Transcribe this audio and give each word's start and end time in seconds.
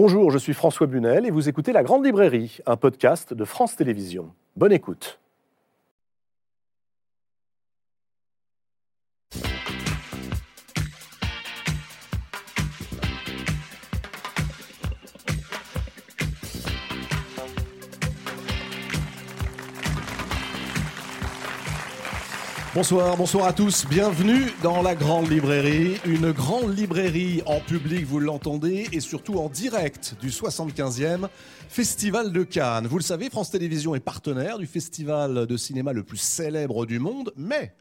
Bonjour, 0.00 0.30
je 0.30 0.38
suis 0.38 0.54
François 0.54 0.86
Bunel 0.86 1.26
et 1.26 1.32
vous 1.32 1.48
écoutez 1.48 1.72
La 1.72 1.82
Grande 1.82 2.06
Librairie, 2.06 2.58
un 2.66 2.76
podcast 2.76 3.34
de 3.34 3.44
France 3.44 3.74
Télévisions. 3.74 4.30
Bonne 4.54 4.70
écoute. 4.70 5.18
Bonsoir, 22.78 23.16
bonsoir 23.16 23.46
à 23.48 23.52
tous. 23.52 23.86
Bienvenue 23.90 24.52
dans 24.62 24.82
la 24.82 24.94
Grande 24.94 25.28
Librairie. 25.28 25.96
Une 26.06 26.30
grande 26.30 26.78
librairie 26.78 27.42
en 27.44 27.58
public, 27.58 28.06
vous 28.06 28.20
l'entendez, 28.20 28.86
et 28.92 29.00
surtout 29.00 29.40
en 29.40 29.48
direct 29.48 30.14
du 30.20 30.28
75e 30.28 31.26
Festival 31.68 32.32
de 32.32 32.44
Cannes. 32.44 32.86
Vous 32.86 32.98
le 32.98 33.02
savez, 33.02 33.30
France 33.30 33.50
Télévisions 33.50 33.96
est 33.96 34.00
partenaire 34.00 34.58
du 34.58 34.68
festival 34.68 35.48
de 35.48 35.56
cinéma 35.56 35.92
le 35.92 36.04
plus 36.04 36.18
célèbre 36.18 36.86
du 36.86 37.00
monde, 37.00 37.32
mais 37.36 37.74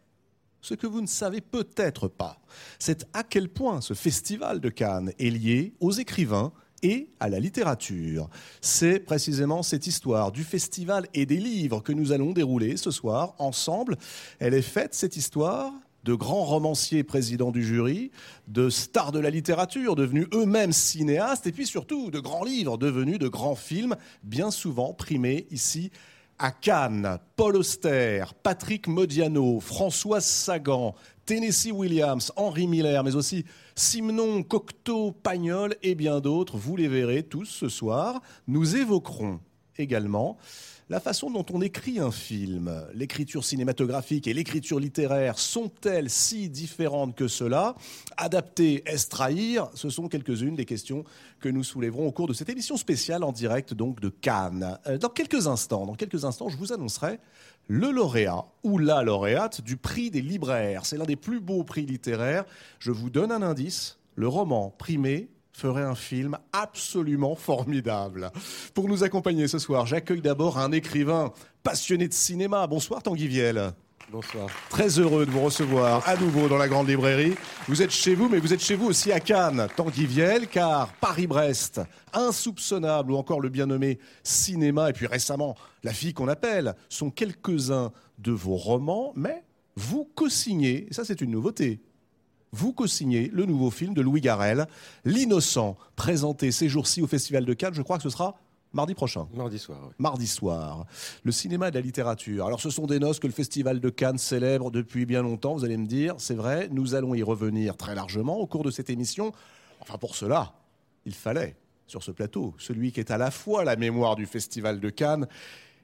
ce 0.62 0.74
que 0.74 0.88
vous 0.88 1.02
ne 1.02 1.08
savez 1.08 1.42
peut-être 1.42 2.08
pas, 2.08 2.40
c'est 2.80 3.06
à 3.14 3.22
quel 3.22 3.50
point 3.50 3.82
ce 3.82 3.94
festival 3.94 4.60
de 4.60 4.70
Cannes 4.70 5.12
est 5.20 5.30
lié 5.30 5.76
aux 5.80 5.92
écrivains 5.92 6.52
et 6.84 7.10
à 7.20 7.30
la 7.30 7.40
littérature. 7.40 8.30
C'est 8.62 9.00
précisément 9.00 9.64
cette 9.64 9.88
histoire 9.88 10.32
du 10.32 10.44
festival 10.44 11.08
et 11.14 11.26
des 11.26 11.38
livres 11.38 11.82
que 11.82 11.92
nous 11.92 12.12
allons 12.12 12.32
dérouler 12.32 12.78
ce 12.78 12.92
soir 12.92 13.36
ensemble. 13.40 13.98
Elle 14.40 14.54
est 14.54 14.62
faite, 14.62 14.94
cette 14.94 15.18
histoire, 15.18 15.74
de 16.04 16.14
grands 16.14 16.46
romanciers 16.46 17.04
présidents 17.04 17.52
du 17.52 17.66
jury, 17.66 18.12
de 18.48 18.70
stars 18.70 19.12
de 19.12 19.20
la 19.20 19.30
littérature 19.30 19.96
devenus 19.96 20.28
eux-mêmes 20.34 20.72
cinéastes, 20.72 21.48
et 21.48 21.52
puis 21.52 21.66
surtout 21.66 22.12
de 22.12 22.20
grands 22.20 22.46
livres 22.46 22.78
devenus 22.78 23.20
de 23.20 23.28
grands 23.28 23.56
films, 23.56 23.96
bien 24.24 24.50
souvent 24.50 24.94
primés 24.94 25.48
ici 25.52 25.92
à 26.40 26.52
Cannes. 26.52 27.18
Paul 27.36 27.58
Auster, 27.58 28.24
Patrick 28.42 28.88
Modiano, 28.88 29.60
François 29.60 30.22
Sagan, 30.22 30.96
Tennessee 31.26 31.72
Williams, 31.74 32.32
Henri 32.38 32.68
Miller, 32.68 33.04
mais 33.04 33.16
aussi 33.16 33.44
Simon, 33.80 34.42
Cocteau, 34.42 35.12
Pagnol 35.12 35.76
et 35.84 35.94
bien 35.94 36.20
d'autres. 36.20 36.58
Vous 36.58 36.76
les 36.76 36.88
verrez 36.88 37.22
tous 37.22 37.46
ce 37.46 37.70
soir. 37.70 38.24
Nous 38.48 38.76
évoquerons 38.76 39.40
également 39.78 40.40
la 40.90 41.00
façon 41.00 41.30
dont 41.30 41.46
on 41.54 41.62
écrit 41.62 42.00
un 42.00 42.10
film. 42.10 42.72
L'écriture 42.96 43.44
cinématographique 43.44 44.26
et 44.26 44.34
l'écriture 44.34 44.80
littéraire 44.80 45.38
sont-elles 45.38 46.10
si 46.10 46.50
différentes 46.50 47.16
que 47.16 47.28
cela? 47.28 47.76
Adapter, 48.16 48.82
est 48.88 49.10
trahir? 49.10 49.70
Ce 49.76 49.92
sont 49.92 50.08
quelques-unes 50.08 50.56
des 50.56 50.66
questions 50.66 51.04
que 51.40 51.50
nous 51.50 51.64
soulèverons 51.64 52.08
au 52.08 52.12
cours 52.12 52.28
de 52.28 52.34
cette 52.34 52.50
émission 52.50 52.78
spéciale 52.78 53.24
en 53.24 53.32
direct 53.32 53.76
donc 53.76 54.00
de 54.00 54.10
Cannes. 54.10 54.80
Euh, 54.88 54.98
dans 54.98 55.10
quelques 55.10 55.46
instants, 55.46 55.86
dans 55.86 55.94
quelques 55.94 56.26
instants, 56.26 56.50
je 56.50 56.58
vous 56.58 56.74
annoncerai 56.74 57.20
le 57.68 57.92
lauréat 57.92 58.46
ou 58.64 58.78
la 58.78 59.04
lauréate 59.04 59.62
du 59.62 59.78
prix 59.78 60.10
des 60.10 60.22
libraires. 60.22 60.86
C'est 60.86 60.98
l'un 60.98 61.06
des 61.06 61.16
plus 61.16 61.40
beaux 61.40 61.64
prix 61.64 61.86
littéraires. 61.86 62.46
Je 62.80 62.92
vous 62.92 63.10
donne 63.10 63.32
un 63.32 63.42
indice. 63.42 64.00
Le 64.16 64.28
roman 64.28 64.74
primé 64.78 65.30
ferait 65.52 65.84
un 65.84 65.96
film 65.96 66.38
absolument 66.54 67.36
formidable. 67.36 68.32
Pour 68.74 68.88
nous 68.88 69.04
accompagner 69.04 69.48
ce 69.48 69.60
soir, 69.60 69.86
j'accueille 69.86 70.22
d'abord 70.22 70.58
un 70.60 70.72
écrivain 70.72 71.34
passionné 71.64 72.08
de 72.08 72.14
cinéma. 72.14 72.68
Bonsoir 72.68 73.02
Tanguy 73.04 73.28
Viel. 73.28 73.74
Bonsoir. 74.10 74.48
Très 74.70 75.00
heureux 75.00 75.26
de 75.26 75.32
vous 75.32 75.42
recevoir 75.42 76.08
à 76.08 76.16
nouveau 76.16 76.48
dans 76.48 76.58
la 76.58 76.70
grande 76.70 76.88
librairie. 76.88 77.34
Vous 77.68 77.82
êtes 77.82 77.92
chez 77.92 78.16
vous, 78.16 78.30
mais 78.30 78.40
vous 78.40 78.54
êtes 78.54 78.64
chez 78.64 78.76
vous 78.76 78.86
aussi 78.86 79.12
à 79.12 79.20
Cannes, 79.20 79.68
Tanguy 79.76 80.06
Viel, 80.06 80.48
car 80.48 80.94
Paris-Brest, 81.02 81.82
Insoupçonnable 82.14 83.12
ou 83.12 83.18
encore 83.18 83.42
le 83.42 83.50
bien 83.50 83.66
nommé 83.66 84.00
Cinéma, 84.24 84.90
et 84.90 84.94
puis 84.94 85.08
récemment 85.08 85.58
La 85.84 85.92
fille 85.92 86.14
qu'on 86.14 86.30
appelle, 86.30 86.74
sont 86.88 87.12
quelques-uns 87.12 87.92
de 88.20 88.32
vos 88.32 88.56
romans, 88.56 89.12
mais 89.18 89.44
vous 89.76 90.10
co-signez, 90.16 90.88
ça 90.92 91.04
c'est 91.04 91.20
une 91.20 91.32
nouveauté, 91.32 91.82
vous 92.54 92.72
co-signez 92.72 93.30
le 93.34 93.46
nouveau 93.46 93.72
film 93.72 93.94
de 93.94 94.02
Louis 94.02 94.22
Garrel, 94.22 94.68
L'Innocent, 95.04 95.76
présenté 95.98 96.52
ces 96.52 96.70
jours-ci 96.70 97.02
au 97.02 97.08
Festival 97.08 97.44
de 97.44 97.54
Cannes. 97.54 97.74
Je 97.74 97.82
crois 97.82 97.98
que 97.98 98.04
ce 98.04 98.10
sera 98.10 98.38
mardi 98.74 98.94
prochain. 98.94 99.28
Mardi 99.34 99.60
soir, 99.60 99.80
oui. 99.84 99.94
Mardi 100.00 100.28
soir. 100.28 100.86
Le 101.24 101.32
cinéma 101.32 101.70
et 101.70 101.72
la 101.72 101.82
littérature. 101.82 102.46
Alors, 102.46 102.62
ce 102.62 102.70
sont 102.70 102.86
des 102.86 103.00
noces 103.00 103.20
que 103.20 103.28
le 103.28 103.34
Festival 103.34 103.80
de 103.80 103.90
Cannes 103.90 104.18
célèbre 104.18 104.72
depuis 104.72 105.06
bien 105.06 105.22
longtemps, 105.22 105.56
vous 105.56 105.66
allez 105.66 105.78
me 105.78 105.88
dire. 105.88 106.16
C'est 106.18 106.36
vrai, 106.36 106.70
nous 106.72 106.96
allons 106.96 107.14
y 107.16 107.24
revenir 107.24 107.78
très 107.78 107.96
largement 107.96 108.38
au 108.38 108.48
cours 108.48 108.64
de 108.64 108.72
cette 108.72 108.90
émission. 108.90 109.32
Enfin, 109.80 109.98
pour 109.98 110.16
cela, 110.16 110.54
il 111.06 111.14
fallait, 111.14 111.56
sur 111.88 112.04
ce 112.04 112.12
plateau, 112.12 112.54
celui 112.58 112.92
qui 112.92 113.00
est 113.00 113.12
à 113.12 113.18
la 113.18 113.32
fois 113.32 113.64
la 113.64 113.76
mémoire 113.76 114.16
du 114.16 114.26
Festival 114.26 114.80
de 114.80 114.90
Cannes 114.90 115.28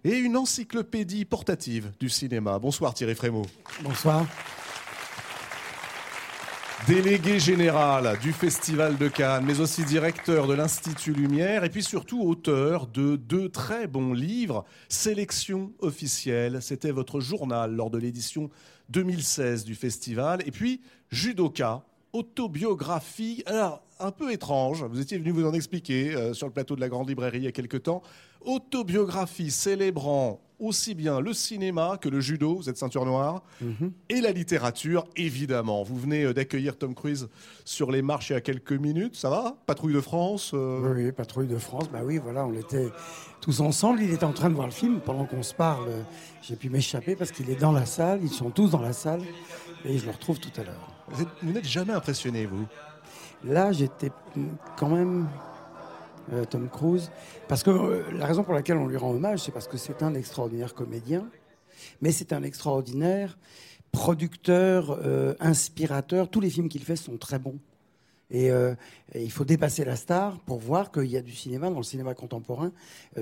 et 0.03 0.17
une 0.17 0.35
encyclopédie 0.35 1.25
portative 1.25 1.91
du 1.99 2.09
cinéma. 2.09 2.59
Bonsoir 2.59 2.93
Thierry 2.93 3.15
Frémaux. 3.15 3.45
Bonsoir 3.81 4.25
délégué 6.87 7.39
général 7.39 8.17
du 8.19 8.33
Festival 8.33 8.97
de 8.97 9.07
Cannes, 9.07 9.45
mais 9.45 9.61
aussi 9.61 9.85
directeur 9.85 10.47
de 10.47 10.53
l'Institut 10.53 11.13
Lumière, 11.13 11.63
et 11.63 11.69
puis 11.69 11.83
surtout 11.83 12.21
auteur 12.21 12.87
de 12.87 13.15
deux 13.15 13.47
très 13.49 13.87
bons 13.87 14.13
livres, 14.13 14.65
Sélection 14.89 15.71
officielle, 15.79 16.61
c'était 16.61 16.91
votre 16.91 17.19
journal 17.19 17.73
lors 17.73 17.89
de 17.89 17.97
l'édition 17.97 18.49
2016 18.89 19.63
du 19.63 19.75
festival, 19.75 20.41
et 20.45 20.51
puis 20.51 20.81
Judoka, 21.09 21.83
autobiographie, 22.11 23.43
alors 23.45 23.81
un 23.99 24.11
peu 24.11 24.31
étrange, 24.31 24.83
vous 24.83 24.99
étiez 24.99 25.17
venu 25.17 25.31
vous 25.31 25.45
en 25.45 25.53
expliquer 25.53 26.13
euh, 26.13 26.33
sur 26.33 26.47
le 26.47 26.53
plateau 26.53 26.75
de 26.75 26.81
la 26.81 26.89
Grande 26.89 27.07
Librairie 27.07 27.37
il 27.37 27.43
y 27.45 27.47
a 27.47 27.53
quelque 27.53 27.77
temps, 27.77 28.01
autobiographie 28.41 29.51
célébrant 29.51 30.41
aussi 30.63 30.95
bien 30.95 31.19
le 31.19 31.33
cinéma 31.33 31.97
que 31.99 32.09
le 32.09 32.19
judo, 32.19 32.55
vous 32.55 32.69
êtes 32.69 32.77
ceinture 32.77 33.05
noire, 33.05 33.43
mhm. 33.61 33.91
et 34.09 34.21
la 34.21 34.31
littérature, 34.31 35.05
évidemment. 35.15 35.83
Vous 35.83 35.97
venez 35.97 36.23
euh, 36.23 36.33
d'accueillir 36.33 36.77
Tom 36.77 36.95
Cruise 36.95 37.29
sur 37.65 37.91
les 37.91 38.01
marches 38.01 38.29
il 38.29 38.33
y 38.33 38.35
a 38.35 38.41
quelques 38.41 38.73
minutes, 38.73 39.15
ça 39.15 39.29
va? 39.29 39.55
Patrouille 39.65 39.93
de 39.93 40.01
France 40.01 40.51
euh? 40.53 40.93
Oui, 40.95 41.11
Patrouille 41.11 41.47
de 41.47 41.57
France, 41.57 41.89
bah 41.91 42.01
oui, 42.03 42.19
voilà, 42.23 42.45
on 42.45 42.53
était 42.53 42.89
tous 43.41 43.59
ensemble, 43.59 44.01
il 44.01 44.11
était 44.11 44.23
en 44.23 44.33
train 44.33 44.49
de 44.49 44.55
voir 44.55 44.67
le 44.67 44.73
film, 44.73 44.99
pendant 44.99 45.25
qu'on 45.25 45.43
se 45.43 45.53
parle, 45.53 45.89
j'ai 46.41 46.55
pu 46.55 46.69
m'échapper 46.69 47.15
parce 47.15 47.31
qu'il 47.31 47.49
est 47.49 47.59
dans 47.59 47.71
la 47.71 47.85
salle, 47.85 48.19
ils 48.23 48.29
sont 48.29 48.49
tous 48.49 48.69
dans 48.69 48.81
la 48.81 48.93
salle, 48.93 49.21
et 49.85 49.97
je 49.97 50.05
le 50.05 50.11
retrouve 50.11 50.39
tout 50.39 50.51
à 50.59 50.63
l'heure. 50.63 50.89
Vous 51.41 51.51
n'êtes 51.51 51.67
jamais 51.67 51.93
impressionné, 51.93 52.45
vous? 52.45 52.65
Là, 53.43 53.73
j'étais 53.73 54.11
quand 54.77 54.89
même 54.89 55.27
Tom 56.49 56.69
Cruise. 56.69 57.11
Parce 57.47 57.63
que 57.63 57.69
euh, 57.69 58.03
la 58.13 58.25
raison 58.25 58.43
pour 58.43 58.53
laquelle 58.53 58.77
on 58.77 58.87
lui 58.87 58.97
rend 58.97 59.11
hommage, 59.11 59.39
c'est 59.39 59.51
parce 59.51 59.67
que 59.67 59.77
c'est 59.77 60.03
un 60.03 60.13
extraordinaire 60.15 60.73
comédien, 60.73 61.27
mais 62.01 62.11
c'est 62.11 62.33
un 62.33 62.43
extraordinaire 62.43 63.37
producteur, 63.91 64.99
euh, 65.03 65.35
inspirateur. 65.39 66.29
Tous 66.29 66.39
les 66.39 66.49
films 66.49 66.69
qu'il 66.69 66.83
fait 66.83 66.95
sont 66.95 67.17
très 67.17 67.39
bons. 67.39 67.59
Et, 68.31 68.49
il 69.13 69.31
faut 69.31 69.45
dépasser 69.45 69.85
la 69.85 69.95
star 69.95 70.39
pour 70.39 70.57
voir 70.57 70.91
qu'il 70.91 71.05
y 71.05 71.17
a 71.17 71.21
du 71.21 71.33
cinéma 71.33 71.69
dans 71.69 71.77
le 71.77 71.83
cinéma 71.83 72.15
contemporain. 72.15 72.71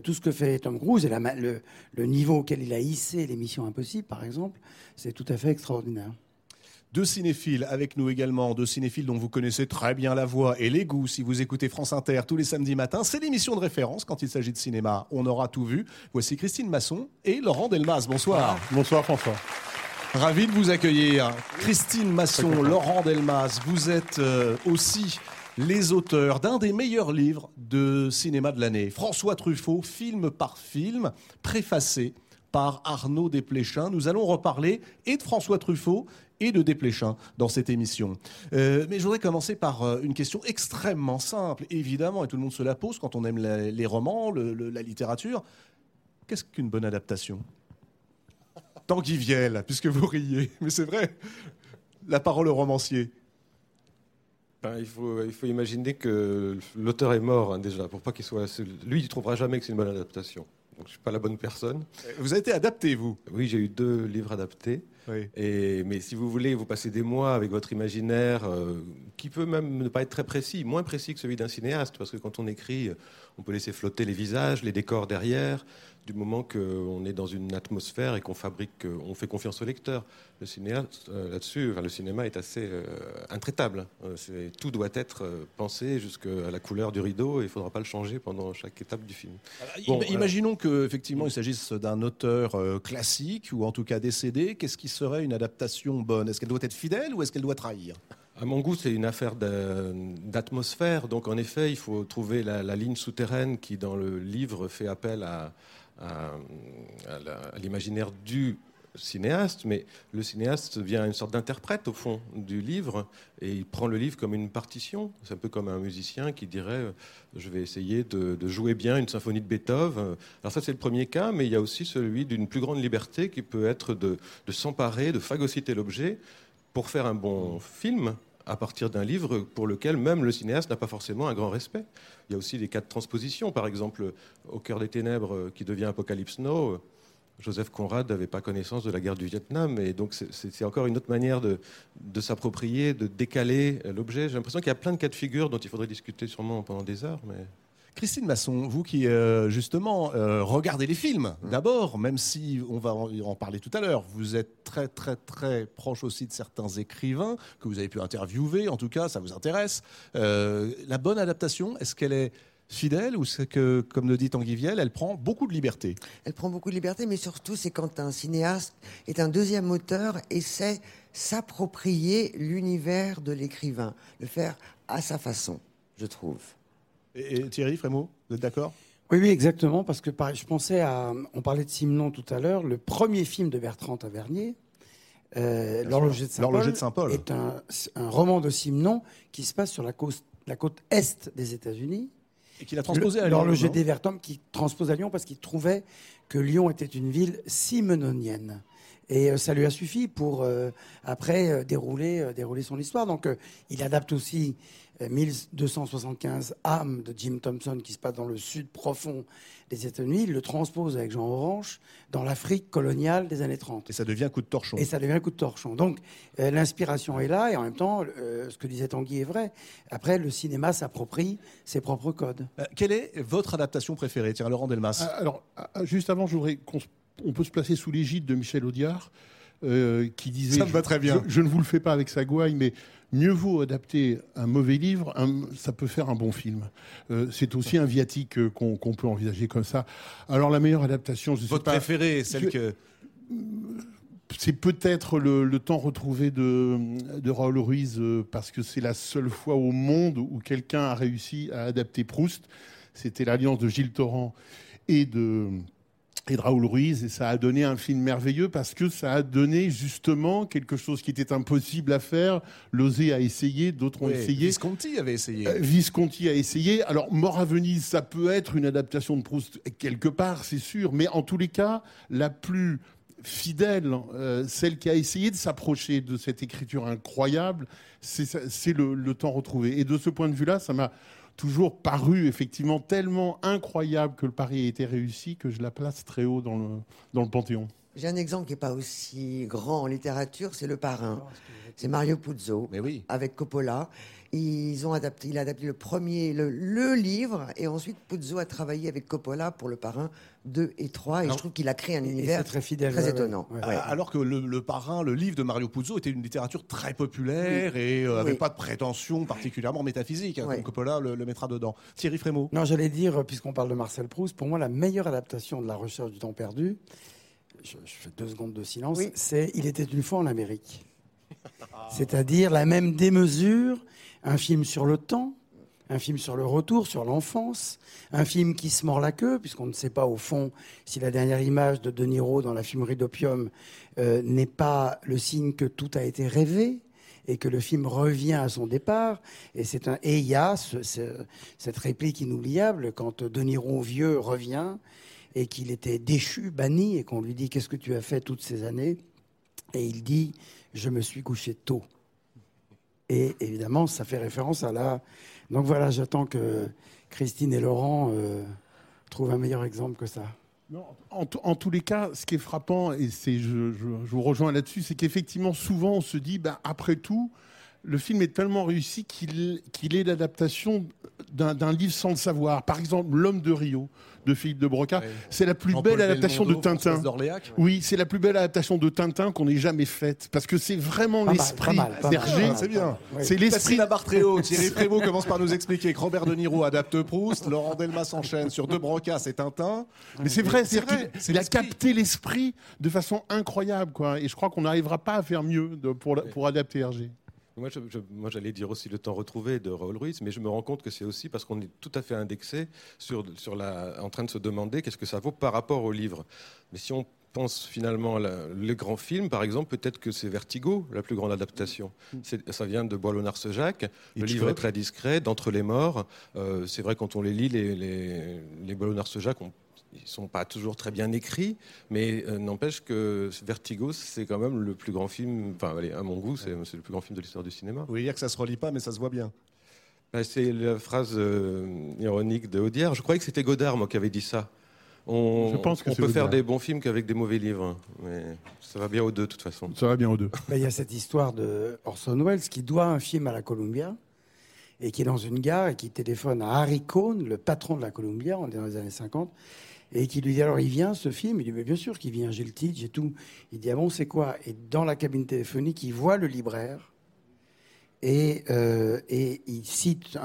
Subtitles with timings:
[0.05, 1.61] tout ce que fait Tom Cruise et le,
[1.95, 4.61] le niveau auquel il a hissé l'émission Impossible, par exemple,
[4.95, 6.13] c'est tout à fait extraordinaire.
[6.93, 10.69] Deux cinéphiles avec nous également, deux cinéphiles dont vous connaissez très bien la voix et
[10.69, 13.05] les goûts si vous écoutez France Inter tous les samedis matins.
[13.05, 15.07] C'est l'émission de référence quand il s'agit de cinéma.
[15.09, 15.85] On aura tout vu.
[16.11, 18.07] Voici Christine Masson et Laurent Delmas.
[18.09, 18.59] Bonsoir.
[18.71, 19.35] Bonsoir François.
[20.13, 21.31] Ravi de vous accueillir.
[21.59, 25.17] Christine Masson, Laurent Delmas, vous êtes euh, aussi
[25.57, 28.89] les auteurs d'un des meilleurs livres de cinéma de l'année.
[28.89, 32.13] François Truffaut, film par film, préfacé
[32.51, 33.89] par Arnaud Desplechin.
[33.89, 36.05] Nous allons reparler et de François Truffaut
[36.41, 38.17] et de Desplechin dans cette émission.
[38.51, 42.41] Euh, mais je voudrais commencer par euh, une question extrêmement simple, évidemment, et tout le
[42.41, 45.43] monde se la pose quand on aime les romans, la littérature.
[46.27, 47.39] Qu'est-ce qu'une bonne adaptation?
[48.87, 51.15] Tanguy Viel, puisque vous riez, mais c'est vrai.
[52.07, 53.11] La parole au romancier.
[54.63, 58.25] Ben, il, faut, il faut imaginer que l'auteur est mort hein, déjà, pour pas qu'il
[58.25, 58.45] soit.
[58.85, 60.45] Lui, il trouvera jamais que c'est une bonne adaptation.
[60.77, 61.83] Donc je suis pas la bonne personne.
[62.19, 63.17] Vous avez été adapté, vous?
[63.31, 64.83] Oui, j'ai eu deux livres adaptés.
[65.07, 68.81] Mais si vous voulez, vous passez des mois avec votre imaginaire, euh,
[69.17, 72.11] qui peut même ne pas être très précis, moins précis que celui d'un cinéaste, parce
[72.11, 72.91] que quand on écrit,
[73.37, 75.65] on peut laisser flotter les visages, les décors derrière
[76.05, 80.03] du moment qu'on est dans une atmosphère et qu'on fabrique, on fait confiance au lecteur.
[80.39, 82.83] Le cinéaste, euh, là-dessus, le cinéma est assez euh,
[83.29, 83.85] intraitable.
[84.03, 87.79] Euh, tout doit être pensé jusqu'à la couleur du rideau et il ne faudra pas
[87.79, 89.33] le changer pendant chaque étape du film.
[90.09, 94.55] imaginons qu'effectivement il s'agisse d'un auteur classique ou en tout cas décédé.
[94.55, 96.27] Qu'est-ce qui serait une adaptation bonne?
[96.27, 97.95] Est-ce qu'elle doit être fidèle ou est-ce qu'elle doit trahir?
[98.41, 101.07] À mon goût, c'est une affaire d'atmosphère.
[101.07, 105.21] Donc, en effet, il faut trouver la, ligne souterraine qui, dans le livre, fait appel
[105.21, 105.53] à,
[106.01, 108.57] à, l'imaginaire du
[108.95, 113.07] cinéaste, mais le cinéaste devient une sorte d'interprète au fond du livre
[113.39, 115.13] et il prend le livre comme une partition.
[115.23, 116.93] C'est un peu comme un musicien qui dirait
[117.37, 120.17] je vais essayer de, jouer bien une symphonie de Beethoven.
[120.43, 122.81] Alors ça c'est le premier cas, mais il y a aussi celui d'une plus grande
[122.81, 126.19] liberté qui peut être de, de s'emparer, de phagocyter l'objet
[126.73, 128.15] pour faire un bon film
[128.51, 131.85] à partir d'un livre pour lequel même le cinéaste n'a pas forcément un grand respect.
[132.29, 134.13] Il y a aussi des cas de transposition, par exemple
[134.49, 136.81] Au cœur des ténèbres euh, qui devient Apocalypse Now.
[137.39, 140.95] Joseph Conrad n'avait pas connaissance de la guerre du Vietnam, et donc c'est encore une
[140.95, 141.59] autre manière de,
[142.19, 144.29] s'approprier, de décaler l'objet.
[144.29, 146.61] J'ai l'impression qu'il y a plein de cas de figure dont il faudrait discuter sûrement
[146.61, 147.47] pendant des heures, mais
[147.95, 151.49] Christine Masson, vous qui euh, justement euh, regardez les films mmh.
[151.49, 155.65] d'abord, même si on va en, parler tout à l'heure, vous êtes très très très
[155.65, 159.33] proche aussi de certains écrivains que vous avez pu interviewer, en tout cas ça vous
[159.33, 159.81] intéresse.
[160.15, 162.31] Euh, la bonne adaptation, est-ce qu'elle est
[162.69, 165.95] fidèle ou c'est que, comme le dit Tanguy Viel, elle prend beaucoup de liberté?
[166.23, 168.73] Elle prend beaucoup de liberté, mais surtout c'est quand un cinéaste
[169.07, 170.79] est un deuxième auteur et sait
[171.11, 175.59] s'approprier l'univers de l'écrivain, le faire à sa façon,
[175.97, 176.39] je trouve.
[177.15, 178.73] Et, Thierry Frémaux, vous êtes d'accord?
[179.11, 181.13] Oui, oui, exactement, parce que je pensais à.
[181.33, 184.55] On parlait de Simon tout à l'heure, le premier film de Bertrand Tavernier,
[185.37, 190.23] euh, L'horloger de Saint-Paul, est un, roman de Simon qui se passe sur la côte,
[190.47, 192.09] la côte est des États-Unis.
[192.59, 193.37] Et qu'il a transposé à Lyon.
[193.37, 195.83] L'horloger d'Everton qui transpose à Lyon parce qu'il trouvait
[196.27, 198.61] que Lyon était une ville simenonienne.
[199.09, 200.71] Et euh, ça lui a suffi pour, euh,
[201.03, 203.05] après, dérouler, dérouler son histoire.
[203.05, 203.27] Donc,
[203.69, 204.55] il adapte aussi
[205.01, 209.25] 1275 âmes de Jim Thompson qui se passe dans le sud profond
[209.71, 211.79] des États-Unis, il le transpose avec Jean Orange
[212.11, 213.89] dans l'Afrique coloniale des années 30.
[213.89, 214.75] Et ça devient coup de torchon.
[214.77, 215.75] Et ça devient coup de torchon.
[215.75, 215.99] Donc
[216.39, 219.53] euh, l'inspiration est là et en même temps, euh, ce que disait Tanguy est vrai.
[219.89, 222.47] Après, le cinéma s'approprie ses propres codes.
[222.59, 224.33] Euh, quelle est votre adaptation préférée?
[224.33, 225.07] Tiens, Laurent Delmas.
[225.09, 226.79] Ah, alors, ah, ah, juste avant, je voudrais qu'on
[227.33, 229.11] peut se placer sous l'égide de Michel Audiard.
[229.61, 231.21] qui disait ça me va très bien.
[231.25, 232.73] Je, je, ne vous le fais pas avec sa gouaille, mais
[233.11, 235.13] mieux vaut adapter un mauvais livre,
[235.55, 236.69] ça peut faire un bon film.
[237.09, 239.85] Euh, c'est aussi un viatique euh, qu'on peut envisager comme ça.
[240.29, 242.73] Alors la meilleure adaptation, je sais Votre préférée, celle que
[244.37, 246.77] c'est peut-être le, temps retrouvé de,
[247.19, 250.95] de Raoul Ruiz euh, parce que c'est la seule fois au monde où quelqu'un a
[250.95, 252.45] réussi à adapter Proust.
[252.93, 254.33] C'était l'alliance de Gilles Torrent
[254.87, 255.49] et de
[256.29, 259.23] et de Raoul Ruiz, et ça a donné un film merveilleux parce que ça a
[259.23, 262.41] donné justement quelque chose qui était impossible à faire.
[262.71, 264.47] Lozé a essayé, d'autres ont essayé.
[264.47, 265.47] Visconti avait essayé.
[265.47, 266.83] Euh, Visconti a essayé.
[266.83, 270.93] Alors, Mort à Venise, ça peut être une adaptation de Proust quelque part, c'est sûr,
[270.93, 272.79] mais en tous les cas, la plus
[273.23, 277.67] fidèle, euh, celle qui a essayé de s'approcher de cette écriture incroyable,
[277.99, 279.79] c'est le, le temps retrouvé.
[279.79, 280.91] Et de ce point de vue-là, ça m'a
[281.41, 286.05] toujours paru effectivement tellement incroyable que le pari ait été réussi que je la place
[286.05, 286.67] très haut dans le,
[287.15, 287.67] dans le panthéon.
[287.95, 291.23] J'ai un exemple qui n'est pas aussi grand en littérature, c'est Le Parrain.
[291.75, 293.03] C'est Mario Puzo Mais oui.
[293.09, 293.89] avec Coppola.
[294.33, 298.87] Ils ont adapté, il a adapté le premier, le, livre, et ensuite Puzo a travaillé
[298.87, 300.09] avec Coppola pour Le Parrain
[300.45, 303.45] 2 et 3, et je trouve qu'il a créé un univers très, fidèle, très étonnant.
[303.61, 308.05] Alors que le, Parrain, le livre de Mario Puzo, était une littérature très populaire et
[308.05, 310.39] n'avait euh, pas de prétention particulièrement métaphysique.
[310.39, 311.75] Hein, donc Coppola le, mettra dedans.
[311.95, 312.47] Thierry Frémaux.
[312.53, 315.75] Non, j'allais dire, puisqu'on parle de Marcel Proust, pour moi, la meilleure adaptation de La
[315.75, 316.77] Recherche du temps perdu,
[317.63, 320.85] je, fais deux secondes de silence, c'est Il était une fois en Amérique.
[321.89, 323.77] C'est-à-dire la même démesure,
[324.23, 325.33] un film sur le temps,
[325.89, 327.79] un film sur le retour, sur l'enfance,
[328.13, 330.51] un film qui se mord la queue, puisqu'on ne sait pas au fond
[330.85, 333.49] si la dernière image de De Niro dans la fumerie d'opium
[333.97, 336.79] euh, n'est pas le signe que tout a été rêvé
[337.27, 339.21] et que le film revient à son départ.
[339.53, 344.77] Et c'est un et il y a cette réplique inoubliable quand De Niro vieux revient
[345.35, 348.41] et qu'il était déchu, banni, et qu'on lui dit qu'est-ce que tu as fait toutes
[348.41, 348.97] ces années,
[349.73, 350.33] et il dit
[350.73, 351.83] je me suis couché tôt.
[353.09, 355.01] Et évidemment, ça fait référence à la.
[355.49, 356.69] Donc voilà, j'attends que
[357.09, 358.43] Christine et Laurent euh,
[359.09, 360.23] trouvent un meilleur exemple que ça.
[361.09, 364.95] en, tous les cas, ce qui est frappant, et c'est, je, vous rejoins là-dessus, c'est
[364.95, 367.31] qu'effectivement, souvent, on se dit, ben, après tout,
[367.83, 369.61] le film est tellement réussi qu'il
[369.95, 370.85] est l'adaptation
[371.33, 372.63] d'un livre sans le savoir.
[372.63, 373.89] Par exemple, L'homme de Rio
[374.25, 377.01] de Philippe de Broca, c'est la plus belle adaptation de Tintin.
[377.57, 380.75] Oui, c'est la plus belle adaptation de Tintin qu'on ait jamais faite parce que c'est
[380.75, 381.77] vraiment l'esprit
[382.09, 382.51] d'Hergé.
[382.55, 382.97] C'est bien.
[383.21, 383.77] C'est l'esprit.
[383.89, 388.05] Bartréo, Thierry Frémaux commence par nous expliquer que Robert De Niro adapte Proust, Laurent Delmas
[388.05, 389.85] s'enchaîne sur De Broca, c'est Tintin.
[390.21, 391.11] Mais c'est vrai, c'est vrai.
[391.27, 394.19] Il a capté l'esprit de façon incroyable, quoi.
[394.19, 397.11] Et je crois qu'on n'arrivera pas à faire mieux pour, pour adapter Hergé.
[397.57, 397.69] Moi,
[398.11, 400.81] moi, j'allais dire aussi le temps retrouvé de Raoul Ruiz, mais je me rends compte
[400.81, 402.67] que c'est aussi parce qu'on est tout à fait indexé
[402.97, 405.91] sur, sur la, en train de se demander qu'est-ce que ça vaut par rapport au
[405.91, 406.25] livre.
[406.71, 411.01] Mais si on pense finalement les grands films, par exemple, peut-être que c'est Vertigo, la
[411.01, 411.91] plus grande adaptation.
[412.49, 413.89] Ça vient de Boileau-Narcejac.
[414.15, 416.05] Le livre est très discret, d'entre les morts.
[416.35, 419.51] Euh, c'est vrai quand on les lit, les, les, les Boileau-Narcejac, on
[419.93, 421.57] ils sont pas toujours très bien écrits,
[421.89, 426.03] mais euh, n'empêche que Vertigo, c'est quand même le plus grand film, enfin, allez, à
[426.03, 427.85] mon goût, c'est le plus grand film de l'histoire du cinéma.
[427.89, 429.31] Oui, dire que ça se relie pas, mais ça se voit bien?
[430.13, 432.93] Bah, c'est la phrase euh, ironique de Audière.
[432.95, 434.49] Je croyais que c'était Godard, moi, qui avait dit ça.
[435.07, 438.37] On, Je pense que on peut faire des bons films qu'avec des mauvais livres, mais
[438.59, 439.69] ça va bien aux deux, de toute façon.
[439.75, 440.29] Ça va bien aux deux.
[440.47, 443.41] Bah, il y a cette histoire de Orson Welles qui doit un film à la
[443.41, 443.95] Columbia
[444.79, 447.81] et qui est dans une gare et qui téléphone à Harry Cohn, le patron de
[447.81, 449.31] la Columbia, on est dans les années 50,
[449.93, 451.41] et qui lui dit alors il vient ce film?
[451.41, 453.13] Il dit mais bien sûr qu'il vient, j'ai le titre, j'ai tout.
[453.51, 454.35] Il dit ah bon c'est quoi?
[454.45, 456.90] Et dans la cabine téléphonique, il voit le libraire
[458.01, 460.17] et, euh, et il cite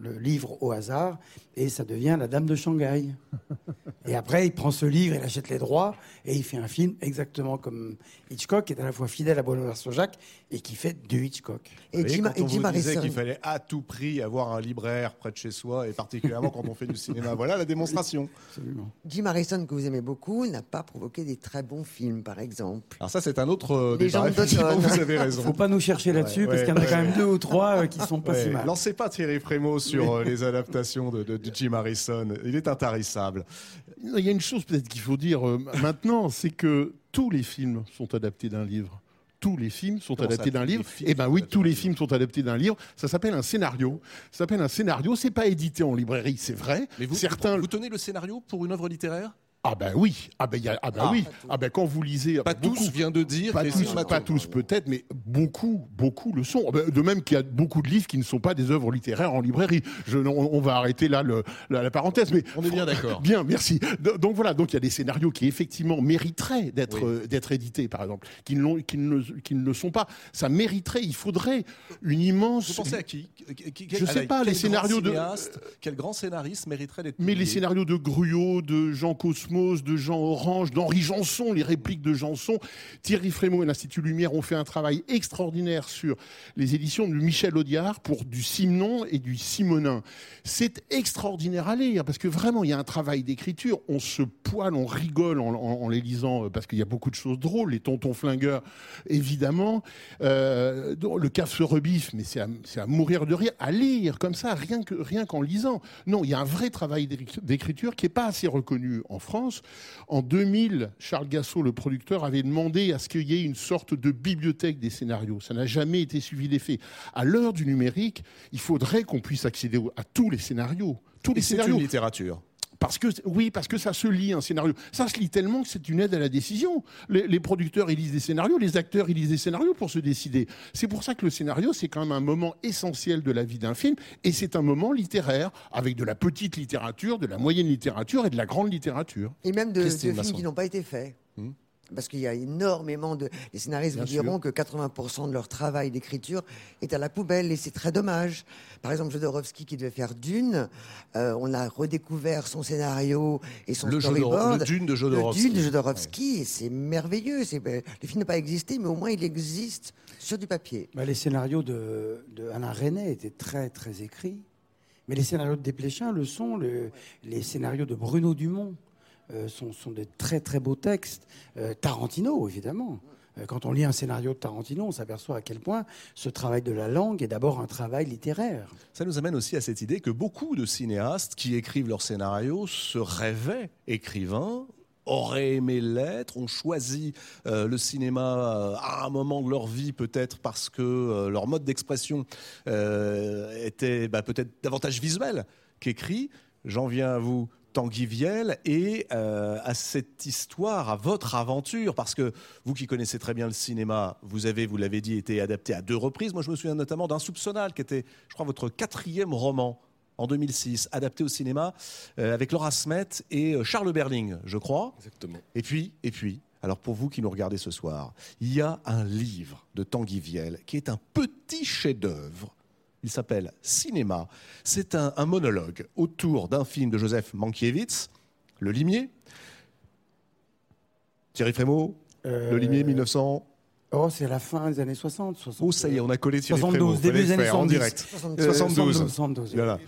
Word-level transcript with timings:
le 0.00 0.18
livre 0.18 0.62
au 0.62 0.72
hasard 0.72 1.18
et 1.56 1.68
ça 1.70 1.84
devient 1.84 2.16
La 2.18 2.28
Dame 2.28 2.44
de 2.44 2.54
Shanghai. 2.54 3.14
et 4.06 4.14
après, 4.14 4.46
il 4.46 4.52
prend 4.52 4.70
ce 4.70 4.84
livre, 4.84 5.16
il 5.16 5.22
achète 5.22 5.48
les 5.48 5.58
droits 5.58 5.94
et 6.26 6.34
il 6.34 6.44
fait 6.44 6.58
un 6.58 6.68
film 6.68 6.94
exactement 7.00 7.56
comme 7.56 7.96
Hitchcock, 8.30 8.66
qui 8.66 8.74
est 8.74 8.80
à 8.80 8.84
la 8.84 8.92
fois 8.92 9.08
fidèle 9.08 9.38
à 9.38 9.42
Bonaventure 9.42 9.92
Jacques 9.92 10.18
et 10.50 10.60
qui 10.60 10.74
fait 10.74 10.96
du 11.08 11.24
Hitchcock. 11.24 11.70
Et 11.92 12.06
Jim, 12.06 12.24
quand 12.24 12.42
on 12.42 12.46
vous 12.46 12.72
disait 12.72 13.00
qu'il 13.00 13.10
fallait 13.10 13.38
à 13.42 13.58
tout 13.58 13.80
prix 13.80 14.20
avoir 14.20 14.52
un 14.52 14.60
libraire 14.60 15.14
près 15.14 15.30
de 15.30 15.36
chez 15.36 15.50
soi, 15.50 15.88
et 15.88 15.92
particulièrement 15.92 16.50
quand 16.50 16.68
on 16.68 16.74
fait 16.74 16.86
du 16.86 16.96
cinéma. 16.96 17.34
Voilà 17.34 17.56
la 17.56 17.64
démonstration. 17.64 18.28
Absolument. 18.50 18.90
Jim 19.06 19.24
Harrison, 19.24 19.64
que 19.64 19.74
vous 19.74 19.86
aimez 19.86 20.02
beaucoup, 20.02 20.46
n'a 20.46 20.62
pas 20.62 20.82
provoqué 20.82 21.24
des 21.24 21.36
très 21.36 21.62
bons 21.62 21.84
films, 21.84 22.22
par 22.22 22.38
exemple. 22.38 22.96
Alors 23.00 23.10
ça, 23.10 23.22
c'est 23.22 23.38
un 23.38 23.48
autre 23.48 23.72
euh, 23.72 23.96
débat. 23.96 24.28
Vous 24.28 25.00
avez 25.00 25.18
raison. 25.18 25.42
Faut 25.42 25.52
pas 25.52 25.68
nous 25.68 25.80
chercher 25.80 26.12
là-dessus, 26.12 26.46
parce 26.46 26.60
qu'il 26.60 26.68
y 26.68 26.72
en 26.72 26.76
a 26.76 26.86
quand 26.96 27.04
même 27.04 27.16
deux 27.16 27.24
ou 27.24 27.38
trois 27.38 27.82
euh, 27.82 27.86
qui 27.86 27.98
sont 28.00 28.20
pas 28.20 28.34
si 28.34 28.48
mal. 28.48 28.66
Lancez 28.66 28.92
pas 28.92 29.08
Thierry 29.08 29.40
Frémaux 29.40 29.78
sur 29.78 30.14
euh, 30.14 30.24
les 30.24 30.42
adaptations 30.42 31.10
de, 31.10 31.22
de, 31.22 31.40
Jim 31.52 31.72
Harrison. 31.72 32.28
Il 32.44 32.56
est 32.56 32.68
intarissable. 32.68 33.44
Il 34.02 34.24
y 34.24 34.28
a 34.28 34.32
une 34.32 34.40
chose 34.40 34.64
peut-être 34.64 34.88
qu'il 34.88 35.00
faut 35.00 35.16
dire 35.16 35.40
maintenant, 35.80 36.28
c'est 36.28 36.50
que 36.50 36.94
tous 37.12 37.30
les 37.30 37.42
films 37.42 37.84
sont 37.96 38.14
adaptés 38.14 38.48
d'un 38.48 38.64
livre 38.64 39.00
tous 39.38 39.56
les 39.56 39.70
films 39.70 40.00
sont 40.00 40.20
adaptés 40.22 40.50
d'un 40.50 40.64
livre? 40.64 40.84
Eh 41.04 41.14
ben 41.14 41.28
oui, 41.28 41.42
tous 41.42 41.62
les 41.62 41.74
films 41.74 41.96
sont 41.96 42.12
adaptés 42.12 42.42
d'un 42.42 42.56
livre. 42.56 42.76
Ça 42.96 43.06
s'appelle 43.06 43.34
un 43.34 43.42
scénario. 43.42 44.00
Ça 44.32 44.38
s'appelle 44.38 44.60
un 44.60 44.66
scénario. 44.66 45.14
C'est 45.14 45.30
pas 45.30 45.46
édité 45.46 45.82
en 45.82 45.94
librairie, 45.94 46.36
c'est 46.36 46.56
vrai. 46.56 46.88
Mais 46.98 47.06
vous, 47.06 47.14
Certains... 47.14 47.56
vous 47.56 47.66
tenez 47.66 47.88
le 47.88 47.98
scénario 47.98 48.42
pour 48.48 48.64
une 48.64 48.72
œuvre 48.72 48.88
littéraire? 48.88 49.32
Ah 49.68 49.74
ben 49.74 49.92
oui, 49.96 50.30
ah 50.38 50.46
ben, 50.46 50.62
y 50.62 50.68
a, 50.68 50.78
ah 50.80 50.92
ben 50.92 51.00
ah, 51.02 51.08
oui, 51.10 51.24
ah 51.48 51.56
ben 51.56 51.70
quand 51.70 51.84
vous 51.84 52.00
lisez, 52.00 52.40
pas 52.44 52.54
tous 52.54 52.88
vient 52.90 53.10
de 53.10 53.24
dire, 53.24 53.52
pas 53.52 53.64
tous, 53.64 53.94
pas 54.08 54.20
tous 54.20 54.46
peut-être, 54.46 54.86
mais 54.86 55.04
beaucoup, 55.12 55.88
beaucoup 55.90 56.32
le 56.32 56.44
sont. 56.44 56.70
Ben, 56.70 56.88
de 56.88 57.02
même 57.02 57.20
qu'il 57.20 57.36
y 57.36 57.40
a 57.40 57.42
beaucoup 57.42 57.82
de 57.82 57.88
livres 57.88 58.06
qui 58.06 58.16
ne 58.16 58.22
sont 58.22 58.38
pas 58.38 58.54
des 58.54 58.70
œuvres 58.70 58.92
littéraires 58.92 59.32
en 59.32 59.40
librairie. 59.40 59.82
Je, 60.06 60.18
on, 60.18 60.60
va 60.60 60.76
arrêter 60.76 61.08
là 61.08 61.24
le, 61.24 61.42
la, 61.68 61.90
parenthèse, 61.90 62.32
mais 62.32 62.44
on 62.54 62.62
est 62.62 62.70
bien 62.70 62.86
d'accord. 62.86 63.20
Bien, 63.20 63.42
merci. 63.42 63.80
Donc 64.20 64.36
voilà, 64.36 64.54
donc 64.54 64.72
il 64.72 64.74
y 64.74 64.76
a 64.76 64.80
des 64.80 64.90
scénarios 64.90 65.32
qui 65.32 65.48
effectivement 65.48 66.00
mériteraient 66.00 66.70
d'être 66.70 67.04
euh, 67.04 67.26
d'être 67.26 67.50
édités, 67.50 67.88
par 67.88 68.02
exemple, 68.02 68.28
qui 68.44 68.54
ne, 68.54 68.78
qui, 68.80 68.98
ne, 68.98 69.20
qui 69.40 69.56
ne 69.56 69.64
le 69.64 69.74
sont 69.74 69.90
pas. 69.90 70.06
Ça 70.32 70.48
mériterait, 70.48 71.02
il 71.02 71.14
faudrait 71.14 71.64
une 72.02 72.20
immense. 72.20 72.68
Vous 72.68 72.84
pensez 72.84 72.94
à 72.94 73.02
qui? 73.02 73.28
Je 73.90 74.04
ne 74.04 74.06
sais 74.06 74.26
pas 74.26 74.44
les 74.44 74.54
scénarios 74.54 75.00
de 75.00 75.12
quel 75.80 75.96
grand 75.96 76.12
scénariste 76.12 76.68
mériterait 76.68 77.02
d'être. 77.02 77.16
Mais 77.18 77.34
les 77.34 77.46
scénarios 77.46 77.84
de 77.84 77.96
Gruyot, 77.96 78.62
de 78.62 78.92
Jean 78.92 79.14
De 79.56 79.96
Jean 79.96 80.18
Orange, 80.18 80.70
d'Henri 80.70 81.00
Janson, 81.00 81.54
les 81.54 81.62
répliques 81.62 82.02
de 82.02 82.12
Janson. 82.12 82.58
Thierry 83.00 83.30
Frémaux 83.30 83.62
et 83.62 83.66
l'Institut 83.66 84.02
Lumière 84.02 84.34
ont 84.34 84.42
fait 84.42 84.54
un 84.54 84.64
travail 84.64 85.02
extraordinaire 85.08 85.88
sur 85.88 86.16
les 86.56 86.74
éditions 86.74 87.08
de 87.08 87.14
Michel 87.14 87.56
Audiard 87.56 88.00
pour 88.00 88.26
du 88.26 88.42
Simon 88.42 89.06
et 89.06 89.18
du 89.18 89.34
Simonin. 89.38 90.02
C'est 90.44 90.84
extraordinaire 90.90 91.68
à 91.68 91.76
lire 91.76 92.04
parce 92.04 92.18
que 92.18 92.28
vraiment, 92.28 92.64
il 92.64 92.70
y 92.70 92.72
a 92.74 92.78
un 92.78 92.84
travail 92.84 93.22
d'écriture. 93.22 93.80
On 93.88 93.98
se 93.98 94.22
poile, 94.22 94.74
on 94.74 94.84
rigole 94.84 95.40
en, 95.40 95.88
les 95.88 96.02
lisant 96.02 96.44
euh, 96.44 96.50
parce 96.50 96.66
qu'il 96.66 96.78
y 96.78 96.82
a 96.82 96.86
beaucoup 96.86 97.08
de 97.08 97.14
choses 97.14 97.38
drôles. 97.38 97.70
Les 97.70 97.80
tontons 97.80 98.12
flingueurs, 98.12 98.62
évidemment. 99.08 99.82
Euh, 100.20 100.94
le 101.00 101.28
caf 101.30 101.50
se 101.50 101.62
rebiffe, 101.62 102.12
mais 102.12 102.24
c'est 102.24 102.40
à, 102.40 102.86
mourir 102.86 103.24
de 103.24 103.34
rire. 103.34 103.52
À 103.58 103.72
lire 103.72 104.18
comme 104.18 104.34
ça, 104.34 104.54
rien 104.54 105.24
qu'en 105.24 105.40
lisant. 105.40 105.80
Non, 106.06 106.24
il 106.24 106.30
y 106.30 106.34
a 106.34 106.40
un 106.40 106.44
vrai 106.44 106.68
travail 106.68 107.06
d'écriture 107.06 107.96
qui 107.96 108.04
n'est 108.04 108.10
pas 108.10 108.26
assez 108.26 108.46
reconnu 108.46 109.00
en 109.08 109.18
France. 109.18 109.45
En 110.08 110.22
2000, 110.22 110.90
Charles 110.98 111.28
Gassot, 111.28 111.62
le 111.62 111.72
producteur, 111.72 112.24
avait 112.24 112.42
demandé 112.42 112.92
à 112.92 112.98
ce 112.98 113.08
qu'il 113.08 113.22
y 113.22 113.34
ait 113.34 113.42
une 113.42 113.54
sorte 113.54 113.94
de 113.94 114.10
bibliothèque 114.10 114.78
des 114.78 114.90
scénarios. 114.90 115.40
Ça 115.40 115.54
n'a 115.54 115.66
jamais 115.66 116.02
été 116.02 116.20
suivi 116.20 116.48
d'effet. 116.48 116.78
À 117.14 117.24
l'heure 117.24 117.52
du 117.52 117.66
numérique, 117.66 118.24
il 118.52 118.60
faudrait 118.60 119.04
qu'on 119.04 119.20
puisse 119.20 119.44
accéder 119.44 119.80
à 119.96 120.04
tous 120.04 120.30
les 120.30 120.38
scénarios. 120.38 120.96
Tous 121.22 121.34
les 121.34 121.42
scénarios. 121.42 121.74
C'est 121.74 121.78
une 121.78 121.82
littérature. 121.82 122.42
Parce 122.86 122.98
que, 122.98 123.08
oui, 123.24 123.50
parce 123.50 123.66
que 123.66 123.78
ça 123.78 123.92
se 123.92 124.06
lit 124.06 124.32
un 124.32 124.40
scénario. 124.40 124.72
Ça 124.92 125.08
se 125.08 125.18
lit 125.18 125.28
tellement 125.28 125.62
que 125.62 125.68
c'est 125.68 125.88
une 125.88 125.98
aide 125.98 126.14
à 126.14 126.20
la 126.20 126.28
décision. 126.28 126.84
Les, 127.08 127.40
producteurs, 127.40 127.90
ils 127.90 127.98
lisent 127.98 128.12
des 128.12 128.20
scénarios, 128.20 128.58
les 128.58 128.76
acteurs, 128.76 129.10
ils 129.10 129.16
lisent 129.16 129.30
des 129.30 129.38
scénarios 129.38 129.74
pour 129.74 129.90
se 129.90 129.98
décider. 129.98 130.46
C'est 130.72 130.86
pour 130.86 131.02
ça 131.02 131.16
que 131.16 131.24
le 131.24 131.30
scénario, 131.30 131.72
c'est 131.72 131.88
quand 131.88 132.00
même 132.00 132.12
un 132.12 132.20
moment 132.20 132.54
essentiel 132.62 133.22
de 133.22 133.32
la 133.32 133.42
vie 133.42 133.58
d'un 133.58 133.74
film, 133.74 133.96
et 134.22 134.30
c'est 134.30 134.54
un 134.54 134.62
moment 134.62 134.92
littéraire, 134.92 135.50
avec 135.72 135.96
de 135.96 136.04
la 136.04 136.14
petite 136.14 136.56
littérature, 136.56 137.18
de 137.18 137.26
la 137.26 137.38
moyenne 137.38 137.66
littérature 137.66 138.24
et 138.24 138.30
de 138.30 138.36
la 138.36 138.46
grande 138.46 138.72
littérature. 138.72 139.32
Et 139.42 139.50
même 139.50 139.72
de, 139.72 139.82
de 139.82 139.88
films 139.88 140.22
qui 140.22 140.42
n'ont 140.44 140.52
pas 140.52 140.64
été 140.64 140.82
faits. 140.82 141.16
Hmm 141.36 141.50
parce 141.94 142.08
qu'il 142.08 142.20
y 142.20 142.26
a 142.26 142.34
énormément 142.34 143.16
de... 143.16 143.28
Les 143.52 143.58
scénaristes 143.58 143.98
vous 143.98 144.04
diront 144.04 144.38
que 144.38 144.48
80% 144.48 145.28
de 145.28 145.32
leur 145.32 145.48
travail 145.48 145.90
d'écriture 145.90 146.42
est 146.82 146.92
à 146.92 146.98
la 146.98 147.08
poubelle 147.08 147.52
et 147.52 147.56
c'est 147.56 147.70
très 147.70 147.92
dommage. 147.92 148.44
Par 148.82 148.92
exemple, 148.92 149.12
Jodorowsky 149.12 149.64
qui 149.64 149.76
devait 149.76 149.90
faire 149.90 150.14
Dune, 150.14 150.68
euh, 151.14 151.36
on 151.38 151.54
a 151.54 151.68
redécouvert 151.68 152.46
son 152.46 152.62
scénario 152.62 153.40
et 153.66 153.74
son 153.74 153.88
le 153.88 154.00
storyboard. 154.00 154.60
Le 154.60 154.64
Dune 154.64 154.86
de 154.86 154.94
Jodorowsky. 154.94 155.42
Le 155.42 155.48
Dune 155.48 155.58
de 155.58 155.62
Jodorowsky, 155.62 156.44
c'est 156.44 156.70
merveilleux. 156.70 157.40
Le 157.40 157.82
film 158.08 158.20
n'a 158.20 158.24
pas 158.24 158.38
existé, 158.38 158.78
mais 158.78 158.86
au 158.86 158.96
moins 158.96 159.10
il 159.10 159.22
existe 159.22 159.94
sur 160.18 160.38
du 160.38 160.46
papier. 160.46 160.88
Bah, 160.94 161.04
les 161.04 161.14
scénarios 161.14 161.62
de, 161.62 162.24
de 162.34 162.48
Alain 162.50 162.72
Resnais 162.72 163.12
étaient 163.12 163.30
très 163.30 163.70
très 163.70 164.02
écrits. 164.02 164.38
Mais 165.08 165.14
les 165.14 165.22
scénarios 165.22 165.54
de 165.54 165.62
Desplechin 165.62 166.10
le 166.10 166.24
sont, 166.24 166.58
les 167.22 167.42
scénarios 167.42 167.86
de 167.86 167.94
Bruno 167.94 168.34
Dumont 168.34 168.74
euh, 168.74 168.85
sont, 169.48 169.72
sont, 169.72 169.90
de 169.90 170.04
très 170.18 170.40
très 170.40 170.60
beaux 170.60 170.76
textes. 170.76 171.26
Euh, 171.56 171.74
Tarantino, 171.74 172.48
évidemment. 172.48 173.00
Euh, 173.38 173.46
quand 173.46 173.66
on 173.66 173.72
lit 173.72 173.84
un 173.84 173.92
scénario 173.92 174.32
de 174.32 174.38
Tarantino, 174.38 174.86
on 174.86 174.92
s'aperçoit 174.92 175.36
à 175.36 175.42
quel 175.42 175.60
point 175.60 175.84
ce 176.14 176.28
travail 176.28 176.62
de 176.62 176.72
la 176.72 176.88
langue 176.88 177.22
est 177.22 177.28
d'abord 177.28 177.60
un 177.60 177.66
travail 177.66 178.06
littéraire. 178.06 178.70
Ça 178.92 179.04
nous 179.04 179.18
amène 179.18 179.34
aussi 179.34 179.56
à 179.56 179.60
cette 179.60 179.80
idée 179.80 180.00
que 180.00 180.10
beaucoup 180.10 180.56
de 180.56 180.64
cinéastes 180.64 181.34
qui 181.34 181.54
écrivent 181.54 181.88
leurs 181.88 182.02
scénarios 182.02 182.66
se 182.66 182.98
rêvaient 182.98 183.70
écrivains, 183.86 184.66
auraient 185.04 185.54
aimé 185.54 185.80
l'être, 185.80 186.36
ont 186.36 186.48
choisi 186.48 187.12
le 187.44 187.76
cinéma 187.76 188.74
à 188.80 189.06
un 189.06 189.10
moment 189.10 189.40
de 189.40 189.48
leur 189.48 189.68
vie 189.68 189.92
peut-être 189.92 190.38
parce 190.38 190.68
que 190.68 191.28
leur 191.28 191.46
mode 191.46 191.62
d'expression 191.62 192.26
était 192.66 194.08
bah, 194.08 194.22
peut-être 194.22 194.50
davantage 194.64 195.00
visuel 195.00 195.46
qu'écrit. 195.78 196.28
J'en 196.64 196.88
viens 196.88 197.14
à 197.14 197.18
vous 197.18 197.48
Tanguy 197.76 198.06
Viel 198.06 198.56
et 198.64 199.06
euh, 199.12 199.58
à 199.62 199.74
cette 199.74 200.24
histoire, 200.24 200.88
à 200.88 200.96
votre 200.96 201.34
aventure, 201.34 201.94
parce 201.94 202.14
que 202.14 202.32
vous 202.64 202.72
qui 202.72 202.86
connaissez 202.86 203.18
très 203.18 203.34
bien 203.34 203.44
le 203.46 203.52
cinéma, 203.52 204.16
vous 204.22 204.46
avez, 204.46 204.64
vous 204.64 204.78
l'avez 204.78 205.02
dit, 205.02 205.18
été 205.18 205.42
adapté 205.42 205.74
à 205.74 205.82
deux 205.82 205.94
reprises. 205.94 206.32
Moi, 206.32 206.40
je 206.40 206.50
me 206.50 206.56
souviens 206.56 206.74
notamment 206.74 207.06
d'un 207.06 207.18
Soupçonnal, 207.18 207.74
qui 207.74 207.82
était, 207.82 208.06
je 208.28 208.34
crois, 208.34 208.46
votre 208.46 208.70
quatrième 208.70 209.34
roman 209.34 209.78
en 210.16 210.26
2006, 210.26 210.88
adapté 210.90 211.22
au 211.22 211.28
cinéma 211.28 211.74
euh, 212.18 212.32
avec 212.32 212.50
Laura 212.50 212.70
Smet 212.70 213.08
et 213.30 213.52
euh, 213.52 213.62
Charles 213.62 213.92
Berling, 213.92 214.38
je 214.46 214.56
crois. 214.56 214.94
Exactement. 214.96 215.38
Et 215.54 215.60
puis, 215.60 215.92
et 216.02 216.10
puis, 216.10 216.40
alors 216.62 216.78
pour 216.78 216.94
vous 216.94 217.10
qui 217.10 217.20
nous 217.20 217.28
regardez 217.28 217.58
ce 217.58 217.70
soir, 217.70 218.14
il 218.40 218.54
y 218.54 218.62
a 218.62 218.80
un 218.86 219.04
livre 219.04 219.66
de 219.74 219.82
Tanguy 219.82 220.20
Viel 220.20 220.60
qui 220.64 220.78
est 220.78 220.88
un 220.88 220.98
petit 221.12 221.66
chef-d'œuvre 221.66 222.55
il 223.02 223.10
s'appelle 223.10 223.52
Cinéma. 223.62 224.28
C'est 224.64 224.94
un, 224.94 225.26
monologue 225.26 225.86
autour 225.96 226.48
d'un 226.48 226.64
film 226.64 226.90
de 226.90 226.98
Joseph 226.98 227.34
Mankiewicz, 227.34 228.08
Le 228.60 228.70
Limier. 228.70 229.10
Thierry 231.32 231.52
Frémaux, 231.52 231.94
euh, 232.24 232.50
Le 232.50 232.58
Limier 232.58 232.84
1900. 232.84 233.46
Oh, 233.92 234.08
c'est 234.10 234.26
la 234.26 234.38
fin 234.38 234.70
des 234.70 234.80
années 234.80 234.94
60. 234.94 235.48
Oh, 235.60 235.72
ça 235.72 235.88
y 235.88 235.96
est, 235.96 236.00
on 236.00 236.10
a 236.10 236.16
collé 236.16 236.40
Thierry 236.40 236.60
72, 236.60 237.00
début 237.00 237.18
des 237.18 237.32
années 237.32 237.48
70. 237.48 237.62
En 237.62 237.66
direct. 237.66 238.06
72. 238.08 238.96
72. 238.98 239.54
Voilà 239.54 239.78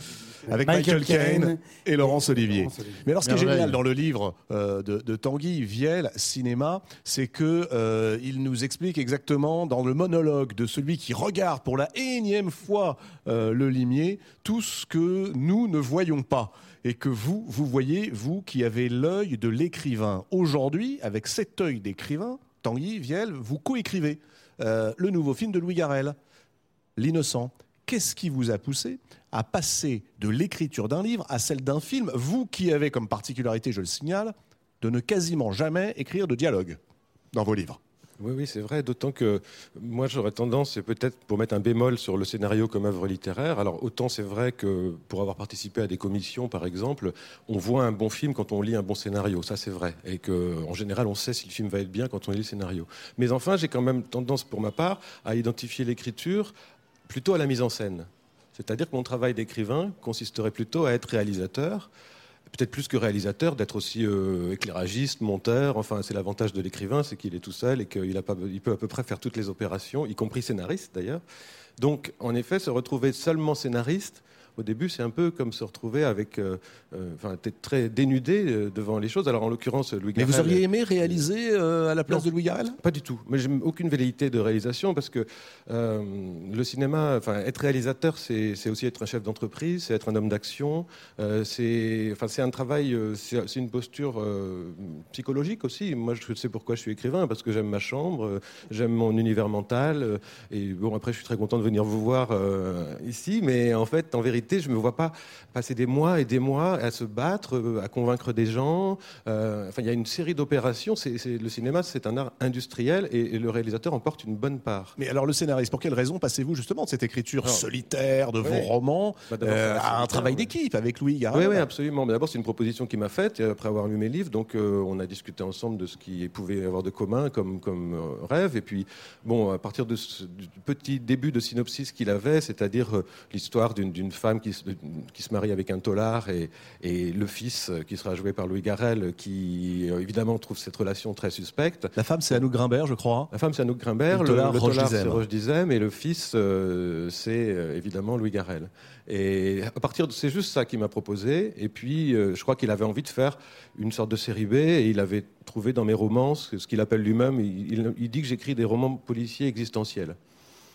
avec 0.51 0.67
Michael, 0.67 1.05
Caine 1.05 1.59
et 1.87 1.97
Laurence 1.97 2.29
Olivier. 2.29 2.69
Mais 3.07 3.13
alors, 3.13 3.25
ce 3.25 3.29
qui 3.29 3.35
est 3.35 3.39
génial 3.39 3.71
dans 3.71 3.83
le 3.83 3.93
livre 3.93 4.35
euh, 4.51 4.83
de, 4.83 5.17
Tanguy 5.17 5.63
Viel, 5.63 6.11
Cinéma, 6.17 6.83
c'est 7.05 7.29
que 7.29 7.69
euh, 7.73 8.19
il 8.23 8.43
nous 8.43 8.65
explique 8.65 8.99
exactement 8.99 9.67
dans 9.67 9.85
le 9.85 9.95
monologue 9.95 10.55
de 10.55 10.67
celui 10.67 10.99
qui 10.99 11.13
regarde 11.13 11.63
pour 11.63 11.77
la 11.77 11.89
énième 11.95 12.51
fois 12.51 12.97
euh, 13.27 13.53
le 13.53 13.69
limier 13.69 14.19
tout 14.45 14.63
ce 14.63 14.87
que 14.87 15.33
nous 15.35 15.69
ne 15.69 15.79
voyons 15.79 16.23
pas 16.23 16.53
et 16.85 16.95
que 16.95 17.09
vous, 17.09 17.45
vous 17.49 17.67
voyez, 17.67 18.11
vous 18.11 18.43
qui 18.43 18.65
avez 18.65 18.89
l'œil 18.89 19.37
de 19.37 19.49
l'écrivain. 19.49 20.25
Aujourd'hui, 20.31 20.99
avec 21.03 21.27
cet 21.27 21.61
œil 21.61 21.81
d'écrivain, 21.81 22.39
Tanguy 22.63 22.99
Viel, 22.99 23.33
vous 23.33 23.59
coécrivez 23.59 24.19
le 24.61 25.11
nouveau 25.11 25.35
film 25.35 25.53
de 25.53 25.59
Louis 25.61 25.75
Garrel, 25.75 26.15
L'innocent. 26.97 27.53
Qu'est-ce 27.87 28.15
qui 28.15 28.29
vous 28.29 28.51
a 28.51 28.59
poussé 28.59 28.99
à 29.33 29.45
passer 29.45 30.03
de 30.19 30.29
l'écriture 30.29 30.89
d'un 30.89 31.03
livre 31.03 31.27
à 31.29 31.39
celle 31.39 31.63
d'un 31.63 31.81
film, 31.81 32.11
vous 32.15 32.47
qui 32.47 32.73
avez 32.73 32.91
comme 32.91 33.09
particularité, 33.09 33.73
je 33.73 33.81
le 33.81 33.87
signale, 33.87 34.35
de 34.83 34.91
ne 34.91 35.01
quasiment 35.01 35.53
jamais 35.53 35.93
écrire 35.97 36.27
de 36.27 36.35
dialogue 36.35 36.79
dans 37.33 37.45
vos 37.45 37.55
livres 37.55 37.81
oui, 38.21 38.33
oui, 38.37 38.47
c'est 38.49 38.61
vrai. 38.61 38.83
D'autant 38.83 39.13
que 39.13 39.41
moi, 39.81 40.09
j'aurais 40.09 40.33
tendance, 40.33 40.73
c'est 40.73 40.83
peut-être 40.83 41.17
pour 41.27 41.39
mettre 41.39 41.55
un 41.55 41.61
bémol 41.61 41.99
sur 41.99 42.17
le 42.17 42.25
scénario 42.25 42.67
comme 42.67 42.85
œuvre 42.85 43.07
littéraire. 43.07 43.61
Alors, 43.61 43.85
autant 43.85 44.09
c'est 44.09 44.23
vrai 44.23 44.51
que 44.51 44.97
pour 45.07 45.21
avoir 45.21 45.37
participé 45.37 45.83
à 45.83 45.87
des 45.87 45.99
commissions, 45.99 46.49
par 46.49 46.67
exemple, 46.67 47.13
on 47.49 47.59
voit 47.59 47.85
un 47.85 47.93
bon 47.93 48.11
film 48.11 48.35
quand 48.35 48.51
on 48.51 48.61
lit 48.61 48.75
un 48.75 48.83
bon 48.83 48.97
scénario. 48.97 49.43
Ça, 49.43 49.57
c'est 49.57 49.71
vrai. 49.71 49.95
Et 50.05 50.19
qu'en 50.19 50.75
général, 50.75 51.07
on 51.07 51.15
sait 51.15 51.33
si 51.33 51.47
le 51.47 51.53
film 51.53 51.69
va 51.69 51.79
être 51.79 51.93
bien 51.93 52.09
quand 52.09 52.29
on 52.29 52.33
lit 52.33 52.39
le 52.39 52.43
scénario. 52.43 52.89
Mais 53.19 53.31
enfin, 53.31 53.57
j'ai 53.57 53.69
quand 53.69 53.83
même 53.83 54.03
tendance, 54.03 54.43
pour 54.43 54.61
ma 54.61 54.73
part, 54.73 55.01
à 55.25 55.37
identifier 55.37 55.85
l'écriture 55.85 56.55
plutôt 57.07 57.35
à 57.35 57.39
la 57.39 57.47
mise 57.47 57.63
en 57.63 57.69
scène. 57.69 58.05
C'est-à-dire 58.59 58.91
que 58.91 58.97
mon 58.97 59.05
travail 59.05 59.35
d'écrivain 59.35 59.93
consisterait 60.03 60.51
plutôt 60.51 60.85
à 60.85 60.93
être 60.93 61.07
réalisateur, 61.07 61.91
peut-être 62.51 62.73
plus 62.73 62.89
que 62.89 62.97
réalisateur, 62.97 63.55
d'être 63.55 63.77
aussi 63.77 64.05
euh, 64.05 64.53
éclairagiste, 64.53 65.21
monteur. 65.21 65.77
Enfin, 65.77 66.03
c'est 66.03 66.13
l'avantage 66.13 66.53
de 66.53 66.61
l'écrivain, 66.61 67.05
c'est 67.05 67.17
qu'il 67.17 67.37
est 67.37 67.41
tout 67.41 67.53
seul 67.53 67.81
et 67.81 67.87
qu'il 67.87 68.21
peut 68.61 68.73
à 68.73 68.77
peu 68.77 68.89
près 68.89 69.05
faire 69.05 69.21
toutes 69.21 69.37
les 69.37 69.49
opérations, 69.49 70.07
y 70.07 70.17
compris 70.17 70.43
scénariste 70.43 70.93
d'ailleurs. 70.93 71.21
Donc, 71.79 72.13
en 72.19 72.35
effet, 72.35 72.59
se 72.59 72.71
retrouver 72.71 73.13
seulement 73.13 73.55
scénariste, 73.55 74.25
au 74.59 74.63
début, 74.65 74.89
c'est 74.89 75.03
un 75.03 75.11
peu 75.11 75.31
comme 75.31 75.53
se 75.53 75.63
retrouver 75.63 76.03
avec, 76.03 76.39
euh, 76.39 76.57
euh, 76.93 77.15
enfin, 77.15 77.37
très 77.63 77.89
dénudé 77.89 78.45
euh, 78.45 78.71
devant 78.71 78.99
les 78.99 79.09
choses. 79.09 79.29
Alors, 79.29 79.45
en 79.45 79.49
l'occurrence, 79.49 79.93
Louis 79.93 80.13
Garrel. 80.13 80.27
Mais 80.29 80.37
vous 80.37 80.41
auriez 80.41 80.63
aimé 80.63 80.83
réaliser 80.83 81.55
à 81.55 81.95
la 81.95 82.05
place 82.05 82.25
de 82.25 82.31
Louis 82.31 82.43
Garrel? 82.43 82.73
Pas 82.83 82.91
du 82.91 83.01
tout. 83.01 83.21
Mais 83.29 83.39
j'ai 83.39 83.49
aucune 83.63 83.89
velléité 83.89 84.31
de 84.31 84.41
réalisation 84.41 84.95
parce 84.95 85.09
que 85.09 85.27
le 85.69 86.65
cinéma, 86.65 87.17
enfin, 87.17 87.37
être 87.41 87.59
réalisateur, 87.59 88.19
c'est 88.19 88.69
aussi 88.69 88.87
être 88.87 89.03
un 89.03 89.07
chef 89.07 89.23
d'entreprise, 89.23 89.85
c'est 89.85 89.95
être 89.95 90.09
un 90.09 90.17
homme 90.17 90.29
d'action. 90.29 90.87
c'est, 91.45 92.11
enfin, 92.13 92.27
c'est 92.27 92.43
un 92.43 92.51
travail, 92.51 92.97
c'est 93.15 93.57
une 93.57 93.71
posture 93.71 94.25
psychologique 95.13 95.65
aussi. 95.65 95.95
Moi, 95.95 96.15
je 96.15 96.35
sais 96.35 96.49
pourquoi 96.49 96.75
je 96.75 96.81
suis 96.81 96.93
écrivain 96.93 97.29
parce 97.29 97.43
que 97.43 97.53
j'aime 97.53 97.69
ma 97.69 97.79
chambre, 97.79 98.41
j'aime 98.71 98.93
mon 98.93 99.17
univers 99.17 99.49
mental. 99.49 100.19
et 100.51 100.73
bon, 100.73 100.97
après, 100.97 101.13
je 101.13 101.19
suis 101.19 101.27
très 101.27 101.37
content 101.37 101.59
de 101.59 101.63
venir 101.63 101.85
vous 101.85 102.03
voir 102.03 102.31
ici, 103.07 103.41
mais 103.43 103.75
en 103.75 103.87
fait, 103.87 104.15
en 104.15 104.21
vérité 104.21 104.48
je 104.51 104.69
ne 104.69 104.75
me 104.75 104.79
vois 104.79 104.97
pas 104.97 105.13
passer 105.53 105.75
des 105.75 105.87
mois 105.87 106.21
et 106.21 106.25
des 106.25 106.39
mois 106.39 106.75
à 106.75 106.91
se 106.91 107.05
battre, 107.05 107.57
euh, 107.57 107.83
à 107.83 107.89
convaincre 107.89 108.33
des 108.33 108.47
gens. 108.47 108.99
Euh, 109.27 109.69
enfin, 109.69 109.83
il 109.83 109.87
y 109.87 109.91
a 109.91 109.93
une 109.93 110.07
série 110.07 110.35
d'opérations. 110.35 110.95
Le 111.05 111.49
cinéma, 111.49 111.83
c'est 111.83 112.07
un 112.07 112.17
art 112.17 112.33
industriel 112.41 113.09
et, 113.13 113.39
le 113.39 113.51
réalisateur 113.51 113.95
en 113.95 114.01
porte 114.01 114.25
une 114.25 114.37
bonne 114.37 114.59
part. 114.59 114.95
Mais 114.99 115.09
alors, 115.09 115.27
le 115.27 115.33
scénariste, 115.33 115.71
pour 115.71 115.81
quelle 115.81 115.95
raison 115.95 116.19
passez-vous 116.19 116.55
justement 116.55 116.85
de 116.85 116.89
cette 116.89 117.03
écriture 117.03 117.49
solitaire 117.49 118.33
de 118.33 118.41
vos 118.41 118.61
romans 118.61 119.15
bah, 119.31 119.37
euh, 119.43 119.77
à 119.81 120.03
un 120.03 120.07
travail 120.07 120.35
d'équipe 120.35 120.75
avec 120.75 121.01
Louis 121.01 121.19
Garrel 121.19 121.49
Oui, 121.49 121.55
oui, 121.55 121.61
absolument. 121.61 122.07
Mais 122.07 122.13
d'abord, 122.13 122.29
c'est 122.29 122.39
une 122.39 122.45
proposition 122.45 122.87
qui 122.87 122.97
m'a 122.97 123.09
faite 123.09 123.41
après 123.41 123.69
avoir 123.69 123.87
lu 123.87 123.97
mes 123.97 124.09
livres. 124.09 124.31
Donc, 124.31 124.55
on 124.55 124.99
a 124.99 125.07
discuté 125.07 125.43
ensemble 125.43 125.77
de 125.77 125.87
ce 125.87 125.97
qui 125.97 126.29
pouvait 126.29 126.65
avoir 126.65 126.83
de 126.83 126.91
commun 126.91 127.31
comme, 127.31 127.61
comme 127.61 127.97
rêve. 128.29 128.57
Et 128.57 128.63
puis, 128.63 128.87
bon, 129.25 129.51
à 129.51 129.59
partir 129.59 129.87
de 129.87 129.97
ce, 129.97 130.25
du 130.25 130.49
petit 130.65 131.01
début 131.01 131.33
de 131.33 131.41
synopsis 131.41 131.93
qu'il 131.93 132.11
avait, 132.11 132.41
c'est-à-dire 132.41 133.03
l'histoire 133.33 133.75
d'une 133.75 134.13
femme 134.13 134.38
qui 134.39 134.53
se, 134.53 134.65
qui 135.13 135.23
se 135.23 135.33
marie 135.33 135.53
avec 135.53 135.71
un 135.71 135.79
tolard 135.79 136.29
et, 136.29 136.51
et, 136.83 137.13
le 137.13 137.27
fils 137.27 137.71
qui 137.87 137.97
sera 137.97 138.15
joué 138.15 138.33
par 138.33 138.47
Louis 138.47 138.63
Garrel 138.63 139.15
qui 139.17 139.89
euh, 139.91 140.01
évidemment 140.01 140.39
trouve 140.39 140.59
cette 140.59 140.77
relation 140.77 141.15
très 141.15 141.31
suspecte. 141.31 141.89
La 141.97 142.05
femme 142.05 142.21
c'est 142.21 142.35
Anouk 142.35 142.53
Grimbert 142.53 142.87
je 142.87 142.95
crois. 142.95 143.29
La 143.33 143.39
femme 143.39 143.53
c'est 143.53 143.63
Anouk 143.63 143.79
Grimbert, 143.79 144.23
le, 144.23 144.29
tolard, 144.29 144.55
c'est 144.89 145.03
Roche 145.03 145.29
Dizem 145.29 145.73
et 145.73 145.79
le 145.79 145.91
fils 145.91 146.33
euh, 146.35 147.11
c'est 147.11 147.51
euh, 147.51 147.77
évidemment 147.77 148.17
Louis 148.17 148.31
Garrel. 148.31 148.71
Et 149.07 149.63
à 149.65 149.81
partir 149.81 150.07
de 150.07 150.13
c'est 150.13 150.31
juste 150.31 150.53
ça 150.53 150.65
qu'il 150.65 150.79
m'a 150.79 150.89
proposé 150.89 151.55
et 151.57 151.69
puis 151.69 152.13
je 152.13 152.41
crois 152.43 152.57
qu'il 152.57 152.71
avait 152.71 152.85
envie 152.85 153.03
de 153.03 153.09
faire 153.09 153.39
une 153.79 153.91
sorte 153.91 154.11
de 154.11 154.17
série 154.17 154.45
B 154.45 154.55
et 154.55 154.91
il 154.91 155.01
avait 155.01 155.25
trouvé 155.47 155.73
dans 155.73 155.85
mes 155.85 155.95
romans 155.95 156.35
ce 156.35 156.67
qu'il 156.67 156.81
appelle 156.81 157.03
lui-même, 157.03 157.41
il, 157.41 157.95
il 157.97 158.11
dit 158.11 158.21
que 158.21 158.27
j'écris 158.29 158.55
des 158.55 158.67
romans 158.67 158.97
policiers 158.97 159.47
existentiels. 159.47 160.15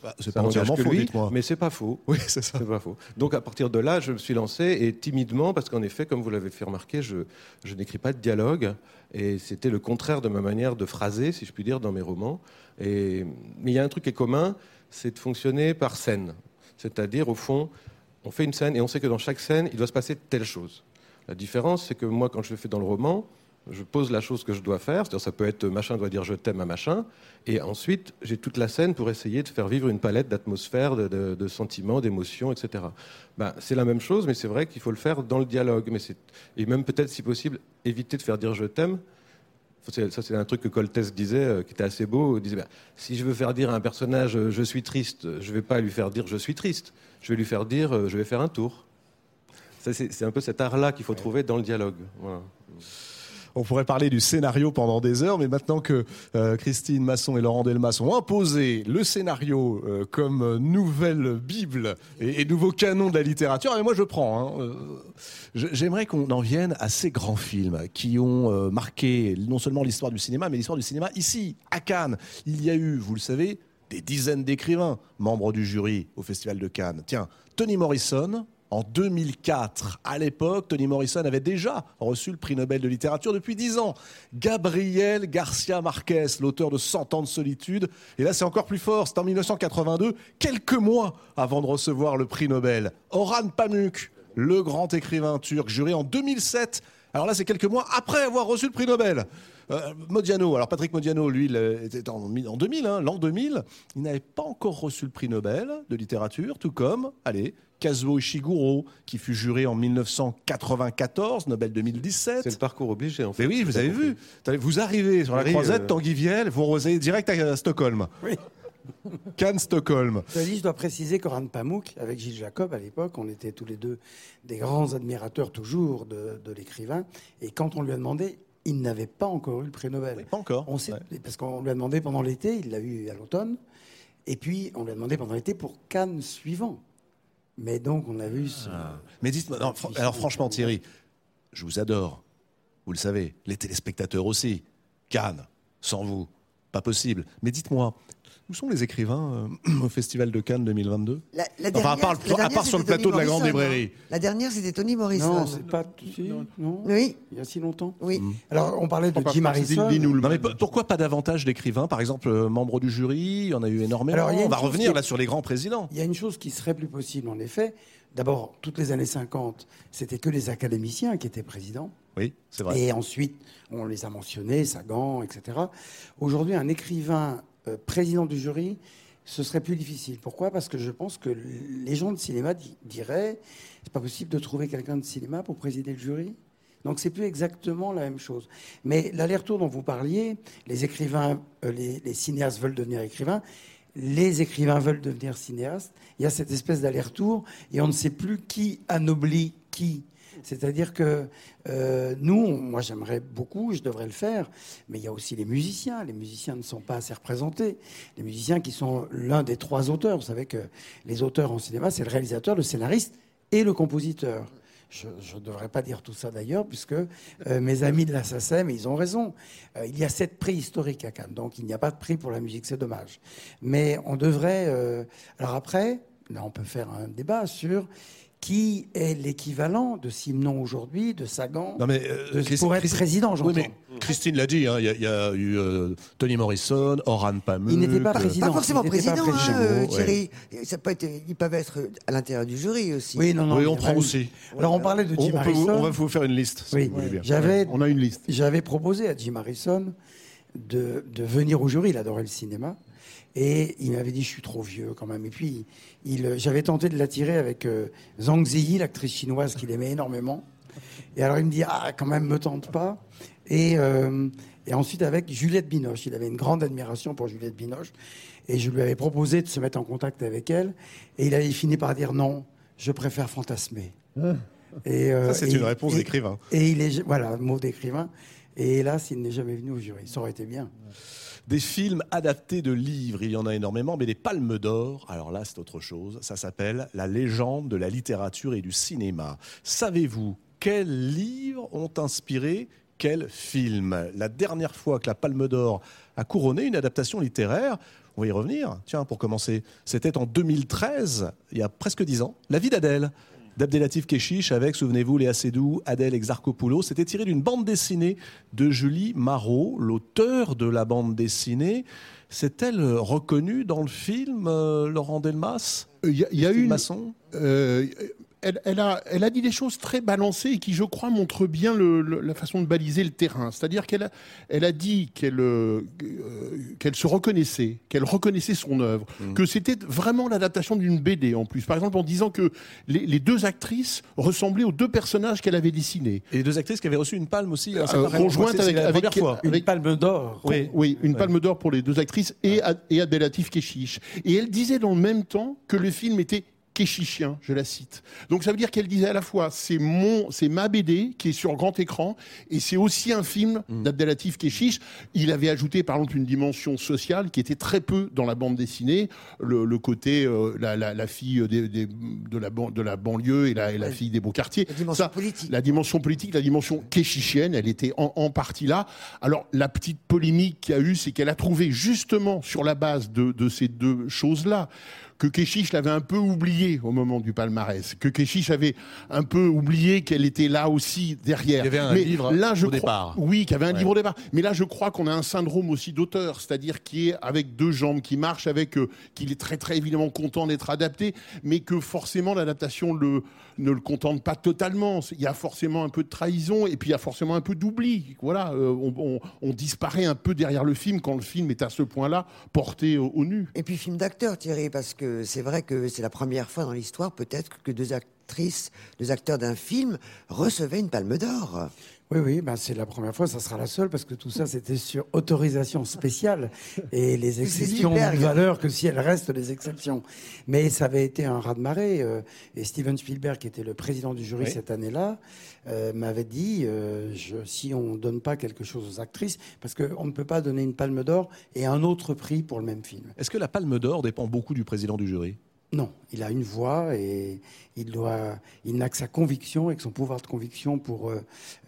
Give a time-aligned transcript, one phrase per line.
[0.03, 1.97] Bah, c'est pas entièrement faux, lui, mais c'est pas faux.
[2.07, 2.59] Oui, c'est ça.
[2.59, 2.97] pas faux.
[3.15, 6.21] Donc à partir de là, je me suis lancé et timidement, parce qu'en effet, comme
[6.21, 7.17] vous l'avez fait remarquer, je,
[7.63, 8.75] je n'écris pas de dialogue
[9.13, 12.01] et c'était le contraire de ma manière de phraser, si je puis dire, dans mes
[12.01, 12.41] romans.
[12.81, 13.25] Et,
[13.59, 14.57] mais il y a un truc qui est commun,
[14.89, 16.33] c'est de fonctionner par scène.
[16.77, 17.69] C'est-à-dire, au fond,
[18.25, 20.17] on fait une scène et on sait que dans chaque scène, il doit se passer
[20.17, 20.83] telle chose.
[21.29, 23.25] La différence, c'est que moi, quand je le fais dans le roman,
[23.69, 26.23] je pose la chose que je dois faire, c'est-à-dire ça peut être machin doit dire
[26.23, 27.05] je t'aime à machin,
[27.47, 31.47] et ensuite j'ai toute la scène pour essayer de faire vivre une palette d'atmosphères, de,
[31.47, 32.85] sentiments, d'émotions, etc.
[33.37, 35.89] Ben, c'est la même chose, mais c'est vrai qu'il faut le faire dans le dialogue,
[35.91, 35.99] mais
[36.57, 38.99] et même peut-être si possible éviter de faire dire je t'aime.
[39.89, 42.37] Ça, c'est un truc que Coltès disait, euh, qui était assez beau.
[42.37, 45.41] Il disait ben, si je veux faire dire à un personnage euh, je suis triste,
[45.41, 46.93] je ne vais pas lui faire dire je suis triste.
[47.19, 48.85] Je vais lui faire dire euh, je vais faire un tour.
[49.81, 51.95] C'est un peu cet art-là qu'il faut trouver dans le dialogue.
[52.21, 52.41] Voilà.
[53.55, 57.41] On pourrait parler du scénario pendant des heures, mais maintenant que euh, Christine Masson et
[57.41, 63.23] Laurent Delmas ont imposé le scénario euh, comme nouvelle Bible et, nouveau canon de la
[63.23, 64.39] littérature, et moi je prends.
[64.39, 64.73] Hein, euh,
[65.53, 70.17] j'aimerais qu'on en vienne à ces grands films qui ont marqué non seulement l'histoire du
[70.17, 72.17] cinéma, mais l'histoire du cinéma ici, à Cannes.
[72.45, 76.57] Il y a eu, vous le savez, des dizaines d'écrivains, membres du jury au Festival
[76.57, 77.03] de Cannes.
[77.05, 79.99] Tiens, Tony Morrison, en 2004.
[80.03, 83.93] À l'époque, Tony Morrison avait déjà reçu le prix Nobel de littérature depuis dix ans.
[84.33, 87.87] Gabriel Garcia Marquez, l'auteur de Cent ans de solitude.
[88.17, 89.07] Et là, c'est encore plus fort.
[89.07, 92.91] C'est en 1982, quelques mois avant de recevoir le prix Nobel.
[93.11, 96.81] Orhan Pamuk, le grand écrivain turc, juré en 2007
[97.13, 99.25] Alors là, c'est quelques mois après avoir reçu le prix Nobel.
[99.71, 103.63] Euh, Modiano, alors Patrick Modiano, lui, il était en, 2000, hein, l'an 2000.
[103.95, 108.85] Il n'avait pas encore reçu le prix Nobel de littérature, tout comme, allez, Kazuo Ishiguro,
[109.05, 112.43] qui fut juré en 1994, Nobel 2017.
[112.43, 113.45] C'est le parcours obligé, en fait.
[113.45, 114.15] Mais oui, vous avez vu.
[114.57, 115.87] Vous arrivez sur la croisette, euh...
[115.87, 118.07] Tanguy Viel, vous allez direct à Stockholm.
[118.23, 118.37] Oui.
[119.37, 120.23] Cannes, Stockholm.
[120.33, 123.99] Je dois préciser qu'Oran Pamuk, avec Gilles Jacob à l'époque, on était tous les deux
[124.45, 127.03] des grands admirateurs toujours de, de l'écrivain.
[127.41, 130.25] Et quand on lui a demandé, il n'avait pas encore eu le prix Nobel.
[130.31, 130.63] pas encore.
[130.69, 133.57] On sait, Parce qu'on lui a demandé pendant l'été, il l'a eu à l'automne.
[134.25, 136.79] Et puis, on lui a demandé pendant l'été pour Cannes suivant.
[137.57, 138.69] Mais donc, on a vu ce...
[138.69, 138.99] Ah.
[139.21, 139.59] Mais dites-moi,
[139.95, 140.81] alors franchement, Thierry,
[141.51, 142.23] je vous adore.
[142.85, 144.63] Vous le savez, les téléspectateurs aussi.
[145.09, 145.45] Cannes,
[145.79, 146.27] sans vous,
[146.73, 147.25] pas possible.
[147.41, 147.95] Mais dites-moi,
[148.49, 152.15] où sont les écrivains euh, au Festival de Cannes 2022 la, la dernière, Enfin, à
[152.15, 153.91] part, à part sur le plateau de la Grande Librairie.
[153.93, 154.05] Hein.
[154.09, 155.33] La dernière, c'était Tony Morrison.
[155.33, 155.85] Non, c'est pas.
[156.13, 156.23] Si,
[156.57, 156.81] non.
[156.83, 157.15] Oui.
[157.31, 157.93] Il y a si longtemps.
[158.01, 158.19] Oui.
[158.19, 158.33] Mm.
[158.51, 159.89] Alors, on parlait de Jim Harrison.
[159.89, 161.87] Non, mais pourquoi pas davantage d'écrivains?
[161.87, 164.27] Par exemple, euh, membres du jury, il y en a eu énormément.
[164.27, 165.87] Alors, on va revenir là sur les grands présidents.
[165.91, 167.75] Il y a une chose qui serait plus possible, en effet.
[168.15, 171.91] D'abord, toutes les années 50, c'était que les académiciens qui étaient présidents.
[172.17, 172.79] Oui, c'est vrai.
[172.79, 173.35] Et ensuite,
[173.71, 175.57] on les a mentionnés, Sagan, etc.
[176.19, 178.77] Aujourd'hui, un écrivain euh, président du jury,
[179.25, 180.17] ce serait plus difficile.
[180.19, 180.51] Pourquoi?
[180.51, 183.39] Parce que je pense que les gens de cinéma diraient
[183.83, 186.35] c'est pas possible de trouver quelqu'un de cinéma pour présider le jury.
[186.83, 188.49] Donc c'est plus exactement la même chose.
[188.83, 193.41] Mais l'aller-retour dont vous parliez, les écrivains, euh, les, les, cinéastes veulent devenir écrivains,
[193.95, 195.93] les écrivains veulent devenir cinéastes.
[196.19, 200.03] Il y a cette espèce d'aller-retour et on ne sait plus qui anoblit qui.
[200.41, 201.27] C'est-à-dire que
[201.69, 204.49] euh, nous, moi j'aimerais beaucoup, je devrais le faire,
[204.89, 206.03] mais il y a aussi les musiciens.
[206.03, 207.77] Les musiciens ne sont pas assez représentés.
[208.17, 210.17] Les musiciens qui sont l'un des trois auteurs.
[210.17, 210.63] Vous savez que
[211.05, 213.15] les auteurs en cinéma, c'est le réalisateur, le scénariste
[213.51, 214.45] et le compositeur.
[214.89, 217.07] Je ne devrais pas dire tout ça d'ailleurs, puisque euh,
[217.59, 219.33] mes amis de la SACEM, ils ont raison.
[219.75, 221.97] Euh, il y a sept prix historiques à Cannes, donc il n'y a pas de
[221.97, 223.19] prix pour la musique, c'est dommage.
[223.61, 225.07] Mais on devrait...
[225.39, 227.87] Alors après, là on peut faire un débat sur
[228.43, 233.37] qui est l'équivalent de Simon aujourd'hui, de Sagan, non mais, euh, de, pour être président,
[233.37, 233.51] j'entends.
[233.51, 236.97] Oui, mais Christine l'a dit, hein, il hein, y, y, a eu euh, Tony Morrison,
[237.05, 237.71] Oran Pamuk...
[237.71, 238.47] Il n'était pas président.
[238.47, 240.29] Pas forcément président, pas président hein, Thierry.
[240.51, 240.65] Ouais.
[240.65, 243.17] Ça peut être, ils peuvent être à l'intérieur du jury aussi.
[243.17, 243.59] Oui, non, non.
[243.59, 244.27] Oui, on prend aussi.
[244.59, 245.75] Alors on parlait de Jim on, Harrison.
[245.75, 246.65] On va vous faire une liste.
[246.67, 248.23] Si oui, j'avais, on a une liste.
[248.27, 249.93] J'avais proposé à Jim Harrison
[250.53, 252.75] de, de venir au jury, il adorait le cinéma.
[253.35, 255.25] Et il m'avait dit, je suis trop vieux quand même.
[255.25, 255.65] Et puis,
[256.05, 257.87] il, j'avais tenté de l'attirer avec euh,
[258.21, 260.43] Zhang Ziyi, l'actrice chinoise qu'il aimait énormément.
[261.17, 263.03] Et alors, il me dit, ah, quand même, me tente pas.
[263.47, 264.29] Et, euh,
[264.67, 266.05] et ensuite, avec Juliette Binoche.
[266.05, 267.91] Il avait une grande admiration pour Juliette Binoche.
[268.47, 270.73] Et je lui avais proposé de se mettre en contact avec elle.
[271.17, 272.45] Et il avait fini par dire, non,
[272.77, 273.93] je préfère fantasmer.
[274.85, 276.37] Et, euh, Ça, c'est une réponse d'écrivain.
[276.51, 278.09] Et il est, voilà, mot d'écrivain.
[278.55, 280.07] Et hélas, il n'est jamais venu au jury.
[280.07, 280.69] Ça aurait été bien.
[281.47, 285.29] Des films adaptés de livres, il y en a énormément, mais les palmes d'or, alors
[285.29, 289.37] là c'est autre chose, ça s'appelle La légende de la littérature et du cinéma.
[289.61, 294.09] Savez-vous quels livres ont inspiré quel film?
[294.15, 295.81] La dernière fois que la palme d'or
[296.15, 297.77] a couronné une adaptation littéraire,
[298.15, 302.21] on va y revenir, tiens, pour commencer, c'était en 2013, il y a presque dix
[302.21, 303.11] ans, La vie d'Adèle
[303.57, 306.81] d'Abdelatif Keshish avec, souvenez-vous, Léa Seydoux, Adèle Exarchopoulos.
[306.81, 308.17] C'était tiré d'une bande dessinée
[308.53, 311.85] de Julie Marot, l'auteur de la bande dessinée.
[312.29, 315.87] C'est-elle reconnue dans le film, euh, Laurent Delmas?
[316.03, 316.69] Il y a, y a eu une...
[316.69, 317.85] Masson euh,
[318.43, 321.47] elle, elle, a, elle, a, dit des choses très balancées et qui, je crois, montrent
[321.47, 323.51] bien le, le, la façon de baliser le terrain.
[323.51, 324.09] C'est-à-dire qu'elle a,
[324.49, 325.81] elle a dit qu'elle euh,
[326.79, 329.33] qu'elle se reconnaissait, qu'elle reconnaissait son œuvre, mmh.
[329.33, 331.65] que c'était vraiment l'adaptation d'une BD en plus.
[331.65, 332.51] Par exemple, en disant que
[332.87, 336.21] les, les, deux actrices ressemblaient aux deux personnages qu'elle avait dessinés.
[336.31, 337.77] Et les deux actrices qui avaient reçu une palme aussi.
[337.77, 339.39] Hein, euh, conjointe avec, la avec, fois.
[339.43, 340.41] Une palme d'or.
[340.43, 341.17] Oui, oui, une ouais.
[341.17, 343.99] palme d'or pour les deux actrices et, et Abdelatif Keshish.
[344.25, 348.03] Et elle disait dans le même temps que le film était kéchichien, je la cite.
[348.29, 351.29] Donc ça veut dire qu'elle disait à la fois c'est mon, c'est ma BD qui
[351.29, 352.15] est sur grand écran
[352.49, 353.83] et c'est aussi un film mmh.
[353.83, 354.37] d'Abdelatif.
[355.13, 358.55] Il avait ajouté par exemple une dimension sociale qui était très peu dans la bande
[358.55, 359.09] dessinée,
[359.39, 363.47] le, le côté euh, la, la, la, fille des, des, de, la, de la banlieue
[363.47, 364.65] et la, et la fille des beaux quartiers.
[364.67, 365.51] La dimension ça, politique.
[365.51, 368.87] La dimension politique, la dimension kéchichienne, elle était en, en, partie là.
[369.21, 372.75] Alors la petite polémique qu'il y a eu, c'est qu'elle a trouvé justement sur la
[372.75, 374.69] base de, de ces deux choses-là
[375.17, 378.75] que Keshish l'avait un peu oublié au moment du palmarès, que Keshish avait
[379.09, 381.63] un peu oublié qu'elle était là aussi derrière.
[381.63, 383.15] Il y avait un Mais livre là, je au crois- départ.
[383.17, 383.77] Oui, qu'il y avait un Ouais.
[383.79, 384.15] livre au départ.
[384.33, 387.71] Mais là, je crois qu'on a un syndrome aussi d'auteur, c'est-à-dire qui est avec deux
[387.71, 391.79] jambes, qui marche avec, euh, qu'il est très très évidemment content d'être adapté, mais que
[391.79, 393.23] forcément l'adaptation le,
[393.57, 394.99] ne le contente pas totalement.
[395.11, 397.41] Il y a forcément un peu de trahison et puis il y a forcément un
[397.41, 398.15] peu d'oubli.
[398.21, 401.61] Voilà, euh, on, on- on disparaît un peu derrière le film quand le film est
[401.61, 403.47] à ce point-là porté au, au nu.
[403.55, 406.73] Et puis film d'acteur, Thierry, parce que c'est vrai que c'est la première fois dans
[406.73, 409.97] l'histoire, peut-être, que deux actrices, deux acteurs d'un film
[410.29, 411.69] recevaient une palme d'or.
[412.11, 414.45] Oui, oui, ben c'est la première fois, ça sera la seule, parce que tout ça,
[414.45, 416.51] c'était sur autorisation spéciale.
[416.91, 420.03] Et les exceptions n'ont de valeur que si elles restent des exceptions.
[420.45, 422.01] Mais ça avait été un raz-de-marée.
[422.03, 422.21] euh,
[422.55, 424.51] et Steven Spielberg, qui était le président du jury Oui.
[424.51, 425.17] cette année-là,
[425.67, 429.73] euh, m'avait dit euh, je, si on ne donne pas quelque chose aux actrices, parce
[429.73, 432.83] qu'on ne peut pas donner une palme d'or et un autre prix pour le même
[432.83, 433.05] film.
[433.17, 435.37] Est-ce que la Palme d'Or dépend beaucoup du président du jury?
[435.73, 437.41] Non, il a une voix et
[437.75, 441.19] il doit, il n'a que sa conviction et que son pouvoir de conviction pour euh,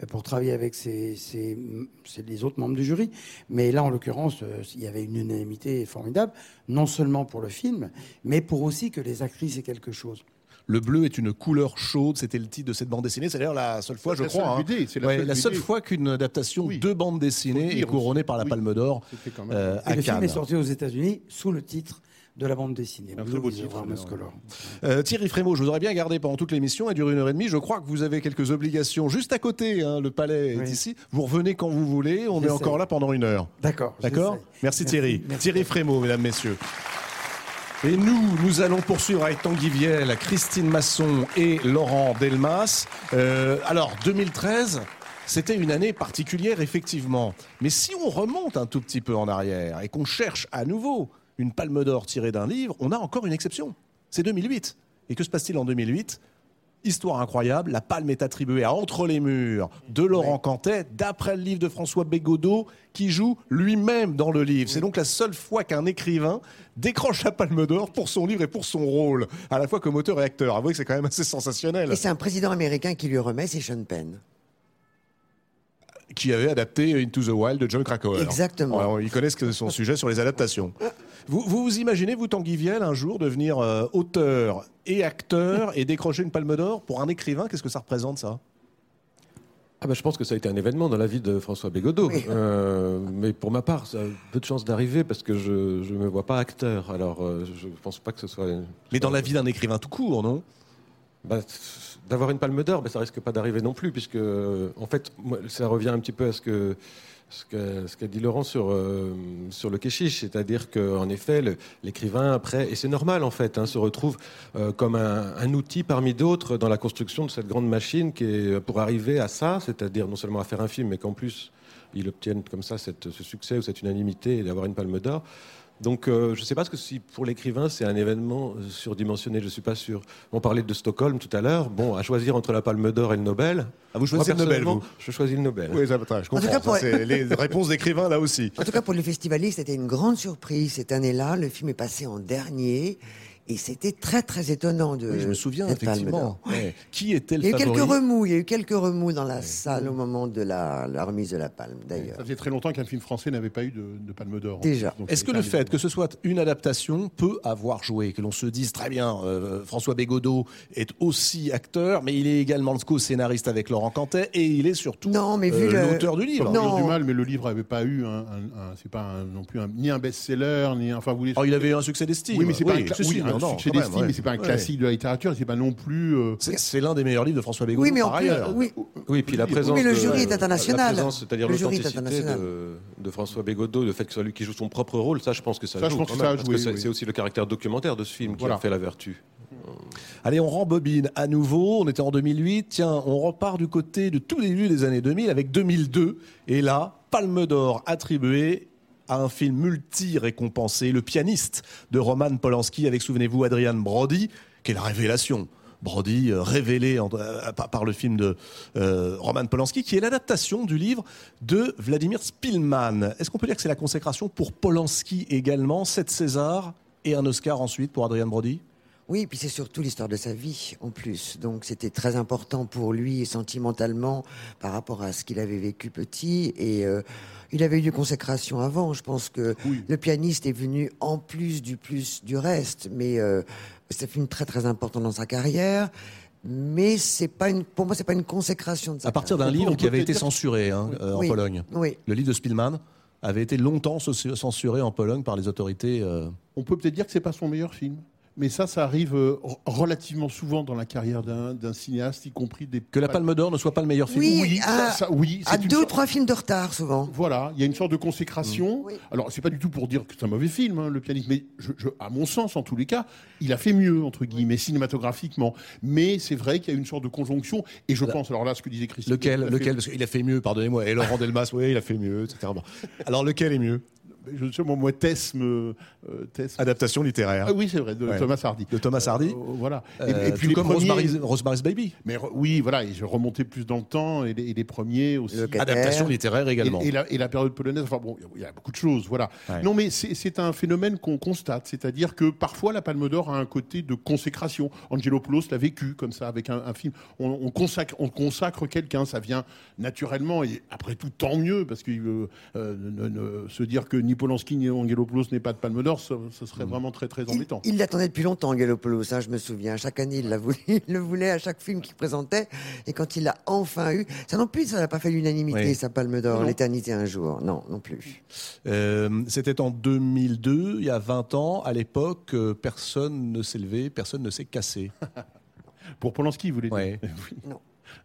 [0.08, 1.58] pour travailler avec ses, ses-
[2.04, 3.10] ses- les autres membres du jury.
[3.50, 6.32] Mais là, en l'occurrence, euh, il y avait une unanimité formidable,
[6.68, 7.90] non seulement pour le film,
[8.24, 10.24] mais pour aussi que les actrices aient quelque chose.
[10.68, 13.28] Le bleu est une couleur chaude, c'était le titre de cette bande dessinée.
[13.28, 14.84] C'est d'ailleurs la seule fois, je la crois, seule hein.
[14.88, 15.62] C'est la Ouais, seule la seule BD.
[15.62, 16.78] fois qu'une adaptation Oui.
[16.78, 18.26] de bande dessinée est couronnée aussi.
[18.26, 18.50] par la Oui.
[18.50, 19.02] Palme d'Or
[19.50, 22.02] euh, Et le film est sorti aux États-Unis sous le titre
[22.36, 23.14] de la bande dessinée.
[23.18, 23.82] Un très beau titre.
[24.84, 27.32] Euh, Thierry Frémaux, je voudrais bien garder pendant toute l'émission, elle dure une heure et
[27.32, 27.48] demie.
[27.48, 29.82] Je crois que vous avez quelques obligations juste à côté.
[29.82, 30.96] hein, le palais est ici.
[31.10, 32.28] Vous revenez quand vous voulez.
[32.28, 33.48] On est encore là pendant une heure.
[33.62, 33.94] D'accord.
[34.00, 34.38] D'accord?
[34.62, 35.22] Merci Thierry.
[35.28, 35.44] Merci.
[35.44, 36.56] Thierry Frémaux, mesdames, messieurs.
[37.84, 42.86] Et nous, nous allons poursuivre avec Tanguy Viel, Christine Masson et Laurent Delmas.
[43.12, 44.80] Euh, alors, 2013,
[45.26, 47.34] c'était une année particulière, effectivement.
[47.60, 51.10] Mais si on remonte un tout petit peu en arrière et qu'on cherche à nouveau
[51.38, 53.74] une palme d'or tirée d'un livre, on a encore une exception.
[54.10, 54.76] C'est 2008.
[55.08, 56.20] Et que se passe-t-il en 2008
[56.84, 61.42] Histoire incroyable, la palme est attribuée à Entre les murs de Laurent Cantet, d'après le
[61.42, 64.70] livre de François Bégodeau, qui joue lui-même dans le livre.
[64.70, 66.40] C'est donc la seule fois qu'un écrivain
[66.76, 69.96] décroche la palme d'or pour son livre et pour son rôle, à la fois comme
[69.96, 70.54] auteur et acteur.
[70.54, 71.90] Avouez que c'est quand même assez sensationnel.
[71.90, 74.20] Et c'est un président américain qui lui remet, c'est Sean Penn.
[76.16, 78.22] Qui avait adapté Into the Wild de John Krakauer.
[78.22, 78.80] Exactement.
[78.80, 80.72] Alors, ils connaissent son sujet sur les adaptations.
[81.28, 85.84] Vous vous, vous imaginez, vous, Tanguy Viel, un jour devenir euh, auteur et acteur et
[85.84, 87.48] décrocher une palme d'or pour un écrivain?
[87.48, 88.40] Qu'est-ce que ça représente, ça?
[89.82, 91.68] Ah bah, je pense que ça a été un événement dans la vie de François
[91.68, 92.08] Bégodeau.
[92.08, 92.24] Oui.
[92.30, 95.98] Euh, mais pour ma part, ça a peu de chances d'arriver parce que je ne
[95.98, 96.90] me vois pas acteur.
[96.90, 98.46] Alors, euh, je ne pense pas que ce soit...
[98.90, 100.42] Mais dans la vie d'un écrivain tout court, non?
[101.24, 101.40] Bah,
[102.08, 105.12] D'avoir une palme d'or, bah, ça risque pas d'arriver non plus, puisque euh, en fait,
[105.48, 106.76] ça revient un petit peu à ce que
[107.28, 109.12] ce qu'a dit Laurent sur euh,
[109.50, 111.42] sur le kéchiche, c'est-à-dire qu'en effet,
[111.82, 114.16] l'écrivain après, et c'est normal en fait, hein, se retrouve
[114.54, 118.60] euh, comme un, outil parmi d'autres dans la construction de cette grande machine qui est
[118.60, 121.50] pour arriver à ça, c'est-à-dire non seulement à faire un film, mais qu'en plus
[121.94, 125.24] il obtienne comme ça cette- ce succès ou cette unanimité d'avoir une palme d'or.
[125.80, 128.62] Donc, euh, je ne sais pas ce que si pour l'écrivain c'est un événement euh,
[128.68, 130.00] surdimensionné, je ne suis pas sûr.
[130.32, 131.68] On parlait de Stockholm tout à l'heure.
[131.68, 133.66] Bon, à choisir entre la Palme d'Or et le Nobel.
[133.92, 135.70] Ah, vous choisissez moi, le Nobel, vous Je choisis le Nobel.
[135.74, 136.46] Oui, ça, je comprends.
[136.48, 138.52] cas, pour- Ça, c'est les réponses d'écrivains, là aussi.
[138.58, 141.36] En tout cas, pour les festivalistes, c'était une grande surprise cette année-là.
[141.36, 142.98] Le film est passé en dernier.
[143.48, 145.08] Et c'était très, très étonnant de.
[145.08, 146.38] Oui, je me souviens, effectivement.
[146.46, 146.74] Ouais.
[146.90, 148.70] Qui était le Il y a eu favori quelques remous, il y a eu quelques
[148.70, 152.16] remous dans la salle au moment de la, la remise de la palme, d'ailleurs.
[152.16, 154.58] Ça faisait très longtemps qu'un film français n'avait pas eu de, de palme d'or.
[154.60, 154.94] Déjà.
[155.06, 158.46] Est-ce que le fait que ce soit une adaptation peut avoir joué, que l'on se
[158.46, 163.70] dise très bien, euh, François Bégodeau est aussi acteur, mais il est également co-scénariste avec
[163.70, 166.52] Laurent Cantet et il est surtout Non, mais vu euh, le- l'auteur du Sans livre.
[166.52, 166.76] Non.
[166.78, 169.44] du mal, mais le livre n'avait pas eu un, un- un- c'est pas un- non
[169.44, 171.32] plus un- ni un best-seller, ni un, enfin vous voulez.
[171.36, 172.38] Oh, il avait eu un succès d'estime.
[172.38, 174.06] oui, mais c'est pas un, oui, un non, succès d'estime, ouais.
[174.06, 174.44] mais c'est pas un Ouais.
[174.44, 176.16] classique de la littérature, c'est pas non plus.
[176.16, 178.52] euh, C'est l'un des meilleurs livres de François Bégodeau Oui, mais en par plus, ailleurs.
[178.56, 178.72] oui,
[179.08, 179.74] Oui, puis la Oui, présence.
[179.76, 180.78] mais le de- jury est international.
[180.88, 182.38] La présence, c'est-à-dire Le jury est l'authenticité international.
[182.40, 185.20] de, de François Bégodeau, le fait que ce soit lui qui joue son propre rôle,
[185.20, 185.98] ça, je pense que ça, Ça, je joue.
[185.98, 186.88] pense quand que ça a parce joué, c'est oui.
[186.88, 189.22] aussi le caractère documentaire de ce film qui a fait la vertu.
[190.24, 191.80] Allez, on rembobine à nouveau.
[191.82, 192.66] On était en 2008.
[192.68, 196.18] Tiens, on repart du côté du tout début des années 2000 avec 2002.
[196.48, 198.68] Et là, Palme d'Or attribuée
[199.08, 204.30] à un film multi-récompensé, Le pianiste de Roman Polanski avec, souvenez-vous, Adrian Brody,
[204.62, 205.48] qui est la révélation.
[205.82, 208.36] Brody, euh, révélé euh, par, le film de
[208.76, 211.04] euh, Roman Polanski, qui est l'adaptation du livre
[211.42, 213.14] de Vladimir Spilman.
[213.18, 217.24] Est-ce qu'on peut dire que c'est la consécration pour Polanski également, 7 Césars et un
[217.26, 218.60] Oscar ensuite pour Adrian Brody?
[219.08, 221.38] Oui, puis c'est surtout l'histoire de sa vie en plus.
[221.38, 224.24] Donc c'était très important pour lui sentimentalement
[224.58, 226.52] par rapport à ce qu'il avait vécu petit.
[226.56, 226.84] Et
[227.52, 228.92] il avait eu une consécration avant.
[228.92, 229.54] Je pense que
[229.88, 232.88] le pianiste est venu en plus du plus du reste.
[232.92, 233.42] Mais euh,
[233.90, 235.90] c'est une très très important dans sa carrière
[236.48, 239.74] mais c'est pas une, pour moi, c'est pas une consécration de À partir d'un livre
[239.74, 241.64] qui avait été censuré hein, euh, en Pologne.
[241.72, 241.98] Oui.
[242.06, 242.78] Le livre de Spielmann
[243.20, 246.04] avait été longtemps censuré en Pologne par les autorités.
[246.54, 247.96] On peut peut-être dire que c'est pas son meilleur film
[248.36, 252.80] mais ça, ça arrive euh, relativement souvent dans la carrière d'un cinéaste, y compris des...
[252.80, 255.42] Que la Palme d'Or ne soit pas le meilleur film Oui, oui, à, ça, oui
[255.46, 257.08] à deux ou trois films de retard, souvent.
[257.12, 258.86] Voilà, il y a une sorte de consécration.
[258.86, 261.00] Alors, Alors, c'est pas du tout pour dire que c'est un mauvais film, hein, le
[261.00, 263.06] pianiste, mais je, à mon sens, en tous les cas,
[263.40, 265.54] il a fait mieux, entre guillemets, cinématographiquement.
[265.82, 268.54] Mais c'est vrai qu'il y a une sorte de conjonction, et je pense, alors là,
[268.54, 269.12] ce que disait Christophe...
[269.12, 269.76] Lequel, lequel?
[269.76, 272.52] Parce qu'il a fait mieux, pardonnez-moi, et Laurent Delmas, oui, il a fait mieux, etc.
[273.06, 273.80] Alors, lequel est mieux?
[274.34, 276.26] Je sais, moi, Tesme, euh,
[276.58, 277.46] Adaptation littéraire.
[277.48, 278.66] Ah oui, c'est vrai, de Thomas Hardy.
[278.70, 279.28] De Thomas Hardy.
[279.28, 279.82] Euh, voilà.
[280.00, 281.94] Et, euh, puis comme Rosemary's, Baby.
[282.04, 285.40] Mais oui, voilà, et je remontais plus dans le temps, et les, premiers aussi.
[285.40, 286.80] Adaptation littéraire également.
[286.80, 289.30] Et, la, période polonaise, enfin bon, il y a beaucoup de choses, voilà.
[289.62, 293.46] Non, mais c'est un phénomène qu'on constate, c'est-à-dire que parfois la Palme d'Or a un
[293.46, 294.70] côté de consécration.
[294.90, 296.92] Angelopoulos l'a vécu comme ça avec un, film.
[297.18, 299.44] On, consacre, on consacre quelqu'un, ça vient
[299.78, 301.92] naturellement, et après tout, tant mieux, parce que
[302.54, 306.14] se dire que ni Polanski ni Angelopoulos n'est pas de Palme d'Or, ce,
[306.46, 306.68] serait mm.
[306.68, 307.60] vraiment très très embêtant.
[307.64, 309.76] Il l'attendait depuis longtemps, Angelopoulos, hein, je me souviens.
[309.76, 310.56] Chaque année, il, voulu,
[310.88, 312.48] le voulait à chaque film qu'il présentait.
[312.86, 315.88] Et quand il l'a enfin eu, ça non plus, ça n'a pas fait l'unanimité, sa
[315.88, 317.40] Palme d'Or, l'éternité un jour.
[317.42, 318.22] Non, non plus.
[318.66, 321.62] Euh, c'était en 2002, il y a 20 ans.
[321.62, 324.90] À l'époque, euh, personne ne s'est levé, personne ne s'est cassé.
[326.00, 326.98] Pour Polanski, vous voulez dire
[327.46, 327.60] Non.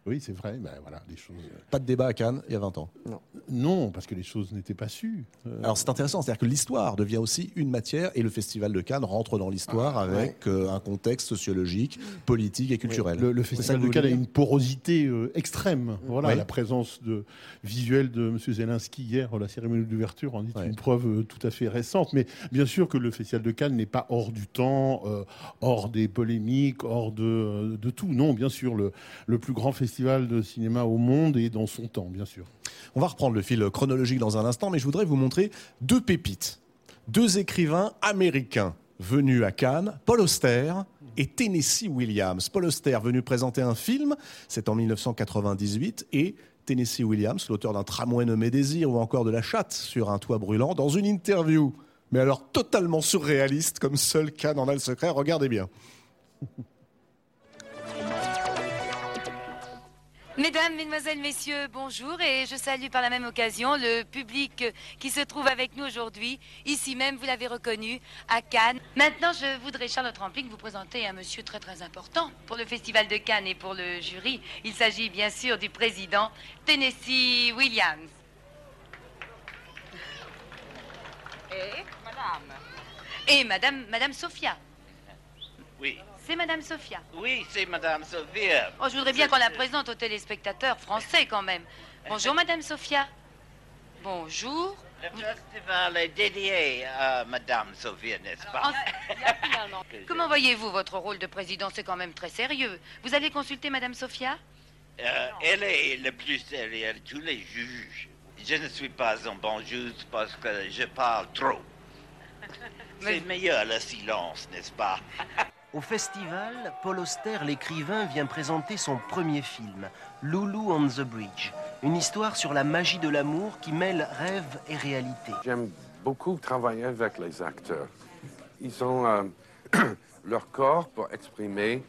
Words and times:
Oui, 0.05 0.19
c'est 0.21 0.31
vrai. 0.31 0.57
Ben, 0.57 0.71
voilà, 0.81 1.01
les 1.09 1.15
choses... 1.15 1.35
Euh, 1.37 1.57
pas 1.69 1.79
de 1.79 1.85
débat 1.85 2.07
à 2.07 2.13
Cannes 2.13 2.41
il 2.47 2.53
y 2.53 2.55
a 2.55 2.59
20 2.59 2.77
ans. 2.77 2.89
Non. 3.07 3.21
Non, 3.49 3.91
parce 3.91 4.07
que 4.07 4.15
les 4.15 4.23
choses 4.23 4.51
n'étaient 4.53 4.73
pas 4.73 4.87
sues. 4.87 5.25
Euh, 5.47 5.59
Alors 5.63 5.77
c'est 5.77 5.89
intéressant, 5.89 6.21
c'est-à-dire 6.21 6.39
que 6.39 6.45
l'histoire 6.45 6.95
devient 6.95 7.17
aussi 7.17 7.51
une 7.55 7.69
matière 7.69 8.11
et 8.15 8.21
le 8.21 8.29
Festival 8.29 8.71
de 8.71 8.81
Cannes 8.81 9.03
rentre 9.03 9.37
dans 9.37 9.49
l'histoire 9.49 9.97
ah, 9.97 10.03
avec 10.03 10.47
euh, 10.47 10.69
un 10.69 10.79
contexte 10.79 11.27
sociologique, 11.27 11.99
politique 12.25 12.71
et 12.71 12.77
culturel. 12.77 13.19
Le, 13.19 13.43
Festival 13.43 13.81
de 13.81 13.87
Cannes 13.89 14.05
a 14.05 14.09
une 14.09 14.27
porosité 14.27 15.09
extrême. 15.35 15.97
Voilà, 16.07 16.35
la 16.35 16.45
présence 16.45 17.01
de, 17.03 17.25
visuelle 17.63 18.11
de 18.11 18.29
M. 18.29 18.37
Zelensky 18.37 19.03
hier, 19.03 19.37
la 19.37 19.47
cérémonie 19.47 19.85
d'ouverture, 19.85 20.35
en 20.35 20.43
dit 20.43 20.53
une 20.65 20.75
preuve 20.75 21.25
tout 21.25 21.45
à 21.45 21.51
fait 21.51 21.67
récente. 21.67 22.13
Mais 22.13 22.25
bien 22.51 22.65
sûr 22.65 22.87
que 22.87 22.97
le 22.97 23.11
Festival 23.11 23.41
de 23.41 23.51
Cannes 23.51 23.75
n'est 23.75 23.85
pas 23.85 24.05
hors 24.09 24.31
du 24.31 24.47
temps, 24.47 25.03
hors 25.61 25.89
des 25.89 26.07
polémiques, 26.07 26.83
hors 26.83 27.11
de, 27.11 27.77
de 27.79 27.89
tout. 27.89 28.07
Non, 28.07 28.33
bien 28.33 28.49
sûr, 28.49 28.75
le, 28.75 28.91
le 29.27 29.39
plus 29.39 29.53
grand 29.53 29.70
festival 29.71 30.27
de 30.27 30.41
cinéma 30.41 30.83
au 30.83 30.97
monde 30.97 31.37
et 31.37 31.49
dans 31.49 31.67
son 31.67 31.87
temps, 31.87 32.07
bien 32.09 32.25
sûr. 32.25 32.45
On 32.95 32.99
va 32.99 33.07
reprendre 33.07 33.35
le 33.35 33.41
fil 33.41 33.63
chronologique 33.71 34.19
dans 34.19 34.37
un 34.37 34.45
instant, 34.45 34.69
mais 34.69 34.79
je 34.79 34.85
voudrais 34.85 35.05
vous 35.05 35.15
montrer 35.15 35.51
deux 35.81 36.01
pépites. 36.01 36.59
Deux 37.07 37.37
écrivains 37.37 37.93
américains 38.01 38.75
venus 38.99 39.43
à 39.43 39.51
Cannes, 39.51 39.99
Paul 40.05 40.21
Auster 40.21 40.73
et 41.17 41.27
Tennessee 41.27 41.87
Williams. 41.89 42.49
Paul 42.49 42.65
Auster 42.65 42.97
venu 43.03 43.21
présenter 43.21 43.61
un 43.61 43.75
film, 43.75 44.15
c'est 44.47 44.69
en 44.69 44.75
1998, 44.75 46.07
et 46.13 46.35
Tennessee 46.65 47.03
Williams, 47.03 47.47
l'auteur 47.49 47.73
d'un 47.73 47.83
tramway 47.83 48.25
nommé 48.25 48.51
Désir 48.51 48.91
ou 48.91 48.99
encore 48.99 49.25
de 49.25 49.31
La 49.31 49.41
chatte 49.41 49.73
sur 49.73 50.09
un 50.09 50.19
toit 50.19 50.37
brûlant, 50.37 50.75
dans 50.75 50.89
une 50.89 51.05
interview, 51.05 51.73
mais 52.11 52.19
alors 52.19 52.49
totalement 52.51 53.01
surréaliste, 53.01 53.79
comme 53.79 53.97
seul 53.97 54.31
Cannes 54.31 54.59
en 54.59 54.67
a 54.67 54.73
le 54.73 54.79
secret, 54.79 55.09
regardez 55.09 55.49
bien. 55.49 55.67
Mesdames, 60.41 60.75
Mesdemoiselles, 60.75 61.19
Messieurs, 61.19 61.67
bonjour 61.67 62.19
et 62.19 62.47
je 62.47 62.55
salue 62.55 62.87
par 62.87 63.03
la 63.03 63.11
même 63.11 63.25
occasion 63.25 63.75
le 63.75 64.01
public 64.01 64.65
qui 64.97 65.11
se 65.11 65.19
trouve 65.19 65.45
avec 65.45 65.75
nous 65.77 65.85
aujourd'hui, 65.85 66.39
ici 66.65 66.95
même, 66.95 67.15
vous 67.17 67.27
l'avez 67.27 67.45
reconnu, 67.45 67.99
à 68.27 68.41
Cannes. 68.41 68.79
Maintenant, 68.95 69.33
je 69.33 69.59
voudrais, 69.59 69.87
Charlotte 69.87 70.17
Rampling, 70.17 70.49
vous 70.49 70.57
présenter 70.57 71.05
un 71.05 71.13
monsieur 71.13 71.43
très 71.43 71.59
très 71.59 71.83
important 71.83 72.31
pour 72.47 72.57
le 72.57 72.65
Festival 72.65 73.07
de 73.07 73.17
Cannes 73.17 73.45
et 73.45 73.53
pour 73.53 73.75
le 73.75 74.01
jury. 74.01 74.41
Il 74.63 74.73
s'agit 74.73 75.11
bien 75.11 75.29
sûr 75.29 75.59
du 75.59 75.69
président 75.69 76.31
Tennessee 76.65 77.53
Williams. 77.55 78.09
Et 81.51 81.83
Madame 82.03 82.57
Et 83.27 83.43
Madame, 83.43 83.85
Madame 83.91 84.13
Sophia. 84.13 84.57
Oui. 85.79 85.99
C'est 86.25 86.35
Madame 86.35 86.61
Sophia. 86.61 86.99
Oui, 87.15 87.45
c'est 87.49 87.65
Madame 87.65 88.03
Sophia. 88.03 88.71
Oh, 88.79 88.85
je 88.89 88.97
voudrais 88.97 89.13
bien 89.13 89.27
qu'on 89.27 89.37
la 89.37 89.49
présente 89.49 89.89
aux 89.89 89.95
téléspectateurs 89.95 90.79
français 90.79 91.25
quand 91.25 91.41
même. 91.41 91.63
Bonjour 92.07 92.33
Madame 92.33 92.61
Sophia. 92.61 93.07
Bonjour. 94.03 94.75
Le 95.01 95.09
festival 95.09 95.97
est 95.97 96.09
dédié 96.09 96.85
à 96.85 97.25
Madame 97.25 97.73
Sophia, 97.73 98.19
n'est-ce 98.19 98.45
pas? 98.45 98.71
Comment 100.07 100.27
voyez-vous 100.27 100.69
votre 100.69 100.99
rôle 100.99 101.17
de 101.17 101.25
président 101.25 101.69
C'est 101.73 101.83
quand 101.83 101.95
même 101.95 102.13
très 102.13 102.29
sérieux. 102.29 102.79
Vous 103.03 103.15
allez 103.15 103.31
consulter 103.31 103.71
Madame 103.71 103.95
Sophia? 103.95 104.37
Euh, 104.99 105.29
Elle 105.41 105.63
est 105.63 105.97
le 105.97 106.11
plus 106.11 106.37
sérieuse 106.37 106.95
de 106.95 106.99
tous 106.99 107.21
les 107.21 107.39
juges. 107.39 108.09
Je 108.45 108.55
ne 108.55 108.67
suis 108.67 108.89
pas 108.89 109.27
un 109.27 109.35
bon 109.35 109.59
juge 109.61 110.05
parce 110.11 110.35
que 110.35 110.69
je 110.69 110.83
parle 110.83 111.27
trop. 111.33 111.61
C'est 113.01 113.21
meilleur 113.21 113.65
le 113.65 113.79
silence, 113.79 114.47
n'est-ce 114.51 114.71
pas? 114.71 114.99
Au 115.73 115.79
festival, 115.79 116.73
Paul 116.83 116.99
Auster, 116.99 117.37
l'écrivain, 117.45 118.05
vient 118.05 118.25
présenter 118.25 118.75
son 118.75 118.97
premier 119.07 119.41
film, 119.41 119.87
Lulu 120.21 120.57
on 120.57 120.85
the 120.89 120.99
Bridge, 120.99 121.53
une 121.81 121.95
histoire 121.95 122.35
sur 122.35 122.53
la 122.53 122.65
magie 122.65 122.99
de 122.99 123.07
l'amour 123.07 123.57
qui 123.61 123.71
mêle 123.71 124.05
rêve 124.19 124.59
et 124.67 124.75
réalité. 124.75 125.31
J'aime 125.45 125.69
beaucoup 126.03 126.37
travailler 126.41 126.83
avec 126.83 127.19
les 127.19 127.41
acteurs. 127.41 127.87
Ils 128.59 128.83
ont 128.83 129.05
euh, 129.05 129.23
leur 130.25 130.51
corps 130.51 130.89
pour 130.89 131.07
exprimer 131.13 131.81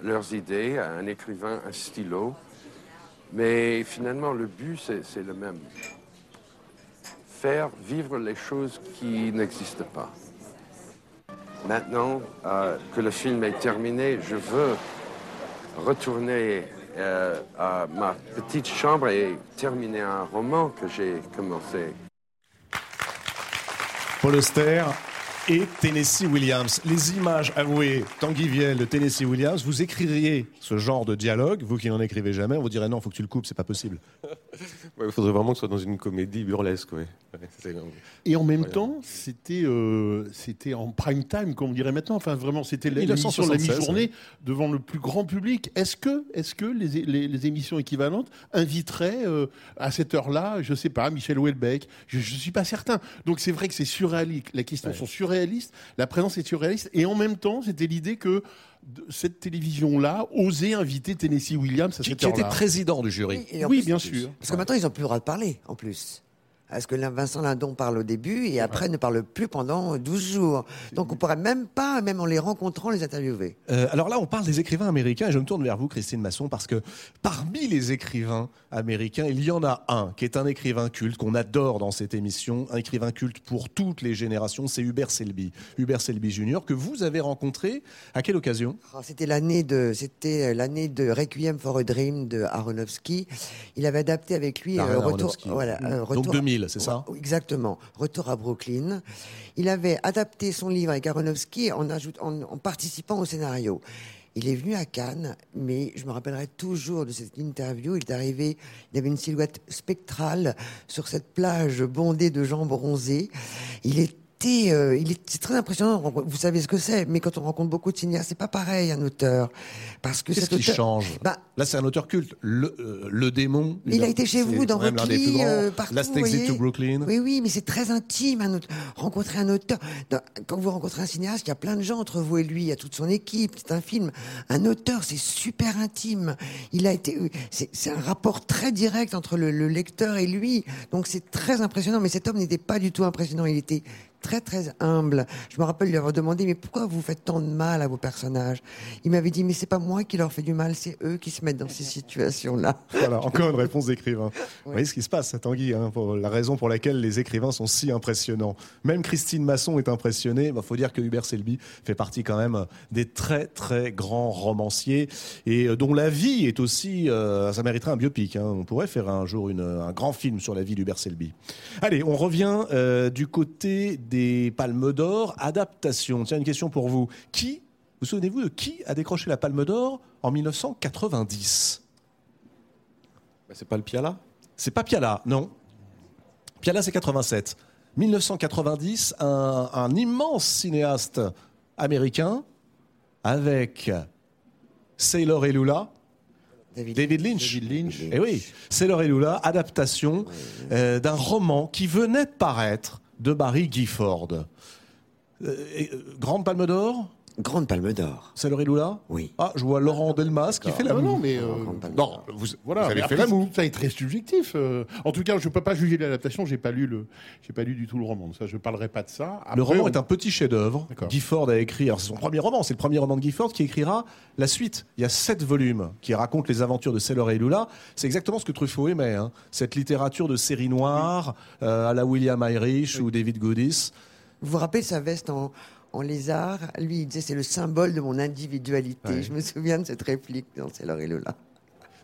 leurs 0.00 0.32
idées, 0.32 0.78
un 0.78 1.08
écrivain, 1.08 1.60
un 1.66 1.72
stylo, 1.72 2.36
mais 3.32 3.82
finalement 3.82 4.32
le 4.32 4.46
but 4.46 4.78
c'est 4.78 5.26
le 5.26 5.34
même. 5.34 5.58
Faire 7.28 7.70
vivre 7.82 8.18
les 8.18 8.36
choses 8.36 8.80
qui 9.00 9.32
n'existent 9.32 9.84
pas. 9.92 10.12
Maintenant 11.66 12.22
euh, 12.46 12.76
que 12.94 13.00
le 13.00 13.10
film 13.10 13.42
est 13.44 13.58
terminé, 13.58 14.18
je 14.22 14.36
veux 14.36 14.76
retourner 15.76 16.64
euh, 16.96 17.40
à 17.58 17.86
ma 17.92 18.14
petite 18.36 18.66
chambre 18.66 19.08
et 19.08 19.36
terminer 19.56 20.00
un 20.00 20.24
roman 20.24 20.70
que 20.70 20.88
j'ai 20.88 21.20
commencé. 21.36 21.94
Paul 24.20 24.34
et 25.48 25.62
Tennessee 25.80 26.26
Williams. 26.26 26.80
Les 26.84 27.12
images 27.16 27.52
avouées 27.56 28.04
Tanguy 28.20 28.48
Viel 28.48 28.76
de 28.76 28.84
Tennessee 28.84 29.22
Williams, 29.22 29.64
vous 29.64 29.80
écririez 29.80 30.46
ce 30.60 30.76
genre 30.76 31.06
de 31.06 31.14
dialogue, 31.14 31.62
vous 31.62 31.78
qui 31.78 31.88
n'en 31.88 32.00
écrivez 32.00 32.34
jamais, 32.34 32.56
on 32.56 32.62
vous 32.62 32.68
dirait 32.68 32.88
non, 32.88 32.98
il 32.98 33.02
faut 33.02 33.08
que 33.08 33.14
tu 33.14 33.22
le 33.22 33.28
coupes, 33.28 33.46
c'est 33.46 33.56
pas 33.56 33.64
possible. 33.64 33.98
Il 35.00 35.10
faudrait 35.10 35.32
vraiment 35.32 35.50
que 35.50 35.56
ce 35.56 35.60
soit 35.60 35.68
dans 35.68 35.78
une 35.78 35.96
comédie 35.96 36.44
burlesque. 36.44 36.92
Ouais. 36.92 37.06
et 38.24 38.36
en 38.36 38.44
même 38.44 38.66
temps, 38.66 38.98
c'était 39.02 39.62
euh, 39.64 40.26
c'était 40.32 40.74
en 40.74 40.88
prime 40.88 41.24
time, 41.24 41.54
comme 41.54 41.70
on 41.70 41.72
dirait 41.72 41.92
maintenant. 41.92 42.16
Enfin, 42.16 42.34
vraiment, 42.34 42.64
c'était 42.64 42.90
l'émission 42.90 43.30
de 43.30 43.50
la 43.50 43.58
mi-journée 43.58 44.10
devant 44.44 44.70
le 44.70 44.78
plus 44.78 44.98
grand 44.98 45.24
public. 45.24 45.70
Est-ce 45.74 45.96
que, 45.96 46.24
est 46.34 46.54
que 46.54 46.66
les, 46.66 47.28
les, 47.28 47.46
émissions 47.46 47.78
équivalentes 47.78 48.28
inviteraient 48.52 49.26
euh, 49.26 49.46
à 49.76 49.90
cette 49.90 50.14
heure-là, 50.14 50.60
je 50.62 50.74
sais 50.74 50.88
pas, 50.88 51.10
Michel 51.10 51.38
Houellebecq? 51.38 51.86
Je 52.06 52.18
ne 52.18 52.22
suis 52.22 52.50
pas 52.50 52.64
certain. 52.64 52.98
Donc 53.24 53.40
c'est 53.40 53.52
vrai 53.52 53.68
que 53.68 53.74
c'est 53.74 53.84
surréaliste. 53.84 54.48
Les 54.52 54.64
questions 54.64 54.92
sont 54.92 55.06
surréalistes 55.06 55.37
surréaliste. 55.38 55.72
La 55.96 56.06
présence 56.06 56.38
est 56.38 56.46
surréaliste. 56.46 56.90
Et 56.92 57.06
en 57.06 57.14
même 57.14 57.36
temps, 57.36 57.62
c'était 57.62 57.86
l'idée 57.86 58.16
que 58.16 58.42
cette 59.08 59.40
télévision-là 59.40 60.26
osait 60.32 60.74
inviter 60.74 61.14
Tennessee 61.14 61.56
Williams 61.56 61.94
à 62.00 62.02
qui, 62.02 62.10
cette 62.10 62.18
qui 62.20 62.26
était 62.26 62.44
président 62.44 63.02
du 63.02 63.10
jury. 63.10 63.46
Et 63.50 63.64
Oui, 63.64 63.78
plus- 63.78 63.86
bien 63.86 63.98
sûr. 63.98 64.30
Parce 64.38 64.50
que 64.50 64.56
maintenant, 64.56 64.74
ils 64.74 64.82
n'ont 64.82 64.90
plus 64.90 65.02
le 65.02 65.06
droit 65.06 65.18
de 65.18 65.24
parler, 65.24 65.60
en 65.66 65.74
plus 65.74 66.22
à 66.70 66.80
ce 66.80 66.86
que 66.86 66.94
Vincent 66.94 67.40
Lindon 67.40 67.74
parle 67.74 67.98
au 67.98 68.02
début 68.02 68.46
et 68.46 68.60
après 68.60 68.88
ne 68.88 68.96
parle 68.96 69.22
plus 69.22 69.48
pendant 69.48 69.96
12 69.96 70.32
jours. 70.32 70.64
Donc 70.92 71.10
on 71.10 71.14
ne 71.14 71.18
pourrait 71.18 71.36
même 71.36 71.66
pas, 71.66 72.00
même 72.02 72.20
en 72.20 72.26
les 72.26 72.38
rencontrant, 72.38 72.90
les 72.90 73.02
interviewer. 73.02 73.56
Euh, 73.70 73.88
alors 73.90 74.08
là, 74.08 74.18
on 74.18 74.26
parle 74.26 74.44
des 74.44 74.60
écrivains 74.60 74.88
américains 74.88 75.28
et 75.28 75.32
je 75.32 75.38
me 75.38 75.44
tourne 75.44 75.62
vers 75.62 75.76
vous, 75.76 75.88
Christine 75.88 76.20
Masson, 76.20 76.48
parce 76.48 76.66
que 76.66 76.82
parmi 77.22 77.66
les 77.68 77.92
écrivains 77.92 78.48
américains, 78.70 79.26
il 79.26 79.42
y 79.42 79.50
en 79.50 79.64
a 79.64 79.84
un 79.88 80.12
qui 80.16 80.24
est 80.24 80.36
un 80.36 80.46
écrivain 80.46 80.88
culte 80.88 81.16
qu'on 81.16 81.34
adore 81.34 81.78
dans 81.78 81.90
cette 81.90 82.14
émission, 82.14 82.66
un 82.70 82.76
écrivain 82.76 83.12
culte 83.12 83.40
pour 83.40 83.68
toutes 83.68 84.02
les 84.02 84.14
générations, 84.14 84.66
c'est 84.66 84.82
Hubert 84.82 85.10
Selby. 85.10 85.52
Hubert 85.78 86.00
Selby 86.00 86.30
Jr. 86.30 86.58
que 86.66 86.74
vous 86.74 87.02
avez 87.02 87.20
rencontré 87.20 87.82
à 88.14 88.22
quelle 88.22 88.36
occasion? 88.36 88.76
C'était 89.02 89.26
l'année 89.26 89.62
de, 89.62 89.92
euh, 90.24 90.88
de 90.88 91.10
Requiem 91.10 91.58
for 91.58 91.78
a 91.78 91.84
Dream 91.84 92.28
de 92.28 92.42
Aronofsky. 92.42 93.26
Il 93.76 93.86
avait 93.86 94.00
adapté 94.00 94.34
avec 94.34 94.62
lui 94.62 94.78
euh, 94.78 94.98
Retour, 94.98 95.36
voilà, 95.46 95.78
euh, 95.82 96.02
retour, 96.02 96.24
Donc 96.24 96.32
2000. 96.32 96.57
C'est 96.66 96.80
ça 96.80 97.04
Exactement. 97.14 97.78
Retour 97.96 98.28
à 98.30 98.36
Brooklyn. 98.36 99.02
Il 99.56 99.68
avait 99.68 99.98
adapté 100.02 100.50
son 100.52 100.68
livre 100.68 100.90
avec 100.90 101.06
Aronofsky 101.06 101.70
en, 101.72 101.88
en, 101.90 102.42
en 102.42 102.56
participant 102.58 103.18
au 103.20 103.24
scénario. 103.24 103.80
Il 104.34 104.48
est 104.48 104.54
venu 104.54 104.74
à 104.74 104.84
Cannes, 104.84 105.36
mais 105.54 105.92
je 105.96 106.04
me 106.06 106.12
rappellerai 106.12 106.46
toujours 106.46 107.04
de 107.04 107.10
cette 107.12 107.38
interview. 107.38 107.96
Il 107.96 108.02
est 108.02 108.12
arrivé, 108.12 108.56
il 108.92 108.98
avait 108.98 109.08
une 109.08 109.16
silhouette 109.16 109.60
spectrale 109.68 110.54
sur 110.86 111.08
cette 111.08 111.34
plage 111.34 111.82
bondée 111.82 112.30
de 112.30 112.44
gens 112.44 112.64
bronzés. 112.64 113.30
Il 113.84 113.98
est 113.98 114.16
était, 114.40 114.70
euh, 114.72 114.96
il 114.96 115.10
est, 115.12 115.20
c'est 115.26 115.40
très 115.40 115.54
impressionnant. 115.54 116.00
Vous 116.26 116.36
savez 116.36 116.60
ce 116.62 116.68
que 116.68 116.78
c'est, 116.78 117.06
mais 117.06 117.20
quand 117.20 117.38
on 117.38 117.42
rencontre 117.42 117.70
beaucoup 117.70 117.90
de 117.92 117.96
cinéastes, 117.98 118.28
c'est 118.28 118.38
pas 118.38 118.48
pareil 118.48 118.92
un 118.92 119.02
auteur, 119.02 119.50
parce 120.02 120.22
que 120.22 120.32
Qu'est-ce 120.32 120.48
qui 120.48 120.54
auteur- 120.56 120.74
change? 120.74 121.18
Bah, 121.22 121.38
Là, 121.56 121.64
c'est 121.66 121.76
un 121.76 121.84
auteur 121.84 122.06
culte. 122.06 122.34
Le, 122.40 122.74
euh, 122.78 123.08
le 123.10 123.30
démon. 123.32 123.80
il 123.86 124.04
a 124.04 124.06
été 124.06 124.26
chez 124.26 124.42
vous 124.42 124.64
dans 124.64 124.78
Rocky, 124.78 125.38
euh, 125.44 125.70
partout. 125.72 125.94
Last 125.94 126.16
Exit 126.16 126.46
to 126.46 126.54
Brooklyn. 126.54 127.02
Oui, 127.06 127.18
oui, 127.18 127.40
mais 127.42 127.48
c'est 127.48 127.64
très 127.64 127.90
intime. 127.90 128.40
Un. 128.42 128.60
Rencontrer 128.94 129.38
un 129.40 129.48
auteur. 129.48 129.78
Dans- 130.10 130.20
Quand 130.46 130.56
vous 130.58 130.70
rencontrez 130.70 131.02
un 131.02 131.06
cinéaste, 131.06 131.46
il 131.46 131.48
y 131.48 131.52
a 131.52 131.56
plein 131.56 131.76
de 131.76 131.82
gens 131.82 131.98
entre 131.98 132.20
vous 132.20 132.38
et 132.38 132.44
lui. 132.44 132.62
Il 132.62 132.68
y 132.68 132.72
a 132.72 132.76
toute 132.76 132.94
son 132.94 133.08
équipe. 133.08 133.52
C'est 133.56 133.72
un 133.72 133.80
film. 133.80 134.12
Un 134.48 134.64
auteur, 134.66 135.02
c'est 135.02 135.16
super 135.18 135.76
intime. 135.78 136.36
Il 136.72 136.86
a 136.86 136.92
été. 136.92 137.16
euh, 137.16 137.28
C'est 137.50 137.70
c'est 137.72 137.90
un 137.90 138.00
rapport 138.00 138.46
très 138.46 138.70
direct 138.70 139.14
entre 139.14 139.36
le, 139.36 139.50
le 139.50 139.66
lecteur 139.68 140.16
et 140.16 140.26
lui. 140.26 140.64
Donc 140.92 141.06
c'est 141.08 141.28
très 141.30 141.60
impressionnant. 141.60 141.98
Mais 142.00 142.08
cet 142.08 142.28
homme 142.28 142.36
n'était 142.38 142.58
pas 142.58 142.78
du 142.78 142.92
tout 142.92 143.04
impressionnant. 143.04 143.46
Il 143.46 143.56
était 143.56 143.82
très 144.20 144.40
très 144.40 144.72
humble. 144.80 145.26
Je 145.48 145.60
me 145.60 145.64
rappelle 145.64 145.88
lui 145.88 145.96
avoir 145.96 146.12
demandé 146.12 146.44
mais 146.46 146.54
pourquoi 146.54 146.86
vous 146.86 147.00
faites 147.02 147.24
tant 147.24 147.40
de 147.40 147.46
mal 147.46 147.82
à 147.82 147.88
vos 147.88 147.96
personnages? 147.96 148.62
Il 149.04 149.10
m'avait 149.10 149.30
dit 149.30 149.44
mais 149.44 149.52
c'est 149.52 149.66
pas 149.66 149.78
moi 149.78 150.04
qui 150.04 150.16
leur 150.16 150.32
fais 150.32 150.42
du 150.42 150.54
mal, 150.54 150.74
c'est 150.74 150.96
eux 151.02 151.16
qui 151.16 151.30
se 151.30 151.44
mettent 151.44 151.56
dans 151.58 151.68
ces 151.68 151.84
situations-là. 151.84 152.80
Voilà, 152.92 153.20
encore 153.24 153.50
une 153.50 153.56
réponse 153.56 153.86
d'écrivain. 153.86 154.30
Vous 154.64 154.72
voyez 154.72 154.86
ce 154.86 154.94
qui 154.94 155.02
se 155.02 155.08
passe, 155.08 155.34
à 155.34 155.38
Tanguy, 155.38 155.72
hein, 155.74 155.90
pour 155.92 156.16
la 156.16 156.28
raison 156.28 156.56
pour 156.56 156.68
laquelle 156.68 157.00
les 157.00 157.18
écrivains 157.20 157.52
sont 157.52 157.66
si 157.66 157.90
impressionnants. 157.90 158.56
Même 158.84 159.02
Christine 159.02 159.44
Masson 159.44 159.78
est 159.78 159.88
impressionnée. 159.88 160.52
Il 160.54 160.62
faut 160.62 160.76
dire 160.76 160.92
que 160.92 161.00
Hubert 161.00 161.24
Selby 161.24 161.58
fait 161.84 161.94
partie 161.94 162.22
quand 162.24 162.36
même 162.36 162.66
des 162.92 163.06
très 163.06 163.46
très 163.46 163.92
grands 163.92 164.30
romanciers 164.30 165.08
et 165.46 165.66
euh, 165.66 165.76
dont 165.76 165.94
la 165.94 166.10
vie 166.10 166.46
est 166.46 166.60
aussi, 166.60 167.08
euh, 167.08 167.52
ça 167.52 167.62
mériterait 167.62 167.92
un 167.92 167.96
biopic. 167.96 168.36
hein. 168.36 168.44
On 168.44 168.64
pourrait 168.64 168.86
faire 168.86 169.08
un 169.08 169.26
jour 169.26 169.48
une- 169.48 169.60
un 169.60 169.92
grand 169.92 170.12
film 170.12 170.40
sur 170.40 170.54
la 170.54 170.62
vie 170.62 170.74
d'Hubert 170.74 170.98
Selby. 170.98 171.32
Allez, 171.82 172.02
on 172.02 172.16
revient 172.16 172.64
euh, 172.72 173.10
du 173.10 173.26
côté 173.26 173.96
des 174.08 174.50
Palmes 174.50 174.92
d'Or, 174.92 175.34
adaptation. 175.38 176.24
Tiens, 176.24 176.38
une 176.38 176.44
question 176.44 176.70
pour 176.70 176.88
vous. 176.88 177.08
Qui, 177.32 177.62
vous 178.00 178.06
souvenez-vous 178.06 178.42
de 178.42 178.48
qui 178.48 178.82
a 178.86 178.94
décroché 178.94 179.28
la 179.28 179.36
Palme 179.36 179.64
d'Or 179.64 180.00
en 180.22 180.30
1990 180.30 181.82
Bah, 183.48 183.54
c'est 183.56 183.68
pas 183.68 183.76
le 183.76 183.82
Piala 183.82 184.18
c'est 184.58 184.72
pas 184.72 184.82
Piala, 184.82 185.22
non. 185.24 185.50
Piala, 186.60 186.82
c'est 186.82 186.90
87. 186.90 187.56
1990, 187.96 189.14
un, 189.20 189.70
un 189.72 189.94
immense 189.94 190.44
cinéaste 190.44 191.20
américain 191.76 192.42
avec 193.22 193.90
Sailor 194.96 195.46
et 195.46 195.52
Lula, 195.52 195.88
David 196.76 197.20
Lynch. 197.20 197.54
David 197.54 197.70
Lynch. 197.70 198.00
Eh 198.12 198.18
oui, 198.18 198.44
Sailor 198.68 199.02
et 199.02 199.08
Lula, 199.08 199.40
adaptation 199.44 200.24
euh, 200.72 200.98
d'un 200.98 201.14
roman 201.14 201.68
qui 201.68 201.86
venait 201.86 202.26
de 202.26 202.30
paraître 202.30 203.00
de 203.18 203.32
Barry 203.32 203.68
Gifford. 203.70 204.28
Euh, 204.32 204.44
euh, 205.44 206.16
Grande 206.18 206.44
Palme 206.44 206.66
d'Or 206.66 207.08
Grande 207.40 207.68
Palme 207.68 207.92
d'Or. 207.92 208.32
Sailor 208.34 208.60
et 208.62 208.64
Lula 208.64 208.98
Oui. 209.08 209.32
Ah, 209.38 209.52
je 209.54 209.62
vois 209.64 209.78
Laurent 209.80 210.12
Delmas 210.12 210.58
qui 210.60 210.72
fait 210.72 210.82
la 210.82 210.92
Non, 210.94 211.02
non, 211.02 211.18
mais. 211.18 211.36
euh, 211.38 211.46
Grande 211.62 211.78
Palme 211.80 211.94
Non, 211.94 212.06
d'Or. 212.06 212.26
vous, 212.34 212.46
Voilà, 212.64 212.82
vous 212.82 212.86
mais 212.88 212.92
avez 212.94 212.98
fait 213.02 213.04
après, 213.14 213.16
la 213.16 213.26
moue. 213.28 213.48
ça 213.54 213.64
est 213.64 213.70
très 213.70 213.90
subjectif. 213.90 214.52
euh. 214.56 214.84
en 215.04 215.12
tout 215.12 215.22
cas, 215.22 215.38
je 215.38 215.46
ne 215.48 215.52
peux 215.52 215.60
pas 215.60 215.74
juger 215.76 215.98
l'adaptation. 215.98 216.44
J'ai 216.46 216.58
pas 216.58 216.72
lu 216.72 216.88
le, 216.88 217.06
j'ai 217.42 217.52
pas 217.52 217.62
lu 217.62 217.76
du 217.76 217.86
tout 217.86 217.96
le 217.96 218.04
roman. 218.04 218.32
Ça, 218.32 218.46
je 218.46 218.56
parlerai 218.56 218.88
pas 218.88 219.04
de 219.04 219.08
ça. 219.10 219.40
Le 219.54 219.62
Après, 219.62 219.74
roman 219.74 219.84
on- 219.84 219.86
est 219.88 219.96
un 219.96 220.02
petit 220.02 220.32
chef-d'œuvre. 220.32 220.86
D'accord. 220.88 221.08
Gifford 221.10 221.48
a 221.48 221.58
écrit, 221.58 221.84
alors 221.84 222.00
c'est 222.00 222.08
son 222.08 222.14
premier 222.16 222.40
roman, 222.40 222.64
c'est 222.64 222.74
le 222.74 222.78
premier 222.78 222.98
roman 222.98 223.16
de 223.16 223.22
Gifford 223.22 223.52
qui 223.52 223.62
écrira 223.62 224.04
la 224.36 224.48
suite. 224.48 224.86
Il 224.96 225.02
y 225.02 225.04
a 225.04 225.08
sept 225.08 225.44
volumes 225.44 225.90
qui 226.00 226.14
racontent 226.14 226.46
les 226.48 226.60
aventures 226.60 226.92
de 226.92 226.98
Sailor 226.98 227.30
et 227.30 227.38
Lula. 227.38 227.68
C'est 227.94 228.06
exactement 228.08 228.40
ce 228.40 228.44
que 228.44 228.52
Truffaut 228.52 228.88
aimait, 228.88 229.14
hein. 229.14 229.30
cette 229.52 229.76
littérature 229.76 230.26
de 230.26 230.34
série 230.34 230.68
noire 230.68 231.36
euh, 231.62 231.88
à 231.88 231.94
la 231.94 232.04
William 232.04 232.44
Irish 232.50 232.98
ou 232.98 233.12
David 233.12 233.38
Goodis. 233.38 233.92
Vous 234.40 234.50
vous 234.52 234.58
rappelez 234.58 234.82
sa 234.82 235.00
veste 235.00 235.30
en, 235.30 235.50
en 235.92 236.02
lézard 236.02 236.58
Lui, 236.78 237.02
il 237.02 237.06
disait 237.06 237.20
c'est 237.20 237.34
le 237.34 237.42
symbole 237.42 237.94
de 237.94 238.00
mon 238.00 238.18
individualité. 238.18 239.08
Ouais. 239.08 239.22
Je 239.22 239.32
me 239.32 239.40
souviens 239.40 239.78
de 239.78 239.84
cette 239.84 240.02
réplique 240.02 240.46
dans 240.56 240.68
Sailor 240.68 241.00
et 241.00 241.06
Lola. 241.06 241.34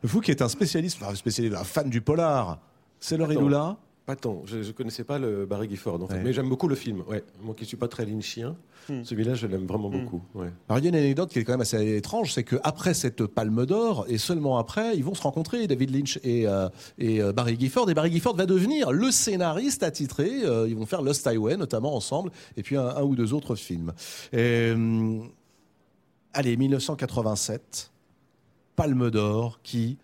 Vous 0.03 0.21
qui 0.21 0.31
êtes 0.31 0.43
un 0.43 0.49
spécialiste, 0.49 0.99
enfin 1.01 1.13
un 1.13 1.17
spécialiste, 1.17 1.57
un 1.57 1.65
fan 1.65 1.89
du 1.89 2.01
polar, 2.01 2.59
Sailor 3.01 3.33
et 3.33 3.37
Attends. 3.37 3.79
Lula, 4.07 4.13
Attends, 4.13 4.43
je 4.45 4.59
ne 4.59 4.73
connaissais 4.73 5.05
pas 5.05 5.19
le 5.19 5.47
Barry 5.47 5.69
Gifford, 5.69 6.03
en 6.03 6.07
fait. 6.07 6.15
Ouais. 6.15 6.23
mais 6.25 6.33
j'aime 6.33 6.49
beaucoup 6.49 6.69
le 6.69 6.75
film. 6.75 7.03
Ouais. 7.09 7.25
Moi 7.43 7.55
qui 7.55 7.63
ne 7.63 7.69
suis 7.69 7.77
pas 7.77 7.89
très 7.89 8.05
lynchien, 8.05 8.57
celui-là, 9.03 9.35
je 9.35 9.47
l'aime 9.47 9.67
vraiment 9.67 9.89
beaucoup. 9.89 10.23
Ouais. 10.35 10.51
Alors 10.69 10.79
il 10.79 10.85
y 10.85 10.87
a 10.87 10.91
une 10.91 10.97
anecdote 10.97 11.31
qui 11.31 11.39
est 11.39 11.45
quand 11.45 11.53
même 11.53 11.63
assez 11.63 11.97
étrange, 11.97 12.33
c'est 12.35 12.45
qu'après 12.45 12.93
cette 12.93 13.25
Palme 13.25 13.65
d'Or, 13.65 14.05
et 14.09 14.19
seulement 14.19 14.59
après, 14.59 14.95
ils 14.97 15.03
vont 15.05 15.15
se 15.15 15.23
rencontrer, 15.23 15.67
David 15.67 15.95
Lynch 15.95 16.19
et, 16.23 16.47
euh, 16.47 16.69
et 16.99 17.23
euh, 17.23 17.33
Barry 17.33 17.57
Gifford, 17.59 17.89
et 17.89 17.95
Barry 17.95 18.13
Gifford 18.13 18.37
va 18.37 18.45
devenir 18.45 18.93
le 18.93 19.11
scénariste 19.11 19.83
attitré, 19.83 20.45
euh, 20.45 20.69
ils 20.69 20.77
vont 20.77 20.85
faire 20.85 21.01
Lost 21.01 21.27
Highway 21.27 21.57
notamment 21.57 21.95
ensemble, 21.97 22.31
et 22.59 22.63
puis 22.63 22.77
un, 22.77 22.87
un 22.89 23.03
ou 23.03 23.15
deux 23.17 23.33
autres 23.33 23.55
films. 23.55 23.95
Et, 24.35 24.37
euh, 24.77 25.21
allez, 26.35 26.59
1987, 26.59 27.91
Palme 28.77 29.11
d'Or 29.11 29.61
qui 29.63 29.97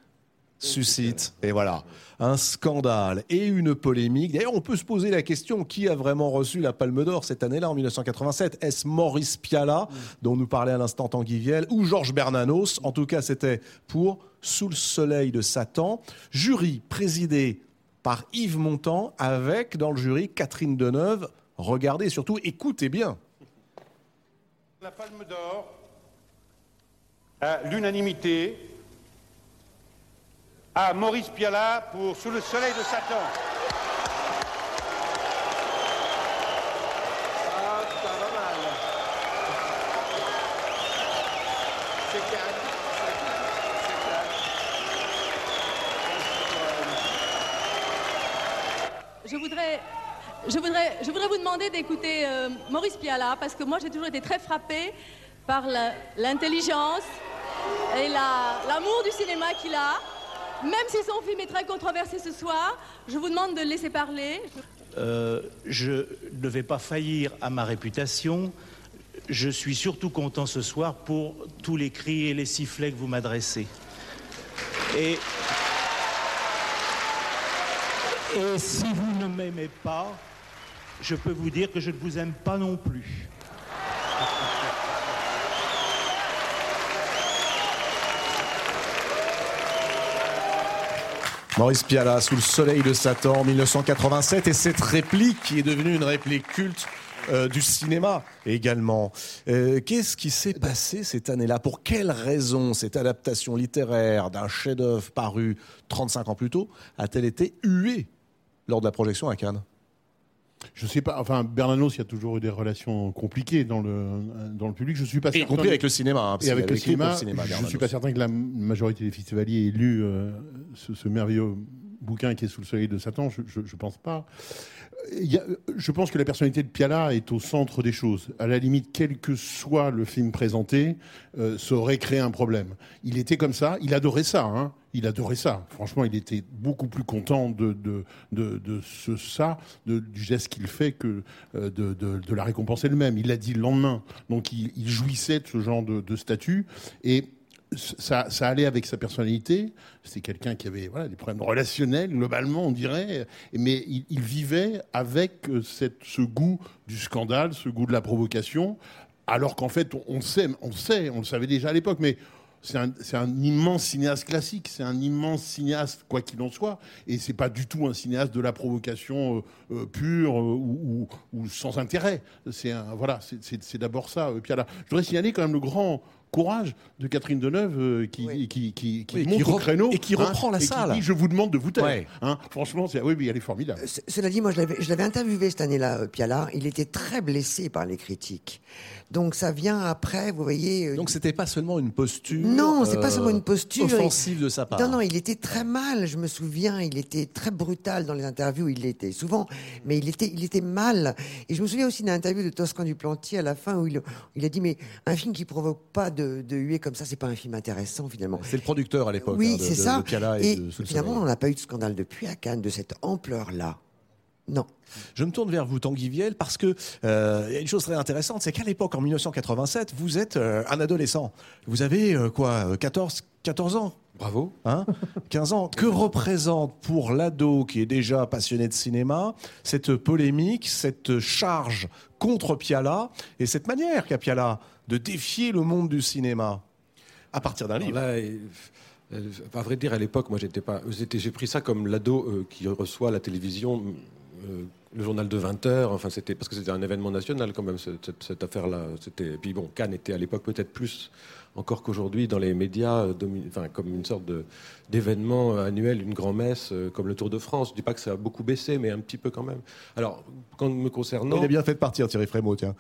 suscite, 0.61 1.35
et 1.43 1.53
voilà, 1.53 1.85
un 2.19 2.37
scandale 2.37 3.25
et 3.31 3.47
une 3.47 3.75
polémique. 3.75 4.33
D'ailleurs, 4.33 4.55
on 4.55 4.61
peut 4.61 4.77
se 4.77 4.85
poser 4.85 5.11
la 5.11 5.23
question 5.23 5.65
qui 5.65 5.89
a 5.89 5.95
vraiment 5.95 6.31
reçu 6.31 6.61
la 6.61 6.73
Palme 6.73 7.03
d'Or 7.05 7.25
cette 7.25 7.43
année-là, 7.43 7.71
en 7.71 7.75
1987 7.75 8.63
Est-ce 8.63 8.87
Maurice 8.87 9.39
Piala, 9.39 9.89
dont 10.23 10.37
nous 10.37 10.47
parlait 10.47 10.73
à 10.73 10.79
l'instant 10.79 11.09
Tanguy 11.09 11.39
Viel, 11.39 11.67
ou 11.71 11.85
Georges 11.85 12.13
Bernanos? 12.13 12.79
En 12.85 12.93
tout 12.93 13.07
cas, 13.07 13.23
c'était 13.23 13.61
pour 13.89 14.19
Sous 14.43 14.69
le 14.69 14.77
soleil 14.77 15.33
de 15.33 15.41
Satan. 15.41 16.03
Jury 16.31 16.83
présidé 16.89 17.63
par 18.03 18.25
Yves 18.33 18.59
Montand, 18.59 19.15
avec 19.19 19.77
dans 19.77 19.91
le 19.91 19.97
jury 19.97 20.29
Catherine 20.29 20.77
Deneuve. 20.77 21.29
Regardez 21.57 22.09
surtout, 22.11 22.39
écoutez 22.43 22.89
bien. 22.89 23.19
La 24.83 24.91
Palme 24.91 25.25
d'Or, 25.29 25.75
à 27.41 27.63
l'unanimité, 27.65 28.70
à 30.75 30.93
Maurice 30.95 31.29
Piala 31.29 31.83
pour 31.93 32.17
Sous 32.17 32.31
le 32.31 32.41
soleil 32.41 32.73
de 32.75 32.83
Satan. 32.83 33.21
Je 49.25 49.37
voudrais, 49.37 49.81
je 50.49 50.59
voudrais, 50.59 50.99
je 51.03 51.11
voudrais 51.11 51.29
vous 51.29 51.37
demander 51.39 51.71
d'écouter 51.71 52.27
euh, 52.27 52.49
Maurice 52.71 52.97
Piala 52.97 53.37
parce 53.39 53.55
que 53.55 53.65
moi 53.65 53.79
j'ai 53.81 53.91
toujours 53.91 54.07
été 54.09 54.21
très 54.21 54.39
frappée 54.39 54.93
par 55.47 55.65
l'intelligence 56.17 57.03
et 57.97 58.09
la- 58.09 58.61
l'amour 58.69 59.03
du 59.05 59.11
cinéma 59.11 59.53
qu'il 59.61 59.75
a. 59.75 59.99
Même 60.63 60.73
si 60.89 60.99
son 61.05 61.23
film 61.27 61.41
est 61.41 61.47
très 61.47 61.65
controversé 61.65 62.19
ce 62.19 62.33
soir, 62.33 62.79
je 63.09 63.17
vous 63.17 63.29
demande 63.29 63.55
de 63.55 63.61
le 63.61 63.69
laisser 63.69 63.91
parler. 63.91 64.41
Euh, 64.99 65.43
je 65.65 66.07
ne 66.33 66.49
vais 66.49 66.63
pas 66.63 66.79
faillir 66.79 67.33
à 67.41 67.49
ma 67.49 67.65
réputation. 67.65 68.53
Je 69.29 69.49
suis 69.49 69.75
surtout 69.75 70.11
content 70.11 70.47
ce 70.47 70.61
soir 70.61 70.95
pour 70.95 71.35
tous 71.63 71.77
les 71.77 71.91
cris 71.91 72.27
et 72.27 72.35
les 72.35 72.45
sifflets 72.45 72.91
que 72.91 72.97
vous 72.97 73.07
m'adressez. 73.07 73.67
Et, 74.97 75.19
et 78.37 78.59
si 78.59 78.87
vous 78.93 79.19
ne 79.21 79.29
m'aimez 79.29 79.71
pas, 79.83 80.13
je 81.01 81.15
peux 81.15 81.33
vous 81.33 81.51
dire 81.51 81.71
que 81.73 81.81
je 81.81 81.91
ne 81.91 81.97
vous 81.97 82.19
aime 82.19 82.33
pas 82.33 82.59
non 82.59 82.77
plus. 82.77 83.29
Maurice 91.59 91.83
Piala, 91.83 92.21
sous 92.21 92.37
le 92.37 92.41
soleil 92.41 92.83
de 92.83 92.93
Satan, 92.93 93.41
en 93.41 93.45
1987, 93.45 94.47
et 94.47 94.53
cette 94.53 94.81
réplique 94.81 95.41
qui 95.43 95.59
est 95.59 95.63
devenue 95.63 95.95
une 95.95 96.05
réplique 96.05 96.47
culte 96.47 96.87
euh, 97.31 97.49
du 97.49 97.61
cinéma 97.61 98.23
également. 98.47 99.13
Euh, 99.49 99.81
qu'est-ce 99.81 100.17
qui 100.17 100.31
s'est 100.31 100.55
passé 100.55 101.03
cette 101.03 101.29
année-là? 101.29 101.59
Pour 101.59 101.83
quelle 101.83 102.13
raison 102.13 102.73
cette 102.73 102.97
adaptation 102.97 103.57
littéraire 103.57 104.31
d'un 104.31 104.49
chef-d'œuvre 104.49 105.11
paru 105.11 105.57
35 105.89 106.29
ans 106.29 106.35
plus 106.35 106.51
tôt 106.51 106.71
a-t-elle 106.99 107.25
été 107.25 107.53
huée 107.65 108.07
lors 108.69 108.81
de 108.81 108.87
la 108.87 108.93
projection 108.93 109.29
à 109.29 109.37
Cannes? 109.37 109.63
Je 110.75 110.87
sais 110.87 111.01
pas. 111.01 111.21
Enfin, 111.21 111.45
Bernanos, 111.45 111.95
il 111.95 111.99
y 111.99 112.01
a 112.03 112.05
toujours 112.05 112.37
eu 112.37 112.41
des 112.41 112.49
relations 112.49 113.13
compliquées 113.13 113.65
dans 113.65 113.81
le 113.81 114.21
dans 114.53 114.69
le 114.69 114.75
public. 114.75 114.97
Je 114.97 115.05
suis 115.05 115.21
pas 115.21 115.35
y 115.35 115.45
compris 115.45 115.69
avec 115.69 115.83
le 115.83 115.89
cinéma. 115.89 116.21
Hein, 116.21 116.39
et 116.43 116.51
avec 116.51 116.71
le 116.71 116.77
cinéma, 116.77 117.17
je 117.17 117.63
ne 117.63 117.67
suis 117.67 117.79
pas 117.79 117.89
certain 117.89 118.13
que 118.13 118.19
la 118.19 118.29
majorité 118.29 119.05
des 119.05 119.11
festivaliers 119.11 119.69
aient 119.69 119.71
lu 119.71 120.03
euh, 120.03 120.31
ce, 120.75 121.09
merveilleux 121.09 121.55
bouquin 122.01 122.35
qui 122.35 122.45
est 122.47 122.49
sous 122.49 122.61
le 122.61 122.67
soleil 122.67 122.89
de 122.89 122.99
Satan. 122.99 123.29
Je, 123.31 123.61
ne 123.61 123.77
pense 123.79 123.99
pas 123.99 124.27
je 125.77 125.93
pense 125.93 126.11
que 126.11 126.19
la 126.19 126.25
personnalité 126.25 126.63
de 126.63 126.69
Piala 126.69 127.15
est 127.15 127.33
au 127.33 127.41
centre 127.41 127.83
des 127.83 127.93
choses. 127.93 128.29
À 128.39 128.47
la 128.47 128.59
limite, 128.59 128.91
quel 128.93 129.19
que 129.19 129.35
soit 129.35 129.91
le 129.91 130.05
film 130.05 130.33
présenté, 130.33 130.97
euh, 131.39 131.59
ça 131.59 131.75
aurait 131.75 131.99
créé 131.99 132.19
un 132.19 132.31
problème. 132.31 132.75
Il 133.05 133.19
était 133.19 133.37
comme 133.37 133.53
ça, 133.53 133.79
il 133.83 133.95
adorait 133.95 134.25
ça. 134.25 134.45
Hein. 134.45 134.73
Il 134.93 135.07
adorait 135.07 135.37
ça. 135.37 135.67
Franchement, 135.71 136.05
il 136.05 136.15
était 136.17 136.43
beaucoup 136.51 136.89
plus 136.89 137.05
content 137.05 137.49
de, 137.49 137.73
de, 137.73 138.05
de, 138.33 138.81
ce 138.83 139.17
ça, 139.17 139.59
du 139.87 140.21
geste 140.21 140.49
qu'il 140.49 140.67
fait, 140.67 140.93
que 140.93 141.23
euh, 141.55 141.71
de, 141.71 141.95
de, 141.95 142.35
la 142.35 142.43
récompense 142.43 142.85
elle-même. 142.85 143.17
Il 143.17 143.29
l'a 143.29 143.37
dit 143.37 143.55
le 143.55 143.61
lendemain. 143.61 144.03
Donc, 144.29 144.53
il, 144.53 144.73
il 144.77 144.89
jouissait 144.89 145.41
de 145.41 145.47
ce 145.47 145.61
genre 145.61 145.85
de, 145.85 146.17
statut. 146.17 146.67
Et 147.05 147.25
ça, 147.77 148.27
allait 148.41 148.67
avec 148.67 148.87
sa 148.87 148.97
personnalité. 148.97 149.73
C'était 150.03 150.21
quelqu'un 150.21 150.55
qui 150.55 150.67
avait 150.67 150.89
des 151.09 151.17
problèmes 151.17 151.43
relationnels, 151.43 152.11
globalement, 152.11 152.67
on 152.67 152.73
dirait. 152.73 153.27
Mais 153.53 153.85
il, 153.87 154.21
vivait 154.21 154.83
avec 154.93 155.49
euh, 155.49 155.63
ce 155.63 156.23
goût 156.23 156.59
du 156.87 156.97
scandale, 156.97 157.55
ce 157.55 157.69
goût 157.69 157.87
de 157.87 157.93
la 157.93 158.01
provocation. 158.01 158.77
Alors 159.27 159.55
qu'en 159.55 159.69
fait, 159.69 159.95
on, 160.09 160.21
sait, 160.21 160.49
on 160.61 161.19
le 161.19 161.25
savait 161.25 161.47
déjà 161.47 161.69
à 161.69 161.73
l'époque, 161.73 161.99
mais 162.01 162.17
c'est 162.63 162.77
un, 162.77 163.27
immense 163.43 163.85
cinéaste 163.85 164.25
classique, 164.25 164.69
c'est 164.69 164.83
un 164.83 165.01
immense 165.01 165.43
cinéaste, 165.43 166.05
quoi 166.09 166.21
qu'il 166.21 166.43
en 166.43 166.51
soit, 166.51 166.79
et 167.07 167.17
c'est 167.17 167.33
pas 167.33 167.49
du 167.49 167.67
tout 167.67 167.87
un 167.87 167.95
cinéaste 167.95 168.35
de 168.35 168.41
la 168.41 168.53
provocation 168.53 169.39
euh, 169.39 169.75
euh, 169.75 169.87
pure 169.87 170.35
ou, 170.35 171.09
sans 171.49 171.79
intérêt. 171.79 172.23
C'est 172.51 172.75
voilà, 172.97 173.21
c'est 173.21 173.79
d'abord 173.79 174.11
ça. 174.11 174.31
Puis 174.43 174.53
je 174.53 174.91
voudrais 174.91 175.05
signaler 175.05 175.33
quand 175.33 175.43
même 175.43 175.53
le 175.53 175.61
grand 175.61 176.03
courage 176.31 176.75
de 176.99 177.07
Catherine 177.07 177.41
Deneuve 177.41 177.79
euh, 177.79 178.07
qui, 178.07 178.49
qui, 178.49 178.73
qui, 178.73 179.05
qui 179.05 179.27
monte 179.27 179.49
au 179.49 179.57
créneau 179.57 179.91
et 179.91 179.99
qui 179.99 180.15
hein, 180.15 180.25
reprend 180.25 180.51
la 180.51 180.61
salle. 180.61 180.97
je 181.01 181.13
vous 181.13 181.29
demande 181.29 181.51
de 181.51 181.59
vous 181.59 181.71
taire. 181.71 182.07
Hein. 182.23 182.39
Franchement, 182.51 182.87
oui, 183.03 183.15
oui, 183.17 183.29
elle 183.29 183.37
est 183.37 183.41
formidable. 183.41 183.81
Cela 184.09 184.31
dit, 184.31 184.41
moi, 184.41 184.53
je 184.53 184.89
l'avais 184.89 185.03
interviewé 185.03 185.51
cette 185.51 185.61
année-là, 185.61 186.07
Piala. 186.07 186.49
Il 186.55 186.67
était 186.67 186.85
très 186.85 187.21
blessé 187.21 187.69
par 187.69 187.87
les 187.87 187.97
critiques. 187.97 188.61
Donc 189.11 189.35
ça 189.35 189.51
vient 189.51 189.81
après, 189.81 190.31
vous 190.31 190.45
voyez. 190.45 190.87
Euh, 190.87 190.97
Donc 190.97 191.11
c'était 191.11 191.33
pas 191.33 191.47
seulement 191.47 191.81
une 191.81 191.91
posture. 191.91 192.47
Non, 192.47 192.85
c'est 192.85 193.01
pas 193.01 193.11
seulement 193.11 193.31
une 193.31 193.43
posture 193.43 193.87
offensive 193.87 194.41
de 194.41 194.49
sa 194.49 194.67
part. 194.67 194.81
Non, 194.81 194.89
non, 194.89 195.01
il 195.01 195.17
était 195.17 195.35
très 195.35 195.65
mal. 195.65 196.07
Je 196.07 196.17
me 196.17 196.29
souviens, 196.29 196.81
il 196.81 196.97
était 196.97 197.27
très 197.27 197.51
brutal 197.51 198.07
dans 198.07 198.15
les 198.15 198.25
interviews. 198.25 198.69
Il 198.69 198.83
l'était 198.83 199.11
souvent, 199.11 199.49
mais 199.85 199.99
il 199.99 200.09
était, 200.09 200.31
il 200.33 200.45
était 200.45 200.61
mal. 200.61 201.17
Et 201.49 201.57
je 201.57 201.63
me 201.63 201.67
souviens 201.67 201.89
aussi 201.89 202.05
d'une 202.05 202.13
interview 202.13 202.45
de 202.45 202.51
Toscan 202.51 202.85
du 202.85 202.95
Plantier 202.95 203.41
à 203.41 203.43
la 203.43 203.57
fin 203.57 203.77
où 203.79 203.89
il, 203.89 204.01
il 204.37 204.45
a 204.45 204.49
dit 204.49 204.61
mais 204.61 204.77
un 205.07 205.17
film 205.17 205.33
qui 205.33 205.45
provoque 205.45 205.81
pas 205.93 206.11
de, 206.11 206.20
de 206.21 206.57
huée 206.57 206.79
comme 206.79 206.95
ça, 206.95 207.05
c'est 207.05 207.17
pas 207.17 207.27
un 207.27 207.37
film 207.37 207.55
intéressant 207.55 208.09
finalement. 208.09 208.41
C'est 208.43 208.57
le 208.57 208.63
producteur 208.63 209.09
à 209.09 209.13
l'époque. 209.13 209.37
Oui, 209.39 209.57
hein, 209.59 209.63
c'est 209.63 209.75
ça. 209.75 210.05
et, 210.41 210.59
finalement, 210.85 211.13
on 211.13 211.25
n'a 211.25 211.37
pas 211.37 211.49
eu 211.49 211.55
de 211.55 211.59
scandale 211.59 211.95
depuis 211.95 212.27
à 212.27 212.37
Cannes 212.37 212.61
de 212.61 212.71
cette 212.71 212.95
ampleur-là. 213.03 213.79
Non. 214.51 214.67
Je 215.15 215.25
me 215.25 215.31
tourne 215.31 215.51
vers 215.51 215.65
vous, 215.65 215.79
Tanguy 215.79 216.09
Viel, 216.09 216.35
parce 216.35 216.57
que 216.57 216.75
euh, 217.05 217.49
y 217.53 217.57
a 217.57 217.61
une 217.61 217.69
chose 217.69 217.85
très 217.85 217.95
intéressante, 217.95 218.43
c'est 218.43 218.53
qu'à 218.53 218.65
l'époque, 218.65 218.95
en 218.97 219.01
1987, 219.01 219.95
vous 219.97 220.19
êtes 220.19 220.37
euh, 220.37 220.65
un 220.69 220.81
adolescent. 220.81 221.33
Vous 221.67 221.83
avez 221.83 222.15
euh, 222.15 222.31
quoi 222.31 222.77
14, 222.77 223.23
14 223.43 223.77
ans 223.77 223.95
Bravo. 224.19 224.53
Hein 224.67 224.85
15 225.31 225.53
ans. 225.55 225.69
Que 225.69 225.87
représente 225.87 226.75
pour 226.83 227.13
l'ado 227.13 227.65
qui 227.65 227.81
est 227.81 227.87
déjà 227.87 228.27
passionné 228.27 228.69
de 228.69 228.73
cinéma 228.73 229.35
cette 229.63 229.97
polémique, 229.97 230.69
cette 230.69 231.19
charge 231.21 231.89
contre 232.19 232.55
Piala 232.55 233.11
et 233.39 233.47
cette 233.47 233.67
manière 233.67 234.07
qu'a 234.07 234.19
Piala 234.19 234.61
de 234.89 234.99
défier 234.99 235.53
le 235.53 235.63
monde 235.63 235.89
du 235.89 236.03
cinéma 236.03 236.63
à 237.33 237.41
partir 237.41 237.67
d'un 237.67 237.79
livre? 237.79 237.99
À 237.99 239.63
vrai 239.63 239.77
dire, 239.77 239.93
à 239.93 239.99
l'époque, 239.99 240.31
moi, 240.31 240.39
j'étais 240.39 240.61
pas, 240.61 240.83
j'ai 240.89 241.31
pris 241.31 241.47
ça 241.47 241.61
comme 241.61 241.87
l'ado 241.87 242.47
qui 242.51 242.69
reçoit 242.69 243.11
la 243.11 243.19
télévision 243.19 243.83
euh, 244.49 244.65
le 244.93 245.05
journal 245.05 245.29
de 245.29 245.37
20 245.37 245.67
heures. 245.67 245.93
Enfin, 245.93 246.11
c'était 246.11 246.35
parce 246.35 246.49
que 246.49 246.57
c'était 246.57 246.71
un 246.71 246.83
événement 246.83 247.11
national 247.11 247.53
quand 247.53 247.63
même 247.63 247.79
cette, 247.79 248.43
affaire-là. 248.43 248.87
C'était 249.01 249.37
puis 249.37 249.53
bon, 249.53 249.71
Cannes 249.75 249.95
était 249.95 250.13
à 250.13 250.19
l'époque 250.19 250.43
peut-être 250.43 250.73
plus 250.73 251.11
encore 251.57 251.83
qu'aujourd'hui 251.83 252.29
dans 252.29 252.39
les 252.39 252.55
médias, 252.55 253.07
euh, 253.07 253.15
enfin, 253.49 253.69
comme 253.69 253.89
une 253.89 254.05
sorte 254.05 254.25
d'événement 254.89 255.57
annuel, 255.57 256.03
une 256.03 256.15
grand-messe 256.15 256.73
comme 256.95 257.09
le 257.09 257.15
Tour 257.15 257.31
de 257.31 257.39
France. 257.39 257.71
Je 257.71 257.75
dis 257.75 257.83
pas 257.83 257.95
que 257.95 258.01
ça 258.01 258.13
a 258.13 258.17
beaucoup 258.17 258.43
baissé, 258.43 258.79
mais 258.79 258.91
un 258.91 259.01
petit 259.01 259.19
peu 259.19 259.31
quand 259.31 259.43
même. 259.43 259.61
Alors, 259.97 260.25
quand 260.57 260.69
me 260.69 260.91
concernant, 260.91 261.37
il 261.39 261.45
a 261.45 261.49
bien 261.49 261.63
fait 261.63 261.75
de 261.75 261.79
partir, 261.79 262.09
Thierry 262.09 262.27
Frémaux, 262.27 262.57
tiens. 262.57 262.75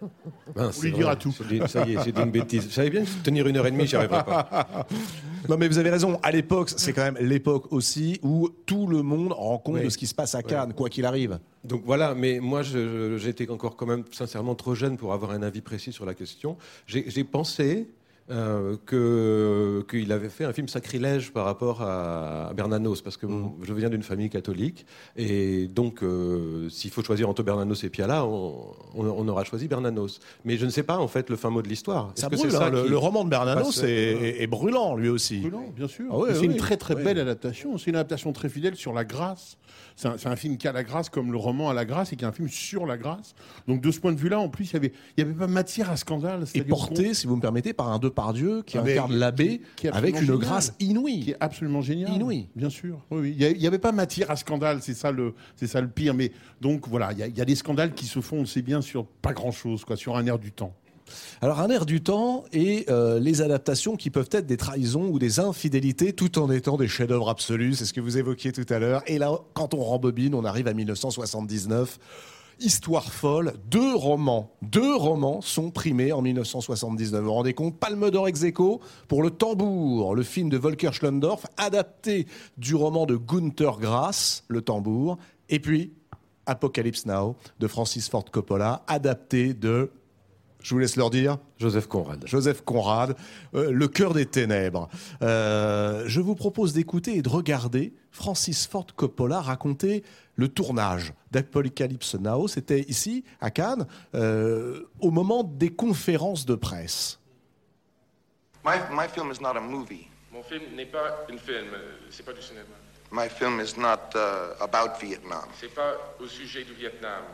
Ben, 0.54 0.70
lui 0.82 0.92
dira 0.92 1.14
tout. 1.14 1.32
Ça 1.68 1.86
y 1.86 1.94
est, 1.94 2.02
c'est 2.02 2.18
une 2.18 2.30
bêtise. 2.30 2.66
Je 2.68 2.74
savais 2.74 2.90
bien 2.90 3.04
tenir 3.22 3.46
une 3.46 3.56
heure 3.56 3.66
et 3.66 3.70
demie, 3.70 3.86
j'y 3.86 3.96
arriverais 3.96 4.24
pas. 4.24 4.86
non, 5.48 5.56
mais 5.56 5.68
vous 5.68 5.78
avez 5.78 5.90
raison. 5.90 6.18
À 6.22 6.32
l'époque, 6.32 6.70
c'est 6.76 6.92
quand 6.92 7.04
même 7.04 7.18
l'époque 7.20 7.72
aussi 7.72 8.18
où 8.22 8.48
tout 8.66 8.86
le 8.86 9.02
monde 9.02 9.32
rend 9.32 9.58
compte 9.58 9.82
de 9.82 9.88
ce 9.88 9.96
qui 9.96 10.06
se 10.06 10.14
passe 10.14 10.34
à 10.34 10.42
Cannes, 10.42 10.74
quoi 10.74 10.88
qu'il 10.88 11.04
arrive. 11.04 11.38
Donc 11.62 11.82
voilà, 11.84 12.14
mais 12.14 12.40
moi, 12.40 12.62
j'étais 12.62 13.48
encore 13.48 13.76
quand 13.76 13.86
même 13.86 14.04
sincèrement 14.10 14.54
trop 14.54 14.74
jeune 14.74 14.96
pour 14.96 15.12
avoir 15.12 15.30
un 15.30 15.42
avis 15.42 15.60
précis 15.60 15.92
sur 15.92 16.04
la 16.04 16.14
question. 16.14 16.56
J'ai 16.86 17.24
pensé 17.24 17.88
euh, 18.30 18.76
qu'il 18.86 20.12
avait 20.12 20.28
fait 20.28 20.44
un 20.44 20.52
film 20.52 20.68
sacrilège 20.68 21.32
par 21.32 21.44
rapport 21.44 21.82
à, 21.82 22.52
Bernanos, 22.54 23.02
parce 23.02 23.16
que 23.16 23.26
mm. 23.26 23.56
je 23.62 23.74
viens 23.74 23.90
d'une 23.90 24.02
famille 24.02 24.30
catholique, 24.30 24.86
et 25.16 25.66
donc 25.66 26.02
euh, 26.02 26.68
s'il 26.68 26.90
faut 26.90 27.02
choisir 27.02 27.28
entre 27.28 27.42
Bernanos 27.42 27.82
et 27.82 27.90
Piala, 27.90 28.24
on, 28.24 29.28
aura 29.28 29.44
choisi 29.44 29.68
Bernanos. 29.68 30.20
Mais 30.44 30.56
je 30.56 30.64
ne 30.64 30.70
sais 30.70 30.82
pas 30.82 30.98
en 30.98 31.08
fait 31.08 31.28
le 31.28 31.36
fin 31.36 31.50
mot 31.50 31.62
de 31.62 31.68
l'histoire. 31.68 32.12
Ça 32.14 32.28
brûle, 32.28 32.54
hein, 32.54 32.70
le, 32.70 32.96
roman 32.96 33.24
de 33.24 33.30
Bernanos 33.30 33.82
est, 33.82 34.46
brûlant 34.46 34.96
lui 34.96 35.08
aussi. 35.08 35.40
Brûlant, 35.40 35.72
bien 35.74 35.88
sûr. 35.88 36.06
Ah 36.12 36.32
c'est 36.34 36.44
une 36.44 36.56
très 36.56 36.76
très 36.76 36.94
belle 36.94 37.18
adaptation. 37.18 37.78
C'est 37.78 37.90
une 37.90 37.96
adaptation 37.96 38.32
très 38.32 38.48
fidèle 38.48 38.76
sur 38.76 38.92
la 38.92 39.04
grâce. 39.04 39.56
C'est 40.00 40.26
un, 40.28 40.36
film 40.36 40.56
qui 40.56 40.66
a 40.66 40.72
la 40.72 40.82
grâce 40.82 41.10
comme 41.10 41.30
le 41.30 41.36
roman 41.36 41.68
a 41.68 41.74
la 41.74 41.84
grâce 41.84 42.12
et 42.12 42.16
qui 42.16 42.24
est 42.24 42.26
un 42.28 42.32
film 42.32 42.48
sur 42.48 42.86
la 42.86 42.96
grâce. 42.96 43.34
Donc 43.68 43.82
de 43.82 43.90
ce 43.90 44.00
point 44.00 44.12
de 44.12 44.18
vue-là, 44.18 44.40
en 44.40 44.48
plus, 44.48 44.72
il 44.72 44.80
n'y 44.80 44.86
avait, 44.86 44.92
y 45.18 45.20
avait 45.20 45.34
pas 45.34 45.46
matière 45.46 45.90
à 45.90 45.96
scandale. 45.96 46.44
Et 46.54 46.62
porté, 46.62 47.12
si 47.12 47.26
vous 47.26 47.36
me 47.36 47.40
permettez, 47.40 47.74
par 47.74 47.88
un 47.88 47.98
Dieu 48.32 48.62
qui 48.62 48.78
incarne 48.78 49.14
l'abbé 49.14 49.60
avec 49.92 50.20
une 50.20 50.36
grâce 50.36 50.74
inouïe. 50.80 51.20
Qui 51.20 51.30
est 51.32 51.36
absolument 51.40 51.82
génial. 51.82 52.12
Inouïe. 52.12 52.48
Bien 52.56 52.70
sûr. 52.70 53.04
Oui, 53.10 53.36
Il 53.38 53.58
n'y 53.58 53.66
avait 53.66 53.78
pas 53.78 53.92
matière 53.92 54.30
à 54.30 54.36
scandale, 54.36 54.78
c'est 54.80 54.94
ça 54.94 55.12
le, 55.12 55.34
c'est 55.56 55.66
ça 55.66 55.80
le 55.80 55.88
pire. 55.88 56.14
Mais 56.14 56.32
donc 56.60 56.88
voilà, 56.88 57.12
il 57.12 57.36
y, 57.36 57.40
a 57.40 57.44
des 57.44 57.54
scandales 57.54 57.92
qui 57.92 58.06
se 58.06 58.20
font, 58.20 58.38
on 58.38 58.46
sait 58.46 58.62
bien, 58.62 58.80
sur 58.80 59.06
pas 59.06 59.32
grand-chose, 59.32 59.84
quoi, 59.84 59.96
sur 59.96 60.16
un 60.16 60.24
air 60.26 60.38
du 60.38 60.52
temps. 60.52 60.74
Alors 61.40 61.60
un 61.60 61.68
air 61.70 61.86
du 61.86 62.00
temps 62.00 62.44
et 62.52 62.86
euh, 62.88 63.18
les 63.18 63.42
adaptations 63.42 63.96
qui 63.96 64.10
peuvent 64.10 64.28
être 64.32 64.46
des 64.46 64.56
trahisons 64.56 65.08
ou 65.08 65.18
des 65.18 65.40
infidélités 65.40 66.12
tout 66.12 66.38
en 66.38 66.50
étant 66.50 66.76
des 66.76 66.88
chefs-d'œuvre 66.88 67.28
absolus, 67.28 67.76
c'est 67.76 67.84
ce 67.84 67.92
que 67.92 68.00
vous 68.00 68.18
évoquiez 68.18 68.52
tout 68.52 68.66
à 68.72 68.78
l'heure. 68.78 69.02
Et 69.06 69.18
là, 69.18 69.32
quand 69.54 69.74
on 69.74 69.82
rembobine, 69.82 70.34
on 70.34 70.44
arrive 70.44 70.68
à 70.68 70.74
1979 70.74 71.98
Histoire 72.62 73.10
folle, 73.10 73.54
deux 73.70 73.94
romans, 73.94 74.50
deux 74.60 74.94
romans 74.94 75.40
sont 75.40 75.70
primés 75.70 76.12
en 76.12 76.20
1979. 76.20 77.18
Vous 77.18 77.26
vous 77.26 77.32
rendez 77.32 77.54
compte? 77.54 77.78
Palme 77.78 78.10
d'or 78.10 78.28
ex 78.28 78.44
pour 79.08 79.22
Le 79.22 79.30
Tambour, 79.30 80.14
le 80.14 80.22
film 80.22 80.50
de 80.50 80.58
Volker 80.58 80.92
Schlendorf, 80.92 81.46
adapté 81.56 82.26
du 82.58 82.74
roman 82.74 83.06
de 83.06 83.16
Gunther 83.16 83.78
Grass, 83.78 84.44
Le 84.48 84.60
Tambour, 84.60 85.16
et 85.48 85.58
puis 85.58 85.94
Apocalypse 86.44 87.06
Now 87.06 87.34
de 87.60 87.66
Francis 87.66 88.10
Ford 88.10 88.26
Coppola, 88.30 88.82
adapté 88.88 89.54
de 89.54 89.90
je 90.62 90.74
vous 90.74 90.80
laisse 90.80 90.96
leur 90.96 91.10
dire. 91.10 91.38
Joseph 91.58 91.86
Conrad. 91.86 92.26
Joseph 92.26 92.62
Conrad, 92.62 93.16
euh, 93.54 93.70
Le 93.70 93.88
cœur 93.88 94.14
des 94.14 94.26
ténèbres. 94.26 94.88
Euh, 95.22 96.04
je 96.06 96.20
vous 96.20 96.34
propose 96.34 96.72
d'écouter 96.72 97.16
et 97.16 97.22
de 97.22 97.28
regarder 97.28 97.94
Francis 98.10 98.66
Ford 98.66 98.86
Coppola 98.94 99.40
raconter 99.40 100.02
le 100.36 100.48
tournage 100.48 101.12
d'Apocalypse 101.30 102.14
Now. 102.14 102.48
C'était 102.48 102.82
ici, 102.82 103.24
à 103.40 103.50
Cannes, 103.50 103.86
euh, 104.14 104.88
au 105.00 105.10
moment 105.10 105.44
des 105.44 105.70
conférences 105.70 106.46
de 106.46 106.54
presse. 106.54 107.18
My, 108.64 108.76
my 108.92 109.08
film 109.08 109.30
is 109.30 109.40
not 109.40 109.56
a 109.56 109.60
movie. 109.60 110.06
Mon 110.32 110.42
film 110.42 110.62
n'est 110.76 110.86
pas 110.86 111.26
un 111.32 111.36
film, 111.38 111.68
c'est 112.10 112.24
pas 112.24 112.32
du 112.32 112.42
cinéma. 112.42 112.66
My 113.12 113.28
film 113.28 113.58
is 113.60 113.76
not 113.76 114.14
uh, 114.14 114.54
about 114.60 115.00
Vietnam. 115.00 115.48
C'est 115.58 115.74
pas 115.74 115.96
au 116.20 116.26
sujet 116.26 116.62
du 116.62 116.74
Vietnam. 116.74 117.24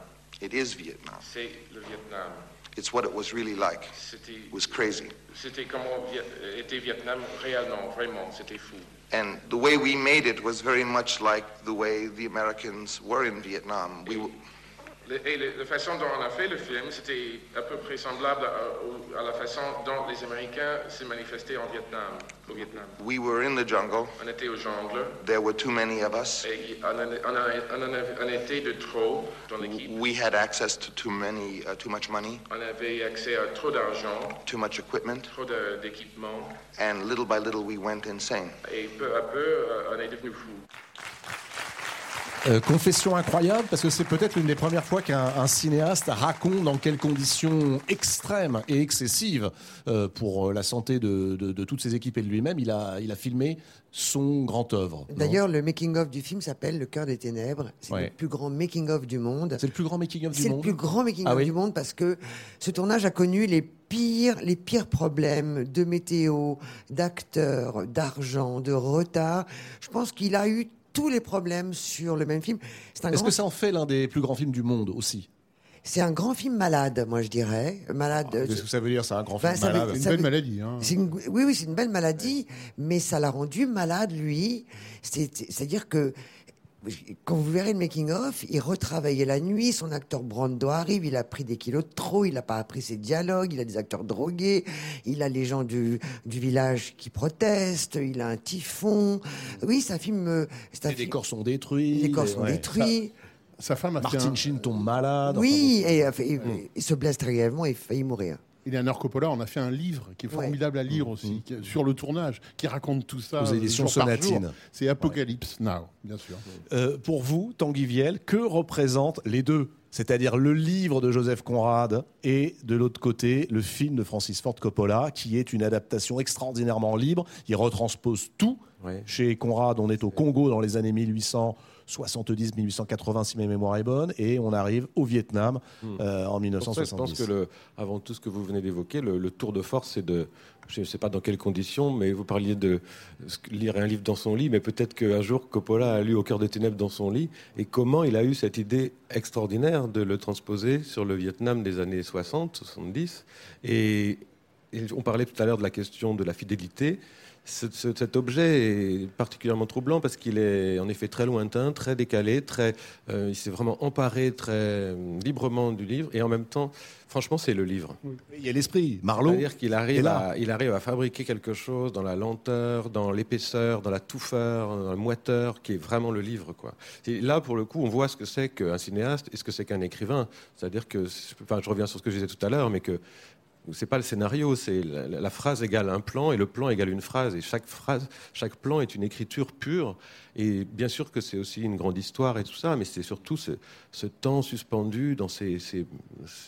It 0.41 0.55
is 0.55 0.75
Vietnam. 0.75 1.17
C'est 1.21 1.51
le 1.75 1.81
Vietnam. 1.81 2.33
It's 2.77 2.93
what 2.93 3.05
it 3.05 3.13
was 3.13 3.33
really 3.33 3.55
like. 3.55 3.89
It 4.13 4.53
was 4.53 4.67
crazy. 4.67 5.09
c'était 5.35 5.65
comment 5.67 6.05
Viet- 6.13 6.59
était 6.59 6.79
Vietnam 6.79 7.21
réellement, 7.43 7.91
vraiment, 7.95 8.31
c'était 8.33 8.59
fou. 8.59 8.77
And 9.13 9.39
the 9.51 9.57
way 9.57 9.77
we 9.77 9.95
made 9.95 10.27
it 10.27 10.43
was 10.43 10.61
very 10.61 10.85
much 10.85 11.21
like 11.21 11.45
the 11.65 11.73
way 11.73 12.09
the 12.09 12.27
Americans 12.27 13.01
were 13.01 13.25
in 13.25 13.41
Vietnam. 13.41 14.05
We, 14.07 14.17
Et 15.25 15.37
la 15.57 15.65
façon 15.65 15.97
dont 15.99 16.07
on 16.19 16.23
a 16.23 16.31
fait 16.31 16.49
le 16.49 16.57
film, 16.57 16.83
c'était 16.91 17.39
à 17.57 17.63
peu 17.63 17.77
près 17.77 17.97
semblable 17.97 18.45
à, 18.45 19.21
à 19.21 19.23
la 19.23 19.33
façon 19.35 19.61
dont 19.85 20.05
les 20.11 20.25
Américains 20.25 20.81
se 20.89 21.05
manifestaient 21.05 21.57
en 21.57 21.67
Vietnam, 21.71 22.19
au 22.51 22.55
Vietnam. 22.55 22.85
we 23.05 23.17
were 23.19 23.41
in 23.47 23.55
the 23.55 23.65
jungle. 23.67 24.09
On 24.25 24.27
était 24.29 24.49
au 24.49 24.57
jungle 24.57 25.05
There 25.25 25.41
were 25.41 25.55
too 25.55 25.71
many 25.71 26.03
of 26.03 26.13
us. 26.15 26.45
et 26.45 26.81
on, 26.83 26.99
on 26.99 27.37
on 27.77 28.21
on 28.21 28.29
était 28.29 28.61
de 28.63 28.73
trop 28.73 29.29
dans 29.49 29.59
l'équipe. 29.59 29.91
We 29.93 30.13
had 30.21 30.35
access 30.35 30.77
to 30.77 30.91
too 30.93 31.11
many, 31.11 31.61
uh, 31.67 31.77
too 31.77 31.89
much 31.89 32.09
money, 32.09 32.41
On 32.51 32.61
avait 32.61 33.05
accès 33.05 33.37
à 33.37 33.47
trop 33.55 33.71
d'argent, 33.71 34.19
too 34.45 34.59
much 34.59 34.81
equipment, 34.81 35.23
trop 35.23 35.45
d'équipement 35.45 36.49
and 36.81 37.05
little 37.09 37.25
by 37.25 37.39
little 37.39 37.63
we 37.63 37.79
went 37.79 38.07
insane. 38.09 38.51
et 38.73 38.89
peu 38.99 39.15
à 39.15 39.21
peu, 39.23 39.39
euh, 39.39 39.95
on 39.97 40.01
est 40.01 40.09
devenu 40.09 40.33
fou. 40.33 40.51
Euh, 42.49 42.61
confession 42.61 43.17
incroyable 43.17 43.67
parce 43.69 43.83
que 43.83 43.91
c'est 43.91 44.05
peut-être 44.05 44.37
l'une 44.37 44.47
des 44.47 44.55
premières 44.55 44.85
fois 44.85 45.03
qu'un 45.03 45.33
un 45.37 45.49
cinéaste 45.49 46.05
raconte 46.07 46.63
dans 46.63 46.77
quelles 46.77 46.99
conditions 46.99 47.81
extrêmes 47.89 48.63
et 48.69 48.81
excessives 48.81 49.51
euh, 49.89 50.07
pour 50.07 50.51
euh, 50.51 50.53
la 50.53 50.63
santé 50.63 51.01
de, 51.01 51.35
de- 51.35 51.51
de 51.51 51.65
toutes 51.65 51.81
ses 51.81 51.97
équipes 51.97 52.19
et 52.19 52.23
de 52.23 52.29
lui-même, 52.29 52.61
il 52.61 52.71
a, 52.71 52.99
il 53.01 53.11
a 53.11 53.17
filmé 53.17 53.59
son 53.91 54.45
grand 54.45 54.73
œuvre. 54.75 55.07
D'ailleurs, 55.17 55.49
le 55.49 55.61
making-of 55.61 56.09
du 56.09 56.21
film 56.23 56.41
s'appelle 56.41 56.79
Le 56.79 56.87
cœur 56.87 57.07
des 57.07 57.17
ténèbres. 57.17 57.71
C'est 57.81 57.93
Ouais. 57.95 58.05
le 58.05 58.11
plus 58.11 58.29
grand 58.29 58.51
making-of 58.51 59.07
du 59.09 59.19
monde. 59.19 59.57
c'est 59.59 59.67
le 59.67 59.73
plus 59.73 59.85
grand 59.85 59.99
making-of 59.99 60.33
du 60.33 60.43
C'est 60.43 60.49
le 60.49 60.55
monde? 60.55 60.63
plus 60.63 60.75
grand 60.75 61.03
making-of 61.03 61.33
Ah 61.33 61.37
oui? 61.37 61.47
du 61.47 61.53
monde 61.53 61.75
parce 61.75 61.95
que 61.95 62.17
ce 62.61 62.71
tournage 62.71 63.05
a 63.07 63.11
connu 63.11 63.47
les 63.47 63.63
pires, 63.63 64.37
les 64.43 64.57
pires 64.57 64.87
problèmes 64.87 65.65
de 65.65 65.83
météo, 65.85 66.55
d'acteurs, 66.91 67.87
d'argent, 67.87 68.61
de 68.61 68.73
retard. 68.73 69.47
Je 69.81 69.89
pense 69.89 70.13
qu'il 70.13 70.37
a 70.37 70.47
eu 70.49 70.69
tous 70.97 71.09
les 71.09 71.21
problèmes 71.21 71.73
sur 71.75 72.17
le 72.17 72.27
même 72.27 72.43
film. 72.43 72.59
Est-ce 72.95 73.03
grand- 73.13 73.25
que 73.25 73.31
ça 73.31 73.45
en 73.45 73.51
fait 73.51 73.71
l'un 73.73 73.87
des 73.87 74.09
plus 74.09 74.21
grands 74.21 74.35
films 74.35 74.51
du 74.53 74.63
monde 74.63 74.91
aussi? 74.91 75.29
C'est 75.89 76.01
un 76.01 76.11
grand 76.11 76.35
film 76.35 76.57
malade, 76.57 77.07
moi 77.09 77.23
je 77.23 77.29
dirais. 77.29 77.79
Malade. 77.95 78.27
Ah, 78.33 78.39
Qu'est-ce 78.49 78.63
que 78.63 78.69
ça 78.69 78.81
veut 78.81 78.89
dire 78.91 79.05
C'est 79.05 79.15
un 79.15 79.23
grand 79.23 79.37
Enfin, 79.37 79.53
film 79.55 79.67
veut- 79.69 79.73
malade. 79.73 79.89
C'est 79.93 79.97
une 79.99 80.03
ça 80.03 80.09
belle 80.11 80.17
veut- 80.19 80.23
maladie. 80.25 80.61
Hein. 80.61 80.79
Une- 80.91 81.11
oui, 81.29 81.45
oui, 81.47 81.55
c'est 81.55 81.67
une 81.67 81.75
belle 81.77 81.91
maladie, 81.91 82.47
mais 82.77 82.99
ça 82.99 83.21
l'a 83.21 83.31
rendu 83.31 83.67
malade, 83.67 84.11
lui. 84.11 84.67
C'est- 85.03 85.31
C'est-à-dire 85.49 85.89
que 85.89 86.13
quand 87.25 87.35
vous 87.37 87.51
verrez 87.51 87.73
le 87.73 87.79
making-of, 87.79 88.45
il 88.49 88.61
retravaillait 88.61 89.25
la 89.25 89.41
nuit, 89.41 89.73
son 89.73 89.91
acteur 89.93 90.23
Brando 90.23 90.69
arrive, 90.69 91.05
il 91.05 91.17
a 91.17 91.25
pris 91.25 91.45
des 91.45 91.57
kilos 91.57 91.85
de 91.85 91.93
trop, 91.95 92.25
il 92.25 92.35
n'a 92.35 92.43
pas 92.43 92.57
appris 92.59 92.83
ses 92.83 92.97
dialogues, 92.97 93.53
il 93.53 93.61
a 93.61 93.65
des 93.65 93.77
acteurs 93.77 94.05
drogués, 94.05 94.65
il 95.05 95.23
a 95.23 95.29
les 95.29 95.45
gens 95.45 95.65
du, 95.65 95.99
du 96.25 96.41
village 96.41 96.95
qui 96.97 97.11
protestent, 97.11 97.97
il 97.97 98.21
a 98.21 98.29
un 98.29 98.37
typhon. 98.37 99.21
Oui, 99.63 99.81
c'est 99.81 99.93
un 99.95 99.99
film... 99.99 100.27
euh, 100.29 100.47
Les 100.73 100.79
film- 100.91 100.95
décors 100.95 101.27
sont 101.27 101.43
détruits. 101.43 101.95
les 101.97 102.03
décors 102.09 102.29
sont 102.29 102.41
ouais. 102.43 102.53
détruits. 102.53 103.13
Sa 103.59 103.75
femme 103.75 103.97
a 103.97 104.01
fait 104.03 104.17
Martin 104.19 104.31
un, 104.33 104.35
Sheen 104.35 104.61
tombe 104.61 104.83
malade. 104.85 105.39
Oui, 105.39 105.83
enfin, 105.87 106.23
et, 106.23 106.35
euh, 106.35 106.39
il, 106.47 106.69
il 106.77 106.83
se 106.83 106.95
blesse 106.95 107.17
très 107.19 107.33
grièvement 107.33 107.65
et 107.67 107.71
il 107.71 107.75
faillit 107.77 108.05
mourir. 108.05 108.37
Eleanor 108.67 108.99
Coppola, 108.99 109.31
on 109.31 109.41
a 109.41 109.47
fait 109.47 109.61
un 109.61 109.71
livre 109.71 110.09
qui 110.19 110.27
est 110.27 110.29
Ouais. 110.29 110.35
formidable 110.35 110.79
à 110.79 110.83
lire 110.83 111.09
aussi, 111.09 111.43
qui- 111.45 111.55
sur 111.63 111.85
le 111.85 111.95
tournage, 111.95 112.41
qui 112.57 112.67
raconte 112.67 113.07
tout 113.07 113.21
ça. 113.21 113.43
Aux 113.43 113.55
éditions. 113.55 113.87
Sonatine. 113.87 114.51
C'est 114.73 114.89
Apocalypse 114.89 115.61
Now, 115.61 115.87
bien 116.05 116.17
sûr. 116.19 116.37
Euh, 116.73 116.99
pour 116.99 117.23
vous, 117.23 117.53
Tanguy 117.57 117.87
Viel, 117.87 118.19
que 118.27 118.37
représentent 118.37 119.21
les 119.25 119.43
deux? 119.43 119.71
C'est-à-dire 119.93 120.37
le 120.37 120.53
livre 120.53 121.01
de 121.01 121.11
Joseph 121.11 121.41
Conrad 121.43 122.05
et 122.23 122.57
de 122.65 122.75
l'autre 122.75 123.01
côté, 123.01 123.47
le 123.51 123.63
film 123.63 123.95
de 123.97 124.03
Francis 124.05 124.43
Ford 124.43 124.55
Coppola, 124.57 125.11
qui 125.15 125.39
est 125.39 125.53
une 125.55 125.63
adaptation 125.63 126.21
extraordinairement 126.21 126.97
libre. 126.97 127.25
Il 127.49 127.57
retranspose 127.57 128.29
tout. 128.37 128.59
Ouais. 128.85 129.03
Chez 129.07 129.37
Conrad, 129.37 129.81
on 129.81 129.89
est 129.89 130.05
au 130.05 130.11
Congo 130.11 130.51
dans 130.51 130.61
les 130.61 130.77
années 130.77 130.93
1870-1880, 131.89 133.25
si 133.25 133.39
ma 133.39 133.47
mémoire 133.47 133.77
est 133.77 133.83
bonne, 133.83 134.13
et 134.19 134.39
on 134.39 134.53
arrive 134.53 134.87
au 134.97 135.05
Vietnam 135.05 135.61
euh, 136.01 136.27
en 136.27 136.41
Pour 136.41 136.75
ça, 136.75 136.85
je 136.85 136.95
1970. 136.95 136.97
pense 136.97 137.13
que, 137.15 137.25
le, 137.25 137.49
avant 137.77 138.01
tout 138.01 138.15
ce 138.15 138.21
que 138.21 138.29
vous 138.29 138.45
venez 138.45 138.61
d'évoquer, 138.61 139.01
le, 139.01 139.19
le 139.19 139.31
tour 139.31 139.53
de 139.53 139.63
force, 139.63 139.93
c'est 139.93 140.05
de. 140.05 140.29
Je 140.69 140.81
ne 140.81 140.85
sais 140.85 140.99
pas 140.99 141.09
dans 141.09 141.21
quelles 141.21 141.39
conditions, 141.39 141.93
mais 141.93 142.13
vous 142.13 142.25
parliez 142.25 142.57
de 142.57 142.81
lire 143.53 143.77
un 143.77 143.87
livre 143.87 144.03
dans 144.03 144.17
son 144.17 144.35
lit, 144.35 144.51
mais 144.51 144.59
peut-être 144.59 144.95
qu'un 144.95 145.23
jour 145.23 145.49
Coppola 145.49 145.95
a 145.95 146.03
lu 146.03 146.17
Au 146.17 146.25
cœur 146.25 146.41
des 146.41 146.49
ténèbres 146.49 146.77
dans 146.77 146.89
son 146.89 147.09
lit, 147.09 147.31
et 147.57 147.65
comment 147.65 148.03
il 148.03 148.17
a 148.17 148.25
eu 148.25 148.35
cette 148.35 148.59
idée 148.59 148.93
extraordinaire 149.11 149.87
de 149.87 150.03
le 150.03 150.19
transposer 150.19 150.83
sur 150.83 151.05
le 151.05 151.15
Vietnam 151.15 151.63
des 151.63 151.79
années 151.79 152.03
60, 152.03 152.57
70. 152.57 153.25
Et, 153.63 154.19
et 154.73 154.83
on 154.97 155.03
parlait 155.03 155.25
tout 155.25 155.41
à 155.41 155.47
l'heure 155.47 155.59
de 155.59 155.63
la 155.63 155.71
question 155.71 156.15
de 156.15 156.25
la 156.25 156.33
fidélité. 156.33 156.99
Ce- 157.49 157.71
ce- 157.71 157.95
cet 157.97 158.17
objet 158.17 159.03
est 159.03 159.07
particulièrement 159.09 159.67
troublant 159.67 160.01
parce 160.01 160.17
qu'il 160.17 160.37
est 160.37 160.81
en 160.81 160.89
effet 160.89 161.07
très 161.07 161.27
lointain, 161.27 161.71
très 161.71 161.95
décalé, 161.95 162.43
très, 162.43 162.75
euh, 163.09 163.27
il 163.29 163.37
s'est 163.37 163.51
vraiment 163.51 163.83
emparé 163.85 164.33
très 164.33 164.53
euh, 164.53 165.19
librement 165.25 165.71
du 165.71 165.85
livre 165.85 166.11
et 166.13 166.23
en 166.23 166.29
même 166.29 166.45
temps, 166.45 166.73
franchement, 167.07 167.39
c'est 167.39 167.55
le 167.55 167.63
livre. 167.65 167.95
Il 168.37 168.45
y 168.45 168.49
a 168.49 168.53
l'esprit. 168.53 168.99
Marlowe. 169.05 169.31
C'est-à-dire 169.31 169.57
qu'il 169.57 169.75
arrive, 169.75 170.07
à, 170.09 170.37
il 170.37 170.51
arrive 170.51 170.73
à 170.73 170.81
fabriquer 170.81 171.23
quelque 171.25 171.55
chose 171.55 171.93
dans 171.93 172.03
la 172.03 172.17
lenteur, 172.17 172.91
dans 172.91 173.13
l'épaisseur, 173.13 173.81
dans 173.81 173.91
la 173.91 174.01
touffeur, 174.01 174.77
dans 174.77 174.91
la 174.91 174.97
moiteur, 174.97 175.63
qui 175.63 175.75
est 175.75 175.79
vraiment 175.79 176.11
le 176.11 176.21
livre. 176.23 176.53
Quoi. 176.53 176.75
Et 177.07 177.21
là, 177.21 177.41
pour 177.41 177.55
le 177.57 177.65
coup, 177.65 177.81
on 177.85 177.89
voit 177.89 178.09
ce 178.09 178.17
que 178.17 178.25
c'est 178.25 178.49
qu'un 178.49 178.77
cinéaste 178.77 179.29
et 179.33 179.37
ce 179.37 179.45
que 179.45 179.53
c'est 179.53 179.65
qu'un 179.65 179.83
écrivain. 179.83 180.27
C'est-à-dire 180.57 180.89
que, 180.89 181.07
enfin, 181.45 181.61
je 181.63 181.71
reviens 181.71 181.87
sur 181.87 182.01
ce 182.01 182.03
que 182.03 182.11
je 182.11 182.17
disais 182.17 182.27
tout 182.27 182.45
à 182.45 182.49
l'heure, 182.51 182.71
mais 182.71 182.81
que 182.81 182.99
c'est 183.73 183.87
pas 183.87 183.97
le 183.97 184.03
scénario, 184.03 184.57
c'est 184.57 184.83
la, 184.83 185.31
phrase 185.31 185.63
égale 185.63 185.91
un 185.91 186.01
plan 186.01 186.33
et 186.33 186.37
le 186.37 186.47
plan 186.47 186.69
égale 186.69 186.89
une 186.89 187.01
phrase. 187.01 187.35
Et 187.35 187.41
chaque 187.41 187.67
phrase, 187.67 188.09
chaque 188.33 188.57
plan 188.57 188.81
est 188.81 188.95
une 188.95 189.03
écriture 189.03 189.53
pure. 189.53 189.97
Et 190.37 190.65
bien 190.65 190.89
sûr 190.89 191.11
que 191.11 191.21
c'est 191.21 191.39
aussi 191.39 191.63
une 191.63 191.77
grande 191.77 191.97
histoire 191.97 192.39
et 192.39 192.45
tout 192.45 192.55
ça, 192.55 192.77
mais 192.77 192.85
c'est 192.85 193.03
surtout 193.03 193.37
ce, 193.37 193.53
temps 194.21 194.43
suspendu 194.43 195.17
dans 195.17 195.29
ces 195.29 195.57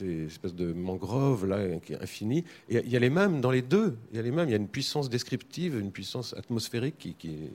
espèces 0.00 0.54
de 0.54 0.72
mangroves 0.72 1.46
là 1.46 1.78
qui 1.78 1.94
est 1.94 2.02
infini. 2.02 2.44
Et 2.68 2.82
il 2.84 2.90
y 2.90 2.96
a 2.96 3.00
les 3.00 3.10
mêmes 3.10 3.40
dans 3.40 3.50
les 3.50 3.62
deux. 3.62 3.96
Il 4.12 4.16
y 4.16 4.20
a 4.20 4.22
les 4.22 4.30
mêmes. 4.30 4.48
Il 4.48 4.52
y 4.52 4.54
a 4.54 4.58
une 4.58 4.68
puissance 4.68 5.08
descriptive, 5.08 5.78
une 5.78 5.92
puissance 5.92 6.34
atmosphérique 6.34 6.98
qui. 6.98 7.14
qui 7.14 7.28
est- 7.28 7.52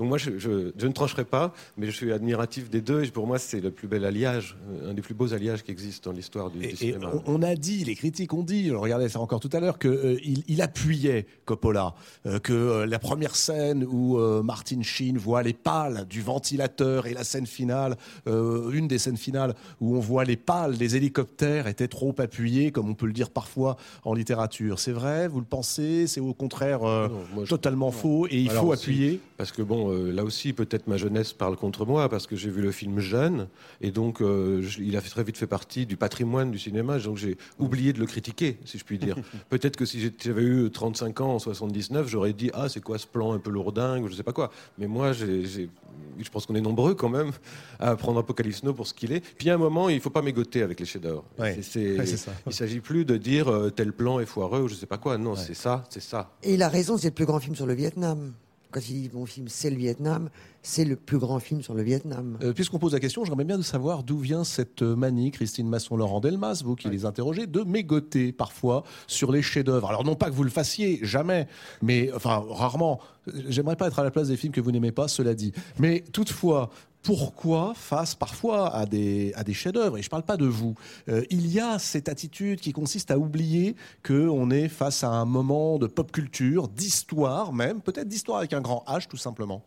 Donc 0.00 0.08
moi, 0.08 0.16
je, 0.16 0.38
je- 0.38 0.72
je 0.78 0.86
ne 0.86 0.92
trancherai 0.92 1.26
pas, 1.26 1.52
mais 1.76 1.84
je 1.84 1.90
suis 1.90 2.10
admiratif 2.10 2.70
des 2.70 2.80
deux. 2.80 3.04
Et 3.04 3.08
pour 3.10 3.26
moi, 3.26 3.38
c'est 3.38 3.60
le 3.60 3.70
plus 3.70 3.86
bel 3.86 4.06
alliage, 4.06 4.56
euh, 4.72 4.90
un 4.90 4.94
des 4.94 5.02
plus 5.02 5.12
beaux 5.12 5.34
alliages 5.34 5.62
qui 5.62 5.70
existent 5.72 6.10
dans 6.10 6.16
l'histoire 6.16 6.50
du, 6.50 6.64
Et, 6.64 6.74
cinéma. 6.74 7.10
on, 7.26 7.34
on 7.34 7.42
a 7.42 7.54
dit, 7.54 7.84
les 7.84 7.94
critiques 7.94 8.32
ont 8.32 8.42
dit, 8.42 8.70
on 8.74 8.80
regardait 8.80 9.10
ça 9.10 9.20
encore 9.20 9.40
tout 9.40 9.50
à 9.52 9.60
l'heure, 9.60 9.78
qu'il 9.78 10.42
il 10.48 10.62
appuyait 10.62 11.26
Coppola, 11.44 11.94
euh, 12.24 12.38
que 12.38 12.54
euh, 12.54 12.86
la 12.86 12.98
première 12.98 13.36
scène 13.36 13.84
où 13.86 14.16
euh, 14.16 14.42
Martin 14.42 14.80
Sheen 14.80 15.18
voit 15.18 15.42
les 15.42 15.52
pales 15.52 16.06
du 16.08 16.22
ventilateur 16.22 17.06
et 17.06 17.12
la 17.12 17.22
scène 17.22 17.46
finale, 17.46 17.98
euh, 18.26 18.70
une 18.70 18.88
des 18.88 18.96
scènes 18.96 19.18
finales 19.18 19.54
où 19.82 19.96
on 19.96 20.00
voit 20.00 20.24
les 20.24 20.36
pales 20.36 20.78
des 20.78 20.96
hélicoptères 20.96 21.66
était 21.66 21.88
trop 21.88 22.14
appuyée, 22.16 22.70
comme 22.72 22.88
on 22.88 22.94
peut 22.94 23.06
le 23.06 23.12
dire 23.12 23.28
parfois 23.28 23.76
en 24.04 24.14
littérature. 24.14 24.78
C'est 24.78 24.92
vrai, 24.92 25.28
vous 25.28 25.40
le 25.40 25.46
pensez? 25.46 26.06
C'est 26.06 26.20
au 26.20 26.32
contraire 26.32 26.84
euh, 26.84 27.08
Non, 27.08 27.20
moi, 27.34 27.44
je- 27.44 27.50
totalement 27.50 27.90
faux 27.90 28.26
et 28.30 28.40
il 28.40 28.48
Alors 28.48 28.64
faut 28.64 28.72
appuyer? 28.72 29.20
Parce 29.36 29.52
que 29.52 29.60
bon, 29.60 29.89
euh, 29.90 30.12
là 30.12 30.24
aussi, 30.24 30.52
peut-être 30.52 30.86
ma 30.86 30.96
jeunesse 30.96 31.32
parle 31.32 31.56
contre 31.56 31.84
moi, 31.86 32.08
parce 32.08 32.26
que 32.26 32.36
j'ai 32.36 32.50
vu 32.50 32.62
le 32.62 32.72
film 32.72 33.00
jeune, 33.00 33.48
et 33.80 33.90
donc 33.90 34.20
euh, 34.22 34.62
je- 34.62 34.80
il 34.80 34.96
a 34.96 35.00
très 35.00 35.22
vite 35.24 35.36
fait 35.36 35.46
partie 35.46 35.86
du 35.86 35.96
patrimoine 35.96 36.50
du 36.50 36.58
cinéma, 36.58 36.98
donc 36.98 37.16
j'ai 37.18 37.36
oublié 37.58 37.92
de 37.92 37.98
le 38.00 38.06
critiquer, 38.06 38.58
si 38.64 38.78
je 38.78 38.84
puis 38.84 38.98
dire. 38.98 39.16
peut-être 39.50 39.76
que 39.76 39.84
si 39.84 40.12
j'avais 40.22 40.42
eu 40.42 40.70
35 40.70 41.20
ans 41.20 41.34
en 41.34 41.38
79, 41.38 42.08
j'aurais 42.08 42.32
dit 42.32 42.50
ah 42.54 42.68
c'est 42.68 42.82
quoi 42.82 42.98
ce 42.98 43.06
plan 43.06 43.32
un 43.32 43.38
peu 43.38 43.50
lourdingue, 43.50 44.04
ou 44.04 44.08
je 44.08 44.14
sais 44.14 44.22
pas 44.22 44.32
quoi. 44.32 44.50
Mais 44.78 44.86
moi, 44.86 45.12
je 45.12 46.28
pense 46.30 46.46
qu'on 46.46 46.54
est 46.54 46.60
nombreux 46.60 46.94
quand 46.94 47.08
même 47.08 47.30
à 47.78 47.96
prendre 47.96 48.20
Apocalypse 48.20 48.62
Now 48.62 48.74
pour 48.74 48.86
ce 48.86 48.94
qu'il 48.94 49.12
est. 49.12 49.20
Puis 49.38 49.50
à 49.50 49.54
un 49.54 49.58
moment, 49.58 49.88
il 49.88 50.00
faut 50.00 50.10
pas 50.10 50.22
mégoter 50.22 50.62
avec 50.62 50.78
les 50.80 50.86
chefs-d'œuvre. 50.86 51.24
Ouais. 51.38 51.54
Ouais. 51.98 52.06
Il 52.46 52.52
s'agit 52.52 52.80
plus 52.80 53.04
de 53.04 53.16
dire 53.16 53.48
euh, 53.48 53.70
tel 53.70 53.92
plan 53.92 54.20
est 54.20 54.26
foireux 54.26 54.62
ou 54.62 54.68
je 54.68 54.74
sais 54.74 54.86
pas 54.86 54.98
quoi. 54.98 55.16
Non, 55.18 55.34
c'est 55.36 55.54
ça, 55.54 55.84
c'est 55.88 56.02
ça. 56.02 56.30
Et 56.42 56.54
il 56.54 56.62
a 56.62 56.68
raison, 56.68 56.96
c'est 56.98 57.08
le 57.08 57.14
plus 57.14 57.26
grand 57.26 57.40
film 57.40 57.54
sur 57.56 57.66
le 57.66 57.74
Vietnam. 57.74 58.32
Quand 58.70 58.80
il 58.88 59.08
dit 59.08 59.10
mon 59.12 59.26
film, 59.26 59.48
c'est 59.48 59.70
le 59.70 59.76
Vietnam, 59.76 60.30
c'est 60.62 60.84
le 60.84 60.96
plus 60.96 61.18
grand 61.18 61.40
film 61.40 61.62
sur 61.62 61.74
le 61.74 61.82
Vietnam. 61.82 62.38
Euh, 62.42 62.52
Puisqu'on 62.52 62.78
pose 62.78 62.92
la 62.92 63.00
question, 63.00 63.24
j'aimerais 63.24 63.44
bien 63.44 63.58
de 63.58 63.62
savoir 63.62 64.02
d'où 64.02 64.18
vient 64.18 64.44
cette 64.44 64.82
euh, 64.82 64.94
manie, 64.94 65.30
Christine 65.30 65.68
Masson-Laurent 65.68 66.20
Delmas, 66.20 66.62
vous 66.64 66.76
qui 66.76 66.88
les 66.88 67.04
interrogez, 67.04 67.46
de 67.46 67.62
mégoter 67.62 68.32
parfois 68.32 68.84
sur 69.06 69.32
les 69.32 69.42
chefs-d'œuvre. 69.42 69.88
Alors 69.88 70.04
non 70.04 70.14
pas 70.14 70.30
que 70.30 70.34
vous 70.34 70.44
le 70.44 70.50
fassiez, 70.50 71.00
jamais, 71.02 71.48
mais 71.82 72.10
enfin 72.14 72.44
rarement. 72.48 73.00
J'aimerais 73.48 73.76
pas 73.76 73.88
être 73.88 73.98
à 73.98 74.04
la 74.04 74.10
place 74.10 74.28
des 74.28 74.36
films 74.36 74.52
que 74.52 74.60
vous 74.60 74.72
n'aimez 74.72 74.92
pas, 74.92 75.08
cela 75.08 75.34
dit. 75.34 75.52
Mais 75.78 76.04
toutefois. 76.12 76.70
Pourquoi 77.02 77.72
face 77.74 78.14
parfois 78.14 78.74
à 78.74 78.84
des, 78.84 79.32
à 79.34 79.42
des 79.42 79.54
chefs-d'œuvre 79.54 79.96
Et 79.96 80.02
je 80.02 80.06
ne 80.06 80.10
parle 80.10 80.22
pas 80.22 80.36
de 80.36 80.46
vous. 80.46 80.74
Euh, 81.08 81.24
il 81.30 81.46
y 81.50 81.58
a 81.58 81.78
cette 81.78 82.08
attitude 82.08 82.60
qui 82.60 82.72
consiste 82.72 83.10
à 83.10 83.18
oublier 83.18 83.74
qu'on 84.04 84.50
est 84.50 84.68
face 84.68 85.02
à 85.02 85.08
un 85.08 85.24
moment 85.24 85.78
de 85.78 85.86
pop 85.86 86.12
culture, 86.12 86.68
d'histoire 86.68 87.52
même, 87.52 87.80
peut-être 87.80 88.08
d'histoire 88.08 88.38
avec 88.38 88.52
un 88.52 88.60
grand 88.60 88.84
H 88.86 89.06
tout 89.08 89.16
simplement. 89.16 89.62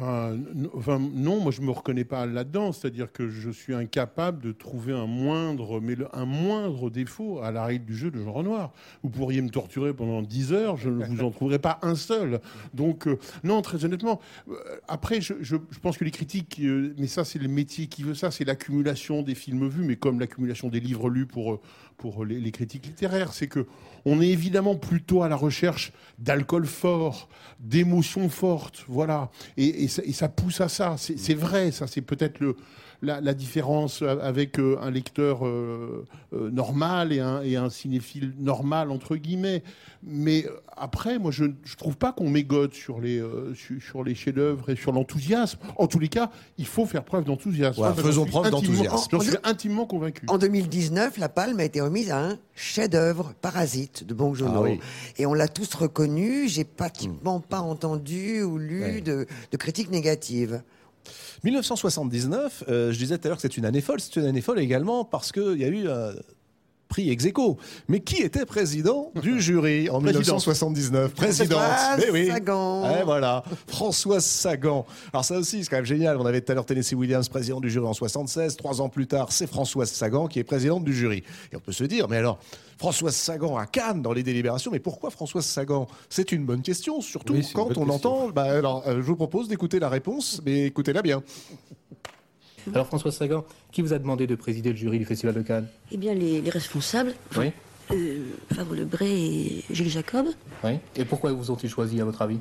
Non, 0.00 1.40
moi 1.40 1.52
je 1.52 1.60
me 1.60 1.70
reconnais 1.70 2.04
pas 2.04 2.26
là-dedans. 2.26 2.72
C'est-à-dire 2.72 3.12
que 3.12 3.28
je 3.28 3.50
suis 3.50 3.74
incapable 3.74 4.42
de 4.42 4.52
trouver 4.52 4.92
un 4.92 5.06
moindre, 5.06 5.80
mais 5.80 5.96
un 6.12 6.24
moindre 6.24 6.90
défaut 6.90 7.40
à 7.42 7.50
la 7.50 7.64
règle 7.64 7.84
du 7.84 7.96
jeu 7.96 8.10
de 8.10 8.22
Jean 8.22 8.32
Renoir. 8.32 8.72
Vous 9.02 9.10
pourriez 9.10 9.42
me 9.42 9.50
torturer 9.50 9.92
pendant 9.92 10.22
10 10.22 10.52
heures, 10.52 10.76
je 10.76 10.88
ne 10.88 11.04
vous 11.04 11.22
en 11.22 11.30
trouverai 11.30 11.58
pas 11.58 11.78
un 11.82 11.94
seul. 11.94 12.40
Donc, 12.74 13.06
euh, 13.06 13.18
non, 13.44 13.62
très 13.62 13.84
honnêtement. 13.84 14.20
Euh, 14.48 14.54
après, 14.88 15.20
je, 15.20 15.34
je, 15.40 15.56
pense 15.82 15.98
que 15.98 16.04
les 16.04 16.10
critiques, 16.10 16.60
euh, 16.62 16.94
mais 16.98 17.06
ça, 17.06 17.24
c'est 17.24 17.38
le 17.38 17.48
métier 17.48 17.86
qui 17.86 18.02
veut 18.02 18.14
ça, 18.14 18.30
c'est 18.30 18.44
l'accumulation 18.44 19.22
des 19.22 19.34
films 19.34 19.68
vus, 19.68 19.84
mais 19.84 19.96
comme 19.96 20.20
l'accumulation 20.20 20.68
des 20.68 20.80
livres 20.80 21.10
lus 21.10 21.26
pour, 21.26 21.60
pour 22.00 22.24
les, 22.24 22.50
critiques 22.50 22.86
littéraires. 22.86 23.34
C'est 23.34 23.46
que 23.46 23.66
on 24.06 24.22
est 24.22 24.28
évidemment 24.28 24.74
plutôt 24.74 25.22
à 25.22 25.28
la 25.28 25.36
recherche 25.36 25.92
d'alcool 26.18 26.64
fort, 26.64 27.28
d'émotions 27.60 28.30
fortes, 28.30 28.84
voilà. 28.88 29.30
Et, 29.58 29.86
ça, 29.86 30.28
pousse 30.30 30.62
à 30.62 30.68
ça. 30.68 30.96
C'est 30.96 31.34
vrai, 31.34 31.70
ça. 31.70 31.86
C'est 31.86 32.00
peut-être 32.00 32.40
le, 32.40 32.56
la, 33.02 33.34
différence 33.34 34.02
avec 34.02 34.58
euh, 34.58 34.76
un 34.80 34.90
lecteur 34.90 35.46
euh, 35.46 36.06
euh, 36.32 36.50
normal 36.50 37.12
et 37.12 37.20
un, 37.20 37.42
et 37.42 37.56
un, 37.56 37.70
cinéphile 37.70 38.32
normal, 38.38 38.90
entre 38.90 39.16
guillemets. 39.16 39.62
Mais 40.02 40.46
après, 40.76 41.18
moi, 41.18 41.30
je 41.30 41.44
ne 41.44 41.52
trouve 41.76 41.96
pas 41.96 42.12
qu'on 42.12 42.28
mégote 42.28 42.74
sur 42.74 43.00
les, 43.00 43.22
sur, 43.80 44.02
les 44.02 44.14
chefs-d'œuvre 44.14 44.70
et 44.70 44.76
sur 44.76 44.92
l'enthousiasme. 44.92 45.58
En 45.76 45.86
tous 45.86 45.98
les 45.98 46.08
cas, 46.08 46.30
il 46.56 46.66
faut 46.66 46.86
faire 46.86 47.04
preuve 47.04 47.24
d'enthousiasme. 47.24 47.82
faisons 47.94 48.24
preuve 48.24 48.50
d'enthousiasme. 48.50 49.08
J'en 49.10 49.20
suis 49.20 49.36
intimement 49.44 49.84
convaincu. 49.84 50.24
En 50.28 50.38
2019, 50.38 51.18
la 51.18 51.28
Palme 51.28 51.60
a 51.60 51.64
été 51.64 51.82
remise 51.82 52.10
à 52.10 52.30
un 52.30 52.38
chef-d'œuvre 52.54 53.34
Parasite 53.42 54.06
de 54.06 54.14
Bong 54.14 54.34
joon 54.34 54.78
ah 54.78 54.84
Et 55.18 55.26
on 55.26 55.34
l'a 55.34 55.48
tous 55.48 55.74
reconnu. 55.74 56.48
J'ai 56.48 56.64
pratiquement 56.64 57.38
hmm. 57.38 57.42
pas 57.42 57.60
entendu 57.60 58.42
ou 58.42 58.56
lu 58.56 59.02
de, 59.02 59.26
de 59.52 59.56
critiques 59.58 59.90
négatives. 59.90 60.62
1979, 61.44 62.64
euh, 62.68 62.92
je 62.92 62.98
disais 62.98 63.18
tout 63.18 63.26
à 63.26 63.28
l'heure 63.28 63.36
que 63.36 63.42
c'est 63.42 63.56
une 63.56 63.64
année 63.64 63.80
folle. 63.80 64.00
C'est 64.00 64.16
une 64.16 64.26
année 64.26 64.40
folle 64.40 64.58
également 64.58 65.04
parce 65.04 65.32
qu'il 65.32 65.58
y 65.58 65.64
a 65.64 65.68
eu 65.68 65.88
un 65.88 66.12
prix 66.90 67.08
ex 67.08 67.24
Mais 67.88 68.00
qui 68.00 68.20
était 68.20 68.44
président 68.44 69.12
du 69.22 69.40
jury 69.40 69.88
en 69.88 70.00
1979 70.00 71.14
Présidente. 71.14 71.62
Mais 71.98 72.10
oui. 72.10 72.26
Sagan. 72.26 72.82
Eh, 73.00 73.04
voilà. 73.04 73.42
Françoise 73.66 74.24
Sagan. 74.24 74.84
Alors 75.12 75.24
ça 75.24 75.38
aussi, 75.38 75.64
c'est 75.64 75.70
quand 75.70 75.76
même 75.76 75.86
génial. 75.86 76.18
On 76.18 76.26
avait 76.26 76.42
tout 76.42 76.52
à 76.52 76.54
l'heure 76.54 76.66
Tennessee 76.66 76.92
Williams, 76.92 77.28
président 77.28 77.60
du 77.60 77.70
jury 77.70 77.86
en 77.86 77.94
76. 77.94 78.56
Trois 78.56 78.82
ans 78.82 78.90
plus 78.90 79.06
tard, 79.06 79.32
c'est 79.32 79.46
Françoise 79.46 79.90
Sagan 79.90 80.26
qui 80.26 80.38
est 80.38 80.44
présidente 80.44 80.84
du 80.84 80.92
jury. 80.92 81.22
Et 81.52 81.56
on 81.56 81.60
peut 81.60 81.72
se 81.72 81.84
dire, 81.84 82.08
mais 82.08 82.18
alors, 82.18 82.38
Françoise 82.76 83.14
Sagan 83.14 83.56
à 83.56 83.66
Cannes 83.66 84.02
dans 84.02 84.12
les 84.12 84.22
délibérations. 84.22 84.70
Mais 84.72 84.80
pourquoi 84.80 85.10
Françoise 85.10 85.46
Sagan? 85.46 85.86
C'est 86.08 86.32
une 86.32 86.44
bonne 86.44 86.62
question, 86.62 87.00
surtout 87.00 87.36
quand 87.54 87.78
on 87.78 87.88
entend. 87.88 88.30
Bah, 88.30 88.42
alors, 88.44 88.82
euh, 88.86 88.96
je 88.96 89.06
vous 89.06 89.16
propose 89.16 89.48
d'écouter 89.48 89.78
la 89.78 89.88
réponse, 89.88 90.42
mais 90.44 90.66
écoutez-la 90.66 91.02
bien. 91.02 91.22
Alors 92.72 92.86
Françoise 92.86 93.16
Sagan, 93.16 93.44
qui 93.72 93.82
vous 93.82 93.92
a 93.92 93.98
demandé 93.98 94.26
de 94.26 94.34
présider 94.34 94.70
le 94.70 94.76
jury 94.76 94.98
du 94.98 95.04
Festival 95.04 95.34
de 95.34 95.42
Cannes? 95.42 95.66
Eh 95.92 95.96
bien 95.96 96.14
les, 96.14 96.40
responsables. 96.50 97.14
Oui. 97.36 97.52
Euh, 97.90 98.18
Fabre 98.54 98.74
Lebré 98.74 99.10
et 99.10 99.64
Gilles 99.70 99.90
Jacob. 99.90 100.26
Oui. 100.62 100.72
Et 100.96 101.04
pourquoi 101.04 101.32
vous 101.32 101.50
ont-ils 101.50 101.70
choisi 101.70 102.00
à 102.00 102.04
votre 102.04 102.22
avis? 102.22 102.38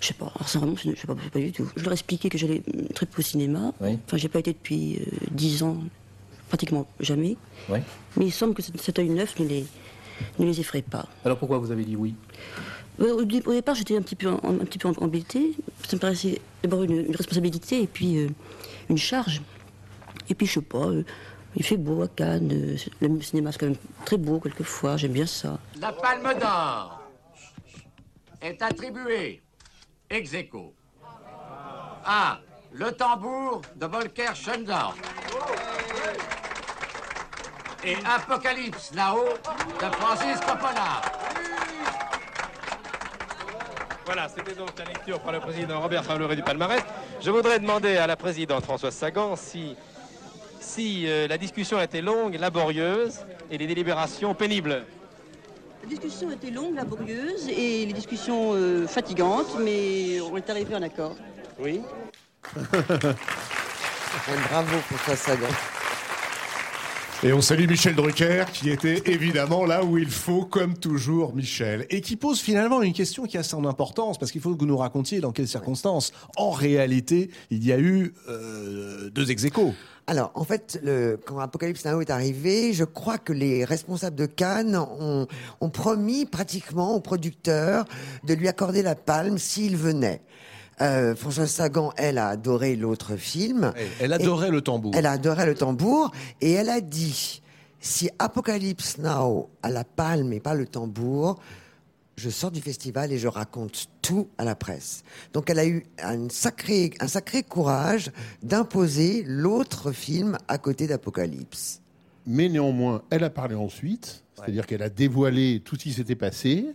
Je 0.00 0.08
sais 0.08 0.14
pas, 0.14 0.32
alors 0.34 0.48
ça 0.48 0.60
vraiment, 0.60 0.76
je 0.76 0.94
sais 0.94 1.06
pas, 1.06 1.14
pas 1.14 1.38
du 1.40 1.52
tout. 1.52 1.68
Je 1.76 1.82
leur 1.82 1.92
ai 1.92 1.94
expliqué 1.94 2.28
que 2.28 2.38
j'allais 2.38 2.62
très 2.94 3.04
peu 3.04 3.20
au 3.20 3.24
cinéma. 3.24 3.72
Oui. 3.80 3.98
Enfin, 4.06 4.16
j'ai 4.16 4.28
pas 4.28 4.38
été 4.38 4.52
depuis 4.52 4.96
euh, 4.96 5.04
dix 5.32 5.62
ans, 5.62 5.78
pratiquement 6.48 6.86
jamais. 7.00 7.36
Oui. 7.68 7.80
Mais 8.16 8.26
il 8.26 8.32
semble 8.32 8.54
que 8.54 8.62
cet 8.62 8.98
œil 8.98 9.10
neuf 9.10 9.38
ne 9.40 9.46
les, 9.46 9.66
ne 10.38 10.46
les 10.46 10.60
effraie 10.60 10.82
pas. 10.82 11.06
Alors 11.24 11.36
pourquoi 11.38 11.58
vous 11.58 11.72
avez 11.72 11.84
dit 11.84 11.96
oui? 11.96 12.14
Euh, 13.00 13.14
au, 13.14 13.24
départ, 13.24 13.74
j'étais 13.74 13.96
un 13.96 14.02
petit 14.02 14.16
peu, 14.16 14.28
un, 14.28 14.64
petit 14.64 14.78
peu 14.78 14.88
embêtée. 14.88 15.52
Ça 15.86 15.96
me 15.96 16.00
paraissait 16.00 16.40
d'abord 16.62 16.82
une, 16.84 17.14
responsabilité 17.14 17.82
et 17.82 17.86
puis 17.86 18.28
une 18.88 18.98
charge. 18.98 19.40
Et 20.28 20.34
puis, 20.34 20.46
je 20.46 20.54
sais 20.54 20.62
pas, 20.62 20.86
euh, 20.86 21.04
il 21.56 21.64
fait 21.64 21.76
beau 21.76 22.02
à 22.02 22.08
Cannes. 22.08 22.50
Euh, 22.52 22.76
le 23.00 23.20
cinéma, 23.20 23.52
c'est 23.52 23.58
quand 23.58 23.66
même 23.66 23.76
très 24.04 24.16
beau 24.16 24.40
quelquefois. 24.40 24.96
J'aime 24.96 25.12
bien 25.12 25.26
ça. 25.26 25.58
La 25.80 25.92
Palme 25.92 26.38
d'Or 26.38 27.02
est 28.40 28.60
attribuée 28.62 29.42
ex 30.10 30.34
aequo 30.34 30.74
à 32.04 32.38
Le 32.72 32.92
tambour 32.92 33.62
de 33.76 33.86
Volker 33.86 34.34
Schöndorf 34.34 34.94
et 37.84 37.96
Apocalypse 38.04 38.92
là-haut 38.94 39.34
de 39.80 39.94
Francis 39.96 40.40
Coppola. 40.40 41.02
Voilà, 44.04 44.28
c'était 44.28 44.54
donc 44.54 44.70
la 44.78 44.84
lecture 44.86 45.20
par 45.20 45.32
le 45.32 45.40
président 45.40 45.80
Robert 45.80 46.04
Fowler 46.04 46.34
du 46.34 46.42
palmarès. 46.42 46.82
Je 47.20 47.30
voudrais 47.32 47.58
demander 47.58 47.96
à 47.96 48.06
la 48.06 48.14
présidente 48.16 48.62
Françoise 48.64 48.94
Sagan 48.94 49.34
si, 49.34 49.74
si 50.60 51.04
euh, 51.06 51.26
la 51.26 51.36
discussion 51.36 51.76
a 51.76 51.84
été 51.84 52.00
longue, 52.00 52.36
laborieuse 52.36 53.26
et 53.50 53.58
les 53.58 53.66
délibérations 53.66 54.34
pénibles. 54.34 54.84
La 55.82 55.88
discussion 55.88 56.28
a 56.28 56.34
été 56.34 56.52
longue, 56.52 56.76
laborieuse 56.76 57.48
et 57.48 57.86
les 57.86 57.92
discussions 57.92 58.52
euh, 58.54 58.86
fatigantes, 58.86 59.56
mais 59.58 60.20
on 60.20 60.36
est 60.36 60.48
arrivé 60.48 60.76
en 60.76 60.82
accord. 60.82 61.16
Oui. 61.58 61.80
Bravo 64.50 64.78
Françoise 64.88 65.18
Sagan. 65.18 65.77
Et 67.24 67.32
on 67.32 67.40
salue 67.40 67.68
Michel 67.68 67.96
Drucker, 67.96 68.44
qui 68.52 68.70
était 68.70 69.02
évidemment 69.10 69.64
là 69.64 69.82
où 69.82 69.98
il 69.98 70.08
faut, 70.08 70.44
comme 70.44 70.78
toujours, 70.78 71.34
Michel. 71.34 71.84
Et 71.90 72.00
qui 72.00 72.14
pose 72.14 72.38
finalement 72.38 72.80
une 72.80 72.92
question 72.92 73.24
qui 73.24 73.36
a 73.36 73.42
son 73.42 73.64
importance, 73.64 74.18
parce 74.18 74.30
qu'il 74.30 74.40
faut 74.40 74.54
que 74.54 74.60
vous 74.60 74.66
nous 74.66 74.76
racontiez 74.76 75.18
dans 75.18 75.32
quelles 75.32 75.48
circonstances. 75.48 76.12
En 76.36 76.50
réalité, 76.50 77.30
il 77.50 77.66
y 77.66 77.72
a 77.72 77.78
eu 77.80 78.14
euh, 78.28 79.10
deux 79.10 79.32
ex 79.32 79.46
alors, 80.10 80.30
en 80.34 80.44
fait, 80.44 80.80
le, 80.82 81.20
quand 81.22 81.38
Apocalypse 81.38 81.84
Now 81.84 82.00
est 82.00 82.08
arrivé, 82.08 82.72
je 82.72 82.84
crois 82.84 83.18
que 83.18 83.34
les 83.34 83.66
responsables 83.66 84.16
de 84.16 84.24
Cannes 84.24 84.74
ont, 84.74 85.26
ont 85.60 85.68
promis 85.68 86.24
pratiquement 86.24 86.94
aux 86.94 87.00
producteurs 87.00 87.84
de 88.24 88.32
lui 88.32 88.48
accorder 88.48 88.80
la 88.80 88.94
palme 88.94 89.36
s'il 89.36 89.76
venait. 89.76 90.22
Euh, 90.80 91.14
Françoise 91.14 91.50
Sagan, 91.50 91.92
elle 91.96 92.18
a 92.18 92.28
adoré 92.28 92.76
l'autre 92.76 93.16
film. 93.16 93.72
Elle 94.00 94.12
adorait 94.12 94.50
le 94.50 94.60
tambour. 94.60 94.92
Elle 94.94 95.06
adorait 95.06 95.46
le 95.46 95.54
tambour 95.54 96.12
et 96.40 96.52
elle 96.52 96.68
a 96.68 96.80
dit 96.80 97.42
si 97.80 98.10
Apocalypse 98.18 98.98
Now 98.98 99.50
a 99.62 99.70
la 99.70 99.84
palme 99.84 100.32
et 100.32 100.40
pas 100.40 100.54
le 100.54 100.66
tambour, 100.66 101.38
je 102.16 102.30
sors 102.30 102.50
du 102.50 102.60
festival 102.60 103.12
et 103.12 103.18
je 103.18 103.28
raconte 103.28 103.88
tout 104.02 104.28
à 104.38 104.44
la 104.44 104.56
presse. 104.56 105.04
Donc 105.32 105.48
elle 105.50 105.58
a 105.60 105.66
eu 105.66 105.84
un 106.02 106.28
sacré, 106.28 106.92
un 107.00 107.06
sacré 107.06 107.42
courage 107.42 108.10
d'imposer 108.42 109.22
l'autre 109.24 109.92
film 109.92 110.36
à 110.48 110.58
côté 110.58 110.86
d'Apocalypse. 110.86 111.80
Mais 112.26 112.48
néanmoins, 112.48 113.02
elle 113.10 113.24
a 113.24 113.30
parlé 113.30 113.54
ensuite, 113.54 114.24
c'est-à-dire 114.34 114.66
qu'elle 114.66 114.82
a 114.82 114.90
dévoilé 114.90 115.62
tout 115.64 115.76
ce 115.76 115.84
qui 115.84 115.92
s'était 115.92 116.16
passé. 116.16 116.66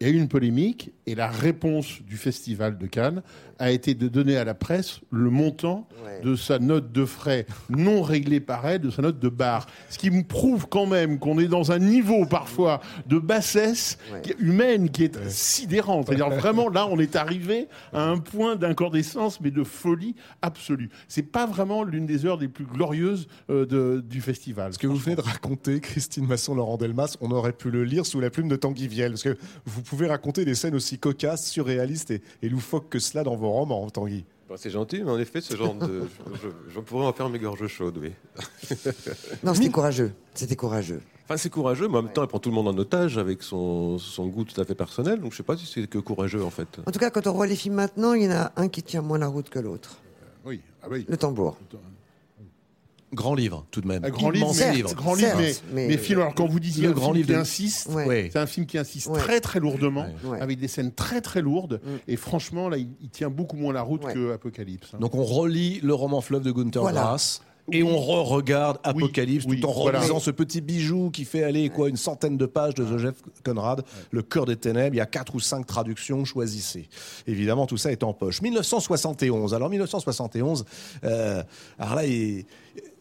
Il 0.00 0.06
y 0.06 0.10
a 0.10 0.12
eu 0.12 0.18
une 0.18 0.28
polémique 0.28 0.92
et 1.06 1.14
la 1.14 1.28
réponse 1.28 2.02
du 2.02 2.16
Festival 2.16 2.76
de 2.76 2.86
Cannes 2.86 3.22
a 3.58 3.70
été 3.70 3.94
de 3.94 4.08
donner 4.08 4.36
à 4.36 4.44
la 4.44 4.54
presse 4.54 5.00
le 5.10 5.30
montant 5.30 5.88
de 6.22 6.34
sa 6.36 6.58
note 6.58 6.92
de 6.92 7.04
frais 7.04 7.46
non 7.68 8.02
réglée 8.02 8.40
par 8.40 8.66
elle, 8.66 8.80
de 8.80 8.90
sa 8.90 9.02
note 9.02 9.18
de 9.18 9.28
barre. 9.28 9.66
Ce 9.90 9.98
qui 9.98 10.10
me 10.10 10.22
prouve 10.22 10.66
quand 10.68 10.86
même 10.86 11.18
qu'on 11.18 11.38
est 11.38 11.48
dans 11.48 11.72
un 11.72 11.78
niveau 11.78 12.26
parfois 12.26 12.80
de 13.06 13.18
bassesse 13.18 13.98
humaine 14.38 14.90
qui 14.90 15.04
est 15.04 15.28
sidérant. 15.28 16.02
C'est-à-dire 16.04 16.30
vraiment 16.30 16.68
là, 16.68 16.86
on 16.86 16.98
est 16.98 17.16
arrivé 17.16 17.68
à 17.92 18.04
un 18.04 18.18
point 18.18 18.56
d'incandescence, 18.56 19.40
mais 19.40 19.50
de 19.50 19.64
folie 19.64 20.14
absolue. 20.42 20.90
C'est 21.08 21.22
pas 21.22 21.46
vraiment 21.46 21.82
l'une 21.82 22.06
des 22.06 22.26
heures 22.26 22.38
les 22.38 22.48
plus 22.48 22.64
glorieuses 22.64 23.28
euh, 23.50 23.66
de, 23.66 24.00
du 24.00 24.20
festival. 24.20 24.72
Ce 24.72 24.78
que 24.78 24.86
vous 24.86 24.96
venez 24.96 25.16
de 25.16 25.20
raconter, 25.20 25.80
Christine 25.80 26.26
Masson, 26.26 26.54
Laurent 26.54 26.76
Delmas, 26.76 27.16
on 27.20 27.30
aurait 27.30 27.52
pu 27.52 27.70
le 27.70 27.84
lire 27.84 28.06
sous 28.06 28.20
la 28.20 28.30
plume 28.30 28.48
de 28.48 28.56
Tanguy 28.56 28.88
Viel, 28.88 29.10
parce 29.10 29.22
que 29.22 29.36
vous 29.64 29.82
pouvez 29.82 30.06
raconter 30.06 30.44
des 30.44 30.54
scènes 30.54 30.74
aussi 30.74 30.98
cocasses, 30.98 31.48
surréalistes 31.48 32.10
et, 32.10 32.22
et 32.42 32.48
loufoques 32.48 32.88
que 32.88 32.98
cela 32.98 33.24
dans 33.24 33.36
vos 33.36 33.47
romans, 33.52 33.88
Tanguy. 33.90 34.24
Bah, 34.48 34.54
c'est 34.56 34.70
gentil, 34.70 35.02
mais 35.04 35.10
en 35.10 35.18
effet, 35.18 35.40
ce 35.40 35.54
genre 35.56 35.74
de. 35.74 36.04
je, 36.72 36.80
pourrais 36.80 37.06
en 37.06 37.12
faire 37.12 37.28
mes 37.28 37.38
gorges 37.38 37.66
chaudes, 37.66 37.98
oui. 37.98 38.12
non, 39.42 39.52
c'était 39.52 39.68
courageux. 39.68 40.12
C'était 40.34 40.56
courageux. 40.56 41.02
Enfin, 41.24 41.36
c'est 41.36 41.50
courageux, 41.50 41.88
mais 41.88 41.98
en 41.98 42.02
même 42.02 42.12
temps, 42.12 42.22
il 42.22 42.28
prend 42.28 42.38
tout 42.38 42.48
le 42.48 42.54
monde 42.54 42.68
en 42.68 42.78
otage 42.78 43.18
avec 43.18 43.42
son, 43.42 43.98
son 43.98 44.28
goût 44.28 44.44
tout 44.44 44.58
à 44.58 44.64
fait 44.64 44.74
personnel. 44.74 45.20
Donc, 45.20 45.32
je 45.32 45.34
ne 45.34 45.36
sais 45.36 45.42
pas 45.42 45.58
si 45.58 45.66
c'est 45.66 45.86
que 45.86 45.98
courageux, 45.98 46.42
en 46.42 46.48
fait. 46.48 46.80
En 46.86 46.90
tout 46.90 46.98
cas, 46.98 47.10
quand 47.10 47.26
on 47.26 47.32
voit 47.32 47.46
les 47.46 47.56
films 47.56 47.74
maintenant, 47.74 48.14
il 48.14 48.22
y 48.22 48.28
en 48.28 48.30
a 48.30 48.52
un 48.56 48.68
qui 48.68 48.82
tient 48.82 49.02
moins 49.02 49.18
la 49.18 49.26
route 49.26 49.50
que 49.50 49.58
l'autre. 49.58 49.98
oui. 50.46 50.62
Ah, 50.82 50.86
oui. 50.90 51.04
Le 51.08 51.16
tambour. 51.16 51.58
Grand 53.12 53.34
livre, 53.34 53.64
tout 53.70 53.80
de 53.80 53.86
même. 53.86 54.04
Un 54.04 54.10
grand 54.10 54.30
livre, 54.30 54.52
mais, 54.54 54.82
grand 54.94 55.14
livre, 55.14 55.38
mais, 55.72 55.96
film, 55.96 56.20
alors 56.20 56.34
quand 56.34 56.46
vous 56.46 56.60
disiez 56.60 56.86
le 56.86 56.92
grand 56.92 57.12
livre 57.12 57.28
qui 57.28 57.34
insiste, 57.34 57.88
c'est 57.90 58.36
un 58.36 58.46
film 58.46 58.66
qui 58.66 58.78
insiste 58.78 59.12
très 59.14 59.40
très 59.40 59.60
lourdement, 59.60 60.06
avec 60.40 60.58
des 60.58 60.68
scènes 60.68 60.92
très 60.92 61.20
très 61.20 61.40
lourdes, 61.40 61.80
mm. 61.82 61.88
et 62.08 62.16
franchement, 62.16 62.68
là, 62.68 62.76
il, 62.76 63.08
tient 63.10 63.30
beaucoup 63.30 63.56
moins 63.56 63.72
la 63.72 63.82
route 63.82 64.04
que 64.12 64.32
Apocalypse. 64.32 64.90
Hein. 64.94 64.98
Donc 65.00 65.14
on 65.14 65.24
relit 65.24 65.80
le 65.82 65.94
roman 65.94 66.20
fleuve 66.20 66.42
de 66.42 66.52
Gunther 66.52 66.82
Grass. 66.82 67.40
Et 67.70 67.82
on 67.82 67.98
re-regarde 67.98 68.78
Apocalypse 68.82 69.44
oui, 69.46 69.60
tout 69.60 69.68
en 69.68 69.72
voilà. 69.72 69.98
relisant 69.98 70.20
ce 70.20 70.30
petit 70.30 70.60
bijou 70.60 71.10
qui 71.10 71.24
fait 71.24 71.42
aller 71.42 71.68
quoi 71.68 71.88
une 71.88 71.96
centaine 71.96 72.38
de 72.38 72.46
pages 72.46 72.74
de 72.74 72.86
Joseph 72.86 73.16
Conrad, 73.44 73.84
Le 74.10 74.22
cœur 74.22 74.46
des 74.46 74.56
ténèbres. 74.56 74.94
Il 74.94 74.98
y 74.98 75.02
a 75.02 75.06
quatre 75.06 75.34
ou 75.34 75.40
cinq 75.40 75.66
traductions, 75.66 76.24
choisissez. 76.24 76.88
Évidemment, 77.26 77.66
tout 77.66 77.76
ça 77.76 77.92
est 77.92 78.02
en 78.02 78.14
poche. 78.14 78.40
1971. 78.40 79.54
Alors 79.54 79.68
1971, 79.68 80.64
euh, 81.04 81.42
alors 81.78 81.94
là, 81.96 82.06
il- 82.06 82.46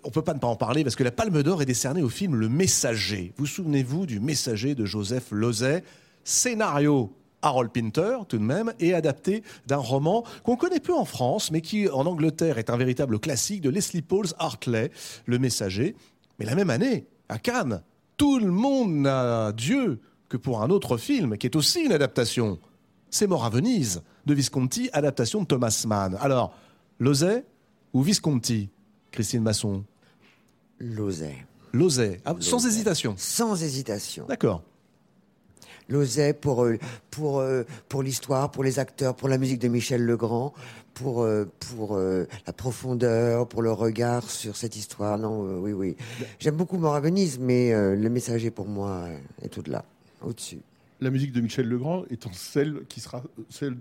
on 0.08 0.10
peut 0.10 0.22
pas 0.22 0.34
ne 0.34 0.40
pas 0.40 0.48
en 0.48 0.56
parler 0.56 0.86
parce 0.86 0.96
que 0.96 1.04
la 1.04 1.12
Palme 1.12 1.44
d'Or 1.44 1.62
est 1.62 1.66
décernée 1.66 2.02
au 2.02 2.08
film 2.08 2.36
Le 2.36 2.48
Messager. 2.48 3.34
Vous 3.36 3.46
souvenez-vous 3.46 4.06
du 4.06 4.22
Messager 4.22 4.74
de 4.74 4.86
Joseph 4.86 5.32
Lozay? 5.32 5.84
Scénario 6.24 7.14
Harold 7.42 7.72
Pinter, 7.72 8.20
tout 8.28 8.38
de 8.38 8.44
même, 8.44 8.74
et 8.80 8.94
adapté 8.94 9.44
d'un 9.68 9.78
roman 9.78 10.24
qu'on 10.44 10.56
connaît 10.56 10.80
peu 10.80 10.94
en 10.94 11.04
France, 11.04 11.52
mais 11.52 11.60
qui, 11.60 11.90
en 11.90 12.06
Angleterre, 12.06 12.58
est 12.58 12.70
un 12.70 12.78
véritable 12.78 13.20
classique 13.20 13.62
de 13.62 13.70
Leslie 13.70 14.02
Pauls 14.02 14.28
Hartley, 14.40 14.92
Le 15.26 15.40
Messager. 15.40 15.96
Mais 16.40 16.46
la 16.46 16.56
même 16.56 16.70
année, 16.70 17.06
à 17.28 17.38
Cannes, 17.38 17.84
tout 18.16 18.40
le 18.40 18.50
monde 18.50 18.94
n'a 18.94 19.52
Dieu 19.52 20.00
que 20.30 20.38
pour 20.38 20.64
un 20.64 20.70
autre 20.70 20.96
film, 20.96 21.38
qui 21.38 21.48
est 21.48 21.56
aussi 21.58 21.82
une 21.82 21.92
adaptation. 21.92 22.60
C'est 23.10 23.28
Mort 23.28 23.44
à 23.44 23.50
Venise, 23.50 24.04
de 24.26 24.34
Visconti, 24.34 24.90
adaptation 24.94 25.42
de 25.42 25.48
Thomas 25.48 25.84
Mann. 25.86 26.18
Alors, 26.22 26.54
Lozay 27.00 27.44
ou 27.92 28.02
Visconti 28.02 28.70
Christine 29.12 29.44
Masson? 29.44 29.84
Lozay. 30.80 31.36
Lozay, 31.74 32.20
Ah, 32.26 32.36
sans 32.40 32.66
hésitation. 32.66 33.16
Sans 33.18 33.62
hésitation. 33.62 34.26
D'accord. 34.28 34.64
Lozay 35.90 36.34
pour, 36.34 36.64
euh, 36.66 36.78
pour, 37.12 37.40
euh, 37.40 37.64
pour 37.88 38.04
l'histoire, 38.04 38.52
pour 38.52 38.64
les 38.64 38.80
acteurs, 38.80 39.16
pour 39.16 39.30
la 39.30 39.38
musique 39.38 39.60
de 39.60 39.68
Michel 39.70 40.06
Legrand, 40.06 40.54
pour, 40.94 41.22
euh, 41.24 41.46
pour 41.60 41.98
la 41.98 42.54
profondeur, 42.54 43.48
pour 43.48 43.62
le 43.62 43.72
regard 43.72 44.30
sur 44.30 44.58
cette 44.58 44.76
histoire. 44.76 45.18
Non, 45.18 45.60
oui, 45.62 45.72
oui. 45.72 45.96
J'aime 46.40 46.56
beaucoup 46.56 46.78
Mort 46.78 46.96
à 46.96 47.00
Venise, 47.00 47.40
mais 47.40 47.72
le 47.72 48.10
messager 48.10 48.52
pour 48.52 48.68
moi 48.68 49.08
est 49.42 49.58
au-delà, 49.58 49.86
au-dessus. 50.22 50.60
La 51.00 51.12
musique 51.12 51.32
de 51.32 51.42
Michel 51.42 51.68
Legrand 51.70 52.04
étant 52.10 52.34
celle 52.34 52.82
qui 52.90 53.00
sera 53.00 53.22
celle 53.50 53.78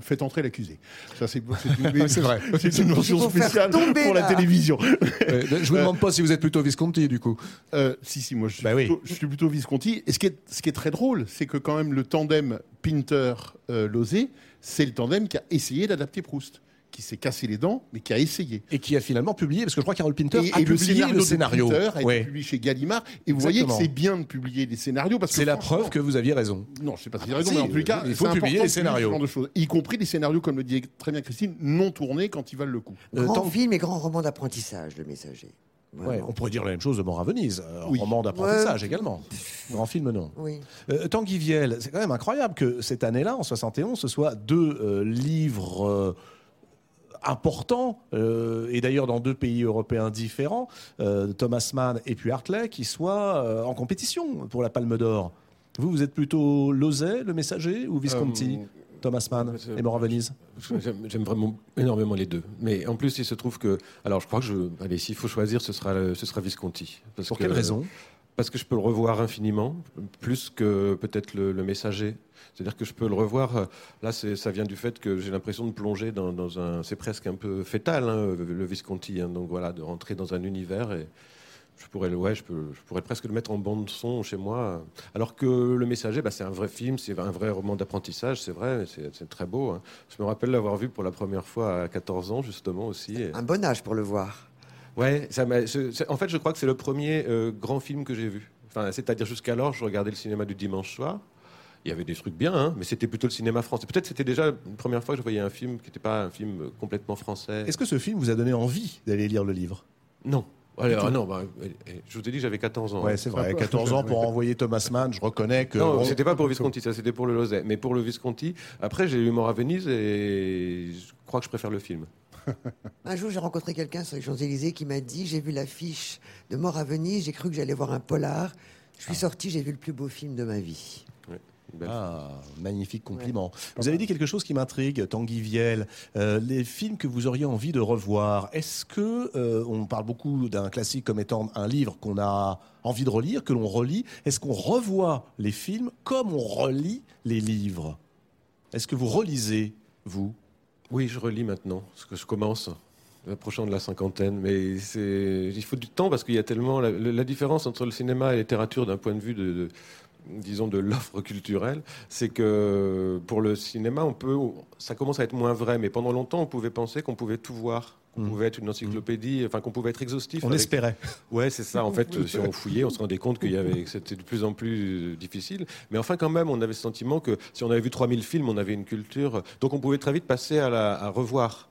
Faites 0.00 0.22
entrer 0.22 0.42
l'accusé. 0.42 0.78
Ça, 1.18 1.26
c'est 1.26 1.42
c'est 1.62 1.68
une, 1.78 2.06
vrai. 2.22 2.40
C'est 2.58 2.78
une 2.78 2.88
mention 2.88 3.28
spéciale 3.30 3.70
tomber, 3.70 4.04
pour 4.04 4.14
la 4.14 4.20
là. 4.22 4.28
télévision. 4.28 4.78
Euh, 5.28 5.42
je 5.62 5.68
vous 5.68 5.76
demande 5.76 5.98
pas 6.00 6.10
si 6.10 6.22
vous 6.22 6.32
êtes 6.32 6.40
plutôt 6.40 6.60
Visconti, 6.62 7.06
du 7.06 7.20
coup. 7.20 7.36
Euh, 7.74 7.94
si, 8.02 8.20
si, 8.20 8.34
moi 8.34 8.48
je 8.48 8.54
suis, 8.54 8.64
Bah 8.64 8.74
oui. 8.74 8.86
plutôt, 8.86 9.00
je 9.04 9.14
suis 9.14 9.26
plutôt 9.26 9.48
Visconti. 9.48 10.02
Et 10.06 10.12
ce 10.12 10.18
qui, 10.18 10.26
est, 10.26 10.36
ce 10.50 10.60
qui 10.62 10.68
est 10.68 10.72
très 10.72 10.90
drôle, 10.90 11.24
c'est 11.28 11.46
que 11.46 11.56
quand 11.56 11.76
même 11.76 11.92
le 11.92 12.02
tandem 12.04 12.58
Pinter-Lozé, 12.82 14.30
c'est 14.60 14.84
le 14.86 14.92
tandem 14.92 15.28
qui 15.28 15.36
a 15.36 15.42
essayé 15.50 15.86
d'adapter 15.86 16.22
Proust, 16.22 16.60
qui 17.00 17.06
s'est 17.06 17.16
cassé 17.16 17.46
les 17.46 17.56
dents, 17.56 17.82
mais 17.92 18.00
qui 18.00 18.12
a 18.12 18.18
essayé. 18.18 18.62
Et 18.70 18.78
qui 18.78 18.94
a 18.96 19.00
finalement 19.00 19.32
publié, 19.32 19.62
parce 19.62 19.74
que 19.74 19.80
je 19.80 19.84
crois 19.84 19.94
qu'Harold 19.94 20.16
Pinter 20.16 20.38
Et, 20.46 20.52
a 20.52 20.58
et 20.60 20.64
le 20.64 20.74
publié 20.76 20.94
scénario, 20.94 21.14
le 21.14 21.20
de 21.20 21.24
scénario. 21.24 21.68
Pinter 21.68 21.86
a 21.86 21.88
été 22.00 22.04
Ouais. 22.04 22.24
publié 22.24 22.44
chez 22.44 22.58
Gallimard. 22.58 23.02
Et 23.26 23.32
vous 23.32 23.40
voyez 23.40 23.64
que 23.64 23.72
c'est 23.72 23.88
bien 23.88 24.18
de 24.18 24.24
publier 24.24 24.66
des 24.66 24.76
scénarios 24.76 25.18
parce 25.18 25.32
que 25.32 25.38
C'est 25.38 25.44
la 25.46 25.56
preuve 25.56 25.88
que 25.88 25.98
vous 25.98 26.16
aviez 26.16 26.34
raison. 26.34 26.66
Non, 26.82 26.96
je 26.96 27.04
sais 27.04 27.10
pas 27.10 27.18
si 27.18 27.24
Ah, 27.24 27.28
j'ai 27.28 27.34
raison, 27.36 27.50
si, 27.50 27.56
mais 27.56 27.62
en 27.62 27.74
les 27.74 27.84
cas, 27.84 28.02
il 28.06 28.14
faut 28.14 28.28
publier 28.28 28.60
les 28.62 28.68
scénarios. 28.68 29.08
ce 29.08 29.12
genre 29.12 29.20
de 29.20 29.26
choses, 29.26 29.48
y 29.54 29.66
compris 29.66 29.96
des 29.98 30.04
scénarios, 30.04 30.40
comme 30.42 30.56
le 30.58 30.64
dit 30.64 30.82
très 30.98 31.10
bien 31.10 31.22
Christine, 31.22 31.54
non 31.60 31.90
tournés 31.90 32.28
quand 32.28 32.52
ils 32.52 32.56
valent 32.56 32.70
le 32.72 32.80
coup. 32.80 32.94
Grand 33.14 33.44
film 33.44 33.72
et 33.72 33.78
grand 33.78 33.98
roman 33.98 34.20
d'apprentissage, 34.22 34.96
le 34.98 35.04
messager. 35.04 35.48
Ouais, 35.98 36.20
on 36.24 36.32
pourrait 36.32 36.50
dire 36.52 36.62
la 36.62 36.70
même 36.70 36.80
chose 36.80 36.98
de 36.98 37.02
Mort 37.02 37.18
à 37.18 37.24
Venise, 37.24 37.64
euh, 37.66 37.82
Oui. 37.88 37.98
roman 37.98 38.22
d'apprentissage 38.22 38.82
Ouais. 38.82 38.86
également. 38.86 39.22
Grand 39.72 39.86
film, 39.86 40.10
non. 40.12 40.30
Oui. 40.36 40.60
Euh, 40.92 41.08
Tanguy 41.08 41.36
Viel, 41.36 41.78
c'est 41.80 41.90
quand 41.90 41.98
même 41.98 42.12
incroyable 42.12 42.54
que 42.54 42.80
cette 42.80 43.02
année-là, 43.02 43.36
en 43.36 43.42
71, 43.42 43.98
ce 43.98 44.06
soit 44.06 44.36
deux 44.36 44.78
euh, 44.80 45.02
livres 45.02 45.88
euh, 45.88 46.16
importants, 47.22 48.00
euh, 48.14 48.68
et 48.70 48.80
d'ailleurs 48.80 49.06
dans 49.06 49.20
deux 49.20 49.34
pays 49.34 49.62
européens 49.62 50.10
différents, 50.10 50.68
euh, 51.00 51.32
Thomas 51.32 51.70
Mann 51.74 52.00
et 52.06 52.14
puis 52.14 52.30
Hartley, 52.30 52.68
qui 52.68 52.84
soient 52.84 53.44
euh, 53.44 53.64
en 53.64 53.74
compétition 53.74 54.46
pour 54.48 54.62
la 54.62 54.70
Palme 54.70 54.96
d'Or. 54.96 55.32
Vous, 55.78 55.90
vous 55.90 56.02
êtes 56.02 56.12
plutôt 56.14 56.72
Lozay, 56.72 57.22
le 57.22 57.32
messager, 57.32 57.86
ou 57.86 57.98
Visconti 57.98 58.58
Thomas 59.00 59.26
Mann 59.30 59.56
et 59.76 59.82
Mort 59.82 59.98
Venise? 59.98 60.32
J'aime 61.06 61.24
vraiment 61.24 61.56
énormément 61.76 62.14
les 62.14 62.26
deux. 62.26 62.42
Mais 62.60 62.86
en 62.86 62.96
plus, 62.96 63.18
il 63.18 63.24
se 63.24 63.34
trouve 63.34 63.58
que. 63.58 63.78
Alors, 64.04 64.20
je 64.20 64.26
crois 64.26 64.40
que 64.40 64.46
je. 64.46 64.54
Allez, 64.80 64.98
s'il 64.98 65.14
faut 65.14 65.28
choisir, 65.28 65.62
ce 65.62 65.72
sera, 65.72 66.14
ce 66.14 66.26
sera 66.26 66.40
Visconti. 66.42 67.00
Parce 67.16 67.28
Pour 67.28 67.38
que- 67.38 67.44
quelle 67.44 67.52
raison? 67.52 67.84
Parce 68.36 68.48
que 68.48 68.56
je 68.58 68.64
peux 68.64 68.74
le 68.74 68.80
revoir 68.80 69.20
infiniment, 69.20 69.76
plus 70.20 70.48
que 70.50 70.94
peut-être 70.94 71.34
le, 71.34 71.52
le 71.52 71.62
messager. 71.62 72.16
C'est-à-dire 72.54 72.76
que 72.76 72.84
je 72.86 72.94
peux 72.94 73.06
le 73.06 73.14
revoir. 73.14 73.56
euh, 73.56 73.64
Là, 74.02 74.12
ça 74.12 74.50
vient 74.50 74.64
du 74.64 74.76
fait 74.76 74.98
que 74.98 75.18
j'ai 75.18 75.30
l'impression 75.30 75.66
de 75.66 75.72
plonger 75.72 76.10
dans, 76.10 76.32
dans 76.32 76.58
un. 76.58 76.82
C'est 76.82 76.96
presque 76.96 77.26
un 77.26 77.34
peu 77.34 77.62
fétal, 77.64 78.08
hein, 78.08 78.34
le 78.38 78.64
Visconti. 78.64 79.20
hein. 79.20 79.28
donc 79.28 79.48
voilà, 79.48 79.72
de 79.72 79.82
rentrer 79.82 80.14
dans 80.14 80.32
un 80.34 80.42
univers 80.42 80.92
et. 80.92 81.06
Je 81.82 81.86
pourrais, 81.88 82.12
ouais, 82.12 82.34
je, 82.34 82.44
peux, 82.44 82.66
je 82.74 82.80
pourrais 82.82 83.00
presque 83.00 83.24
le 83.24 83.32
mettre 83.32 83.50
en 83.52 83.56
bande 83.56 83.88
son 83.88 84.22
chez 84.22 84.36
moi. 84.36 84.84
Alors 85.14 85.34
que 85.34 85.46
Le 85.46 85.86
Messager, 85.86 86.20
bah, 86.20 86.30
c'est 86.30 86.44
un 86.44 86.50
vrai 86.50 86.68
film, 86.68 86.98
c'est 86.98 87.18
un 87.18 87.30
vrai 87.30 87.48
roman 87.48 87.74
d'apprentissage, 87.74 88.42
c'est 88.42 88.52
vrai, 88.52 88.84
c'est 88.86 89.14
c'est 89.14 89.26
très 89.30 89.46
beau. 89.46 89.70
hein. 89.70 89.80
Je 90.14 90.22
me 90.22 90.28
rappelle 90.28 90.50
l'avoir 90.50 90.76
vu 90.76 90.90
pour 90.90 91.02
la 91.02 91.10
première 91.10 91.46
fois 91.46 91.84
à 91.84 91.88
14 91.88 92.32
ans, 92.32 92.42
justement 92.42 92.86
aussi. 92.88 93.14
et- 93.22 93.34
Un 93.34 93.42
bon 93.42 93.64
âge 93.64 93.82
pour 93.82 93.94
le 93.94 94.02
voir. 94.02 94.49
Ouais, 94.96 95.26
ça 95.30 95.44
je- 95.46 96.04
en 96.08 96.16
fait, 96.16 96.28
je 96.28 96.36
crois 96.36 96.52
que 96.52 96.58
c'est 96.58 96.66
le 96.66 96.74
premier 96.76 97.24
euh, 97.28 97.52
grand 97.52 97.80
film 97.80 98.04
que 98.04 98.14
j'ai 98.14 98.28
vu. 98.28 98.50
Enfin, 98.68 98.92
c'est-à-dire 98.92 99.26
jusqu'alors, 99.26 99.72
je 99.72 99.84
regardais 99.84 100.10
le 100.10 100.16
cinéma 100.16 100.44
du 100.44 100.54
dimanche 100.54 100.94
soir. 100.94 101.20
Il 101.84 101.88
y 101.88 101.92
avait 101.92 102.04
des 102.04 102.14
trucs 102.14 102.34
bien, 102.34 102.52
hein, 102.54 102.74
mais 102.76 102.84
c'était 102.84 103.06
plutôt 103.06 103.26
le 103.26 103.32
cinéma 103.32 103.62
français. 103.62 103.86
Peut-être 103.86 104.04
c'était 104.06 104.24
déjà 104.24 104.46
la 104.46 104.52
première 104.76 105.02
fois 105.02 105.14
que 105.14 105.18
je 105.18 105.22
voyais 105.22 105.40
un 105.40 105.48
film 105.48 105.78
qui 105.78 105.86
n'était 105.86 105.98
pas 105.98 106.24
un 106.24 106.30
film 106.30 106.70
complètement 106.78 107.16
français. 107.16 107.64
Est-ce 107.66 107.78
que 107.78 107.86
ce 107.86 107.98
film 107.98 108.18
vous 108.18 108.28
a 108.30 108.34
donné 108.34 108.52
envie 108.52 109.00
d'aller 109.06 109.28
lire 109.28 109.44
le 109.44 109.52
livre? 109.54 109.84
Non. 110.24 110.44
Tout. 110.76 111.10
non, 111.10 111.24
bah, 111.24 111.42
euh, 111.42 111.64
euh, 111.88 111.92
je 112.08 112.18
vous 112.18 112.20
ai 112.26 112.30
dit 112.32 112.38
que 112.38 112.42
j'avais 112.42 112.58
14 112.58 112.94
ans. 112.94 113.02
Ouais, 113.02 113.16
c'est 113.16 113.28
vrai. 113.30 113.54
14 113.54 113.92
ans 113.92 114.02
pour 114.04 114.26
envoyer 114.26 114.54
Thomas 114.54 114.86
Mann, 114.90 115.12
je 115.12 115.20
reconnais 115.20 115.66
que. 115.66 115.78
Non, 115.78 115.96
bon, 115.96 116.04
c'était 116.04 116.24
pas 116.24 116.34
pour 116.34 116.46
Visconti, 116.48 116.80
ça 116.80 116.92
c'était 116.94 117.12
pour 117.12 117.26
le 117.26 117.34
Lozay. 117.34 117.62
Mais 117.64 117.76
pour 117.76 117.94
le 117.94 118.00
Visconti, 118.00 118.54
après 118.80 119.08
j'ai 119.08 119.18
eu 119.18 119.30
Mort 119.30 119.48
à 119.48 119.52
Venise 119.52 119.86
et 119.88 120.88
je 120.92 121.12
crois 121.26 121.40
que 121.40 121.44
je 121.44 121.50
préfère 121.50 121.70
le 121.70 121.78
film. 121.78 122.06
Un 123.04 123.16
jour, 123.16 123.30
j'ai 123.30 123.38
rencontré 123.38 123.74
quelqu'un 123.74 124.04
sur 124.04 124.16
les 124.16 124.22
Champs-Élysées 124.22 124.72
qui 124.72 124.84
m'a 124.84 125.00
dit 125.00 125.26
J'ai 125.26 125.40
vu 125.40 125.52
l'affiche 125.52 126.20
de 126.50 126.56
Mort 126.56 126.76
à 126.76 126.84
Venise, 126.84 127.24
j'ai 127.24 127.32
cru 127.32 127.50
que 127.50 127.56
j'allais 127.56 127.74
voir 127.74 127.92
un 127.92 128.00
polar. 128.00 128.52
Je 128.98 129.04
suis 129.04 129.14
sorti, 129.14 129.50
j'ai 129.50 129.62
vu 129.62 129.72
le 129.72 129.78
plus 129.78 129.92
beau 129.92 130.08
film 130.08 130.34
de 130.34 130.44
ma 130.44 130.60
vie. 130.60 131.04
Ah, 131.86 132.30
magnifique 132.60 133.04
compliment. 133.04 133.50
Vous 133.76 133.88
avez 133.88 133.98
dit 133.98 134.06
quelque 134.06 134.26
chose 134.26 134.44
qui 134.44 134.54
m'intrigue, 134.54 135.06
Tanguy 135.08 135.40
Viel. 135.40 135.86
Euh, 136.16 136.40
les 136.40 136.64
films 136.64 136.96
que 136.96 137.06
vous 137.06 137.26
auriez 137.26 137.44
envie 137.44 137.72
de 137.72 137.80
revoir, 137.80 138.48
est-ce 138.52 138.84
que 138.84 139.30
euh, 139.36 139.64
on 139.68 139.86
parle 139.86 140.04
beaucoup 140.04 140.48
d'un 140.48 140.68
classique 140.68 141.04
comme 141.04 141.20
étant 141.20 141.50
un 141.54 141.68
livre 141.68 141.96
qu'on 142.00 142.18
a 142.18 142.60
envie 142.82 143.04
de 143.04 143.10
relire, 143.10 143.44
que 143.44 143.52
l'on 143.52 143.66
relit 143.66 144.04
Est-ce 144.24 144.40
qu'on 144.40 144.52
revoit 144.52 145.26
les 145.38 145.52
films 145.52 145.90
comme 146.04 146.32
on 146.32 146.38
relit 146.38 147.02
les 147.24 147.40
livres? 147.40 147.98
Est-ce 148.72 148.86
que 148.86 148.96
vous 148.96 149.08
relisez 149.08 149.74
vous? 150.04 150.34
Oui, 150.90 151.06
je 151.06 151.18
relis 151.20 151.44
maintenant, 151.44 151.84
parce 151.94 152.04
que 152.04 152.16
je 152.16 152.26
commence, 152.26 152.68
approchant 153.30 153.64
de 153.64 153.70
la 153.70 153.78
cinquantaine, 153.78 154.40
mais 154.40 154.74
il 154.74 155.64
faut 155.64 155.76
du 155.76 155.86
temps 155.88 156.10
parce 156.10 156.24
qu'il 156.24 156.34
y 156.34 156.38
a 156.38 156.42
tellement 156.42 156.80
la, 156.80 157.24
différence 157.24 157.66
entre 157.66 157.84
le 157.84 157.92
cinéma 157.92 158.30
et 158.30 158.32
la 158.32 158.38
littérature 158.38 158.86
d'un 158.86 158.96
point 158.96 159.14
de 159.14 159.20
vue 159.20 159.34
de- 159.34 159.68
disons 160.26 160.68
de 160.68 160.78
l'offre 160.78 161.20
culturelle, 161.20 161.82
c'est 162.08 162.28
que 162.28 163.20
pour 163.26 163.40
le 163.40 163.56
cinéma, 163.56 164.04
on 164.04 164.12
peut, 164.12 164.36
ça 164.78 164.94
commence 164.94 165.20
à 165.20 165.24
être 165.24 165.32
moins 165.34 165.52
vrai, 165.52 165.78
mais 165.78 165.90
pendant 165.90 166.12
longtemps, 166.12 166.40
on 166.42 166.46
pouvait 166.46 166.70
penser 166.70 167.02
qu'on 167.02 167.14
pouvait 167.14 167.38
tout 167.38 167.54
voir. 167.54 167.96
Qu'on 168.16 168.22
pouvait 168.28 168.48
être 168.48 168.58
une 168.58 168.68
encyclopédie, 168.68 169.44
enfin 169.46 169.60
qu'on 169.60 169.70
pouvait 169.70 169.90
être 169.90 170.02
exhaustif. 170.02 170.42
On 170.42 170.48
avec- 170.48 170.58
espérait. 170.58 170.96
Ouais, 171.30 171.48
c'est 171.48 171.62
ça. 171.62 171.84
En 171.84 171.92
fait, 171.92 172.26
si 172.26 172.38
on 172.40 172.50
fouillait, 172.50 172.82
on 172.82 172.90
se 172.90 172.98
rendait 172.98 173.18
compte 173.18 173.38
qu'il 173.38 173.52
y 173.52 173.56
avait, 173.56 173.84
que 173.84 173.88
c'était 173.88 174.16
de 174.16 174.22
plus 174.22 174.42
en 174.42 174.52
plus 174.52 175.12
euh, 175.12 175.16
difficile. 175.16 175.64
Mais 175.92 175.96
enfin, 175.98 176.16
quand 176.16 176.28
même, 176.28 176.50
on 176.50 176.60
avait 176.60 176.72
ce 176.72 176.82
sentiment 176.82 177.20
que 177.20 177.38
si 177.52 177.62
on 177.62 177.70
avait 177.70 177.80
vu 177.80 177.88
3000 177.88 178.24
films, 178.24 178.48
on 178.48 178.56
avait 178.56 178.74
une 178.74 178.84
culture. 178.84 179.44
Donc, 179.60 179.74
on 179.74 179.78
pouvait 179.78 179.98
très 179.98 180.12
vite 180.12 180.24
passer 180.24 180.58
à, 180.58 180.68
la, 180.68 181.00
à 181.00 181.08
revoir. 181.08 181.69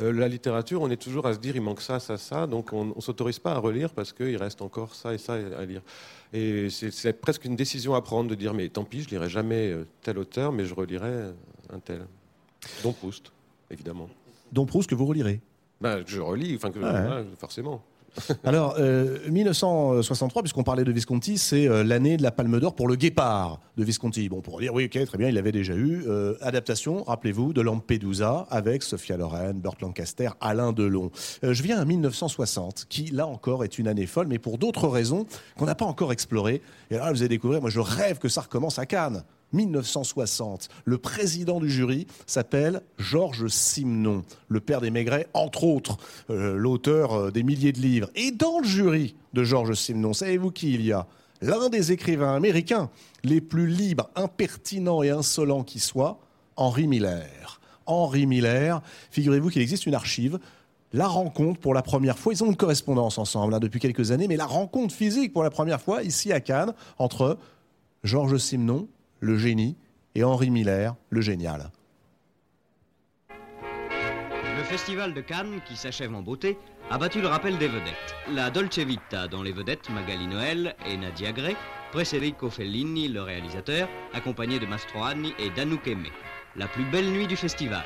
Euh, 0.00 0.12
la 0.12 0.28
littérature, 0.28 0.82
on 0.82 0.90
est 0.90 0.96
toujours 1.00 1.26
à 1.26 1.34
se 1.34 1.38
dire 1.38 1.54
il 1.56 1.62
manque 1.62 1.80
ça, 1.80 2.00
ça, 2.00 2.16
ça, 2.16 2.46
donc 2.46 2.72
on 2.72 2.86
ne 2.96 3.00
s'autorise 3.00 3.38
pas 3.38 3.52
à 3.52 3.58
relire 3.58 3.90
parce 3.92 4.12
qu'il 4.12 4.36
reste 4.36 4.62
encore 4.62 4.94
ça 4.94 5.14
et 5.14 5.18
ça 5.18 5.34
à 5.34 5.64
lire. 5.64 5.82
Et 6.32 6.68
c'est 6.70 7.12
presque 7.20 7.44
une 7.44 7.56
décision 7.56 7.94
à 7.94 8.02
prendre 8.02 8.28
de 8.30 8.34
dire 8.34 8.54
mais 8.54 8.68
tant 8.68 8.84
pis, 8.84 9.02
je 9.02 9.08
lirai 9.10 9.28
jamais 9.28 9.70
euh, 9.70 9.84
tel 10.02 10.18
auteur, 10.18 10.52
mais 10.52 10.64
je 10.64 10.74
relirai 10.74 11.30
un 11.72 11.78
tel. 11.78 12.06
Dont 12.82 12.92
Proust, 12.92 13.32
évidemment. 13.70 14.08
Dont 14.52 14.66
Proust 14.66 14.88
que 14.90 14.94
vous 14.94 15.06
relirez 15.06 15.40
Ben, 15.80 16.02
je 16.06 16.20
relis, 16.20 16.54
enfin 16.56 16.70
que 16.70 16.78
Ouais. 16.78 16.90
voilà, 16.90 17.22
forcément. 17.38 17.82
Alors, 18.44 18.76
euh, 18.78 19.18
1963, 19.28 20.42
puisqu'on 20.42 20.62
parlait 20.62 20.84
de 20.84 20.92
Visconti, 20.92 21.38
c'est 21.38 21.68
euh, 21.68 21.84
l'année 21.84 22.16
de 22.16 22.22
la 22.22 22.30
Palme 22.30 22.58
d'Or 22.60 22.74
pour 22.74 22.88
le 22.88 22.96
Guépard 22.96 23.60
de 23.76 23.84
Visconti. 23.84 24.28
Bon, 24.28 24.40
pour 24.40 24.60
dire, 24.60 24.74
oui, 24.74 24.86
ok, 24.86 25.04
très 25.04 25.18
bien, 25.18 25.28
il 25.28 25.34
l'avait 25.34 25.52
déjà 25.52 25.74
eu. 25.74 26.04
Euh, 26.06 26.34
adaptation, 26.40 27.04
rappelez-vous, 27.04 27.52
de 27.52 27.60
Lampedusa 27.60 28.46
avec 28.50 28.82
Sophia 28.82 29.16
Loren, 29.16 29.60
Burt 29.60 29.80
Lancaster, 29.80 30.30
Alain 30.40 30.72
Delon. 30.72 31.10
Euh, 31.44 31.52
je 31.52 31.62
viens 31.62 31.78
à 31.78 31.84
1960, 31.84 32.86
qui, 32.88 33.06
là 33.06 33.26
encore, 33.26 33.64
est 33.64 33.78
une 33.78 33.88
année 33.88 34.06
folle, 34.06 34.26
mais 34.28 34.38
pour 34.38 34.58
d'autres 34.58 34.88
raisons 34.88 35.26
qu'on 35.56 35.66
n'a 35.66 35.74
pas 35.74 35.86
encore 35.86 36.12
explorées. 36.12 36.62
Et 36.90 36.96
là, 36.96 37.10
vous 37.12 37.22
allez 37.22 37.28
découvrir, 37.28 37.60
moi, 37.60 37.70
je 37.70 37.80
rêve 37.80 38.18
que 38.18 38.28
ça 38.28 38.42
recommence 38.42 38.78
à 38.78 38.86
Cannes. 38.86 39.22
1960. 39.52 40.68
Le 40.84 40.98
président 40.98 41.60
du 41.60 41.70
jury 41.70 42.06
s'appelle 42.26 42.82
Georges 42.98 43.48
Simenon, 43.48 44.22
le 44.48 44.60
père 44.60 44.80
des 44.80 44.90
Maigret, 44.90 45.26
entre 45.34 45.64
autres, 45.64 45.98
euh, 46.30 46.56
l'auteur 46.56 47.12
euh, 47.12 47.30
des 47.30 47.42
milliers 47.42 47.72
de 47.72 47.80
livres. 47.80 48.10
Et 48.14 48.30
dans 48.30 48.60
le 48.60 48.66
jury 48.66 49.14
de 49.32 49.44
Georges 49.44 49.74
Simenon, 49.74 50.12
savez-vous 50.12 50.50
qui 50.50 50.74
il 50.74 50.84
y 50.84 50.92
a? 50.92 51.06
L'un 51.40 51.68
des 51.68 51.92
écrivains 51.92 52.34
américains 52.34 52.90
les 53.22 53.40
plus 53.40 53.68
libres, 53.68 54.10
impertinents 54.16 55.02
et 55.02 55.10
insolents 55.10 55.62
qui 55.62 55.78
soient, 55.78 56.18
Henri 56.56 56.88
Miller. 56.88 57.60
Henri 57.86 58.26
Miller, 58.26 58.82
figurez-vous 59.10 59.50
qu'il 59.50 59.62
existe 59.62 59.86
une 59.86 59.94
archive 59.94 60.38
la 60.92 61.06
rencontre 61.06 61.60
pour 61.60 61.74
la 61.74 61.82
première 61.82 62.18
fois. 62.18 62.32
Ils 62.32 62.42
ont 62.42 62.46
une 62.46 62.56
correspondance 62.56 63.18
ensemble 63.18 63.54
hein, 63.54 63.60
depuis 63.60 63.80
quelques 63.80 64.10
années, 64.10 64.28
mais 64.28 64.36
la 64.36 64.46
rencontre 64.46 64.94
physique 64.94 65.32
pour 65.32 65.42
la 65.42 65.50
première 65.50 65.80
fois 65.80 66.02
ici 66.02 66.32
à 66.32 66.40
Cannes 66.40 66.72
entre 66.98 67.38
Georges 68.04 68.38
Simenon, 68.38 68.88
le 69.20 69.36
génie, 69.36 69.76
et 70.14 70.24
Henri 70.24 70.50
Miller, 70.50 70.94
le 71.10 71.20
génial. 71.20 71.70
Le 73.30 74.64
festival 74.64 75.14
de 75.14 75.20
Cannes, 75.20 75.60
qui 75.66 75.76
s'achève 75.76 76.14
en 76.14 76.22
beauté, 76.22 76.58
a 76.90 76.98
battu 76.98 77.20
le 77.20 77.28
rappel 77.28 77.58
des 77.58 77.68
vedettes. 77.68 78.14
La 78.32 78.50
Dolce 78.50 78.78
Vita, 78.78 79.28
dont 79.28 79.42
les 79.42 79.52
vedettes 79.52 79.90
Magali 79.90 80.26
Noël 80.26 80.74
et 80.86 80.96
Nadia 80.96 81.32
Gray, 81.32 81.56
Federico 81.92 82.50
Fellini, 82.50 83.08
le 83.08 83.22
réalisateur, 83.22 83.88
accompagné 84.12 84.58
de 84.58 84.66
Mastroianni 84.66 85.32
et 85.38 85.50
d'Anouk. 85.50 85.90
La 86.56 86.68
plus 86.68 86.84
belle 86.84 87.10
nuit 87.10 87.26
du 87.26 87.36
festival. 87.36 87.84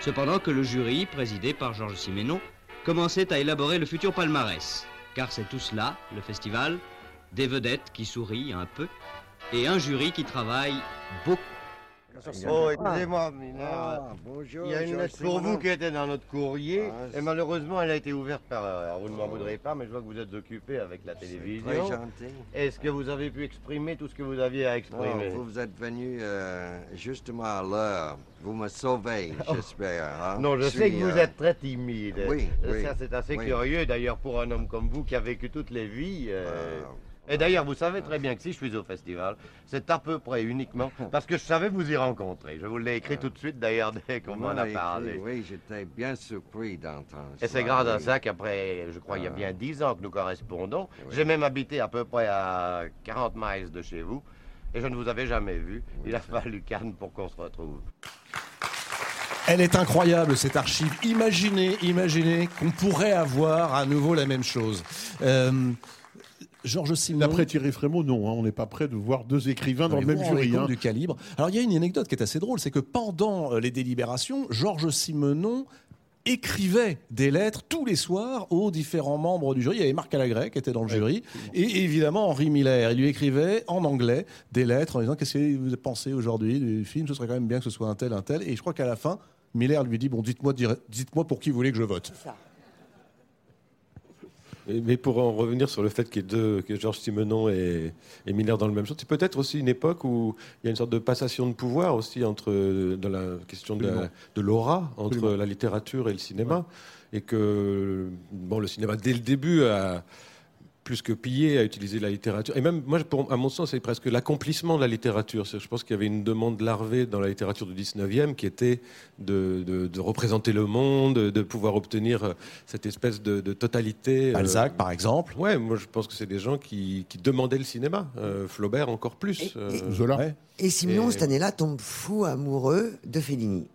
Cependant 0.00 0.38
que 0.38 0.50
le 0.50 0.62
jury, 0.62 1.06
présidé 1.06 1.52
par 1.52 1.74
Georges 1.74 1.96
Simenon, 1.96 2.40
commençait 2.84 3.32
à 3.32 3.38
élaborer 3.38 3.78
le 3.78 3.86
futur 3.86 4.12
palmarès. 4.12 4.86
Car 5.14 5.32
c'est 5.32 5.48
tout 5.48 5.58
cela, 5.58 5.96
le 6.14 6.20
festival, 6.20 6.78
des 7.32 7.46
vedettes 7.46 7.90
qui 7.92 8.06
sourient 8.06 8.52
un 8.52 8.66
peu, 8.66 8.88
et 9.52 9.66
un 9.66 9.78
jury 9.78 10.12
qui 10.12 10.24
travaille 10.24 10.74
beaucoup. 11.24 11.40
Oh, 12.48 12.68
excusez-moi, 12.70 13.32
ah, 13.62 14.12
bonjour, 14.26 14.66
il 14.66 14.72
y 14.72 14.74
a 14.74 14.82
une 14.82 14.98
lettre 14.98 15.16
pour 15.22 15.40
vous 15.40 15.56
qui 15.58 15.68
était 15.68 15.90
dans 15.92 16.06
notre 16.06 16.26
courrier, 16.26 16.90
Ah, 16.90 17.16
et 17.16 17.22
malheureusement 17.22 17.80
elle 17.80 17.92
a 17.92 17.96
été 17.96 18.12
ouverte 18.12 18.42
par 18.48 18.62
erreur. 18.66 18.98
Vous 18.98 19.08
ne 19.08 19.14
m'en 19.16 19.28
voudrez 19.28 19.56
pas, 19.56 19.74
mais 19.74 19.86
je 19.86 19.90
vois 19.90 20.00
que 20.00 20.06
vous 20.06 20.18
êtes 20.18 20.34
occupé 20.34 20.80
avec 20.80 21.00
la 21.06 21.14
télévision. 21.14 21.66
très 21.66 21.76
gentil. 21.76 22.34
Est-ce 22.52 22.78
que 22.78 22.88
vous 22.88 23.08
avez 23.08 23.30
pu 23.30 23.44
exprimer 23.44 23.96
tout 23.96 24.06
ce 24.08 24.14
que 24.14 24.22
vous 24.24 24.38
aviez 24.38 24.66
à 24.66 24.76
exprimer? 24.76 25.30
Oh, 25.34 25.44
vous 25.44 25.58
êtes 25.58 25.74
venu 25.78 26.18
euh, 26.20 26.78
justement 26.94 27.44
à 27.44 27.62
l'heure. 27.62 28.18
Vous 28.42 28.52
me 28.52 28.68
sauvez, 28.68 29.32
j'espère. 29.54 30.12
hein. 30.22 30.38
Non, 30.40 30.58
je, 30.58 30.64
sais 30.64 30.88
suis, 30.90 30.98
que 30.98 31.04
vous 31.04 31.16
euh, 31.16 31.22
êtes 31.22 31.36
très 31.36 31.54
timide. 31.54 32.20
Oui, 32.28 32.48
Ça, 32.62 32.70
oui, 32.70 32.86
c'est 32.98 33.14
assez 33.14 33.36
oui. 33.38 33.46
curieux, 33.46 33.86
d'ailleurs, 33.86 34.18
pour 34.18 34.40
un 34.42 34.50
homme 34.50 34.66
comme 34.68 34.88
vous 34.90 35.04
qui 35.04 35.14
a 35.14 35.20
vécu 35.20 35.48
toutes 35.48 35.70
les 35.70 35.86
vies. 35.86 36.26
euh, 36.28 36.80
Et 37.32 37.38
d'ailleurs, 37.38 37.64
vous 37.64 37.74
savez 37.74 38.02
très 38.02 38.18
bien 38.18 38.34
que 38.34 38.42
si 38.42 38.50
je 38.52 38.56
suis 38.56 38.74
au 38.76 38.82
festival, 38.82 39.36
c'est 39.64 39.88
à 39.88 40.00
peu 40.00 40.18
près 40.18 40.42
uniquement 40.42 40.90
parce 41.12 41.26
que 41.26 41.36
je 41.38 41.42
savais 41.42 41.68
vous 41.68 41.88
y 41.88 41.96
rencontrer. 41.96 42.58
Je 42.60 42.66
vous 42.66 42.76
l'ai 42.78 42.96
écrit 42.96 43.18
tout 43.18 43.30
de 43.30 43.38
suite, 43.38 43.58
d'ailleurs, 43.58 43.92
dès 44.08 44.20
qu'on 44.20 44.34
m'en 44.36 44.48
a 44.48 44.66
parlé. 44.66 45.20
Oui, 45.22 45.44
j'étais 45.48 45.84
bien 45.84 46.16
surpris 46.16 46.76
d'entendre 46.76 47.30
Et 47.40 47.46
c'est 47.46 47.62
grâce 47.62 47.86
à 47.86 48.00
ça 48.00 48.18
qu'après, 48.18 48.86
je 48.92 48.98
crois, 48.98 49.18
il 49.18 49.24
y 49.24 49.26
a 49.28 49.30
Ah. 49.32 49.36
bien 49.36 49.52
dix 49.52 49.80
ans 49.80 49.94
que 49.94 50.02
nous 50.02 50.10
correspondons. 50.10 50.88
J'ai 51.10 51.24
même 51.24 51.44
habité 51.44 51.78
à 51.78 51.86
peu 51.86 52.04
près 52.04 52.26
à 52.26 52.82
40 53.04 53.34
miles 53.36 53.70
de 53.70 53.80
chez 53.80 54.02
vous. 54.02 54.22
Et 54.74 54.80
je 54.80 54.86
ne 54.88 54.96
vous 54.96 55.08
avais 55.08 55.26
jamais 55.28 55.56
vu. 55.56 55.82
Il 56.04 56.14
a 56.16 56.20
fallu 56.20 56.62
Cannes 56.62 56.94
pour 56.94 57.12
qu'on 57.12 57.28
se 57.28 57.36
retrouve. 57.36 57.80
Elle 59.46 59.60
est 59.60 59.74
incroyable 59.74 60.36
cette 60.36 60.56
archive. 60.56 60.92
Imaginez, 61.02 61.76
imaginez 61.82 62.48
qu'on 62.58 62.70
pourrait 62.70 63.12
avoir 63.12 63.74
à 63.74 63.84
nouveau 63.86 64.14
la 64.14 64.26
même 64.26 64.44
chose. 64.44 64.84
Euh, 65.22 65.72
Georges 66.64 66.94
Simenon. 66.94 67.26
D'après 67.26 67.46
Thierry 67.46 67.72
Frémaux, 67.72 68.02
non, 68.02 68.28
hein, 68.28 68.32
on 68.32 68.42
n'est 68.42 68.52
pas 68.52 68.66
prêt 68.66 68.88
de 68.88 68.96
voir 68.96 69.24
deux 69.24 69.48
écrivains 69.48 69.88
dans 69.88 70.00
le 70.00 70.06
même 70.06 70.22
jury. 70.24 70.54
hein. 70.56 70.66
du 70.66 70.76
calibre. 70.76 71.16
Alors 71.38 71.50
il 71.50 71.56
y 71.56 71.58
a 71.58 71.62
une 71.62 71.74
anecdote 71.76 72.06
qui 72.08 72.14
est 72.14 72.22
assez 72.22 72.38
drôle, 72.38 72.60
c'est 72.60 72.70
que 72.70 72.78
pendant 72.80 73.52
euh, 73.54 73.60
les 73.60 73.70
délibérations, 73.70 74.46
Georges 74.50 74.90
Simenon 74.90 75.66
écrivait 76.26 76.98
des 77.10 77.30
lettres 77.30 77.62
tous 77.66 77.86
les 77.86 77.96
soirs 77.96 78.46
aux 78.52 78.70
différents 78.70 79.16
membres 79.16 79.54
du 79.54 79.62
jury. 79.62 79.76
Il 79.76 79.80
y 79.80 79.82
avait 79.84 79.92
Marc 79.94 80.12
Alagré 80.14 80.50
qui 80.50 80.58
était 80.58 80.72
dans 80.72 80.82
le 80.82 80.88
jury 80.88 81.22
et 81.54 81.82
évidemment 81.82 82.28
Henri 82.28 82.50
Miller. 82.50 82.90
Il 82.92 82.98
lui 82.98 83.08
écrivait 83.08 83.64
en 83.68 83.84
anglais 83.84 84.26
des 84.52 84.66
lettres 84.66 84.96
en 84.96 85.00
disant 85.00 85.14
qu'est-ce 85.16 85.34
que 85.38 85.56
vous 85.56 85.74
pensez 85.78 86.12
aujourd'hui 86.12 86.60
du 86.60 86.84
film, 86.84 87.08
ce 87.08 87.14
serait 87.14 87.26
quand 87.26 87.32
même 87.34 87.48
bien 87.48 87.58
que 87.58 87.64
ce 87.64 87.70
soit 87.70 87.88
un 87.88 87.94
tel, 87.94 88.12
un 88.12 88.20
tel. 88.20 88.42
Et 88.42 88.54
je 88.54 88.60
crois 88.60 88.74
qu'à 88.74 88.84
la 88.84 88.96
fin, 88.96 89.18
Miller 89.54 89.82
lui 89.82 89.98
dit 89.98 90.10
bon 90.10 90.20
dites-moi 90.22 91.26
pour 91.26 91.40
qui 91.40 91.48
vous 91.50 91.56
voulez 91.56 91.72
que 91.72 91.78
je 91.78 91.82
vote. 91.84 92.12
Mais 92.26 92.49
mais 94.84 94.96
pour 94.96 95.18
en 95.18 95.32
revenir 95.32 95.68
sur 95.68 95.82
le 95.82 95.88
fait 95.88 96.08
qu'il 96.10 96.22
y 96.22 96.24
ait 96.24 96.28
deux, 96.28 96.62
que 96.62 96.74
Georges 96.78 96.98
Simenon 96.98 97.48
et, 97.48 97.92
et 98.26 98.32
Miller 98.32 98.56
dans 98.58 98.66
le 98.68 98.74
même 98.74 98.86
chose, 98.86 98.96
c'est 98.98 99.08
peut-être 99.08 99.38
aussi 99.38 99.58
une 99.58 99.68
époque 99.68 100.04
où 100.04 100.34
il 100.62 100.66
y 100.66 100.68
a 100.68 100.70
une 100.70 100.76
sorte 100.76 100.90
de 100.90 100.98
passation 100.98 101.46
de 101.48 101.54
pouvoir 101.54 101.94
aussi 101.94 102.24
entre 102.24 102.52
dans 102.96 103.08
la 103.08 103.24
question 103.48 103.76
de, 103.76 103.82
la- 103.84 103.88
Absolument. 103.90 104.10
de 104.36 104.40
l'aura 104.40 104.90
entre 104.96 105.16
Absolument. 105.16 105.36
la 105.36 105.46
littérature 105.46 106.08
et 106.08 106.12
le 106.12 106.18
cinéma, 106.18 106.66
et 107.12 107.20
que 107.22 108.08
bon, 108.32 108.58
le 108.60 108.66
cinéma 108.66 108.96
dès 108.96 109.12
le 109.12 109.18
début 109.20 109.64
a 109.64 110.04
plus 110.90 111.02
que 111.02 111.12
pillé 111.12 111.56
à 111.56 111.62
utiliser 111.62 112.00
la 112.00 112.10
littérature. 112.10 112.56
Et 112.56 112.60
même, 112.60 112.82
moi, 112.84 112.98
pour- 113.04 113.30
à 113.32 113.36
mon 113.36 113.48
sens, 113.48 113.70
c'est 113.70 113.78
presque 113.78 114.06
l'accomplissement 114.06 114.74
de 114.74 114.80
la 114.80 114.88
littérature. 114.88 115.46
C'est- 115.46 115.60
Je 115.60 115.68
pense 115.68 115.84
qu'il 115.84 115.94
y 115.94 115.96
avait 115.96 116.06
une 116.06 116.24
demande 116.24 116.60
larvée 116.60 117.06
dans 117.06 117.20
la 117.20 117.28
littérature 117.28 117.64
du 117.64 117.74
19e 117.74 118.34
qui 118.34 118.44
était 118.44 118.80
de, 119.20 119.62
de- 119.64 119.86
de 119.86 120.00
représenter 120.00 120.52
le 120.52 120.66
monde, 120.66 121.14
de 121.30 121.42
pouvoir 121.42 121.76
obtenir 121.76 122.24
euh, 122.24 122.32
cette 122.66 122.86
espèce 122.86 123.22
de, 123.22 123.40
de 123.40 123.52
totalité. 123.52 124.30
euh, 124.30 124.32
Balzac, 124.32 124.76
par 124.76 124.90
exemple. 124.90 125.34
Ouais, 125.38 125.56
moi 125.58 125.76
je 125.76 125.86
pense 125.86 126.08
que 126.08 126.12
c'est 126.14 126.26
des 126.26 126.40
gens 126.40 126.58
qui, 126.58 127.06
qui 127.08 127.18
demandaient 127.18 127.58
le 127.58 127.62
cinéma. 127.64 128.10
Euh, 128.18 128.48
Flaubert 128.48 128.88
encore 128.88 129.14
plus. 129.14 129.54
euh, 129.56 129.70
Zola. 129.92 130.18
Et 130.58 130.66
Et- 130.66 130.70
cette 130.70 131.22
année-là, 131.22 131.52
tombe 131.52 131.80
fou 131.80 132.24
amoureux 132.24 132.94
de 133.06 133.20
Fellini. 133.20 133.68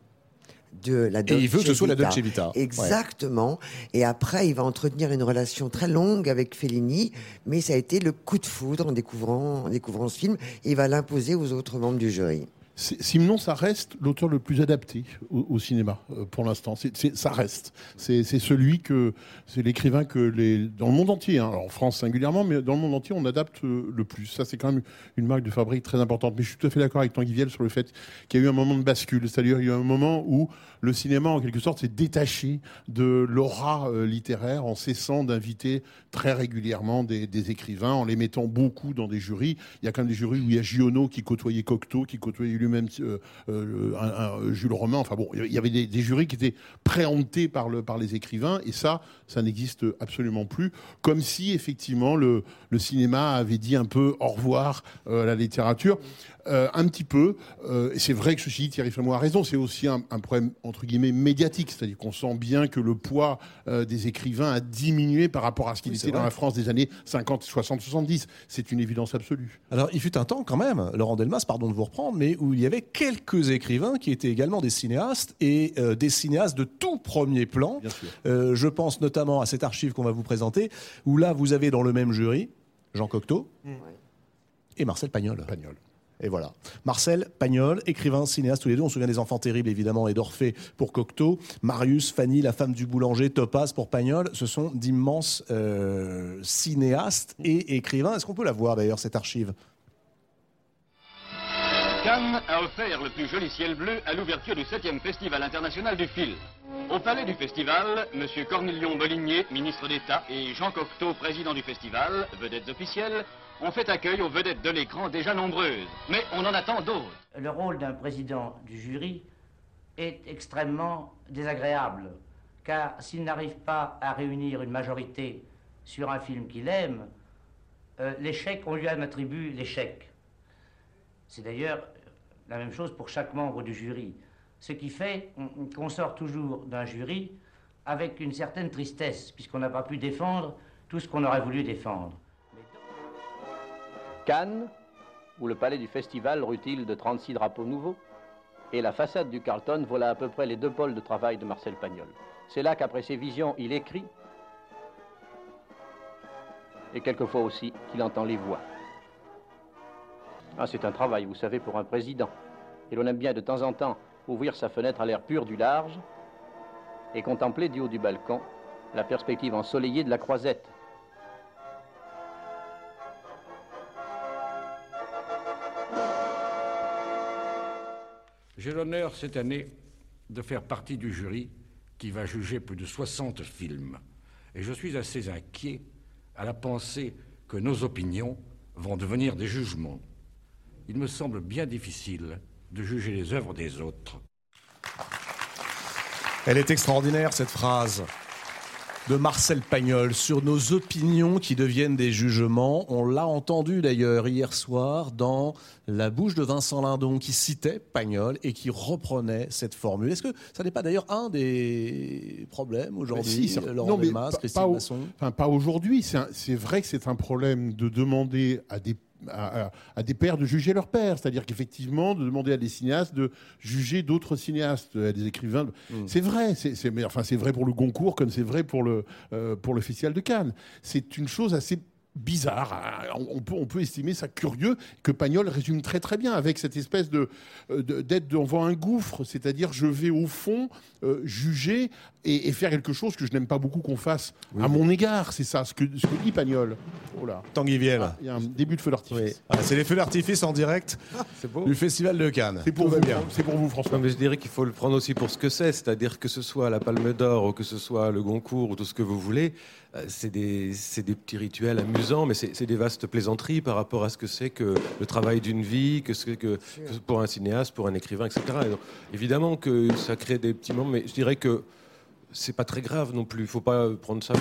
De 0.84 1.10
la 1.12 1.22
Et 1.22 1.26
il 1.30 1.48
veut 1.48 1.60
que 1.60 1.68
ce 1.68 1.74
soit 1.74 1.88
la 1.88 1.96
Dolce 1.96 2.18
Vita. 2.18 2.52
Ouais. 2.56 2.62
Exactement. 2.62 3.60
Et 3.94 4.04
après, 4.04 4.48
il 4.48 4.54
va 4.54 4.64
entretenir 4.64 5.12
une 5.12 5.24
relation 5.24 5.70
très 5.70 5.88
longue 5.88 6.30
avec 6.30 6.56
Fellini, 6.56 7.12
mais 7.46 7.62
ça 7.62 7.74
a 7.74 7.76
été 7.78 8.00
le 8.00 8.12
coup 8.12 8.38
de 8.38 8.46
foudre 8.46 8.88
en 8.88 8.92
découvrant, 8.92 9.64
en 9.66 9.70
découvrant 9.70 10.10
ce 10.10 10.20
film. 10.20 10.38
Et 10.64 10.72
il 10.72 10.76
va 10.76 10.88
l'imposer 10.88 11.34
aux 11.34 11.54
autres 11.54 11.80
membres 11.80 11.98
du 11.98 12.12
jury. 12.12 12.46
Simenon, 12.76 13.38
ça 13.38 13.54
reste 13.54 13.96
l'auteur 14.02 14.28
le 14.28 14.38
plus 14.40 14.60
adapté 14.60 15.06
au, 15.30 15.58
cinéma 15.60 16.02
euh, 16.12 16.26
pour 16.26 16.44
l'instant. 16.44 16.76
Ça 17.14 17.32
reste. 17.32 17.74
C'est 17.96 18.24
c'est 18.24 18.40
celui 18.40 18.80
que 18.80 19.14
c'est 19.46 19.62
l'écrivain 19.62 20.04
que 20.04 20.20
les 20.20 20.68
dans 20.68 20.88
le 20.88 20.92
monde 20.92 21.10
entier, 21.10 21.40
hein, 21.40 21.48
alors 21.48 21.64
en 21.64 21.70
France 21.70 22.00
singulièrement, 22.00 22.44
mais 22.44 22.62
dans 22.62 22.74
le 22.74 22.80
monde 22.80 22.94
entier, 22.94 23.16
on 23.18 23.24
adapte 23.26 23.64
euh, 23.64 23.94
le 23.96 24.04
plus. 24.04 24.26
Ça, 24.26 24.44
c'est 24.44 24.58
quand 24.58 24.74
même 24.74 24.82
une 25.16 25.26
marque 25.26 25.44
de 25.44 25.52
fabrique 25.52 25.84
très 25.84 26.02
importante. 26.02 26.34
Mais 26.38 26.44
je 26.44 26.50
suis 26.50 26.58
tout 26.58 26.68
à 26.68 26.70
fait 26.70 26.82
d'accord 26.82 27.00
avec 27.00 27.14
Tanguy 27.14 27.34
Viel 27.34 27.50
sur 27.50 27.64
le 27.64 27.70
fait 27.70 27.94
qu'il 28.28 28.42
y 28.42 28.44
a 28.44 28.46
eu 28.46 28.50
un 28.50 28.54
moment 28.54 28.78
de 28.78 28.84
bascule, 28.84 29.30
c'est-à-dire 29.30 29.60
il 29.62 29.68
y 29.68 29.70
a 29.70 29.74
eu 29.74 29.76
un 29.76 29.84
moment 29.84 30.26
où 30.28 30.50
le 30.86 30.94
cinéma, 30.94 31.30
en 31.30 31.42
quelque 31.42 31.60
sorte, 31.60 31.80
s'est 31.80 31.88
détaché 31.88 32.62
de 32.88 33.26
l'aura 33.28 33.90
euh, 33.90 34.06
littéraire 34.06 34.66
en 34.66 34.76
cessant 34.76 35.24
d'inviter 35.24 35.84
très 36.12 36.32
régulièrement 36.32 37.04
des, 37.04 37.52
écrivains, 37.52 37.92
en 37.92 38.06
les 38.06 38.16
mettant 38.16 38.46
beaucoup 38.46 38.94
dans 38.94 39.08
des 39.08 39.20
jurys. 39.20 39.58
Il 39.82 39.86
y 39.86 39.90
a 39.90 39.92
quand 39.92 40.04
même 40.04 40.10
des 40.10 40.16
jurys 40.16 40.40
où 40.40 40.50
il 40.50 40.56
y 40.56 40.60
a 40.60 40.62
Giono 40.62 41.10
qui 41.10 41.24
côtoyait 41.24 41.64
Cocteau, 41.64 42.04
qui 42.04 42.18
côtoyait 42.18 42.54
lui-même 42.54 42.88
euh, 43.02 43.18
euh, 43.50 43.94
un- 44.00 44.54
Jules 44.54 44.72
Romain. 44.72 45.00
Enfin 45.00 45.16
bon, 45.16 45.28
il 45.34 45.52
y 45.52 45.58
avait 45.58 45.70
des, 45.70 46.02
jurys 46.02 46.28
qui 46.28 46.36
étaient 46.36 46.54
préemptés 46.86 47.50
par, 47.50 47.68
par 47.84 47.98
les 47.98 48.16
écrivains, 48.16 48.62
et 48.66 48.72
ça, 48.72 49.02
ça 49.28 49.42
n'existe 49.42 49.86
absolument 50.00 50.46
plus. 50.46 50.72
Comme 51.02 51.20
si, 51.20 51.52
effectivement, 51.52 52.16
le, 52.16 52.44
cinéma 52.78 53.36
avait 53.36 53.58
dit 53.58 53.76
un 53.78 53.86
peu 53.86 54.16
au 54.20 54.28
revoir 54.28 54.84
à 55.10 55.24
la 55.24 55.36
littérature. 55.36 55.98
Euh, 56.48 56.70
un 56.76 56.88
petit 56.88 57.04
peu. 57.04 57.38
Euh, 57.68 57.92
et 57.94 58.00
c'est 58.00 58.14
vrai 58.14 58.36
que 58.36 58.42
ceci 58.42 58.64
dit, 58.64 58.70
Thierry 58.70 58.92
Frémaux 58.92 59.14
a 59.14 59.18
raison. 59.18 59.44
C'est 59.44 59.56
aussi 59.56 59.88
un, 59.88 60.04
un 60.12 60.20
problème 60.20 60.52
entre 60.64 60.86
guillemets 60.86 61.12
médiatique, 61.12 61.72
c'est-à-dire 61.72 61.98
qu'on 61.98 62.12
sent 62.12 62.36
bien 62.36 62.68
que 62.68 62.80
le 62.80 62.94
poids 62.94 63.40
euh, 63.68 63.84
des 63.84 64.08
écrivains 64.08 64.52
a 64.52 64.60
diminué 64.60 65.28
par 65.28 65.42
rapport 65.42 65.70
à 65.70 65.76
ce 65.76 65.82
qu'il 65.82 65.92
Oui, 65.92 65.98
était 65.98 66.12
dans 66.12 66.22
la 66.22 66.30
France 66.30 66.54
des 66.54 66.70
années 66.70 66.90
50, 67.06 67.42
60, 67.42 67.82
70. 67.82 68.28
C'est 68.48 68.72
une 68.72 68.80
évidence 68.80 69.16
absolue. 69.16 69.60
Alors, 69.72 69.90
il 69.92 70.00
fut 70.00 70.18
un 70.20 70.26
temps 70.26 70.44
quand 70.44 70.58
même, 70.58 70.92
Laurent 70.94 71.16
Delmas, 71.16 71.46
pardon 71.48 71.68
de 71.68 71.74
vous 71.74 71.86
reprendre, 71.86 72.16
mais 72.16 72.36
où 72.40 72.54
il 72.54 72.60
y 72.60 72.68
avait 72.68 72.82
quelques 72.82 73.50
écrivains 73.50 73.98
qui 73.98 74.12
étaient 74.12 74.30
également 74.30 74.62
des 74.62 74.70
cinéastes 74.70 75.36
et 75.40 75.74
euh, 75.80 75.96
des 75.96 76.10
cinéastes 76.10 76.58
de 76.58 76.64
tout 76.64 76.98
premier 76.98 77.48
plan. 77.48 77.82
Euh, 78.28 78.54
je 78.54 78.68
pense 78.68 79.02
notamment 79.02 79.42
à 79.42 79.46
cette 79.48 79.64
archive 79.64 79.94
qu'on 79.94 80.04
va 80.04 80.12
vous 80.12 80.24
présenter, 80.24 80.70
où 81.06 81.18
là, 81.18 81.34
vous 81.34 81.54
avez 81.54 81.72
dans 81.72 81.82
le 81.82 81.92
même 81.92 82.12
jury 82.12 82.50
Jean 82.94 83.08
Cocteau 83.08 83.50
et 84.78 84.86
Marcel 84.86 85.10
Pagnol. 85.10 85.44
Et 86.22 86.30
voilà. 86.30 86.52
Marcel 86.86 87.28
Pagnol, 87.40 87.82
écrivain, 87.86 88.26
cinéaste, 88.26 88.64
tous 88.64 88.70
les 88.70 88.76
deux. 88.76 88.82
On 88.82 88.90
se 88.90 88.94
souvient 88.94 89.08
des 89.08 89.20
Enfants 89.20 89.40
terribles, 89.40 89.70
évidemment, 89.70 90.08
et 90.08 90.14
d'Orphée 90.14 90.56
pour 90.78 90.92
Cocteau. 90.92 91.40
Marius, 91.62 92.12
Fanny, 92.12 92.42
la 92.42 92.54
femme 92.54 92.74
du 92.74 92.86
boulanger, 92.86 93.30
Topaz 93.30 93.74
pour 93.74 93.90
Pagnol. 93.90 94.30
Ce 94.34 94.46
sont 94.46 94.72
d'immenses 94.74 95.44
euh, 95.52 96.40
cinéastes 96.42 97.36
et 97.44 97.76
écrivains. 97.76 98.16
Est-ce 98.16 98.26
qu'on 98.26 98.34
peut 98.34 98.46
la 98.46 98.52
voir, 98.52 98.76
d'ailleurs, 98.76 99.00
cette 99.00 99.16
archive? 99.16 99.54
Cannes 102.04 102.40
a 102.48 102.62
offert 102.62 103.02
le 103.02 103.10
plus 103.10 103.28
joli 103.28 103.50
ciel 103.50 103.74
bleu 103.74 104.00
à 104.06 104.14
l'ouverture 104.14 104.56
du 104.56 104.62
7e 104.62 105.00
Festival 105.00 105.42
international 105.42 105.98
du 105.98 106.08
film. 106.08 106.36
Au 106.92 107.00
palais 107.00 107.26
du 107.26 107.34
festival, 107.34 108.08
M. 108.14 108.28
Cornelion 108.48 108.96
Molinier, 108.96 109.48
ministre 109.52 109.88
d'État, 109.88 110.24
et 110.30 110.54
Jean 110.54 110.72
Cocteau, 110.72 111.16
président 111.16 111.56
du 111.56 111.64
festival, 111.64 112.28
vedettes 112.40 112.70
officielles, 112.70 113.26
on 113.62 113.72
fait 113.72 113.90
accueil 113.90 114.22
aux 114.22 114.30
vedettes 114.30 114.62
de 114.62 114.70
l'écran 114.70 115.10
déjà 115.10 115.34
nombreuses. 115.34 115.88
Mais 116.10 116.24
on 116.34 116.46
en 116.46 116.54
attend 116.54 116.82
d'autres. 116.82 117.28
Le 117.38 117.50
rôle 117.50 117.78
d'un 117.78 117.94
président 117.94 118.56
du 118.66 118.78
jury 118.80 119.24
est 119.98 120.22
extrêmement 120.28 121.14
désagréable, 121.30 122.12
car 122.64 123.02
s'il 123.02 123.24
n'arrive 123.24 123.56
pas 123.56 123.98
à 124.02 124.14
réunir 124.14 124.62
une 124.62 124.72
majorité 124.72 125.44
sur 125.84 126.12
un 126.12 126.20
film 126.20 126.48
qu'il 126.48 126.68
aime, 126.68 127.08
euh, 128.00 128.14
l'échec, 128.20 128.64
on 128.66 128.76
lui 128.76 128.88
attribue 128.88 129.52
l'échec. 129.52 130.10
C'est 131.28 131.44
d'ailleurs 131.44 131.86
la 132.50 132.58
même 132.58 132.72
chose 132.72 132.96
pour 132.96 133.10
chaque 133.10 133.34
membre 133.34 133.64
du 133.64 133.74
jury. 133.74 134.14
Ce 134.60 134.74
qui 134.74 134.90
fait 134.90 135.32
qu'on 135.76 135.90
sort 135.90 136.16
toujours 136.16 136.66
d'un 136.66 136.86
jury 136.86 137.32
avec 137.86 138.20
une 138.20 138.32
certaine 138.32 138.70
tristesse, 138.70 139.32
puisqu'on 139.32 139.60
n'a 139.60 139.70
pas 139.70 139.84
pu 139.84 139.98
défendre 139.98 140.58
tout 140.90 141.00
ce 141.00 141.08
qu'on 141.08 141.24
aurait 141.24 141.42
voulu 141.42 141.64
défendre. 141.64 142.18
Cannes, 144.26 144.68
où 145.40 145.48
le 145.48 145.56
palais 145.56 145.78
du 145.78 145.88
festival 145.88 146.44
rutile 146.44 146.86
de 146.86 146.96
36 146.96 147.34
drapeaux 147.34 147.64
nouveaux, 147.64 147.96
et 148.74 148.82
la 148.82 148.92
façade 148.92 149.30
du 149.30 149.42
Carlton, 149.42 149.86
voilà 149.88 150.10
à 150.10 150.16
peu 150.16 150.30
près 150.30 150.46
les 150.46 150.56
deux 150.56 150.72
pôles 150.72 150.96
de 150.96 151.00
travail 151.00 151.38
de 151.38 151.46
Marcel 151.46 151.76
Pagnol. 151.76 152.08
C'est 152.50 152.64
là 152.64 152.76
qu'après 152.76 153.04
ses 153.04 153.16
visions, 153.16 153.56
il 153.58 153.72
écrit, 153.72 154.06
et 156.94 157.02
quelquefois 157.02 157.42
aussi 157.42 157.74
qu'il 157.92 158.02
entend 158.02 158.24
les 158.24 158.38
voix. 158.38 158.60
Ah, 160.58 160.66
c'est 160.66 160.86
un 160.86 160.92
travail, 160.92 161.26
vous 161.26 161.36
savez, 161.36 161.60
pour 161.60 161.78
un 161.78 161.84
président. 161.84 162.30
Et 162.92 162.96
l'on 162.96 163.06
aime 163.06 163.18
bien 163.18 163.34
de 163.34 163.42
temps 163.42 163.62
en 163.62 163.74
temps 163.74 163.98
ouvrir 164.28 164.56
sa 164.56 164.70
fenêtre 164.70 165.02
à 165.02 165.06
l'air 165.06 165.22
pur 165.22 165.46
du 165.46 165.58
large 165.58 166.00
et 167.14 167.22
contempler 167.22 167.70
du 167.70 167.82
haut 167.82 167.88
du 167.88 168.00
balcon 168.00 168.42
la 168.94 169.04
perspective 169.04 169.54
ensoleillée 169.54 170.04
de 170.04 170.10
la 170.10 170.18
croisette. 170.18 170.66
J'ai 178.58 178.72
l'honneur 178.72 179.16
cette 179.16 179.38
année 179.38 179.70
de 180.30 180.42
faire 180.42 180.64
partie 180.64 180.98
du 180.98 181.14
jury 181.14 181.50
qui 181.98 182.12
va 182.12 182.26
juger 182.26 182.60
plus 182.60 182.76
de 182.76 182.86
60 182.86 183.44
films. 183.44 184.00
Et 184.54 184.64
je 184.64 184.72
suis 184.72 184.98
assez 184.98 185.30
inquiet 185.30 185.82
à 186.36 186.46
la 186.46 186.54
pensée 186.54 187.14
que 187.48 187.58
nos 187.58 187.84
opinions 187.84 188.38
vont 188.76 188.98
devenir 188.98 189.36
des 189.36 189.48
jugements. 189.48 190.00
Il 190.88 190.98
me 190.98 191.08
semble 191.08 191.42
bien 191.42 191.66
difficile 191.66 192.40
de 192.72 192.84
juger 192.84 193.12
les 193.12 193.34
œuvres 193.34 193.54
des 193.54 193.82
autres. 193.82 194.22
Elle 196.46 196.58
est 196.58 196.70
extraordinaire, 196.70 197.34
cette 197.34 197.50
phrase 197.50 198.04
de 199.10 199.18
Marcel 199.18 199.62
Pagnol 199.62 200.16
sur 200.16 200.44
nos 200.44 200.74
opinions 200.74 201.38
qui 201.38 201.56
deviennent 201.56 201.96
des 201.96 202.12
jugements. 202.12 202.92
On 202.92 203.06
l'a 203.06 203.28
entendu 203.28 203.82
d'ailleurs 203.82 204.28
hier 204.28 204.52
soir 204.52 205.12
dans 205.12 205.54
la 205.88 206.10
bouche 206.10 206.34
de 206.34 206.42
Vincent 206.42 206.82
Lindon 206.82 207.20
qui 207.20 207.32
citait 207.32 207.80
Pagnol 207.80 208.40
et 208.42 208.54
qui 208.54 208.72
reprenait 208.72 209.46
cette 209.52 209.76
formule. 209.76 210.12
Est-ce 210.12 210.24
que 210.24 210.34
ça 210.54 210.64
n'est 210.64 210.72
pas 210.72 210.82
d'ailleurs 210.82 211.06
un 211.10 211.30
des 211.30 212.48
problèmes 212.50 212.98
aujourd'hui, 212.98 213.48
si, 213.48 213.60
Delmas, 213.60 214.32
Christine 214.40 214.72
Masson? 214.74 214.98
Enfin, 215.16 215.30
pas 215.30 215.48
aujourd'hui. 215.48 216.04
C'est 216.32 216.56
vrai 216.56 216.82
que 216.82 216.88
c'est 216.88 217.08
un 217.08 217.16
problème 217.16 217.74
de 217.74 217.90
demander 217.90 218.62
à 218.70 218.80
des 218.80 218.96
à, 219.28 219.72
des 220.04 220.14
pères 220.14 220.38
de 220.38 220.46
juger 220.46 220.74
leurs 220.74 220.88
pères. 220.88 221.18
C'est-à-dire 221.18 221.46
qu'effectivement, 221.46 222.16
de 222.16 222.24
demander 222.24 222.54
à 222.54 222.58
des 222.58 222.70
cinéastes 222.70 223.14
de 223.14 223.32
juger 223.60 224.04
d'autres 224.04 224.36
cinéastes, 224.36 224.96
à 224.96 225.12
des 225.12 225.28
écrivains. 225.28 225.66
Mm. 225.90 226.08
C'est 226.08 226.22
vrai, 226.22 226.56
c'est 226.56 227.06
enfin, 227.06 227.22
vrai 227.36 227.54
pour 227.54 227.66
le 227.66 227.74
Goncourt 227.74 228.16
comme 228.16 228.30
c'est 228.30 228.44
vrai 228.44 228.64
pour 228.64 228.84
le, 228.84 229.06
euh, 229.34 229.56
pour 229.56 229.74
le 229.74 229.82
Festival 229.82 230.14
de 230.14 230.20
Cannes. 230.20 230.54
C'est 230.82 231.18
une 231.18 231.28
chose 231.28 231.54
assez 231.54 231.80
bizarre. 232.16 232.74
Hein. 232.74 233.24
On 233.30 233.42
peut, 233.42 233.54
on 233.54 233.66
peut 233.66 233.82
estimer 233.82 234.14
ça 234.14 234.28
curieux 234.28 234.78
que 235.04 235.12
Pagnol 235.12 235.50
résume 235.50 235.82
très 235.82 236.00
très 236.00 236.18
bien 236.18 236.34
avec 236.34 236.58
cette 236.58 236.78
espèce 236.78 237.10
de 237.10 237.30
euh, 237.72 237.82
d'être 237.82 238.28
devant 238.28 238.66
un 238.66 238.74
gouffre, 238.74 239.24
c'est-à-dire 239.24 239.74
je 239.74 239.88
vais 239.88 240.10
au 240.10 240.28
fond 240.28 240.70
euh, 241.04 241.22
juger 241.24 241.92
et, 242.24 242.52
faire 242.52 242.72
quelque 242.72 242.94
chose 242.94 243.16
que 243.16 243.26
je 243.26 243.32
n'aime 243.32 243.46
pas 243.46 243.60
beaucoup 243.60 243.80
qu'on 243.80 243.98
fasse 243.98 244.34
à 244.60 244.68
mon 244.68 244.90
égard. 244.90 245.32
C'est 245.34 245.44
ça 245.44 245.64
ce 245.64 245.74
que, 245.74 245.84
ce 245.96 246.08
que 246.08 246.24
dit 246.24 246.32
Pagnol. 246.32 246.76
Oh 247.22 247.28
Tanguy 247.54 247.78
Viel. 247.78 248.00
Ah, 248.02 248.16
il 248.20 248.28
y 248.28 248.30
a 248.30 248.36
un 248.36 248.42
début 248.42 248.76
de 248.76 248.82
feu 248.82 248.92
d'artifice. 248.92 249.44
Ah, 249.50 249.58
c'est 249.62 249.76
les 249.76 249.84
feux 249.84 249.96
d'artifice 249.96 250.42
en 250.44 250.52
direct 250.52 250.98
du 251.66 251.76
Festival 251.76 252.18
de 252.18 252.30
Cannes. 252.30 252.62
C'est 252.64 252.72
pour, 252.72 252.88
vous, 252.88 253.00
bien. 253.00 253.22
C'est 253.30 253.44
pour 253.44 253.56
vous, 253.56 253.70
François. 253.70 254.00
mais 254.00 254.10
je 254.10 254.18
dirais 254.18 254.38
qu'il 254.38 254.50
faut 254.50 254.66
le 254.66 254.72
prendre 254.72 254.96
aussi 254.96 255.14
pour 255.14 255.30
ce 255.30 255.38
que 255.38 255.50
c'est, 255.50 255.72
c'est-à-dire 255.72 256.18
que 256.18 256.28
ce 256.28 256.42
soit 256.42 256.70
la 256.70 256.80
Palme 256.80 257.14
d'Or 257.14 257.46
ou 257.46 257.52
que 257.52 257.64
ce 257.64 257.78
soit 257.78 258.12
le 258.12 258.24
Goncourt 258.24 258.72
ou 258.72 258.76
tout 258.76 258.86
ce 258.86 258.94
que 258.94 259.04
vous 259.04 259.20
voulez, 259.20 259.54
c'est 260.08 260.30
des, 260.30 260.72
des, 260.98 261.16
petits 261.16 261.38
rituels 261.38 261.80
amusants, 261.80 262.26
mais 262.26 262.34
c'est 262.34 262.66
des 262.66 262.76
vastes 262.76 263.08
plaisanteries 263.08 263.62
par 263.62 263.76
rapport 263.76 264.04
à 264.04 264.10
ce 264.10 264.18
que 264.18 264.28
c'est 264.28 264.50
que 264.50 264.76
le 265.00 265.06
travail 265.06 265.42
d'une 265.42 265.62
vie, 265.62 266.02
que 266.04 266.14
c'est 266.14 266.38
que, 266.38 266.60
pour 267.06 267.22
un 267.22 267.28
cinéaste, 267.28 267.74
pour 267.74 267.88
un 267.88 267.94
écrivain, 267.94 268.26
etc. 268.26 268.42
évidemment 269.14 269.56
que 269.58 269.94
ça 269.96 270.16
crée 270.16 270.38
des 270.38 270.54
petits 270.54 270.74
moments, 270.74 270.92
mais 270.92 271.08
je 271.08 271.14
dirais 271.14 271.36
que 271.36 271.64
c'est 272.32 272.56
pas 272.56 272.66
très 272.66 272.82
grave 272.82 273.14
non 273.14 273.26
plus. 273.26 273.44
Il 273.44 273.48
faut 273.48 273.62
pas 273.62 273.90
prendre 274.02 274.24
ça. 274.24 274.34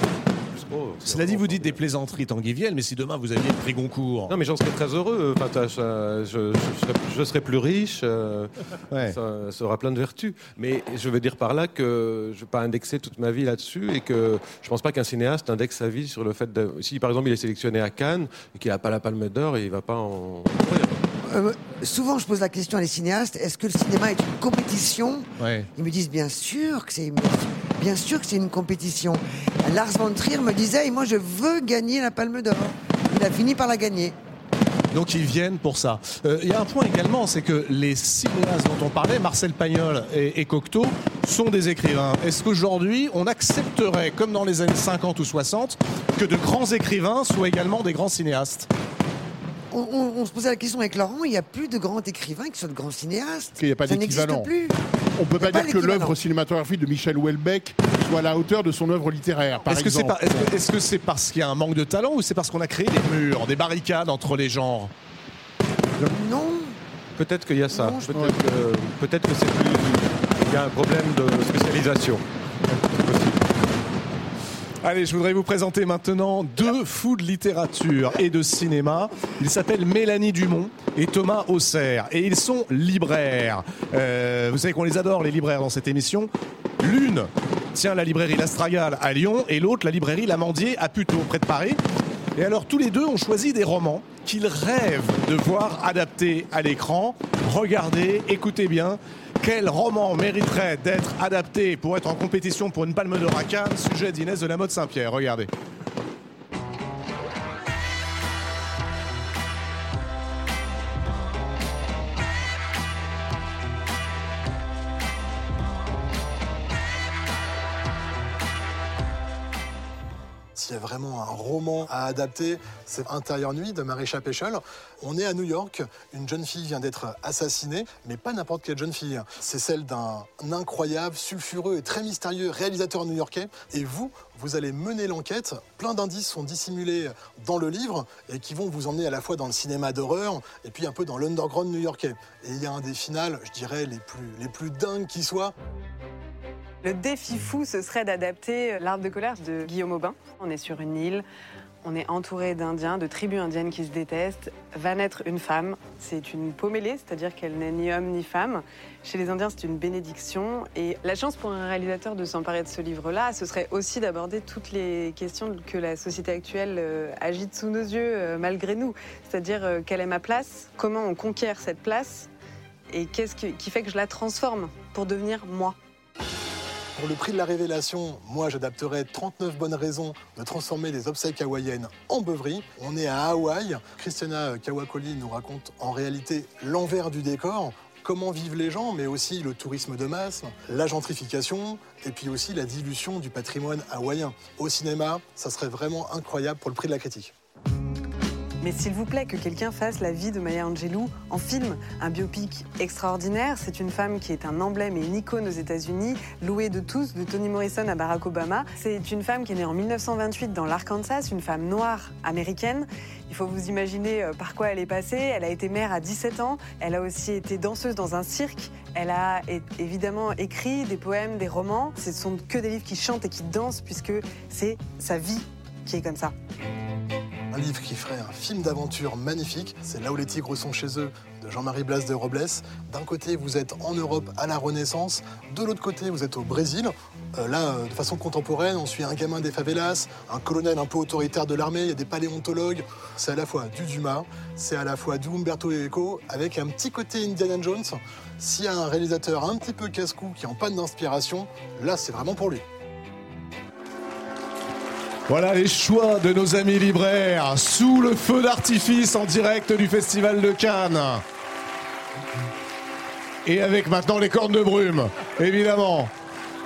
Cela 0.98 1.26
dit, 1.26 1.36
vous 1.36 1.46
dites 1.46 1.62
des 1.62 1.72
plaisanteries 1.72 2.26
tanguivielles, 2.26 2.74
mais 2.74 2.82
si 2.82 2.94
demain 2.94 3.16
vous 3.16 3.32
aviez 3.32 3.48
le 3.48 3.56
prix 3.56 3.74
Goncourt. 3.74 4.28
Non, 4.30 4.36
mais 4.36 4.44
j'en 4.44 4.56
serais 4.56 4.70
très 4.70 4.94
heureux. 4.94 5.34
je, 5.36 7.24
serais, 7.24 7.40
plus 7.40 7.58
riche. 7.58 8.00
Euh, 8.02 8.46
ça, 9.50 9.64
aura 9.64 9.78
plein 9.78 9.92
de 9.92 9.98
vertus. 9.98 10.34
Mais 10.56 10.82
je 10.96 11.08
veux 11.08 11.20
dire 11.20 11.36
par 11.36 11.54
là 11.54 11.66
que 11.66 12.30
je 12.32 12.36
ne 12.36 12.40
vais 12.40 12.50
pas 12.50 12.60
indexer 12.60 12.98
toute 12.98 13.18
ma 13.18 13.30
vie 13.30 13.44
là-dessus 13.44 13.94
et 13.94 14.00
que 14.00 14.38
je 14.62 14.66
ne 14.66 14.70
pense 14.70 14.82
pas 14.82 14.92
qu'un 14.92 15.04
cinéaste 15.04 15.50
indexe 15.50 15.76
sa 15.76 15.88
vie 15.88 16.08
sur 16.08 16.24
le 16.24 16.32
fait 16.32 16.52
de. 16.52 16.74
Si 16.80 16.98
par 16.98 17.10
exemple 17.10 17.28
il 17.28 17.32
est 17.32 17.36
sélectionné 17.36 17.80
à 17.80 17.90
Cannes 17.90 18.26
et 18.54 18.58
qu'il 18.58 18.70
n'a 18.70 18.78
pas 18.78 18.90
la 18.90 19.00
palme 19.00 19.28
d'or, 19.28 19.58
il 19.58 19.66
ne 19.66 19.70
va 19.70 19.82
pas 19.82 19.96
en. 19.96 20.42
Euh, 21.34 21.52
souvent, 21.82 22.18
je 22.18 22.26
pose 22.26 22.40
la 22.40 22.48
question 22.48 22.78
à 22.78 22.80
les 22.80 22.86
cinéastes 22.86 23.36
est-ce 23.36 23.58
que 23.58 23.66
le 23.66 23.72
cinéma 23.72 24.12
est 24.12 24.20
une 24.20 24.38
compétition? 24.40 25.22
Ils 25.78 25.84
me 25.84 25.90
disent 25.90 26.10
bien 26.10 26.28
sûr 26.28 26.86
que 26.86 26.92
c'est 26.92 27.12
bien 27.84 27.96
sûr 27.96 28.18
que 28.18 28.24
c'est 28.24 28.36
une 28.36 28.48
compétition. 28.48 29.12
Lars 29.74 29.98
von 29.98 30.10
Trier 30.14 30.38
me 30.38 30.54
disait 30.54 30.90
moi 30.90 31.04
je 31.04 31.16
veux 31.16 31.60
gagner 31.60 32.00
la 32.00 32.10
Palme 32.10 32.40
d'Or. 32.40 32.54
Il 33.14 33.22
a 33.22 33.30
fini 33.30 33.54
par 33.54 33.66
la 33.66 33.76
gagner. 33.76 34.14
Donc 34.94 35.12
ils 35.14 35.26
viennent 35.26 35.58
pour 35.58 35.76
ça. 35.76 36.00
Euh, 36.24 36.38
il 36.42 36.48
y 36.48 36.52
a 36.54 36.60
un 36.62 36.64
point 36.64 36.84
également, 36.86 37.26
c'est 37.26 37.42
que 37.42 37.66
les 37.68 37.94
cinéastes 37.94 38.66
dont 38.66 38.86
on 38.86 38.88
parlait, 38.88 39.18
Marcel 39.18 39.52
Pagnol 39.52 40.02
et, 40.14 40.40
et 40.40 40.46
Cocteau, 40.46 40.86
sont 41.28 41.50
des 41.50 41.68
écrivains. 41.68 42.14
Est-ce 42.24 42.42
qu'aujourd'hui 42.42 43.10
on 43.12 43.26
accepterait, 43.26 44.12
comme 44.12 44.32
dans 44.32 44.46
les 44.46 44.62
années 44.62 44.74
50 44.74 45.20
ou 45.20 45.24
60, 45.26 45.76
que 46.16 46.24
de 46.24 46.36
grands 46.36 46.64
écrivains 46.64 47.22
soient 47.22 47.48
également 47.48 47.82
des 47.82 47.92
grands 47.92 48.08
cinéastes? 48.08 48.66
On, 49.74 50.24
se 50.26 50.32
posait 50.32 50.48
la 50.48 50.56
question 50.56 50.80
avec 50.80 50.94
Laurent, 50.94 51.24
il 51.24 51.30
n'y 51.30 51.36
a 51.36 51.42
plus 51.42 51.68
de 51.68 51.78
grands 51.78 52.00
écrivains 52.00 52.48
qui 52.48 52.58
sont 52.58 52.68
de 52.68 52.72
grands 52.72 52.90
cinéastes. 52.90 53.58
Il 53.60 53.66
n'y 53.66 53.72
a 53.72 53.76
pas 53.76 53.86
d'équivalent. 53.86 54.40
plus. 54.42 54.68
On 55.20 55.24
peut 55.24 55.38
pas 55.38 55.52
dire 55.52 55.66
que 55.66 55.78
l'œuvre 55.78 56.14
cinématographique 56.14 56.80
de 56.80 56.86
Michel 56.86 57.16
Houellebecq 57.16 57.74
soit 58.08 58.18
à 58.18 58.22
la 58.22 58.36
hauteur 58.36 58.62
de 58.62 58.72
son 58.72 58.90
œuvre 58.90 59.10
littéraire. 59.10 59.60
Est-ce 59.70 59.84
que 59.84 59.90
c'est 59.90 60.00
est 60.00 60.56
-ce 60.58 60.80
c'est 60.80 60.98
parce 60.98 61.30
qu'il 61.30 61.40
y 61.40 61.42
a 61.42 61.48
un 61.48 61.54
manque 61.54 61.74
de 61.74 61.84
talent 61.84 62.12
ou 62.14 62.22
c'est 62.22 62.34
parce 62.34 62.50
qu'on 62.50 62.60
a 62.60 62.66
créé 62.66 62.86
des 62.86 63.16
murs, 63.16 63.46
des 63.46 63.56
barricades 63.56 64.08
entre 64.08 64.36
les 64.36 64.48
genres? 64.48 64.88
Non. 66.30 66.50
Peut-être 67.16 67.46
qu'il 67.46 67.58
y 67.58 67.62
a 67.62 67.68
ça. 67.68 67.92
Peut-être 69.00 69.28
que 69.28 69.34
c'est 69.34 69.46
plus. 69.46 69.70
Il 70.48 70.52
y 70.52 70.56
a 70.56 70.64
un 70.64 70.68
problème 70.68 71.06
de 71.16 71.26
spécialisation. 71.44 72.18
Allez, 74.86 75.06
je 75.06 75.16
voudrais 75.16 75.32
vous 75.32 75.42
présenter 75.42 75.86
maintenant 75.86 76.44
deux 76.44 76.84
fous 76.84 77.16
de 77.16 77.22
littérature 77.22 78.12
et 78.18 78.28
de 78.28 78.42
cinéma. 78.42 79.08
Ils 79.40 79.48
s'appellent 79.48 79.86
Mélanie 79.86 80.30
Dumont 80.30 80.68
et 80.98 81.06
Thomas 81.06 81.46
Auxerre. 81.48 82.06
Et 82.12 82.26
ils 82.26 82.36
sont 82.36 82.66
libraires. 82.68 83.62
Euh, 83.94 84.50
vous 84.52 84.58
savez 84.58 84.74
qu'on 84.74 84.84
les 84.84 84.98
adore, 84.98 85.22
les 85.22 85.30
libraires, 85.30 85.60
dans 85.60 85.70
cette 85.70 85.88
émission. 85.88 86.28
L'une 86.82 87.24
tient 87.72 87.94
la 87.94 88.04
librairie 88.04 88.36
L'Astragale 88.36 88.98
à 89.00 89.14
Lyon 89.14 89.46
et 89.48 89.58
l'autre 89.58 89.86
la 89.86 89.90
librairie 89.90 90.26
L'Amandier 90.26 90.76
à 90.76 90.90
Puteaux, 90.90 91.24
près 91.30 91.38
de 91.38 91.46
Paris. 91.46 91.74
Et 92.36 92.44
alors, 92.44 92.66
tous 92.66 92.76
les 92.76 92.90
deux 92.90 93.06
ont 93.06 93.16
choisi 93.16 93.54
des 93.54 93.64
romans 93.64 94.02
qu'ils 94.26 94.46
rêvent 94.46 95.10
de 95.30 95.34
voir 95.34 95.80
adaptés 95.82 96.44
à 96.52 96.60
l'écran. 96.60 97.14
Regardez, 97.54 98.20
écoutez 98.28 98.68
bien. 98.68 98.98
Quel 99.44 99.68
roman 99.68 100.14
mériterait 100.14 100.78
d'être 100.82 101.14
adapté 101.20 101.76
pour 101.76 101.98
être 101.98 102.06
en 102.06 102.14
compétition 102.14 102.70
pour 102.70 102.84
une 102.84 102.94
palme 102.94 103.14
à 103.36 103.44
Cannes 103.44 103.76
Sujet 103.76 104.10
d'Inès 104.10 104.40
de 104.40 104.46
la 104.46 104.56
Mode 104.56 104.70
Saint-Pierre. 104.70 105.12
Regardez. 105.12 105.46
S'il 120.64 120.74
y 120.74 120.78
a 120.78 120.80
vraiment 120.80 121.20
un 121.20 121.26
roman 121.26 121.86
à 121.90 122.06
adapter, 122.06 122.58
c'est 122.86 123.06
Intérieur 123.10 123.52
Nuit 123.52 123.74
de 123.74 123.82
Marisha 123.82 124.22
Peschel. 124.22 124.58
On 125.02 125.18
est 125.18 125.26
à 125.26 125.34
New 125.34 125.42
York, 125.42 125.82
une 126.14 126.26
jeune 126.26 126.46
fille 126.46 126.64
vient 126.64 126.80
d'être 126.80 127.14
assassinée, 127.22 127.84
mais 128.06 128.16
pas 128.16 128.32
n'importe 128.32 128.62
quelle 128.62 128.78
jeune 128.78 128.94
fille. 128.94 129.20
C'est 129.40 129.58
celle 129.58 129.84
d'un 129.84 130.24
incroyable, 130.52 131.16
sulfureux 131.16 131.76
et 131.76 131.82
très 131.82 132.02
mystérieux 132.02 132.48
réalisateur 132.48 133.04
new-yorkais. 133.04 133.48
Et 133.74 133.84
vous, 133.84 134.10
vous 134.38 134.56
allez 134.56 134.72
mener 134.72 135.06
l'enquête. 135.06 135.54
Plein 135.76 135.92
d'indices 135.92 136.28
sont 136.28 136.44
dissimulés 136.44 137.10
dans 137.44 137.58
le 137.58 137.68
livre 137.68 138.06
et 138.30 138.38
qui 138.38 138.54
vont 138.54 138.70
vous 138.70 138.86
emmener 138.86 139.06
à 139.06 139.10
la 139.10 139.20
fois 139.20 139.36
dans 139.36 139.46
le 139.46 139.52
cinéma 139.52 139.92
d'horreur 139.92 140.40
et 140.64 140.70
puis 140.70 140.86
un 140.86 140.92
peu 140.92 141.04
dans 141.04 141.18
l'underground 141.18 141.70
new-yorkais. 141.70 142.14
Et 142.44 142.48
il 142.48 142.62
y 142.62 142.66
a 142.66 142.72
un 142.72 142.80
des 142.80 142.94
finales, 142.94 143.38
je 143.44 143.52
dirais, 143.52 143.84
les 143.84 143.98
plus, 143.98 144.32
les 144.40 144.48
plus 144.48 144.70
dingues 144.70 145.06
qui 145.06 145.24
soient. 145.24 145.52
Le 146.84 146.92
défi 146.92 147.38
fou, 147.38 147.64
ce 147.64 147.80
serait 147.80 148.04
d'adapter 148.04 148.78
L'arbre 148.78 149.02
de 149.02 149.08
colère 149.08 149.36
de 149.46 149.64
Guillaume 149.64 149.92
Aubin. 149.92 150.14
On 150.38 150.50
est 150.50 150.58
sur 150.58 150.82
une 150.82 150.98
île, 150.98 151.24
on 151.86 151.96
est 151.96 152.06
entouré 152.10 152.54
d'Indiens, 152.54 152.98
de 152.98 153.06
tribus 153.06 153.40
indiennes 153.40 153.70
qui 153.70 153.86
se 153.86 153.90
détestent. 153.90 154.52
Va 154.76 154.94
naître 154.94 155.22
une 155.24 155.38
femme. 155.38 155.76
C'est 155.98 156.34
une 156.34 156.52
pommelée, 156.52 156.98
c'est-à-dire 156.98 157.34
qu'elle 157.34 157.54
n'est 157.54 157.72
ni 157.72 157.90
homme 157.90 158.08
ni 158.08 158.22
femme. 158.22 158.62
Chez 159.02 159.16
les 159.16 159.30
Indiens, 159.30 159.48
c'est 159.48 159.64
une 159.64 159.78
bénédiction. 159.78 160.64
Et 160.76 160.98
la 161.04 161.14
chance 161.14 161.36
pour 161.36 161.52
un 161.52 161.68
réalisateur 161.68 162.16
de 162.16 162.24
s'emparer 162.26 162.62
de 162.62 162.68
ce 162.68 162.82
livre-là, 162.82 163.32
ce 163.32 163.46
serait 163.46 163.66
aussi 163.70 164.00
d'aborder 164.00 164.42
toutes 164.42 164.70
les 164.70 165.14
questions 165.16 165.56
que 165.64 165.78
la 165.78 165.96
société 165.96 166.32
actuelle 166.32 166.76
euh, 166.78 167.14
agite 167.18 167.54
sous 167.54 167.70
nos 167.70 167.80
yeux, 167.80 168.12
euh, 168.14 168.36
malgré 168.36 168.74
nous. 168.74 168.92
C'est-à-dire, 169.26 169.64
euh, 169.64 169.80
quelle 169.80 170.02
est 170.02 170.06
ma 170.06 170.20
place? 170.20 170.68
Comment 170.76 171.06
on 171.06 171.14
conquiert 171.14 171.58
cette 171.60 171.80
place? 171.80 172.28
Et 172.92 173.06
qu'est-ce 173.06 173.34
qui 173.36 173.70
fait 173.70 173.82
que 173.82 173.90
je 173.90 173.96
la 173.96 174.06
transforme 174.06 174.68
pour 174.92 175.06
devenir 175.06 175.46
moi? 175.46 175.74
Pour 176.98 177.08
le 177.08 177.16
prix 177.16 177.32
de 177.32 177.36
la 177.36 177.44
révélation, 177.44 178.20
moi 178.28 178.48
j'adapterais 178.50 179.04
39 179.04 179.58
bonnes 179.58 179.74
raisons 179.74 180.12
de 180.38 180.44
transformer 180.44 180.92
les 180.92 181.08
obsèques 181.08 181.42
hawaïennes 181.42 181.88
en 182.08 182.20
beuverie. 182.20 182.62
On 182.80 182.96
est 182.96 183.08
à 183.08 183.24
Hawaï. 183.24 183.76
Christiana 183.98 184.58
Kawakoli 184.62 185.16
nous 185.16 185.28
raconte 185.28 185.72
en 185.80 185.90
réalité 185.90 186.46
l'envers 186.62 187.10
du 187.10 187.22
décor. 187.22 187.72
Comment 188.04 188.30
vivent 188.30 188.54
les 188.54 188.70
gens, 188.70 188.92
mais 188.92 189.06
aussi 189.06 189.42
le 189.42 189.54
tourisme 189.54 189.96
de 189.96 190.06
masse, 190.06 190.42
la 190.68 190.86
gentrification 190.86 191.78
et 192.04 192.10
puis 192.10 192.28
aussi 192.28 192.54
la 192.54 192.64
dilution 192.64 193.18
du 193.18 193.28
patrimoine 193.28 193.82
hawaïen. 193.90 194.32
Au 194.58 194.68
cinéma, 194.68 195.20
ça 195.34 195.50
serait 195.50 195.68
vraiment 195.68 196.12
incroyable 196.12 196.60
pour 196.60 196.70
le 196.70 196.76
prix 196.76 196.86
de 196.86 196.92
la 196.92 197.00
critique. 197.00 197.34
Mais 198.64 198.72
s'il 198.72 198.94
vous 198.94 199.04
plaît, 199.04 199.26
que 199.26 199.36
quelqu'un 199.36 199.70
fasse 199.70 200.00
la 200.00 200.10
vie 200.10 200.32
de 200.32 200.40
Maya 200.40 200.66
Angelou 200.66 201.10
en 201.28 201.36
film, 201.36 201.76
un 202.00 202.08
biopic 202.08 202.64
extraordinaire. 202.80 203.58
C'est 203.58 203.78
une 203.78 203.90
femme 203.90 204.20
qui 204.20 204.32
est 204.32 204.46
un 204.46 204.58
emblème 204.58 204.96
et 204.96 205.04
une 205.04 205.16
icône 205.16 205.46
aux 205.46 205.50
États-Unis, 205.50 206.14
louée 206.40 206.70
de 206.70 206.80
tous, 206.80 207.12
de 207.12 207.24
Toni 207.24 207.50
Morrison 207.50 207.86
à 207.86 207.94
Barack 207.94 208.24
Obama. 208.24 208.64
C'est 208.74 209.10
une 209.12 209.22
femme 209.22 209.44
qui 209.44 209.52
est 209.52 209.56
née 209.56 209.66
en 209.66 209.74
1928 209.74 210.54
dans 210.54 210.64
l'Arkansas, 210.64 211.28
une 211.30 211.42
femme 211.42 211.68
noire 211.68 212.10
américaine. 212.22 212.86
Il 213.28 213.34
faut 213.36 213.46
vous 213.46 213.68
imaginer 213.68 214.22
euh, 214.22 214.32
par 214.32 214.54
quoi 214.54 214.68
elle 214.68 214.78
est 214.78 214.86
passée. 214.86 215.18
Elle 215.18 215.44
a 215.44 215.50
été 215.50 215.68
mère 215.68 215.92
à 215.92 216.00
17 216.00 216.40
ans. 216.40 216.56
Elle 216.80 216.94
a 216.94 217.02
aussi 217.02 217.32
été 217.32 217.58
danseuse 217.58 217.94
dans 217.94 218.14
un 218.14 218.22
cirque. 218.22 218.70
Elle 218.94 219.10
a 219.10 219.42
évidemment 219.78 220.32
écrit 220.32 220.84
des 220.84 220.96
poèmes, 220.96 221.36
des 221.36 221.48
romans. 221.48 221.92
Ce 221.96 222.12
sont 222.12 222.38
que 222.48 222.56
des 222.56 222.70
livres 222.70 222.84
qui 222.84 222.96
chantent 222.96 223.26
et 223.26 223.28
qui 223.28 223.42
dansent 223.42 223.82
puisque 223.82 224.12
c'est 224.48 224.78
sa 224.98 225.18
vie 225.18 225.42
qui 225.84 225.96
est 225.96 226.02
comme 226.02 226.16
ça. 226.16 226.32
Un 227.54 227.58
livre 227.58 227.80
qui 227.80 227.94
ferait 227.94 228.18
un 228.18 228.32
film 228.32 228.62
d'aventure 228.62 229.16
magnifique, 229.16 229.76
c'est 229.80 230.02
Là 230.02 230.10
où 230.10 230.16
les 230.16 230.26
tigres 230.26 230.56
sont 230.56 230.72
chez 230.72 230.98
eux 230.98 231.12
de 231.40 231.48
Jean-Marie 231.50 231.84
Blas 231.84 232.00
de 232.00 232.12
Robles. 232.12 232.46
D'un 232.90 233.04
côté, 233.04 233.36
vous 233.36 233.56
êtes 233.56 233.74
en 233.80 233.94
Europe 233.94 234.28
à 234.36 234.48
la 234.48 234.56
Renaissance, 234.58 235.22
de 235.54 235.62
l'autre 235.62 235.80
côté, 235.80 236.10
vous 236.10 236.24
êtes 236.24 236.36
au 236.36 236.42
Brésil. 236.42 236.90
Euh, 237.38 237.46
là, 237.46 237.60
euh, 237.60 237.84
de 237.84 237.92
façon 237.92 238.16
contemporaine, 238.16 238.76
on 238.76 238.86
suit 238.86 239.04
un 239.04 239.14
gamin 239.14 239.38
des 239.38 239.52
favelas, 239.52 240.08
un 240.32 240.40
colonel 240.40 240.80
un 240.80 240.86
peu 240.86 240.98
autoritaire 240.98 241.46
de 241.46 241.54
l'armée, 241.54 241.82
il 241.82 241.88
y 241.88 241.92
a 241.92 241.94
des 241.94 242.04
paléontologues. 242.04 242.82
C'est 243.16 243.30
à 243.30 243.36
la 243.36 243.46
fois 243.46 243.66
du 243.66 243.84
Dumas, 243.84 244.24
c'est 244.56 244.74
à 244.74 244.82
la 244.82 244.96
fois 244.96 245.18
du 245.18 245.28
Umberto 245.28 245.70
Eco, 245.70 246.20
avec 246.28 246.58
un 246.58 246.66
petit 246.66 246.90
côté 246.90 247.24
Indiana 247.24 247.62
Jones. 247.62 247.84
S'il 248.36 248.64
y 248.64 248.68
a 248.68 248.76
un 248.76 248.86
réalisateur 248.86 249.48
un 249.48 249.58
petit 249.58 249.72
peu 249.72 249.86
casse-cou 249.86 250.32
qui 250.34 250.44
est 250.44 250.48
en 250.48 250.56
panne 250.56 250.74
d'inspiration, 250.74 251.46
là, 251.84 251.96
c'est 251.96 252.10
vraiment 252.10 252.34
pour 252.34 252.50
lui. 252.50 252.60
Voilà 255.28 255.54
les 255.54 255.68
choix 255.68 256.18
de 256.18 256.34
nos 256.34 256.54
amis 256.54 256.78
libraires 256.78 257.54
sous 257.56 258.02
le 258.02 258.14
feu 258.14 258.42
d'artifice 258.42 259.16
en 259.16 259.24
direct 259.24 259.72
du 259.72 259.86
Festival 259.86 260.42
de 260.42 260.52
Cannes. 260.52 261.00
Et 263.46 263.62
avec 263.62 263.88
maintenant 263.88 264.18
les 264.18 264.28
cornes 264.28 264.52
de 264.52 264.62
brume, 264.62 265.08
évidemment. 265.40 266.10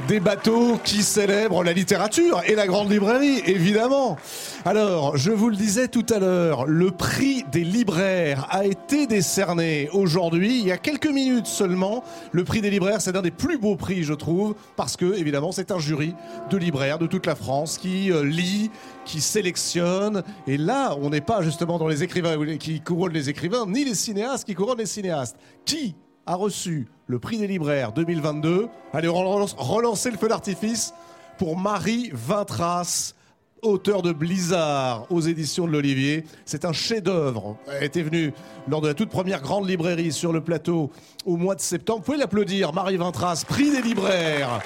Des 0.06 0.20
bateaux 0.20 0.78
qui 0.84 1.02
célèbrent 1.02 1.64
la 1.64 1.72
littérature 1.72 2.40
et 2.46 2.54
la 2.54 2.66
grande 2.66 2.90
librairie, 2.90 3.42
évidemment. 3.44 4.16
Alors, 4.64 5.16
je 5.16 5.30
vous 5.32 5.50
le 5.50 5.56
disais 5.56 5.88
tout 5.88 6.06
à 6.08 6.18
l'heure, 6.18 6.66
le 6.66 6.92
prix 6.92 7.44
des 7.50 7.64
libraires 7.64 8.46
a 8.50 8.64
été 8.64 9.06
décerné 9.06 9.90
aujourd'hui, 9.92 10.60
il 10.60 10.66
y 10.66 10.72
a 10.72 10.78
quelques 10.78 11.10
minutes 11.10 11.46
seulement. 11.46 12.04
Le 12.32 12.44
prix 12.44 12.60
des 12.60 12.70
libraires, 12.70 13.00
c'est 13.00 13.12
l'un 13.12 13.22
des 13.22 13.30
plus 13.30 13.58
beaux 13.58 13.76
prix, 13.76 14.02
je 14.02 14.14
trouve, 14.14 14.54
parce 14.76 14.96
que, 14.96 15.18
évidemment, 15.18 15.52
c'est 15.52 15.72
un 15.72 15.78
jury 15.78 16.14
de 16.48 16.56
libraires 16.56 16.98
de 16.98 17.06
toute 17.06 17.26
la 17.26 17.34
France 17.34 17.76
qui 17.76 18.10
euh, 18.10 18.24
lit, 18.24 18.70
qui 19.04 19.20
sélectionne. 19.20 20.22
Et 20.46 20.56
là, 20.56 20.96
on 21.02 21.10
n'est 21.10 21.20
pas 21.20 21.42
justement 21.42 21.76
dans 21.76 21.88
les 21.88 22.02
écrivains 22.02 22.56
qui 22.56 22.80
couronnent 22.80 23.12
les 23.12 23.28
écrivains, 23.28 23.66
ni 23.66 23.84
les 23.84 23.94
cinéastes 23.94 24.46
qui 24.46 24.54
couronnent 24.54 24.78
les 24.78 24.86
cinéastes. 24.86 25.36
Qui 25.66 25.96
a 26.28 26.34
reçu 26.34 26.86
le 27.06 27.18
prix 27.18 27.38
des 27.38 27.46
libraires 27.46 27.92
2022 27.92 28.68
Allez, 28.92 29.08
relance- 29.08 29.54
relancer 29.58 30.10
le 30.10 30.18
feu 30.18 30.28
d'artifice 30.28 30.92
pour 31.38 31.56
Marie 31.56 32.10
Vintras, 32.12 33.14
auteur 33.62 34.02
de 34.02 34.12
Blizzard 34.12 35.06
aux 35.10 35.20
éditions 35.20 35.66
de 35.66 35.72
l'Olivier. 35.72 36.24
C'est 36.44 36.64
un 36.64 36.72
chef-d'œuvre. 36.72 37.56
Elle 37.72 37.84
était 37.84 38.02
venue 38.02 38.32
lors 38.68 38.80
de 38.82 38.88
la 38.88 38.94
toute 38.94 39.08
première 39.08 39.40
grande 39.40 39.68
librairie 39.68 40.12
sur 40.12 40.32
le 40.32 40.40
plateau 40.42 40.90
au 41.24 41.36
mois 41.36 41.54
de 41.54 41.60
septembre. 41.60 42.00
Vous 42.00 42.04
pouvez 42.04 42.18
l'applaudir, 42.18 42.72
Marie 42.74 42.96
Vintras, 42.98 43.44
prix 43.48 43.70
des 43.70 43.80
libraires 43.82 44.60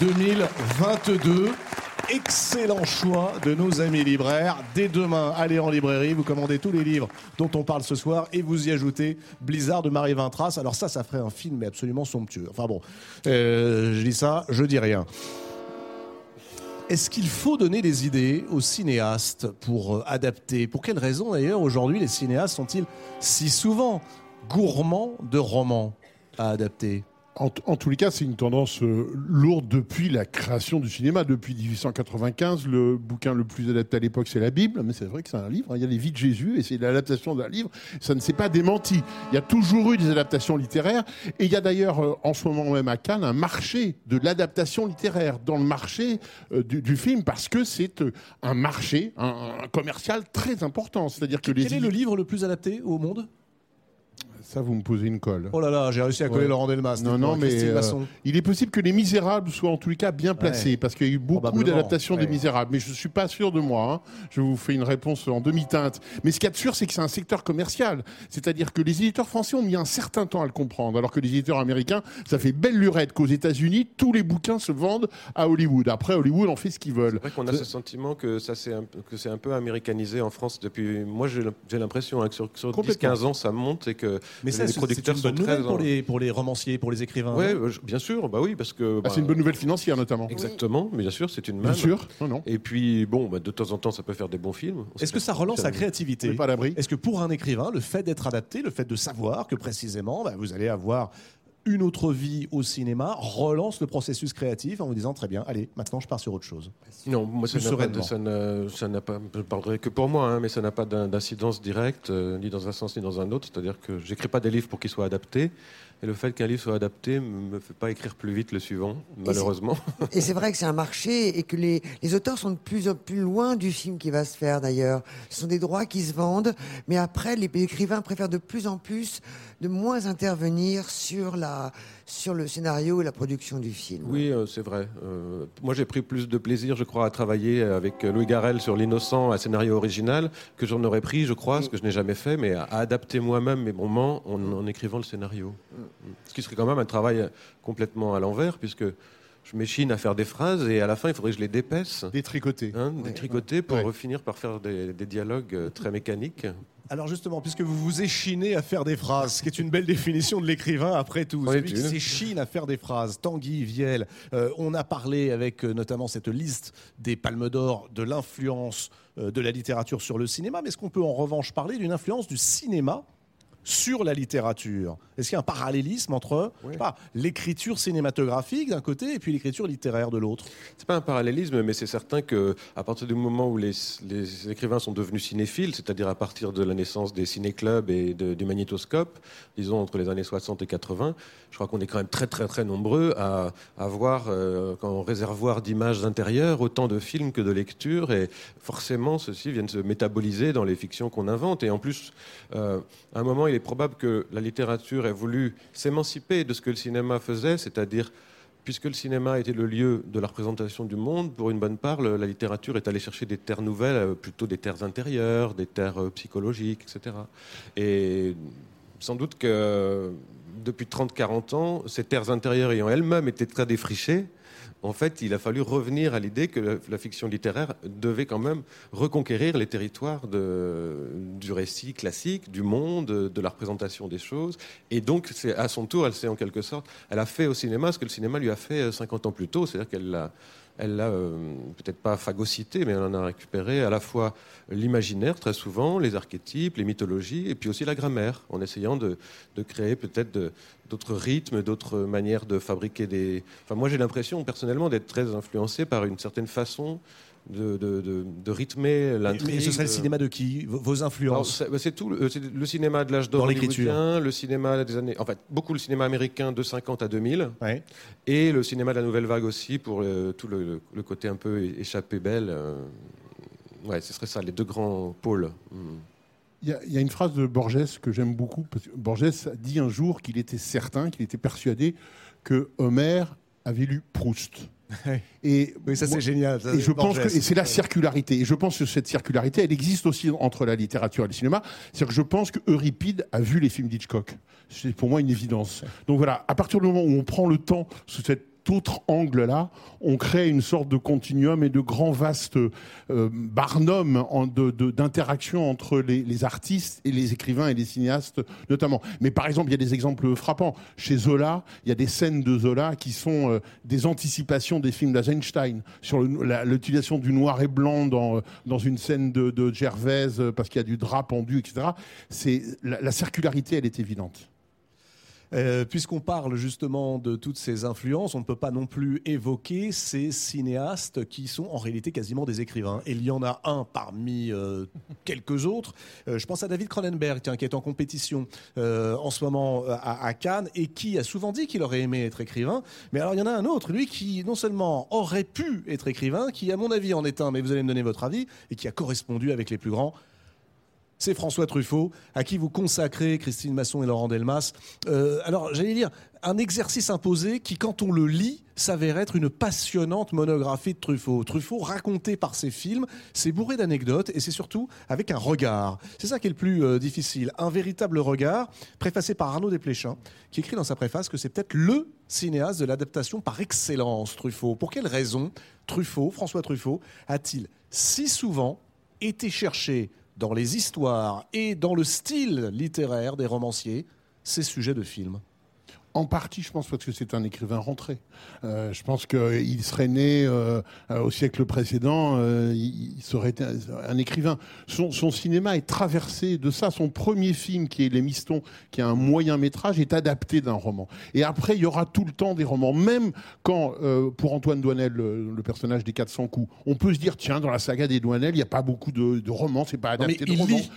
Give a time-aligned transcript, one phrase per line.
[0.00, 1.50] 2022.
[2.08, 4.62] Excellent choix de nos amis libraires.
[4.76, 8.28] Dès demain, allez en librairie, vous commandez tous les livres dont on parle ce soir
[8.32, 10.56] et vous y ajoutez Blizzard de Marie Vintras.
[10.60, 12.46] Alors ça, ça ferait un film mais absolument somptueux.
[12.48, 12.80] Enfin bon,
[13.26, 15.04] euh, je dis ça, je dis rien.
[16.88, 20.68] Est-ce qu'il faut donner des idées aux cinéastes pour euh, adapter?
[20.68, 22.84] Pour quelles raisons d'ailleurs aujourd'hui les cinéastes sont-ils
[23.18, 24.00] si souvent
[24.48, 25.92] gourmands de romans
[26.38, 27.02] à adapter?
[27.38, 31.22] En, en tous les cas, c'est une tendance euh, lourde depuis la création du cinéma.
[31.22, 34.82] Depuis 1895, le bouquin le plus adapté à l'époque, c'est la Bible.
[34.82, 35.66] Mais c'est vrai que c'est un livre.
[35.72, 35.76] hein.
[35.76, 37.68] Il y a les vies de Jésus et c'est l'adaptation d'un livre.
[38.00, 39.02] Ça ne s'est pas démenti.
[39.30, 41.04] Il y a toujours eu des adaptations littéraires.
[41.38, 44.16] Et il y a d'ailleurs, euh, en ce moment même à Cannes, un marché de
[44.16, 46.20] l'adaptation littéraire dans le marché
[46.52, 48.02] euh, du, du film parce que c'est
[48.42, 51.10] un marché, un, un commercial très important.
[51.10, 53.28] C'est-à-dire que les Quel est le livre le plus adapté au monde?
[54.42, 55.48] Ça, vous me posez une colle.
[55.52, 56.48] Oh là là, j'ai réussi à coller Ouais.
[56.48, 57.00] Laurent Delmas.
[57.04, 57.80] Non, non, mais euh,
[58.24, 60.76] il est possible que Les Misérables soient en tous les cas bien placés, Ouais.
[60.76, 62.24] parce qu'il y a eu beaucoup d'adaptations ouais.
[62.24, 62.70] des Misérables.
[62.72, 63.92] Mais je ne suis pas sûr de moi.
[63.92, 64.00] hein.
[64.30, 66.00] Je vous fais une réponse en demi-teinte.
[66.24, 68.04] Mais ce qu'il y a de sûr, c'est que c'est un secteur commercial.
[68.30, 71.20] C'est-à-dire que les éditeurs français ont mis un certain temps à le comprendre, alors que
[71.20, 75.48] les éditeurs américains, ça fait belle lurette qu'aux États-Unis, tous les bouquins se vendent à
[75.48, 75.88] Hollywood.
[75.88, 77.20] Après, Hollywood en fait ce qu'ils veulent.
[77.22, 80.20] C'est vrai qu'on a ce sentiment que ça c'est un, que c'est un peu américanisé
[80.20, 81.04] en France depuis.
[81.04, 83.12] Moi, j'ai l'impression hein, que sur, sur Complètement.
[83.14, 85.62] 10-15 ans, ça monte et que Mais ça, les c'est une sont bonne très nouvelle
[85.62, 87.32] pour les, pour les romanciers, pour les écrivains.
[87.32, 88.98] Non euh, bien sûr, bah oui, parce que.
[88.98, 90.28] Ah, bah, c'est une bonne nouvelle financière notamment.
[90.28, 91.78] Exactement, mais bien sûr, c'est une Bien manne.
[91.78, 92.42] sûr, non, non.
[92.46, 94.84] Et puis, bon, bah, de temps en temps, ça peut faire des bons films.
[95.00, 96.74] Est-ce que ça relance la créativité On n'est pas à l'abri.
[96.76, 100.24] Est-ce que pour un écrivain, le fait d'être adapté, le fait de savoir que précisément,
[100.24, 101.10] bah, vous allez avoir
[101.66, 105.68] une autre vie au cinéma relance le processus créatif en vous disant très bien, allez,
[105.76, 106.70] maintenant je pars sur autre chose.
[107.06, 108.02] Non, moi ça n'a pas, de- sereinement.
[108.02, 110.84] ça n'a- ça n'a pas, je parlerai que pour moi, hein, mais ça n'a pas
[110.84, 113.48] d'in- d'incidence directe, euh, ni dans un sens ni dans un autre.
[113.52, 115.50] C'est-à-dire que j'écris pas des livres pour qu'ils soient adaptés,
[116.02, 118.58] et le fait qu'un livre soit adapté me me fait pas écrire plus vite le
[118.58, 119.76] suivant, malheureusement.
[120.12, 122.88] Et c'est vrai que c'est un marché et que les, les auteurs sont de plus
[122.88, 125.02] en plus loin du film qui va se faire d'ailleurs.
[125.30, 126.54] Ce sont des droits qui se vendent,
[126.88, 129.20] mais après, les écrivains préfèrent de plus en plus
[129.60, 131.72] de moins intervenir sur, la,
[132.08, 134.04] sur le scénario et la production du film.
[134.08, 134.88] Oui, euh, c'est vrai.
[135.02, 138.76] Euh, moi, j'ai pris plus de plaisir, je crois, à travailler avec Louis Garrel sur
[138.76, 142.14] L'innocent, un scénario original, que j'en aurais pris, je crois, ce que je n'ai jamais
[142.14, 145.52] fait, mais à, à adapter moi-même mes moments en, en écrivant le scénario.
[146.26, 147.28] Ce qui serait quand même un travail
[147.62, 148.84] complètement à l'envers, puisque
[149.50, 151.48] je m'échine à faire des phrases et à la fin, il faudrait que je les
[151.48, 152.04] dépaisse.
[152.12, 152.72] Détricoter.
[152.74, 156.46] Hein, détricoter pour finir par faire des, des dialogues euh, très mécaniques.
[156.88, 159.86] Alors justement, puisque vous vous échinez à faire des phrases, ce qui est une belle
[159.86, 164.06] définition de l'écrivain après tout, est celui qui s'échine à faire des phrases, Tanguy, Viel,
[164.32, 169.32] euh, on a parlé avec euh, notamment cette liste des palmes d'or de l'influence euh,
[169.32, 172.28] de la littérature sur le cinéma, mais est-ce qu'on peut en revanche parler d'une influence
[172.28, 173.04] du cinéma?
[173.68, 174.96] Sur la littérature.
[175.18, 176.52] Est-ce qu'il y a un parallélisme entre
[177.16, 180.44] l'écriture cinématographique d'un côté et puis l'écriture littéraire de l'autre?
[180.78, 183.72] C'est pas un parallélisme, mais c'est certain que à partir du moment où les,
[184.08, 188.34] les écrivains sont devenus cinéphiles, c'est-à-dire à partir de la naissance des ciné-clubs et de-
[188.34, 189.18] du magnétoscope,
[189.56, 191.16] disons entre les années 60 et 80,
[191.50, 195.60] je crois qu'on est quand même très très très nombreux à avoir euh, en réservoir
[195.62, 198.30] d'images intérieures autant de films que de lectures, et
[198.60, 201.62] forcément ceux-ci viennent se métaboliser dans les fictions qu'on invente.
[201.64, 202.12] Et en plus,
[202.54, 202.78] euh,
[203.14, 206.70] à un moment, il est probable que la littérature ait voulu s'émanciper de ce que
[206.70, 208.10] le cinéma faisait, c'est-à-dire
[208.66, 212.02] Puisque le cinéma était le lieu de la représentation du monde, pour une bonne part,
[212.02, 216.02] la littérature est allée chercher des terres nouvelles, euh, plutôt des terres intérieures, des terres
[216.02, 217.14] euh, psychologiques, etc.
[217.76, 218.34] Et
[218.98, 220.10] sans doute que
[220.64, 224.26] depuis 30-40 ans, ces terres intérieures ayant elles-mêmes été très défrichées,
[224.82, 228.62] en fait, il a fallu revenir à l'idée que la, fiction littéraire devait quand même
[228.92, 234.56] reconquérir les territoires du récit classique, du monde, de la représentation des choses.
[234.90, 237.92] Et donc, à son tour, elle s'est en quelque sorte, elle a fait au cinéma
[237.92, 240.32] ce que le cinéma lui a fait euh, 50 ans plus tôt, c'est-à-dire qu'elle l'a,
[240.78, 244.34] elle l'a euh, peut-être pas phagocyté, mais elle en a récupéré à la fois
[244.70, 249.18] l'imaginaire très souvent, les archétypes, les mythologies, et puis aussi la grammaire, en essayant de,
[249.56, 250.38] de créer peut-être
[250.90, 253.42] d'autres rythmes, d'autres manières de fabriquer des.
[253.64, 256.98] Enfin, moi, j'ai l'impression personnellement d'être très influencé par une certaine façon.
[257.48, 259.54] De, de- de- de rythmer l'intrigue.
[259.54, 262.10] Mais ce serait le de- cinéma de qui Vos influences c'est c'est tout.
[262.10, 263.92] le- C'est le cinéma de l'âge d'or Dans l'écriture.
[263.92, 265.16] hollywoodien, le cinéma des années.
[265.20, 267.50] En fait, beaucoup le cinéma américain de 50 à 2000,
[268.26, 271.36] et le cinéma de la nouvelle vague aussi pour euh, tout le, le côté un
[271.36, 272.48] peu échappé belle.
[272.50, 272.82] euh,
[273.84, 275.52] ouais, ce serait ça, les deux grands pôles.
[275.70, 275.76] Mm.
[276.62, 278.66] Il y, a, il y a une phrase de Borges que j'aime beaucoup.
[278.70, 281.94] Parce que Borges a dit un jour qu'il était certain, qu'il était persuadé
[282.42, 284.68] que Homère avait lu Proust.
[285.42, 288.38] Et Oui, ça, c'est génial, ça, et je pense que et c'est la circularité.
[288.40, 291.62] Et je pense que cette circularité, elle existe aussi entre la littérature et le cinéma.
[291.92, 294.36] C'est-à-dire que je pense que Euripide a vu les films d'Hitchcock.
[294.68, 295.84] C'est pour moi une évidence.
[296.06, 299.70] Donc voilà, à partir du moment où on prend le temps sous cet autre angle-là,
[300.00, 302.70] on crée une sorte de continuum et de grand vaste euh,
[303.32, 304.24] barnum
[304.96, 309.00] d'interaction entre les, artistes et les écrivains et les cinéastes notamment.
[309.20, 310.74] Mais par exemple, il y a des exemples frappants.
[310.96, 314.92] Chez Zola, il y a des scènes de Zola qui sont euh, des anticipations des
[314.92, 320.42] films d'Eisenstein sur l'utilisation du noir et blanc dans, euh, dans une scène de, Gervaise
[320.54, 321.88] parce qu'il y a du drap pendu, etc.
[322.30, 324.48] C'est la circularité, elle est évidente.
[325.52, 329.92] Euh, Puisqu'on parle justement de toutes ces influences, on ne peut pas non plus évoquer
[329.92, 333.00] ces cinéastes qui sont en réalité quasiment des écrivains.
[333.06, 334.86] Et il y en a un parmi euh,
[335.24, 335.94] quelques autres.
[336.28, 338.46] Euh, je pense à David Cronenberg, qui est en compétition
[338.76, 342.40] en ce moment à, à Cannes et qui a souvent dit qu'il aurait aimé être
[342.40, 342.82] écrivain.
[343.12, 346.08] Mais alors il y en a un autre, lui, qui non seulement aurait pu être
[346.08, 348.46] écrivain, qui à mon avis en est un, mais vous allez me donner votre avis,
[348.70, 350.14] et qui a correspondu avec les plus grands
[351.18, 354.72] c'est François Truffaut, à qui vous consacrez Christine Masson et Laurent Delmas.
[355.08, 356.10] Euh, alors, j'allais dire,
[356.42, 361.42] un exercice imposé qui, quand on le lit, s'avère être une passionnante monographie de Truffaut.
[361.44, 365.98] Truffaut, raconté par ses films, c'est bourré d'anecdotes et c'est surtout avec un regard.
[366.18, 367.50] C'est ça qui est le plus euh, difficile.
[367.58, 370.16] Un véritable regard, préfacé par Arnaud Desplechin,
[370.50, 374.76] qui écrit dans sa préface que c'est peut-être le cinéaste de l'adaptation par excellence, Truffaut.
[374.76, 375.50] Pour quelle raison
[375.86, 378.78] Truffaut, François Truffaut, a-t-il si souvent
[379.20, 384.06] été chercher dans les histoires et dans le style littéraire des romanciers
[384.42, 385.40] ces sujets de films
[386.16, 388.16] En partie, je pense, parce que c'est un écrivain rentré.
[388.64, 390.80] Euh, je pense qu'il serait né euh,
[391.10, 393.64] euh, au siècle précédent, euh, il, serait été
[394.08, 394.58] un, écrivain.
[394.86, 396.90] Son, son cinéma est traversé de ça.
[396.90, 400.72] Son premier film, qui est Les Mistons, qui est un moyen métrage, est adapté d'un
[400.72, 401.06] roman.
[401.34, 402.94] Et après, il y aura tout le temps des romans.
[402.94, 403.32] Même
[403.62, 407.36] quand, euh, pour Antoine Douanel, le, le personnage des 400 coups, on peut se dire,
[407.36, 409.98] tiens, dans la saga des Douanel, il n'y a pas beaucoup de, de romans, c'est
[409.98, 410.76] pas Non, adapté de il romans.
[410.78, 410.90] lit.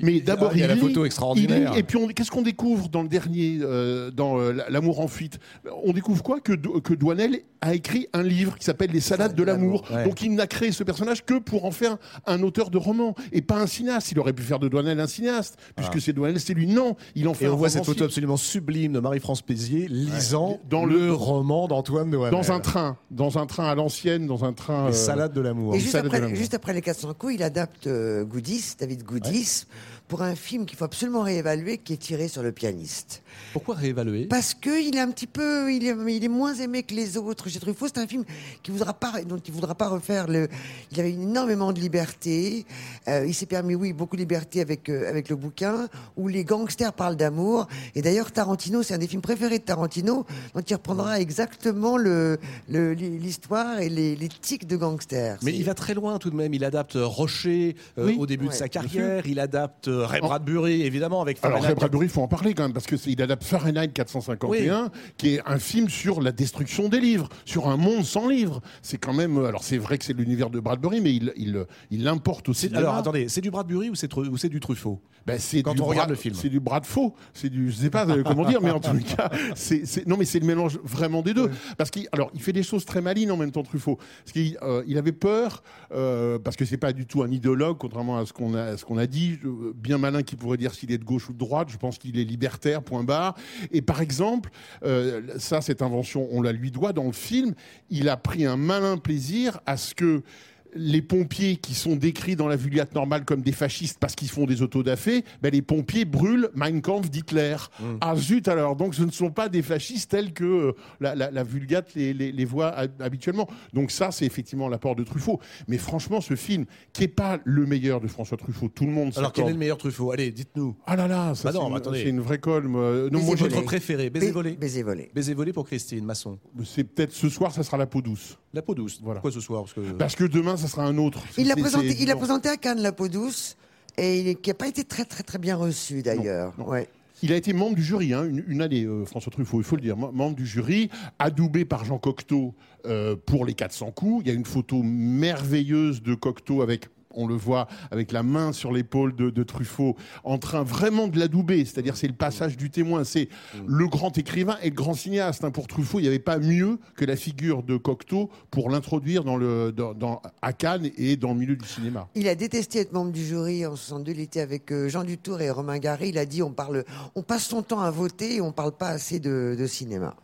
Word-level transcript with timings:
Mais 0.00 0.20
d'abord, 0.20 0.52
il 0.54 0.60
y 0.60 0.62
a 0.62 0.66
la 0.66 0.74
lit, 0.74 0.80
photo 0.80 1.04
il 1.04 1.06
extraordinaire. 1.06 1.72
lit, 1.72 1.78
et 1.78 1.82
puis, 1.82 1.98
qu'est-ce 2.14 2.30
qu'on 2.30 2.42
découvre 2.42 2.88
dans 2.88 3.02
le 3.02 3.08
dernier, 3.08 3.58
euh, 3.62 4.10
dans 4.10 4.38
euh, 4.40 4.52
L'amour 4.68 5.00
en 5.00 5.08
fuite? 5.08 5.38
On 5.84 5.92
découvre 5.92 6.22
quoi 6.22 6.40
que, 6.40 6.52
que 6.52 6.94
Douanel 6.94 7.40
a 7.60 7.74
écrit 7.74 8.08
un 8.12 8.22
livre 8.22 8.56
qui 8.58 8.64
s'appelle 8.64 8.90
Les 8.90 9.00
salades 9.00 9.34
de 9.34 9.42
l'amour. 9.42 9.84
Ouais. 9.92 10.04
Donc, 10.04 10.22
il 10.22 10.34
n'a 10.34 10.46
créé 10.46 10.72
ce 10.72 10.84
personnage 10.84 11.24
que 11.24 11.38
pour 11.38 11.64
en 11.64 11.70
faire 11.70 11.96
un 12.26 12.42
auteur 12.42 12.70
de 12.70 12.78
roman 12.78 13.14
et 13.32 13.42
pas 13.42 13.56
un 13.56 13.66
cinéaste. 13.66 14.12
Il 14.12 14.18
aurait 14.18 14.32
pu 14.32 14.42
faire 14.42 14.58
de 14.58 14.68
Douanel 14.68 15.00
un 15.00 15.06
cinéaste, 15.06 15.56
puisque 15.76 15.96
Ah. 15.96 16.00
c'est 16.00 16.12
Douanel, 16.12 16.40
c'est 16.40 16.54
lui. 16.54 16.66
Non, 16.66 16.96
il 17.14 17.28
en 17.28 17.34
fait 17.34 17.44
Et 17.44 17.48
un 17.48 17.52
on 17.52 17.56
voit 17.56 17.68
cette 17.70 17.84
photo 17.84 18.04
absolument 18.04 18.36
sublime 18.36 18.92
de 18.92 19.00
Marie-France 19.00 19.42
Pézier 19.42 19.86
lisant 19.88 20.60
Dans 20.68 20.84
le, 20.84 21.06
le- 21.06 21.12
roman 21.12 21.66
d'Antoine 21.68 22.10
de 22.10 22.16
Dans 22.30 22.52
un 22.52 22.60
train, 22.60 22.96
dans 23.10 23.38
un 23.38 23.46
train 23.46 23.66
à 23.68 23.74
l'ancienne, 23.74 24.26
dans 24.26 24.44
un 24.44 24.52
train. 24.52 24.88
Les 24.88 24.94
euh, 24.94 24.98
salades 24.98 25.32
de 25.32 25.40
l'amour. 25.40 25.74
Et 25.74 25.80
juste 25.80 25.94
après, 25.94 26.34
juste 26.34 26.54
après 26.54 26.72
les 26.72 26.82
400 26.82 27.14
coups, 27.14 27.34
il 27.34 27.42
adapte 27.42 27.86
euh, 27.86 28.24
Goudis, 28.24 28.74
David 28.78 29.02
Goudis, 29.02 29.64
pour 30.08 30.22
un 30.22 30.34
film 30.36 30.66
qu'il 30.66 30.78
faut 30.78 30.84
absolument 30.84 31.22
réévaluer, 31.22 31.78
qui 31.78 31.92
est 31.92 31.96
tiré 31.96 32.28
sur 32.28 32.42
le 32.42 32.52
pianiste. 32.52 33.22
Pourquoi 33.52 33.74
réévaluer? 33.74 34.26
Parce 34.26 34.54
qu'il 34.54 34.96
est 34.96 35.00
un 35.00 35.10
petit 35.10 35.26
peu, 35.26 35.72
il 35.72 35.86
est, 35.86 35.96
il 36.08 36.24
est 36.24 36.28
moins 36.28 36.54
aimé 36.54 36.82
que 36.84 36.94
les 36.94 37.16
autres. 37.16 37.48
Chez 37.48 37.58
Truffaut, 37.58 37.86
c'est 37.88 37.98
un 37.98 38.06
film 38.06 38.24
qui 38.62 38.70
voudra 38.70 38.94
pas, 38.94 39.22
dont 39.26 39.36
il 39.38 39.52
voudra 39.52 39.74
pas 39.74 39.88
refaire 39.88 40.26
le. 40.28 40.48
Il 40.92 41.00
avait 41.00 41.12
énormément 41.12 41.72
de 41.72 41.80
liberté. 41.80 42.64
Euh, 43.08 43.26
il 43.26 43.34
s'est 43.34 43.46
permis, 43.46 43.74
oui, 43.74 43.92
beaucoup 43.92 44.16
de 44.16 44.20
liberté 44.20 44.60
avec 44.60 44.88
euh, 44.88 45.08
avec 45.08 45.28
le 45.28 45.36
bouquin 45.36 45.88
où 46.16 46.28
les 46.28 46.44
gangsters 46.44 46.92
parlent 46.92 47.16
d'amour. 47.16 47.66
Et 47.94 48.02
d'ailleurs, 48.02 48.30
Tarantino, 48.32 48.82
c'est 48.82 48.94
un 48.94 48.98
des 48.98 49.08
films 49.08 49.22
préférés 49.22 49.58
de 49.58 49.64
Tarantino, 49.64 50.24
dont 50.54 50.60
il 50.60 50.74
reprendra 50.74 51.20
exactement 51.20 51.96
le 51.96 52.38
le- 52.68 52.92
l'histoire 52.94 53.80
et 53.80 53.88
les, 53.88 54.14
les 54.16 54.28
tics 54.28 54.66
de 54.66 54.76
gangsters. 54.76 55.38
Mais 55.42 55.52
il 55.52 55.64
va 55.64 55.74
très 55.74 55.94
loin 55.94 56.18
tout 56.18 56.30
de 56.30 56.36
même. 56.36 56.54
Il 56.54 56.64
adapte 56.64 56.94
Rocher 56.96 57.76
euh, 57.98 58.06
Oui. 58.06 58.16
au 58.18 58.26
début 58.26 58.46
de 58.48 58.52
sa 58.52 58.68
carrière. 58.68 59.26
Il 59.26 59.40
adapte 59.40 59.88
euh, 59.96 60.06
Ray 60.06 60.20
Bradbury, 60.20 60.82
évidemment, 60.82 61.20
avec 61.20 61.38
Alors, 61.42 61.58
Fahrenheit 61.58 61.66
Ray 61.68 61.76
Bradbury, 61.76 62.06
il 62.06 62.10
faut 62.10 62.22
en 62.22 62.28
parler 62.28 62.54
quand 62.54 62.62
même, 62.62 62.72
parce 62.72 62.86
qu'il 62.86 63.20
adapte 63.22 63.44
Fahrenheit 63.44 63.88
451, 63.88 64.90
qui 65.16 65.34
est 65.34 65.40
un 65.46 65.58
film 65.58 65.88
sur 65.88 66.20
la 66.20 66.32
destruction 66.32 66.88
des 66.88 67.00
livres, 67.00 67.28
sur 67.44 67.68
un 67.68 67.76
monde 67.76 68.04
sans 68.04 68.28
livres. 68.28 68.60
C'est 68.82 68.98
quand 68.98 69.12
même. 69.14 69.44
Alors, 69.44 69.64
c'est 69.64 69.78
vrai 69.78 69.98
que 69.98 70.04
c'est 70.04 70.12
l'univers 70.16 70.50
de 70.50 70.60
Bradbury, 70.60 71.00
mais 71.00 71.14
il, 71.14 71.32
il, 71.36 71.64
il 71.90 72.04
l'importe 72.04 72.48
aussi. 72.48 72.70
Alors 72.74 72.94
attendez, 72.94 73.28
c'est 73.28 73.40
du 73.40 73.50
Bradbury 73.50 73.90
ou 73.90 73.94
c'est 73.94 74.10
tru- 74.10 74.30
du 74.48 74.60
Truffaut 74.60 75.00
Ben, 75.26 75.38
c'est 75.38 75.62
Quand 75.62 75.74
du 75.74 75.80
on 75.82 75.86
regarde 75.86 76.10
le 76.10 76.16
film. 76.16 76.34
C'est 76.34 76.48
du 76.48 76.60
bras 76.60 76.80
de 76.80 76.86
faux. 76.86 77.14
C'est 77.34 77.48
du, 77.48 77.70
je 77.70 77.76
sais 77.76 77.90
pas 77.90 78.06
euh, 78.08 78.22
comment 78.22 78.44
dire, 78.44 78.60
mais 78.60 78.70
en 78.70 78.80
tout 78.80 78.96
cas, 79.16 79.30
c'est, 79.54 80.06
non, 80.06 80.16
mais 80.16 80.24
c'est 80.24 80.38
le 80.38 80.46
mélange 80.46 80.78
vraiment 80.84 81.22
des 81.22 81.34
deux. 81.34 81.50
Parce 81.76 81.90
qu'il, 81.90 82.08
alors, 82.12 82.30
il 82.34 82.40
fait 82.42 82.52
des 82.52 82.62
choses 82.62 82.84
très 82.84 83.00
malines 83.00 83.30
en 83.30 83.36
même 83.36 83.50
temps, 83.50 83.62
Truffaut. 83.62 83.96
Parce 83.96 84.32
qu'il 84.32 84.56
euh, 84.62 84.82
il 84.86 84.98
avait 84.98 85.12
peur, 85.12 85.62
euh, 85.92 86.38
parce 86.38 86.56
que 86.56 86.64
c'est 86.64 86.76
pas 86.76 86.92
du 86.92 87.06
tout 87.06 87.22
un 87.22 87.30
idéologue, 87.30 87.78
contrairement 87.78 88.18
à 88.18 88.26
ce 88.26 88.32
qu'on 88.32 88.54
a, 88.54 88.76
qu'on 88.76 88.98
a 88.98 89.06
dit. 89.06 89.38
Euh, 89.44 89.72
Bien 89.86 89.98
malin 89.98 90.24
qui 90.24 90.34
pourrait 90.34 90.56
dire 90.56 90.74
s'il 90.74 90.90
est 90.90 90.98
de 90.98 91.04
gauche 91.04 91.28
ou 91.30 91.32
de 91.32 91.38
droite. 91.38 91.68
Je 91.70 91.76
pense 91.76 91.96
qu'il 91.96 92.18
est 92.18 92.24
libertaire, 92.24 92.82
point 92.82 93.04
barre. 93.04 93.36
Et 93.70 93.82
par 93.82 94.00
exemple, 94.00 94.50
euh, 94.84 95.22
ça, 95.38 95.60
cette 95.60 95.80
invention, 95.80 96.26
on 96.32 96.42
la 96.42 96.50
lui 96.50 96.72
doit 96.72 96.92
dans 96.92 97.04
le 97.04 97.12
film. 97.12 97.54
Il 97.88 98.08
a 98.08 98.16
pris 98.16 98.44
un 98.44 98.56
malin 98.56 98.98
plaisir 98.98 99.60
à 99.64 99.76
ce 99.76 99.94
que 99.94 100.24
les 100.74 101.02
pompiers 101.02 101.56
qui 101.56 101.74
sont 101.74 101.96
décrits 101.96 102.36
dans 102.36 102.48
la 102.48 102.56
Vulgate 102.56 102.94
normale 102.94 103.24
comme 103.24 103.42
des 103.42 103.52
fascistes 103.52 103.98
parce 104.00 104.14
qu'ils 104.14 104.28
font 104.28 104.46
des 104.46 104.62
autodafés, 104.62 105.24
ben 105.42 105.52
les 105.52 105.62
pompiers 105.62 106.04
brûlent 106.04 106.50
Mein 106.54 106.80
Kampf 106.80 107.10
d'Hitler. 107.10 107.56
Ah 108.00 108.14
zut 108.16 108.48
alors, 108.48 108.76
donc 108.76 108.94
ce 108.94 109.02
ne 109.02 109.10
sont 109.10 109.30
pas 109.30 109.48
des 109.48 109.62
fascistes 109.62 110.10
tels 110.10 110.32
que 110.32 110.44
euh, 110.44 110.72
la, 111.00 111.14
la- 111.14 111.30
la 111.30 111.42
Vulgate 111.44 111.94
les, 111.94 112.12
les- 112.14 112.32
les 112.32 112.44
voit 112.44 112.68
hab- 112.68 113.00
habituellement. 113.02 113.48
Donc 113.72 113.90
ça, 113.90 114.10
c'est 114.10 114.26
effectivement 114.26 114.68
l'apport 114.68 114.96
de 114.96 115.04
Truffaut. 115.04 115.40
Mais 115.68 115.78
franchement, 115.78 116.20
ce 116.20 116.34
film, 116.36 116.64
qui 116.92 117.02
n'est 117.02 117.08
pas 117.08 117.38
le 117.44 117.66
meilleur 117.66 118.00
de 118.00 118.08
François 118.08 118.36
Truffaut, 118.36 118.68
tout 118.68 118.84
le 118.86 118.92
monde 118.92 119.12
Alors 119.16 119.32
quel 119.32 119.46
est 119.46 119.52
le 119.52 119.58
meilleur 119.58 119.78
Truffaut? 119.78 120.12
Allez, 120.12 120.30
dites-nous. 120.30 120.76
Ah 120.86 120.96
là 120.96 121.06
là, 121.08 121.34
ça 121.34 121.50
Bah 121.50 121.58
non, 121.58 121.64
c'est 121.66 121.70
une- 121.70 121.76
attendez. 121.76 122.02
c'est 122.04 122.08
une, 122.10 122.20
vraie 122.20 122.38
colle. 122.38 122.68
moi. 122.68 123.08
Non, 123.12 123.20
moi, 123.20 123.34
Votre 123.36 123.60
préféré, 123.62 124.10
baiser 124.10 124.30
volé 124.32 124.52
Baiser 124.52 124.82
volé. 124.82 125.10
Baiser 125.14 125.34
volé 125.34 125.52
pour 125.52 125.66
Christine 125.66 126.04
Masson. 126.04 126.38
c'est 126.64 126.84
peut-être 126.84 127.12
ce 127.12 127.28
soir, 127.28 127.52
ça 127.52 127.62
sera 127.62 127.76
la 127.76 127.86
peau 127.86 128.00
douce. 128.02 128.38
La 128.52 128.62
peau 128.62 128.74
douce. 128.74 129.00
Voilà. 129.02 129.20
Pourquoi 129.20 129.32
ce 129.32 129.40
soir? 129.44 129.62
Parce 129.64 129.74
que 129.74 129.80
Parce 129.92 130.14
que 130.16 130.24
demain, 130.24 130.55
ça 130.56 130.68
sera 130.68 130.84
un 130.84 130.96
autre. 130.98 131.20
Il 131.38 131.48
l'a 131.48 131.56
présenté, 131.56 131.96
il 132.00 132.10
a 132.10 132.16
présenté 132.16 132.48
à 132.48 132.56
Cannes 132.56 132.80
la 132.80 132.92
peau 132.92 133.08
douce 133.08 133.56
et 133.98 134.20
il 134.20 134.36
qui 134.36 134.50
n'a 134.50 134.54
pas 134.54 134.68
été 134.68 134.84
très 134.84 135.04
très 135.04 135.22
très 135.22 135.38
bien 135.38 135.56
reçu 135.56 136.02
d'ailleurs. 136.02 136.54
Ouais. 136.66 136.88
Il 137.22 137.32
a 137.32 137.36
été 137.36 137.54
membre 137.54 137.76
du 137.76 137.82
jury, 137.82 138.12
hein, 138.12 138.24
une, 138.28 138.44
une 138.46 138.60
année, 138.60 138.84
euh, 138.84 139.06
François 139.06 139.32
Truffaut, 139.32 139.58
il 139.58 139.64
faut 139.64 139.76
le 139.76 139.80
dire, 139.80 139.96
mem- 139.96 140.12
membre 140.12 140.36
du 140.36 140.44
jury, 140.46 140.90
adoubé 141.18 141.64
par 141.64 141.86
Jean 141.86 141.96
Cocteau 141.98 142.54
euh, 142.84 143.16
pour 143.24 143.46
les 143.46 143.54
400 143.54 143.90
coups. 143.92 144.22
Il 144.22 144.28
y 144.28 144.30
a 144.30 144.34
une 144.34 144.44
photo 144.44 144.82
merveilleuse 144.82 146.02
de 146.02 146.14
Cocteau 146.14 146.60
avec 146.60 146.88
on 147.16 147.26
le 147.26 147.34
voit 147.34 147.66
avec 147.90 148.12
la 148.12 148.22
main 148.22 148.52
sur 148.52 148.70
l'épaule 148.72 149.16
de, 149.16 149.30
de 149.30 149.42
Truffaut, 149.42 149.96
en 150.24 150.38
train 150.38 150.62
vraiment 150.62 151.08
de 151.08 151.18
l'adouber. 151.18 151.64
C'est-à-dire, 151.64 151.96
c'est 151.96 152.06
le 152.06 152.14
passage 152.14 152.56
du 152.56 152.70
témoin. 152.70 153.04
C'est 153.04 153.28
le 153.66 153.88
grand 153.88 154.16
écrivain 154.18 154.56
et 154.62 154.68
le 154.70 154.74
grand 154.76 154.94
cinéaste. 154.94 155.42
hein. 155.44 155.50
Pour 155.50 155.66
Truffaut, 155.66 155.98
il 155.98 156.02
n'y 156.02 156.08
avait 156.08 156.18
pas 156.18 156.38
mieux 156.38 156.78
que 156.94 157.04
la 157.04 157.16
figure 157.16 157.62
de 157.62 157.76
Cocteau 157.76 158.30
pour 158.50 158.70
l'introduire 158.70 159.24
dans 159.24 159.36
le, 159.36 159.72
dans, 159.72 159.94
dans- 159.94 160.22
à 160.42 160.52
Cannes 160.52 160.90
et 160.96 161.16
dans 161.16 161.32
le 161.32 161.38
milieu 161.40 161.56
du 161.56 161.66
cinéma. 161.66 162.08
Il 162.14 162.28
a 162.28 162.34
détesté 162.34 162.80
être 162.80 162.92
membre 162.92 163.12
du 163.12 163.24
jury 163.24 163.64
en 163.66 163.74
62. 163.76 164.12
Il 164.12 164.20
était 164.20 164.40
avec 164.40 164.70
euh, 164.70 164.88
Jean 164.88 165.04
Dutour 165.04 165.40
et 165.40 165.50
Romain 165.50 165.78
Gary. 165.78 166.10
Il 166.10 166.18
a 166.18 166.26
dit 166.26 166.42
on 166.42 166.52
parle, 166.52 166.84
on 167.14 167.22
passe 167.22 167.46
son 167.46 167.62
temps 167.62 167.80
à 167.80 167.90
voter 167.90 168.36
et 168.36 168.40
on 168.40 168.52
parle 168.52 168.72
pas 168.72 168.88
assez 168.88 169.18
de, 169.18 169.56
de 169.58 169.66
cinéma. 169.66 170.14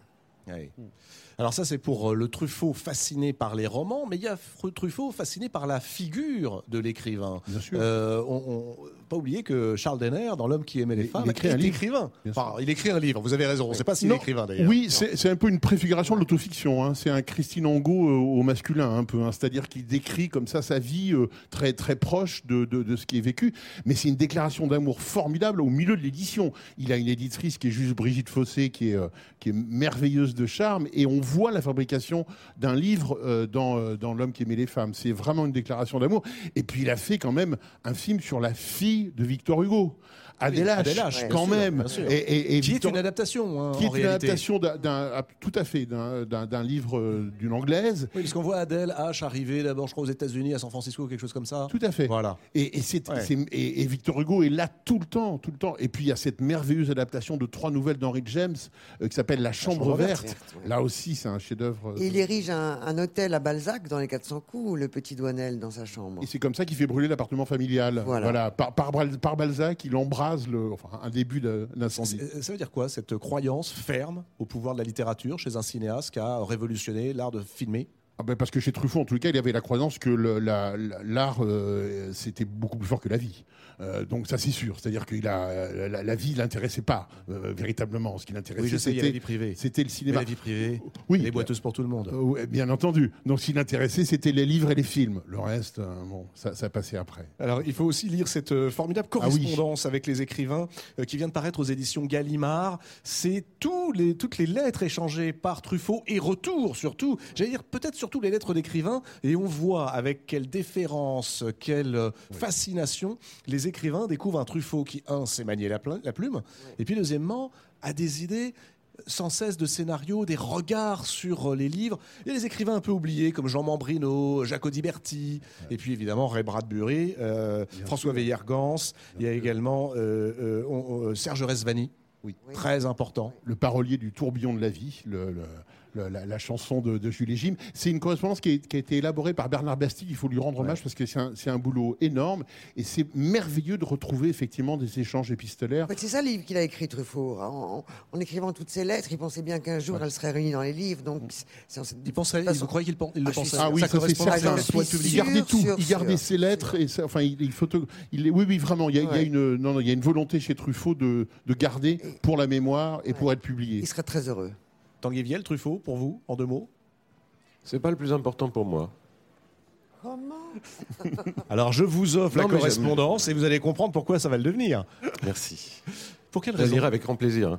Oui. 0.48 0.68
Alors 1.42 1.52
ça, 1.52 1.64
c'est 1.64 1.78
pour 1.78 2.12
euh, 2.12 2.14
le 2.14 2.28
Truffaut 2.28 2.72
fasciné 2.72 3.32
par 3.32 3.56
les 3.56 3.66
romans, 3.66 4.06
mais 4.08 4.14
il 4.14 4.22
y 4.22 4.28
a 4.28 4.38
Truffaut 4.76 5.10
fasciné 5.10 5.48
par 5.48 5.66
la 5.66 5.80
figure 5.80 6.62
de 6.68 6.78
l'écrivain. 6.78 7.42
Bien 7.48 7.58
sûr. 7.58 7.78
Euh, 7.82 8.22
on, 8.28 8.42
on- 8.46 8.76
pas 9.12 9.18
oublier 9.18 9.42
que 9.42 9.76
Charles 9.76 9.98
Denner, 9.98 10.30
dans 10.38 10.46
L'homme 10.46 10.64
qui 10.64 10.80
aimait 10.80 10.96
les 10.96 11.04
femmes, 11.04 11.28
écrit 11.30 11.48
est 11.48 11.52
un 11.52 11.56
livre. 11.56 11.68
écrivain. 11.76 12.10
Enfin, 12.30 12.54
il 12.60 12.70
écrit 12.70 12.90
un 12.90 12.98
livre, 12.98 13.20
vous 13.20 13.34
avez 13.34 13.44
raison. 13.44 13.66
On 13.66 13.70
ne 13.70 13.74
sait 13.74 13.84
pas 13.84 13.94
s'il 13.94 14.08
est 14.08 14.10
Non, 14.10 14.16
écrivain 14.16 14.46
d'ailleurs. 14.46 14.66
Oui, 14.68 14.86
c'est 14.88 15.28
un 15.28 15.36
peu 15.36 15.50
une 15.50 15.60
préfiguration 15.60 16.14
de 16.14 16.20
l'autofiction. 16.20 16.82
hein. 16.82 16.94
C'est 16.94 17.10
un 17.10 17.20
Christine 17.20 17.66
Angot 17.66 18.08
euh, 18.08 18.12
au 18.14 18.42
masculin, 18.42 18.88
un 18.96 19.04
peu. 19.04 19.22
hein. 19.22 19.30
C'est-à-dire 19.30 19.68
qu'il 19.68 19.84
décrit 19.84 20.30
comme 20.30 20.46
ça 20.46 20.62
sa 20.62 20.78
vie 20.78 21.12
euh, 21.12 21.26
très, 21.50 21.74
très 21.74 21.94
proche 21.96 22.46
de, 22.46 22.64
de- 22.64 22.82
de 22.82 22.96
ce 22.96 23.04
qui 23.04 23.18
est 23.18 23.20
vécu. 23.20 23.52
Mais 23.84 23.94
c'est 23.94 24.08
une 24.08 24.16
déclaration 24.16 24.66
d'amour 24.66 25.02
formidable 25.02 25.60
au 25.60 25.68
milieu 25.68 25.94
de 25.96 26.02
l'édition. 26.02 26.52
Il 26.78 26.90
a 26.90 26.96
une 26.96 27.08
éditrice 27.08 27.58
qui 27.58 27.68
est 27.68 27.70
juste 27.70 27.94
Brigitte 27.94 28.30
Fossé, 28.30 28.70
qui 28.70 28.90
est, 28.90 28.94
euh, 28.94 29.08
qui 29.40 29.50
est 29.50 29.52
merveilleuse 29.54 30.34
de 30.34 30.46
charme. 30.46 30.86
Et 30.94 31.04
on 31.04 31.20
voit 31.20 31.52
la 31.52 31.60
fabrication 31.60 32.24
d'un 32.56 32.74
livre 32.74 33.18
euh, 33.22 33.46
dans, 33.46 33.94
dans 33.96 34.14
L'homme 34.14 34.32
qui 34.32 34.44
aimait 34.44 34.56
les 34.56 34.66
femmes. 34.66 34.94
C'est 34.94 35.12
vraiment 35.12 35.44
une 35.44 35.52
déclaration 35.52 35.98
d'amour. 35.98 36.22
Et 36.56 36.62
puis 36.62 36.82
il 36.82 36.88
a 36.90 36.96
fait 36.96 37.18
quand 37.18 37.32
même 37.32 37.56
un 37.84 37.92
film 37.94 38.20
sur 38.20 38.40
la 38.40 38.54
fille 38.54 39.01
de 39.10 39.24
Victor 39.24 39.58
Hugo. 39.58 39.98
Adèle 40.42 40.66
H, 40.66 40.70
Adèle 40.78 40.96
H, 40.96 41.18
bien 41.18 41.28
quand 41.28 41.46
sûr, 41.46 41.54
même. 41.56 41.74
bien 41.76 41.88
sûr. 41.88 42.10
Et, 42.10 42.14
et- 42.16 42.56
et 42.56 42.60
Qui 42.60 42.72
est 42.74 42.84
une 42.84 42.96
adaptation, 42.96 43.60
hein, 43.62 43.72
qui 43.76 43.84
est 43.84 43.88
en 43.88 43.94
une 43.94 44.02
réalité. 44.02 44.26
adaptation 44.26 44.58
d'un, 44.58 45.10
ah, 45.14 45.22
tout 45.40 45.52
à 45.54 45.64
fait 45.64 45.86
d'un, 45.86 46.62
livre 46.62 46.98
euh, 46.98 47.30
d'une 47.38 47.52
anglaise. 47.52 48.08
Oui, 48.14 48.22
parce 48.22 48.32
qu'on 48.32 48.42
voit 48.42 48.56
Adèle 48.58 48.94
H 48.98 49.24
arriver 49.24 49.62
d'abord, 49.62 49.86
je 49.88 49.92
crois, 49.92 50.04
aux 50.04 50.10
États-Unis, 50.10 50.54
à 50.54 50.58
San 50.58 50.70
Francisco, 50.70 51.06
quelque 51.06 51.20
chose 51.20 51.32
comme 51.32 51.46
ça. 51.46 51.66
Tout 51.70 51.78
à 51.82 51.90
fait. 51.92 52.06
Voilà. 52.06 52.36
Et, 52.54 52.78
et 52.78 52.82
c'est- 52.82 53.08
Ouais. 53.08 53.20
c'est- 53.20 53.38
et- 53.52 53.82
et 53.82 53.86
Victor 53.86 54.20
Hugo 54.20 54.42
est 54.42 54.48
là 54.50 54.68
tout 54.84 54.98
le 54.98 55.04
temps, 55.06 55.38
tout 55.38 55.50
le 55.50 55.56
temps. 55.58 55.74
Et 55.78 55.88
puis 55.88 56.04
il 56.04 56.08
y 56.08 56.12
a 56.12 56.16
cette 56.16 56.40
merveilleuse 56.40 56.90
adaptation 56.90 57.36
de 57.36 57.46
trois 57.46 57.70
nouvelles 57.70 57.98
d'Henry 57.98 58.22
James 58.26 58.54
euh, 59.02 59.08
qui 59.08 59.14
s'appelle 59.14 59.42
La 59.42 59.52
Chambre, 59.52 59.84
Chambre 59.84 59.96
verte. 59.96 60.22
verte, 60.24 60.54
Là 60.66 60.82
aussi, 60.82 61.14
c'est 61.14 61.28
un 61.28 61.38
chef-d'œuvre. 61.38 61.90
euh, 61.96 62.00
Et 62.00 62.06
il 62.08 62.16
érige 62.16 62.50
un, 62.50 62.80
un 62.80 62.98
hôtel 62.98 63.34
à 63.34 63.38
Balzac 63.40 63.88
dans 63.88 63.98
les 63.98 64.08
400 64.08 64.40
coups, 64.40 64.78
le 64.78 64.88
petit 64.88 65.16
Douanel 65.16 65.58
dans 65.58 65.70
sa 65.70 65.84
chambre. 65.84 66.22
Et 66.22 66.26
c'est 66.26 66.38
comme 66.38 66.54
ça 66.54 66.64
qu'il 66.64 66.76
fait 66.76 66.86
brûler 66.86 67.08
l'appartement 67.08 67.44
familial. 67.44 68.02
Voilà. 68.06 68.50
Par, 68.50 68.74
par, 68.74 68.92
Bal- 68.92 69.18
par 69.18 69.36
Balzac, 69.36 69.84
il 69.84 69.96
un 71.02 71.10
début 71.10 71.40
d'incendie. 71.40 72.20
Ça 72.40 72.52
veut 72.52 72.58
dire 72.58 72.70
quoi, 72.70 72.88
cette 72.88 73.16
croyance 73.16 73.70
ferme 73.70 74.24
au 74.38 74.44
pouvoir 74.44 74.74
de 74.74 74.78
la 74.78 74.84
littérature 74.84 75.38
chez 75.38 75.56
un 75.56 75.62
cinéaste 75.62 76.10
qui 76.10 76.18
a 76.18 76.44
révolutionné 76.44 77.12
l'art 77.12 77.30
de 77.30 77.40
filmer? 77.40 77.88
Ah 78.22 78.24
ben 78.24 78.36
parce 78.36 78.52
que 78.52 78.60
chez 78.60 78.70
Truffaut, 78.70 79.00
en 79.00 79.04
tout 79.04 79.18
cas, 79.18 79.30
il 79.30 79.36
avait 79.36 79.50
la 79.50 79.60
croyance 79.60 79.98
que 79.98 80.08
l'art, 80.08 81.44
euh, 81.44 82.12
c'était 82.12 82.44
beaucoup 82.44 82.78
plus 82.78 82.86
fort 82.86 83.00
que 83.00 83.08
la 83.08 83.16
vie. 83.16 83.42
Euh, 83.80 84.04
donc 84.04 84.28
ça, 84.28 84.38
c'est 84.38 84.52
sûr. 84.52 84.78
C'est-à-dire 84.78 85.06
que 85.06 85.16
la, 85.16 85.88
la, 85.88 86.04
la, 86.04 86.14
vie 86.14 86.34
l'intéressait 86.34 86.82
pas 86.82 87.08
euh, 87.28 87.52
véritablement. 87.56 88.16
Ce 88.18 88.26
qui 88.26 88.32
l'intéressait, 88.32 88.78
c'était 88.78 89.54
C'était 89.56 89.82
le 89.82 89.88
cinéma. 89.88 90.20
La 90.20 90.24
vie 90.24 90.36
privée. 90.36 90.80
Oui. 91.08 91.18
Les 91.18 91.32
boiteuses 91.32 91.58
pour 91.58 91.72
tout 91.72 91.82
le 91.82 91.88
monde. 91.88 92.12
bien 92.48 92.70
entendu. 92.70 93.10
Donc 93.26 93.40
ce 93.40 93.46
qui 93.46 93.54
l'intéressait, 93.54 94.04
c'était 94.04 94.30
les 94.30 94.46
livres 94.46 94.70
et 94.70 94.76
les 94.76 94.84
films. 94.84 95.20
Le 95.26 95.40
reste, 95.40 95.80
bon, 95.80 96.26
ça, 96.34 96.54
ça 96.54 96.70
passait 96.70 96.98
après. 96.98 97.28
Alors 97.40 97.62
il 97.66 97.72
faut 97.72 97.84
aussi 97.84 98.08
lire 98.08 98.28
cette 98.28 98.68
formidable 98.68 99.08
ah 99.10 99.14
correspondance 99.14 99.84
avec 99.84 100.06
les 100.06 100.22
écrivains 100.22 100.68
qui 101.08 101.16
vient 101.16 101.26
de 101.28 101.32
paraître 101.32 101.58
aux 101.58 101.64
éditions 101.64 102.04
Gallimard. 102.04 102.78
C'est 103.02 103.44
tous 103.58 103.90
les, 103.90 104.16
toutes 104.16 104.38
les 104.38 104.46
lettres 104.46 104.84
échangées 104.84 105.32
par 105.32 105.60
Truffaut 105.60 106.04
et 106.06 106.20
retour 106.20 106.76
surtout. 106.76 107.18
J'allais 107.34 107.50
dire 107.50 107.64
peut-être 107.64 107.96
surtout 108.12 108.24
les 108.24 108.30
lettres 108.30 108.52
d'écrivains, 108.52 109.00
et 109.22 109.36
on 109.36 109.46
voit 109.46 109.88
avec 109.88 110.26
quelle 110.26 110.50
déférence, 110.50 111.44
quelle 111.58 111.96
euh, 111.96 112.10
fascination 112.30 113.16
les 113.46 113.68
écrivains 113.68 114.06
découvrent 114.06 114.38
un 114.38 114.44
Truffaut 114.44 114.84
qui, 114.84 115.02
un, 115.06 115.24
sait 115.24 115.44
manier 115.44 115.66
la, 115.66 115.78
plume, 115.78 116.42
et 116.78 116.84
puis 116.84 116.94
deuxièmement, 116.94 117.50
a 117.80 117.94
des 117.94 118.22
idées 118.22 118.52
sans 119.06 119.30
cesse 119.30 119.56
de 119.56 119.64
scénarios, 119.64 120.26
des 120.26 120.36
regards 120.36 121.06
sur 121.06 121.52
euh, 121.52 121.56
les 121.56 121.70
livres. 121.70 121.98
Il 122.26 122.32
y 122.32 122.36
a 122.36 122.38
des 122.38 122.44
écrivains 122.44 122.74
un 122.74 122.80
peu 122.82 122.90
oubliés 122.90 123.32
comme 123.32 123.48
Jean 123.48 123.62
Mambrino, 123.62 124.44
Jacques 124.44 124.66
Audiberti, 124.66 125.40
et 125.70 125.78
puis 125.78 125.94
évidemment 125.94 126.28
Ray 126.28 126.42
Bradbury, 126.42 127.14
euh, 127.18 127.64
François 127.86 128.12
Veillergans. 128.12 128.92
Il 129.18 129.24
y 129.24 129.26
a 129.26 129.32
également 129.32 129.94
Serge 131.14 131.42
Resvani. 131.44 131.90
Oui. 132.24 132.36
Très 132.52 132.84
important. 132.84 133.32
Le 133.44 133.56
parolier 133.56 133.96
du 133.96 134.12
tourbillon 134.12 134.54
de 134.54 134.60
la 134.60 134.68
vie, 134.68 135.02
le 135.06 135.34
la, 135.94 136.38
chanson 136.38 136.80
de, 136.80 137.10
Julie 137.10 137.36
Jim. 137.36 137.54
C'est 137.74 137.90
une 137.90 138.00
correspondance 138.00 138.40
qui, 138.40 138.62
a 138.72 138.76
été 138.76 138.96
élaborée 138.96 139.34
par 139.34 139.48
Bernard 139.48 139.76
Bastille. 139.76 140.08
Il 140.10 140.16
faut 140.16 140.28
lui 140.28 140.38
rendre 140.38 140.60
hommage 140.60 140.82
parce 140.82 140.94
que 140.94 141.06
c'est 141.06 141.50
un, 141.50 141.58
boulot 141.58 141.96
énorme 142.00 142.44
et 142.76 142.82
c'est 142.82 143.14
merveilleux 143.14 143.78
de 143.78 143.84
retrouver 143.84 144.28
effectivement 144.28 144.76
des 144.76 144.98
échanges 144.98 145.30
épistolaires. 145.30 145.86
c'est 145.96 146.08
ça 146.08 146.22
le 146.22 146.28
livre 146.28 146.44
qu'il 146.44 146.56
a 146.56 146.62
écrit 146.62 146.88
Truffaut. 146.88 147.38
En, 147.40 147.84
écrivant 148.20 148.52
toutes 148.52 148.70
ces 148.70 148.84
lettres, 148.84 149.08
il 149.10 149.18
pensait 149.18 149.42
bien 149.42 149.58
qu'un 149.58 149.78
jour 149.78 149.98
elles 150.02 150.10
seraient 150.10 150.30
réunies 150.30 150.52
dans 150.52 150.62
les 150.62 150.72
livres. 150.72 151.02
Donc, 151.02 151.22
il 152.04 152.12
pensait, 152.12 152.42
vous 152.42 152.66
croyez 152.66 152.84
qu'il 152.84 152.96
le 152.98 153.28
ah, 153.28 153.32
pensait 153.32 153.56
Ah 153.58 153.70
oui, 153.70 153.80
ça, 153.80 153.88
c'est 153.88 154.14
certain. 154.14 154.56
Il 155.04 155.14
gardait 155.14 155.42
tout. 155.42 155.64
il 155.78 155.86
gardait 155.86 156.16
ses 156.16 156.38
lettres 156.38 156.76
et 156.76 156.86
enfin, 157.02 157.22
il, 157.22 157.52
photo, 157.52 157.86
il, 158.12 158.30
oui, 158.30 158.44
oui, 158.48 158.58
vraiment. 158.58 158.88
Il 158.88 158.96
y 158.96 158.98
a, 158.98 159.22
une, 159.22 159.56
non, 159.56 159.78
il 159.80 159.86
y 159.86 159.90
a 159.90 159.92
une 159.92 160.00
volonté 160.00 160.40
chez 160.40 160.54
Truffaut 160.54 160.94
de, 160.94 161.28
de 161.46 161.54
garder 161.54 161.98
pour 162.22 162.36
la 162.36 162.46
mémoire 162.46 163.00
et 163.04 163.12
pour 163.12 163.32
être 163.32 163.40
publié. 163.40 163.78
Il 163.78 163.86
serait 163.86 164.02
très 164.02 164.28
heureux. 164.28 164.52
Tanguy 165.02 165.22
Viel, 165.24 165.42
Truffaut, 165.42 165.80
pour 165.84 165.96
vous, 165.96 166.22
en 166.28 166.36
deux 166.36 166.46
mots 166.46 166.70
C'est 167.64 167.80
pas 167.80 167.90
le 167.90 167.96
plus 167.96 168.12
important 168.12 168.48
pour 168.48 168.64
moi. 168.64 168.90
Comment 170.00 170.52
Alors 171.50 171.72
je 171.72 171.84
vous 171.84 172.16
offre 172.16 172.38
la 172.38 172.44
correspondance 172.44 173.28
et 173.28 173.34
vous 173.34 173.44
allez 173.44 173.58
comprendre 173.58 173.92
pourquoi 173.92 174.18
ça 174.18 174.28
va 174.28 174.36
le 174.36 174.44
devenir. 174.44 174.84
Merci. 175.24 175.82
Pour 176.30 176.42
quelle 176.42 176.56
raison 176.56 176.76
Je 176.76 176.82
avec 176.82 177.02
grand 177.02 177.16
plaisir. 177.16 177.56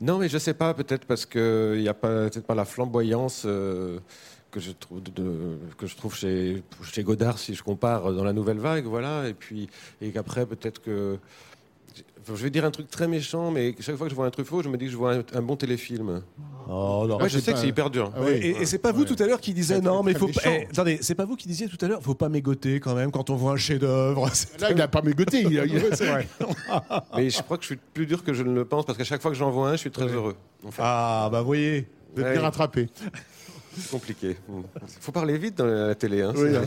Non, 0.00 0.18
mais 0.18 0.28
je 0.28 0.38
sais 0.38 0.54
pas, 0.54 0.72
peut-être 0.74 1.04
parce 1.04 1.26
qu'il 1.26 1.78
n'y 1.78 1.88
a 1.88 1.94
peut-être 1.94 2.46
pas 2.46 2.54
la 2.54 2.64
flamboyance 2.64 3.42
euh, 3.44 4.00
que 4.50 4.58
je 4.58 4.72
trouve, 4.72 5.02
que 5.76 5.86
je 5.86 5.96
trouve 5.96 6.14
chez, 6.14 6.62
chez 6.82 7.02
Godard, 7.02 7.38
si 7.38 7.54
je 7.54 7.62
compare 7.62 8.12
dans 8.14 8.24
la 8.24 8.32
nouvelle 8.32 8.58
vague, 8.58 8.86
voilà. 8.86 9.28
Et 9.28 9.34
puis, 9.34 9.68
et 10.00 10.10
qu'après, 10.10 10.46
peut-être 10.46 10.80
que 10.80 11.18
je 12.36 12.42
vais 12.42 12.50
dire 12.50 12.64
un 12.64 12.70
truc 12.70 12.88
très 12.90 13.08
méchant, 13.08 13.50
mais 13.50 13.74
chaque 13.80 13.96
fois 13.96 14.06
que 14.06 14.10
je 14.10 14.16
vois 14.16 14.26
un 14.26 14.30
Truffaut, 14.30 14.62
je 14.62 14.68
me 14.68 14.76
dis 14.76 14.86
que 14.86 14.90
je 14.90 14.96
vois 14.96 15.14
un, 15.34 15.42
bon 15.42 15.56
téléfilm. 15.56 16.22
Oh, 16.68 17.06
non, 17.08 17.18
je 17.26 17.38
sais 17.38 17.52
que 17.52 17.58
c'est 17.58 17.68
hyper 17.68 17.90
dur. 17.90 18.12
Ah 18.14 18.30
et, 18.30 18.66
c'est 18.66 18.78
pas 18.78 18.92
vous 18.92 19.04
tout 19.04 19.16
à 19.18 19.26
l'heure 19.26 19.40
qui 19.40 19.54
disiez 19.54 19.80
non, 19.80 20.02
mais 20.02 20.14
faut. 20.14 20.28
Eh, 20.44 20.66
attendez, 20.70 20.98
c'est 21.00 21.14
pas 21.14 21.24
vous 21.24 21.36
qui 21.36 21.48
disiez 21.48 21.68
tout 21.68 21.82
à 21.84 21.88
l'heure, 21.88 22.02
faut 22.02 22.14
pas 22.14 22.28
mégoter 22.28 22.80
quand 22.80 22.94
même 22.94 23.10
quand 23.10 23.30
on 23.30 23.36
voit 23.36 23.52
un 23.52 23.56
chef-d'œuvre. 23.56 24.30
Là, 24.60 24.70
il 24.70 24.76
n'a 24.76 24.88
pas 24.88 25.02
mégoté. 25.02 25.42
Il, 25.42 25.48
mais 27.16 27.30
je 27.30 27.42
crois 27.42 27.56
que 27.56 27.62
je 27.62 27.68
suis 27.68 27.78
plus 27.94 28.06
dur 28.06 28.22
que 28.22 28.34
je 28.34 28.42
ne 28.42 28.52
le 28.52 28.64
pense 28.64 28.84
parce 28.84 28.98
qu'à 28.98 29.04
chaque 29.04 29.22
fois 29.22 29.30
que 29.30 29.36
j'en 29.36 29.50
vois 29.50 29.70
un, 29.70 29.72
je 29.72 29.78
suis 29.78 29.90
très 29.90 30.06
heureux. 30.06 30.36
Ah 30.78 31.28
bah 31.30 31.42
voyez, 31.42 31.86
vous 32.14 32.22
êtes 32.22 32.32
bien 32.32 32.42
rattrapé. 32.42 32.88
C'est 33.78 33.90
compliqué. 33.90 34.36
Il 34.48 34.64
faut 35.00 35.12
parler 35.12 35.38
vite 35.38 35.56
dans 35.56 35.66
la 35.66 35.94
télé. 35.94 36.22
Hein, 36.22 36.32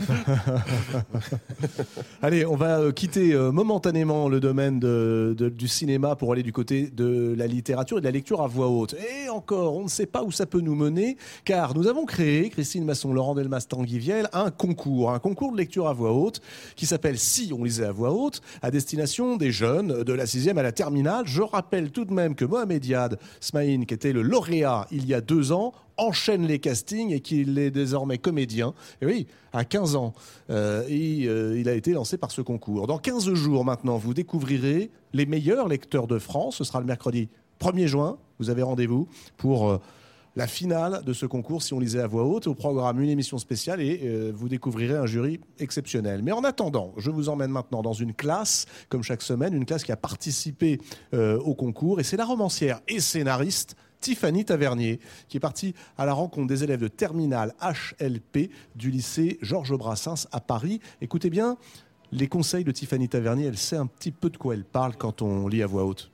Allez, 2.22 2.46
on 2.46 2.56
va 2.56 2.78
euh, 2.78 2.92
quitter 2.92 3.32
euh, 3.32 3.52
momentanément 3.52 4.28
le 4.28 4.40
domaine 4.40 4.80
du 4.80 5.68
cinéma 5.68 6.16
pour 6.16 6.32
aller 6.32 6.42
du 6.42 6.52
côté 6.52 6.90
de 6.90 7.34
la 7.36 7.46
littérature 7.46 7.98
et 7.98 8.00
de 8.00 8.06
la 8.06 8.10
lecture 8.10 8.42
à 8.42 8.46
voix 8.46 8.68
haute. 8.68 8.94
Et 8.94 9.28
encore, 9.28 9.76
on 9.76 9.84
ne 9.84 9.88
sait 9.88 10.06
pas 10.06 10.22
où 10.22 10.30
ça 10.30 10.46
peut 10.46 10.60
nous 10.60 10.74
mener, 10.74 11.16
car 11.44 11.74
nous 11.76 11.86
avons 11.86 12.04
créé, 12.04 12.50
Christine 12.50 12.84
Masson, 12.84 13.12
Laurent 13.12 13.34
Delmas, 13.34 13.66
Tanguy 13.68 13.98
Viel, 13.98 14.28
un 14.32 14.50
concours, 14.50 15.10
un 15.12 15.18
concours 15.18 15.52
de 15.52 15.58
lecture 15.58 15.88
à 15.88 15.92
voix 15.92 16.12
haute 16.12 16.40
qui 16.76 16.86
s'appelle 16.86 17.18
Si 17.18 17.52
on 17.56 17.64
lisait 17.64 17.86
à 17.86 17.92
voix 17.92 18.12
haute, 18.12 18.40
à 18.62 18.70
destination 18.70 19.36
des 19.36 19.52
jeunes 19.52 20.02
de 20.02 20.12
la 20.12 20.26
sixième 20.26 20.58
à 20.58 20.62
la 20.62 20.72
terminale. 20.72 21.24
Je 21.26 21.42
rappelle 21.42 21.90
tout 21.90 22.04
de 22.04 22.12
même 22.12 22.34
que 22.34 22.44
Mohamed 22.44 22.84
Yad 22.84 23.18
Smaïn, 23.40 23.84
qui 23.84 23.94
était 23.94 24.12
le 24.12 24.22
lauréat 24.22 24.86
il 24.90 25.06
y 25.06 25.14
a 25.14 25.20
deux 25.20 25.52
ans, 25.52 25.72
enchaîne 25.96 26.46
les 26.46 26.58
castings 26.58 27.12
et 27.12 27.20
qu'il 27.20 27.58
est 27.58 27.70
désormais 27.70 28.18
comédien. 28.18 28.74
Et 29.00 29.06
oui, 29.06 29.26
à 29.52 29.64
15 29.64 29.96
ans, 29.96 30.12
euh, 30.50 30.82
euh, 30.90 31.58
il 31.58 31.68
a 31.68 31.74
été 31.74 31.92
lancé 31.92 32.16
par 32.16 32.30
ce 32.30 32.40
concours. 32.40 32.86
Dans 32.86 32.98
15 32.98 33.32
jours 33.34 33.64
maintenant, 33.64 33.98
vous 33.98 34.14
découvrirez 34.14 34.90
les 35.12 35.26
meilleurs 35.26 35.68
lecteurs 35.68 36.06
de 36.06 36.18
France. 36.18 36.56
Ce 36.56 36.64
sera 36.64 36.80
le 36.80 36.86
mercredi 36.86 37.28
1er 37.60 37.86
juin. 37.86 38.18
Vous 38.38 38.50
avez 38.50 38.62
rendez-vous 38.62 39.08
pour... 39.36 39.70
Euh, 39.70 39.78
la 40.34 40.46
finale 40.46 41.02
de 41.04 41.12
ce 41.12 41.26
concours, 41.26 41.62
si 41.62 41.74
on 41.74 41.78
lisait 41.78 42.00
à 42.00 42.06
voix 42.06 42.24
haute, 42.24 42.46
au 42.46 42.54
programme 42.54 43.02
une 43.02 43.10
émission 43.10 43.36
spéciale 43.36 43.82
et 43.82 44.32
vous 44.32 44.48
découvrirez 44.48 44.96
un 44.96 45.04
jury 45.04 45.40
exceptionnel. 45.58 46.22
Mais 46.22 46.32
en 46.32 46.42
attendant, 46.42 46.94
je 46.96 47.10
vous 47.10 47.28
emmène 47.28 47.50
maintenant 47.50 47.82
dans 47.82 47.92
une 47.92 48.14
classe, 48.14 48.64
comme 48.88 49.02
chaque 49.02 49.20
semaine, 49.20 49.52
une 49.52 49.66
classe 49.66 49.84
qui 49.84 49.92
a 49.92 49.96
participé 49.98 50.80
au 51.12 51.54
concours 51.54 52.00
et 52.00 52.02
c'est 52.02 52.16
la 52.16 52.24
romancière 52.24 52.80
et 52.88 53.00
scénariste 53.00 53.76
Tiffany 54.02 54.44
Tavernier, 54.44 55.00
qui 55.28 55.38
est 55.38 55.40
partie 55.40 55.74
à 55.96 56.04
la 56.04 56.12
rencontre 56.12 56.48
des 56.48 56.64
élèves 56.64 56.80
de 56.80 56.88
terminale 56.88 57.54
HLP 57.62 58.50
du 58.74 58.90
lycée 58.90 59.38
Georges 59.40 59.74
Brassens 59.78 60.26
à 60.32 60.40
Paris. 60.40 60.80
Écoutez 61.00 61.30
bien 61.30 61.56
les 62.10 62.28
conseils 62.28 62.64
de 62.64 62.72
Tiffany 62.72 63.08
Tavernier, 63.08 63.46
elle 63.46 63.56
sait 63.56 63.76
un 63.76 63.86
petit 63.86 64.10
peu 64.10 64.28
de 64.28 64.36
quoi 64.36 64.54
elle 64.54 64.64
parle 64.64 64.96
quand 64.96 65.22
on 65.22 65.48
lit 65.48 65.62
à 65.62 65.66
voix 65.66 65.84
haute. 65.84 66.10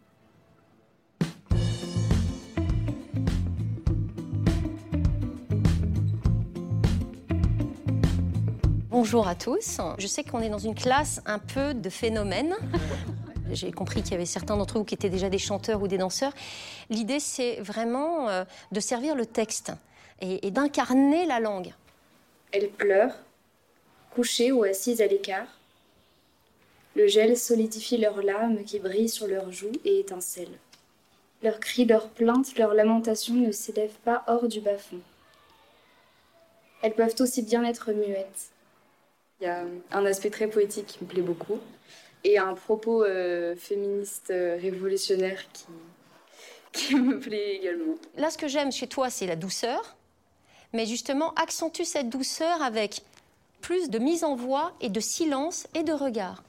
Bonjour 8.90 9.26
à 9.26 9.34
tous. 9.34 9.80
Je 9.98 10.06
sais 10.06 10.24
qu'on 10.24 10.40
est 10.40 10.50
dans 10.50 10.58
une 10.58 10.74
classe 10.74 11.22
un 11.24 11.38
peu 11.38 11.72
de 11.72 11.88
phénomène. 11.88 12.54
J'ai 13.52 13.72
compris 13.72 14.02
qu'il 14.02 14.12
y 14.12 14.14
avait 14.14 14.26
certains 14.26 14.56
d'entre 14.56 14.78
vous 14.78 14.84
qui 14.84 14.94
étaient 14.94 15.08
déjà 15.08 15.28
des 15.28 15.38
chanteurs 15.38 15.82
ou 15.82 15.88
des 15.88 15.98
danseurs. 15.98 16.32
L'idée, 16.90 17.20
c'est 17.20 17.56
vraiment 17.60 18.28
euh, 18.28 18.44
de 18.72 18.80
servir 18.80 19.14
le 19.14 19.26
texte 19.26 19.72
et, 20.20 20.50
d'incarner 20.50 21.26
la 21.26 21.40
langue. 21.40 21.72
Elle 22.52 22.70
pleure, 22.70 23.14
couchée 24.14 24.52
ou 24.52 24.64
assise 24.64 25.00
à 25.00 25.06
l'écart. 25.06 25.46
Le 26.96 27.06
gel 27.06 27.36
solidifie 27.36 27.96
leurs 27.96 28.22
larmes 28.22 28.64
qui 28.64 28.80
brillent 28.80 29.08
sur 29.08 29.26
leurs 29.26 29.52
joues 29.52 29.72
et 29.84 30.00
étincellent. 30.00 30.58
Leurs 31.42 31.60
cris, 31.60 31.84
leurs 31.84 32.08
plaintes, 32.08 32.58
leurs 32.58 32.74
lamentations 32.74 33.34
ne 33.34 33.52
s'élèvent 33.52 33.98
pas 34.04 34.24
hors 34.26 34.48
du 34.48 34.60
bas-fond. 34.60 34.98
Elles 36.82 36.94
peuvent 36.94 37.14
aussi 37.20 37.42
bien 37.42 37.64
être 37.64 37.92
muettes. 37.92 38.50
Il 39.40 39.44
y 39.44 39.46
a 39.46 39.64
un 39.92 40.04
aspect 40.04 40.30
très 40.30 40.48
poétique 40.48 40.86
qui 40.86 41.04
me 41.04 41.08
plaît 41.08 41.22
beaucoup 41.22 41.60
et 42.24 42.38
un 42.38 42.54
propos 42.54 43.04
euh, 43.04 43.54
féministe 43.56 44.30
euh, 44.30 44.58
révolutionnaire 44.60 45.40
qui, 45.52 45.66
qui 46.72 46.94
me 46.94 47.18
plaît 47.18 47.56
également. 47.56 47.94
Là, 48.16 48.30
ce 48.30 48.38
que 48.38 48.48
j'aime 48.48 48.72
chez 48.72 48.86
toi, 48.86 49.10
c'est 49.10 49.26
la 49.26 49.36
douceur, 49.36 49.96
mais 50.72 50.86
justement, 50.86 51.32
accentue 51.34 51.84
cette 51.84 52.08
douceur 52.08 52.62
avec 52.62 53.02
plus 53.60 53.90
de 53.90 53.98
mise 53.98 54.24
en 54.24 54.36
voix 54.36 54.72
et 54.80 54.88
de 54.88 55.00
silence 55.00 55.66
et 55.74 55.82
de 55.82 55.92
regard. 55.92 56.42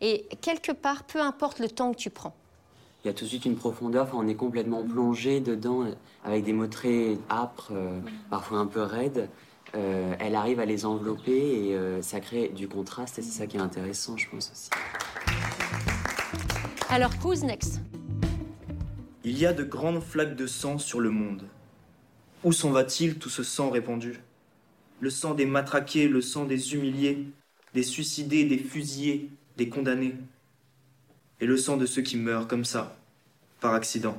Et 0.00 0.26
quelque 0.40 0.72
part, 0.72 1.04
peu 1.04 1.20
importe 1.20 1.60
le 1.60 1.68
temps 1.68 1.92
que 1.92 1.98
tu 1.98 2.10
prends. 2.10 2.34
Il 3.04 3.08
y 3.08 3.10
a 3.10 3.14
tout 3.14 3.24
de 3.24 3.28
suite 3.28 3.44
une 3.44 3.56
profondeur, 3.56 4.08
on 4.14 4.26
est 4.26 4.34
complètement 4.34 4.82
plongé 4.82 5.38
dedans 5.38 5.84
avec 6.24 6.42
des 6.42 6.52
mots 6.52 6.66
très 6.66 7.16
âpres, 7.30 7.68
euh, 7.70 8.00
parfois 8.30 8.58
un 8.58 8.66
peu 8.66 8.82
raides. 8.82 9.28
Euh, 9.76 10.14
elle 10.18 10.34
arrive 10.34 10.58
à 10.58 10.64
les 10.64 10.86
envelopper 10.86 11.68
et 11.68 11.74
euh, 11.74 12.02
ça 12.02 12.20
crée 12.20 12.48
du 12.48 12.66
contraste 12.66 13.18
et 13.18 13.22
c'est 13.22 13.38
ça 13.38 13.46
qui 13.46 13.58
est 13.58 13.60
intéressant, 13.60 14.16
je 14.16 14.28
pense 14.28 14.50
aussi. 14.50 14.70
Alors, 16.88 17.12
who's 17.24 17.42
next? 17.42 17.80
Il 19.24 19.38
y 19.38 19.46
a 19.46 19.52
de 19.52 19.64
grandes 19.64 20.02
flaques 20.02 20.36
de 20.36 20.46
sang 20.46 20.78
sur 20.78 21.00
le 21.00 21.10
monde. 21.10 21.48
Où 22.44 22.52
s'en 22.52 22.70
va-t-il 22.70 23.18
tout 23.18 23.28
ce 23.28 23.42
sang 23.42 23.70
répandu? 23.70 24.20
Le 25.00 25.10
sang 25.10 25.34
des 25.34 25.46
matraqués, 25.46 26.08
le 26.08 26.20
sang 26.20 26.44
des 26.44 26.74
humiliés, 26.74 27.26
des 27.74 27.82
suicidés, 27.82 28.44
des 28.44 28.58
fusillés, 28.58 29.30
des 29.56 29.68
condamnés. 29.68 30.14
Et 31.40 31.46
le 31.46 31.56
sang 31.56 31.76
de 31.76 31.86
ceux 31.86 32.02
qui 32.02 32.16
meurent 32.16 32.46
comme 32.46 32.64
ça, 32.64 32.96
par 33.60 33.74
accident. 33.74 34.16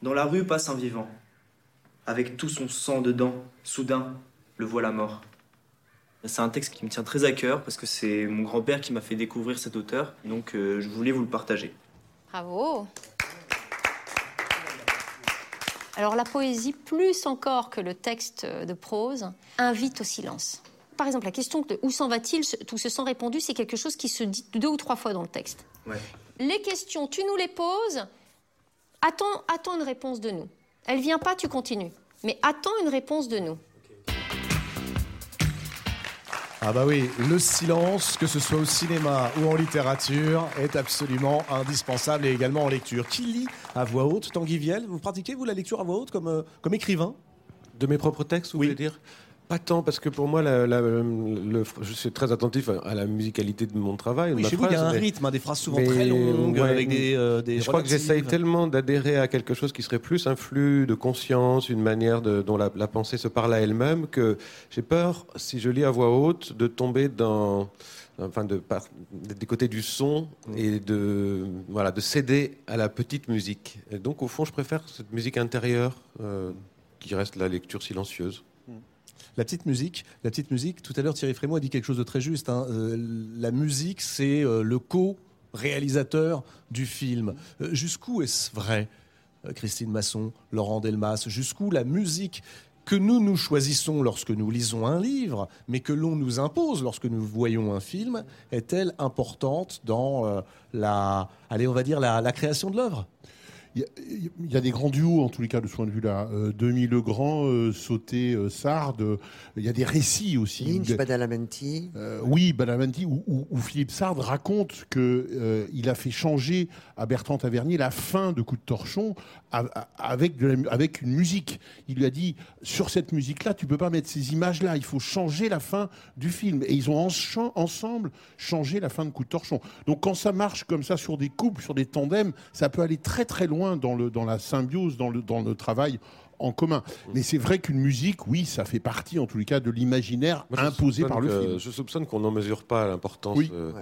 Dans 0.00 0.14
la 0.14 0.24
rue 0.24 0.44
passe 0.44 0.68
un 0.68 0.74
vivant 0.74 1.08
avec 2.06 2.36
tout 2.36 2.48
son 2.48 2.68
sang 2.68 3.00
dedans, 3.00 3.44
soudain, 3.62 4.16
Le 4.56 4.66
voilà 4.66 4.92
mort. 4.92 5.22
C'est 6.24 6.40
un 6.40 6.48
texte 6.48 6.74
qui 6.74 6.84
me 6.84 6.90
tient 6.90 7.02
très 7.02 7.24
à 7.24 7.32
cœur 7.32 7.62
parce 7.62 7.76
que 7.76 7.86
c'est 7.86 8.26
mon 8.26 8.44
grand-père 8.44 8.80
qui 8.80 8.92
m'a 8.92 9.00
fait 9.00 9.16
découvrir 9.16 9.58
cet 9.58 9.74
auteur, 9.74 10.14
donc 10.24 10.54
euh, 10.54 10.80
je 10.80 10.88
voulais 10.88 11.10
vous 11.10 11.22
le 11.22 11.26
partager. 11.26 11.74
Bravo. 12.30 12.86
Alors 15.96 16.14
la 16.14 16.24
poésie, 16.24 16.72
plus 16.72 17.26
encore 17.26 17.70
que 17.70 17.80
le 17.80 17.94
texte 17.94 18.46
de 18.46 18.72
prose, 18.72 19.30
invite 19.58 20.00
au 20.00 20.04
silence. 20.04 20.62
Par 20.96 21.06
exemple, 21.06 21.26
la 21.26 21.32
question 21.32 21.62
de 21.62 21.78
où 21.82 21.90
s'en 21.90 22.08
va-t-il, 22.08 22.44
tout 22.66 22.78
ce 22.78 22.88
sans 22.88 23.04
répondu, 23.04 23.40
c'est 23.40 23.54
quelque 23.54 23.76
chose 23.76 23.96
qui 23.96 24.08
se 24.08 24.22
dit 24.24 24.46
deux 24.54 24.68
ou 24.68 24.76
trois 24.76 24.96
fois 24.96 25.12
dans 25.12 25.22
le 25.22 25.28
texte. 25.28 25.64
Les 26.38 26.62
questions, 26.62 27.08
tu 27.08 27.22
nous 27.24 27.36
les 27.36 27.48
poses, 27.48 28.06
attends, 29.00 29.44
attends 29.52 29.74
une 29.76 29.82
réponse 29.82 30.20
de 30.20 30.30
nous. 30.30 30.48
Elle 30.86 31.00
vient 31.00 31.18
pas, 31.18 31.34
tu 31.34 31.48
continues. 31.48 31.92
Mais 32.24 32.38
attends 32.42 32.70
une 32.82 32.88
réponse 32.88 33.28
de 33.28 33.38
nous. 33.38 33.58
Ah 36.64 36.72
bah 36.72 36.84
oui, 36.86 37.10
le 37.28 37.40
silence, 37.40 38.16
que 38.16 38.28
ce 38.28 38.38
soit 38.38 38.58
au 38.60 38.64
cinéma 38.64 39.32
ou 39.40 39.48
en 39.48 39.56
littérature, 39.56 40.46
est 40.60 40.76
absolument 40.76 41.42
indispensable 41.50 42.24
et 42.24 42.30
également 42.30 42.62
en 42.62 42.68
lecture. 42.68 43.08
Qui 43.08 43.22
lit 43.22 43.46
à 43.74 43.82
voix 43.82 44.04
haute? 44.04 44.30
Tanguy 44.30 44.58
Viel, 44.58 44.86
vous 44.86 45.00
pratiquez 45.00 45.34
vous 45.34 45.44
la 45.44 45.54
lecture 45.54 45.80
à 45.80 45.82
voix 45.82 45.96
haute 45.96 46.12
comme, 46.12 46.28
euh, 46.28 46.42
comme 46.60 46.74
écrivain? 46.74 47.16
De 47.80 47.88
mes 47.88 47.98
propres 47.98 48.22
textes, 48.22 48.52
vous 48.52 48.58
voulez 48.58 48.76
dire? 48.76 49.00
Pas 49.52 49.58
tant, 49.58 49.82
parce 49.82 50.00
que 50.00 50.08
pour 50.08 50.28
moi, 50.28 50.40
la, 50.40 50.66
la, 50.66 50.80
le, 50.80 51.62
je 51.82 51.92
suis 51.92 52.10
très 52.10 52.32
attentif 52.32 52.70
à 52.84 52.94
la 52.94 53.04
musicalité 53.06 53.66
de 53.66 53.76
mon 53.76 53.96
travail. 53.96 54.32
Oui, 54.32 54.42
de 54.42 54.48
chez 54.48 54.56
ma 54.56 54.62
vous, 54.62 54.68
il 54.68 54.72
y 54.72 54.76
a 54.76 54.78
phrase, 54.78 54.90
un 54.90 54.92
mais- 54.94 54.98
rythme, 55.00 55.26
hein, 55.26 55.30
des 55.30 55.38
phrases 55.38 55.58
souvent 55.58 55.78
mais- 55.78 55.86
très 55.86 56.06
longues, 56.06 56.54
ouais, 56.54 56.68
avec 56.68 56.88
des, 56.88 57.14
euh, 57.14 57.42
des 57.42 57.60
Je 57.60 57.66
crois 57.68 57.82
que 57.82 57.88
j'essaye 57.88 58.22
tellement 58.22 58.66
d'adhérer 58.66 59.16
à 59.18 59.28
quelque 59.28 59.52
chose 59.52 59.72
qui 59.72 59.82
serait 59.82 59.98
plus 59.98 60.26
un 60.26 60.36
flux 60.36 60.86
de 60.86 60.94
conscience, 60.94 61.68
une 61.68 61.82
manière 61.82 62.22
de- 62.22 62.40
dont 62.40 62.56
la, 62.56 62.70
la 62.74 62.88
pensée 62.88 63.18
se 63.18 63.28
parle 63.28 63.52
à 63.52 63.60
elle-même, 63.60 64.06
que 64.06 64.38
j'ai 64.70 64.82
peur, 64.82 65.26
si 65.36 65.60
je 65.60 65.68
lis 65.68 65.84
à 65.84 65.90
voix 65.90 66.08
haute, 66.10 66.56
de 66.56 66.66
tomber 66.66 67.08
dans. 67.08 67.68
Enfin, 68.18 68.44
de, 68.44 68.56
par- 68.56 68.84
d'être 69.10 69.64
du 69.64 69.82
son 69.82 70.28
et 70.56 70.78
de, 70.80 71.44
voilà, 71.68 71.90
de 71.90 72.00
céder 72.00 72.58
à 72.66 72.76
la 72.76 72.88
petite 72.88 73.26
musique. 73.28 73.78
Et 73.90 73.98
donc, 73.98 74.22
au 74.22 74.28
fond, 74.28 74.44
je 74.44 74.52
préfère 74.52 74.82
cette 74.88 75.12
musique 75.12 75.36
intérieure 75.38 75.94
euh, 76.20 76.52
qui 77.00 77.14
reste 77.14 77.36
la 77.36 77.48
lecture 77.48 77.82
silencieuse. 77.82 78.44
La 79.36 79.44
petite 79.44 79.64
musique, 79.64 80.04
la 80.24 80.30
petite 80.30 80.50
musique. 80.50 80.82
Tout 80.82 80.92
à 80.96 81.02
l'heure, 81.02 81.14
Thierry 81.14 81.32
Frémaux 81.34 81.56
a 81.56 81.60
dit 81.60 81.70
quelque 81.70 81.84
chose 81.86 81.96
de 81.96 82.02
très 82.02 82.20
juste. 82.20 82.48
hein. 82.50 82.66
Euh, 82.68 82.96
la 83.38 83.50
musique, 83.50 84.02
c'est 84.02 84.44
euh, 84.44 84.62
le 84.62 84.78
co-réalisateur 84.78 86.42
du 86.70 86.84
film. 86.84 87.34
Euh, 87.60 87.72
Jusqu'où 87.72 88.20
est-ce 88.22 88.54
vrai, 88.54 88.88
Christine 89.54 89.90
Masson, 89.90 90.32
Laurent 90.52 90.80
Delmas 90.80 91.24
Jusqu'où 91.28 91.70
la 91.70 91.84
musique 91.84 92.42
que 92.84 92.96
nous 92.96 93.20
nous 93.20 93.36
choisissons 93.36 94.02
lorsque 94.02 94.30
nous 94.30 94.50
lisons 94.50 94.86
un 94.86 95.00
livre, 95.00 95.48
mais 95.68 95.80
que 95.80 95.92
l'on 95.92 96.14
nous 96.16 96.38
impose 96.40 96.82
lorsque 96.82 97.06
nous 97.06 97.22
voyons 97.22 97.74
un 97.74 97.80
film, 97.80 98.24
est-elle 98.50 98.92
importante 98.98 99.80
dans 99.84 100.42
la, 100.72 101.28
allez, 101.48 101.68
on 101.68 101.72
va 101.72 101.84
dire 101.84 102.00
la 102.00 102.32
création 102.32 102.70
de 102.70 102.76
l'œuvre? 102.76 103.06
Il 103.74 103.80
y, 103.80 103.84
a, 103.84 103.86
il 104.44 104.52
y 104.52 104.56
a 104.56 104.60
des 104.60 104.70
grands 104.70 104.90
duos, 104.90 105.22
en 105.22 105.28
tous 105.30 105.40
les 105.40 105.48
cas, 105.48 105.60
de 105.62 105.66
ce 105.66 105.74
point 105.74 105.86
de 105.86 105.90
vue-là. 105.90 106.28
Euh, 106.32 106.52
Demi 106.52 106.86
Legrand, 106.86 107.46
euh, 107.46 107.72
Sauté, 107.72 108.34
euh, 108.34 108.50
Sard. 108.50 108.96
euh, 109.00 109.16
il 109.56 109.64
y 109.64 109.68
a 109.68 109.72
des 109.72 109.84
récits 109.84 110.36
aussi. 110.36 110.64
Lynch, 110.64 110.94
Badalamenti. 110.94 111.90
Euh, 111.96 112.20
oui, 112.22 112.52
Badalamenti, 112.52 113.06
où, 113.06 113.22
où- 113.26 113.46
où 113.50 113.56
Philippe 113.58 113.90
Sard 113.90 114.18
raconte 114.18 114.84
que 114.90 115.26
euh, 115.32 115.66
il 115.72 115.88
a 115.88 115.94
fait 115.94 116.10
changer 116.10 116.68
à 116.98 117.06
Bertrand 117.06 117.38
Tavernier 117.38 117.78
la 117.78 117.90
fin 117.90 118.32
de 118.32 118.42
Coup 118.42 118.56
de 118.56 118.62
Torchon 118.62 119.14
avec, 119.98 120.36
de 120.36 120.48
la- 120.48 120.70
avec 120.70 121.00
une 121.02 121.12
musique. 121.12 121.60
Il 121.88 121.96
lui 121.96 122.04
a 122.04 122.10
dit 122.10 122.36
sur 122.62 122.90
cette 122.90 123.12
musique-là, 123.12 123.54
tu 123.54 123.66
peux 123.66 123.78
pas 123.78 123.90
mettre 123.90 124.08
ces 124.08 124.32
images-là. 124.32 124.76
Il 124.76 124.84
faut 124.84 124.98
changer 125.00 125.48
la 125.48 125.60
fin 125.60 125.88
du 126.16 126.28
film. 126.30 126.62
Et 126.66 126.74
ils 126.74 126.90
ont 126.90 126.98
en- 127.06 127.52
ensemble 127.54 128.10
changé 128.36 128.80
la 128.80 128.88
fin 128.88 129.04
de 129.04 129.10
Coup 129.10 129.24
de 129.24 129.28
Torchon. 129.28 129.60
Donc 129.86 130.02
quand 130.02 130.14
ça 130.14 130.32
marche 130.32 130.64
comme 130.64 130.82
ça 130.82 130.96
sur 130.98 131.16
des 131.16 131.28
couples, 131.30 131.62
sur 131.62 131.74
des 131.74 131.86
tandems, 131.86 132.32
ça 132.52 132.68
peut 132.68 132.82
aller 132.82 132.96
très 132.98 133.24
très 133.24 133.46
loin 133.46 133.61
dans, 133.76 133.94
le, 133.94 134.10
dans 134.10 134.24
la 134.24 134.38
symbiose, 134.38 134.96
dans 134.96 135.10
le, 135.10 135.22
dans 135.22 135.42
le 135.42 135.54
travail 135.54 135.98
en 136.38 136.50
commun. 136.50 136.82
Mais 137.14 137.22
c'est 137.22 137.38
vrai 137.38 137.60
qu'une 137.60 137.78
musique, 137.78 138.26
oui, 138.26 138.44
ça 138.44 138.64
fait 138.64 138.80
partie 138.80 139.18
en 139.20 139.26
tous 139.26 139.38
les 139.38 139.44
cas 139.44 139.60
de 139.60 139.70
l'imaginaire 139.70 140.44
imposé 140.56 141.04
par 141.04 141.20
le 141.20 141.28
que- 141.28 141.40
film. 141.40 141.58
Je 141.60 141.70
soupçonne 141.70 142.04
qu'on 142.06 142.18
n'en 142.20 142.32
mesure 142.32 142.64
pas 142.64 142.86
l'importance. 142.88 143.38
Oui. 143.38 143.50
euh, 143.54 143.72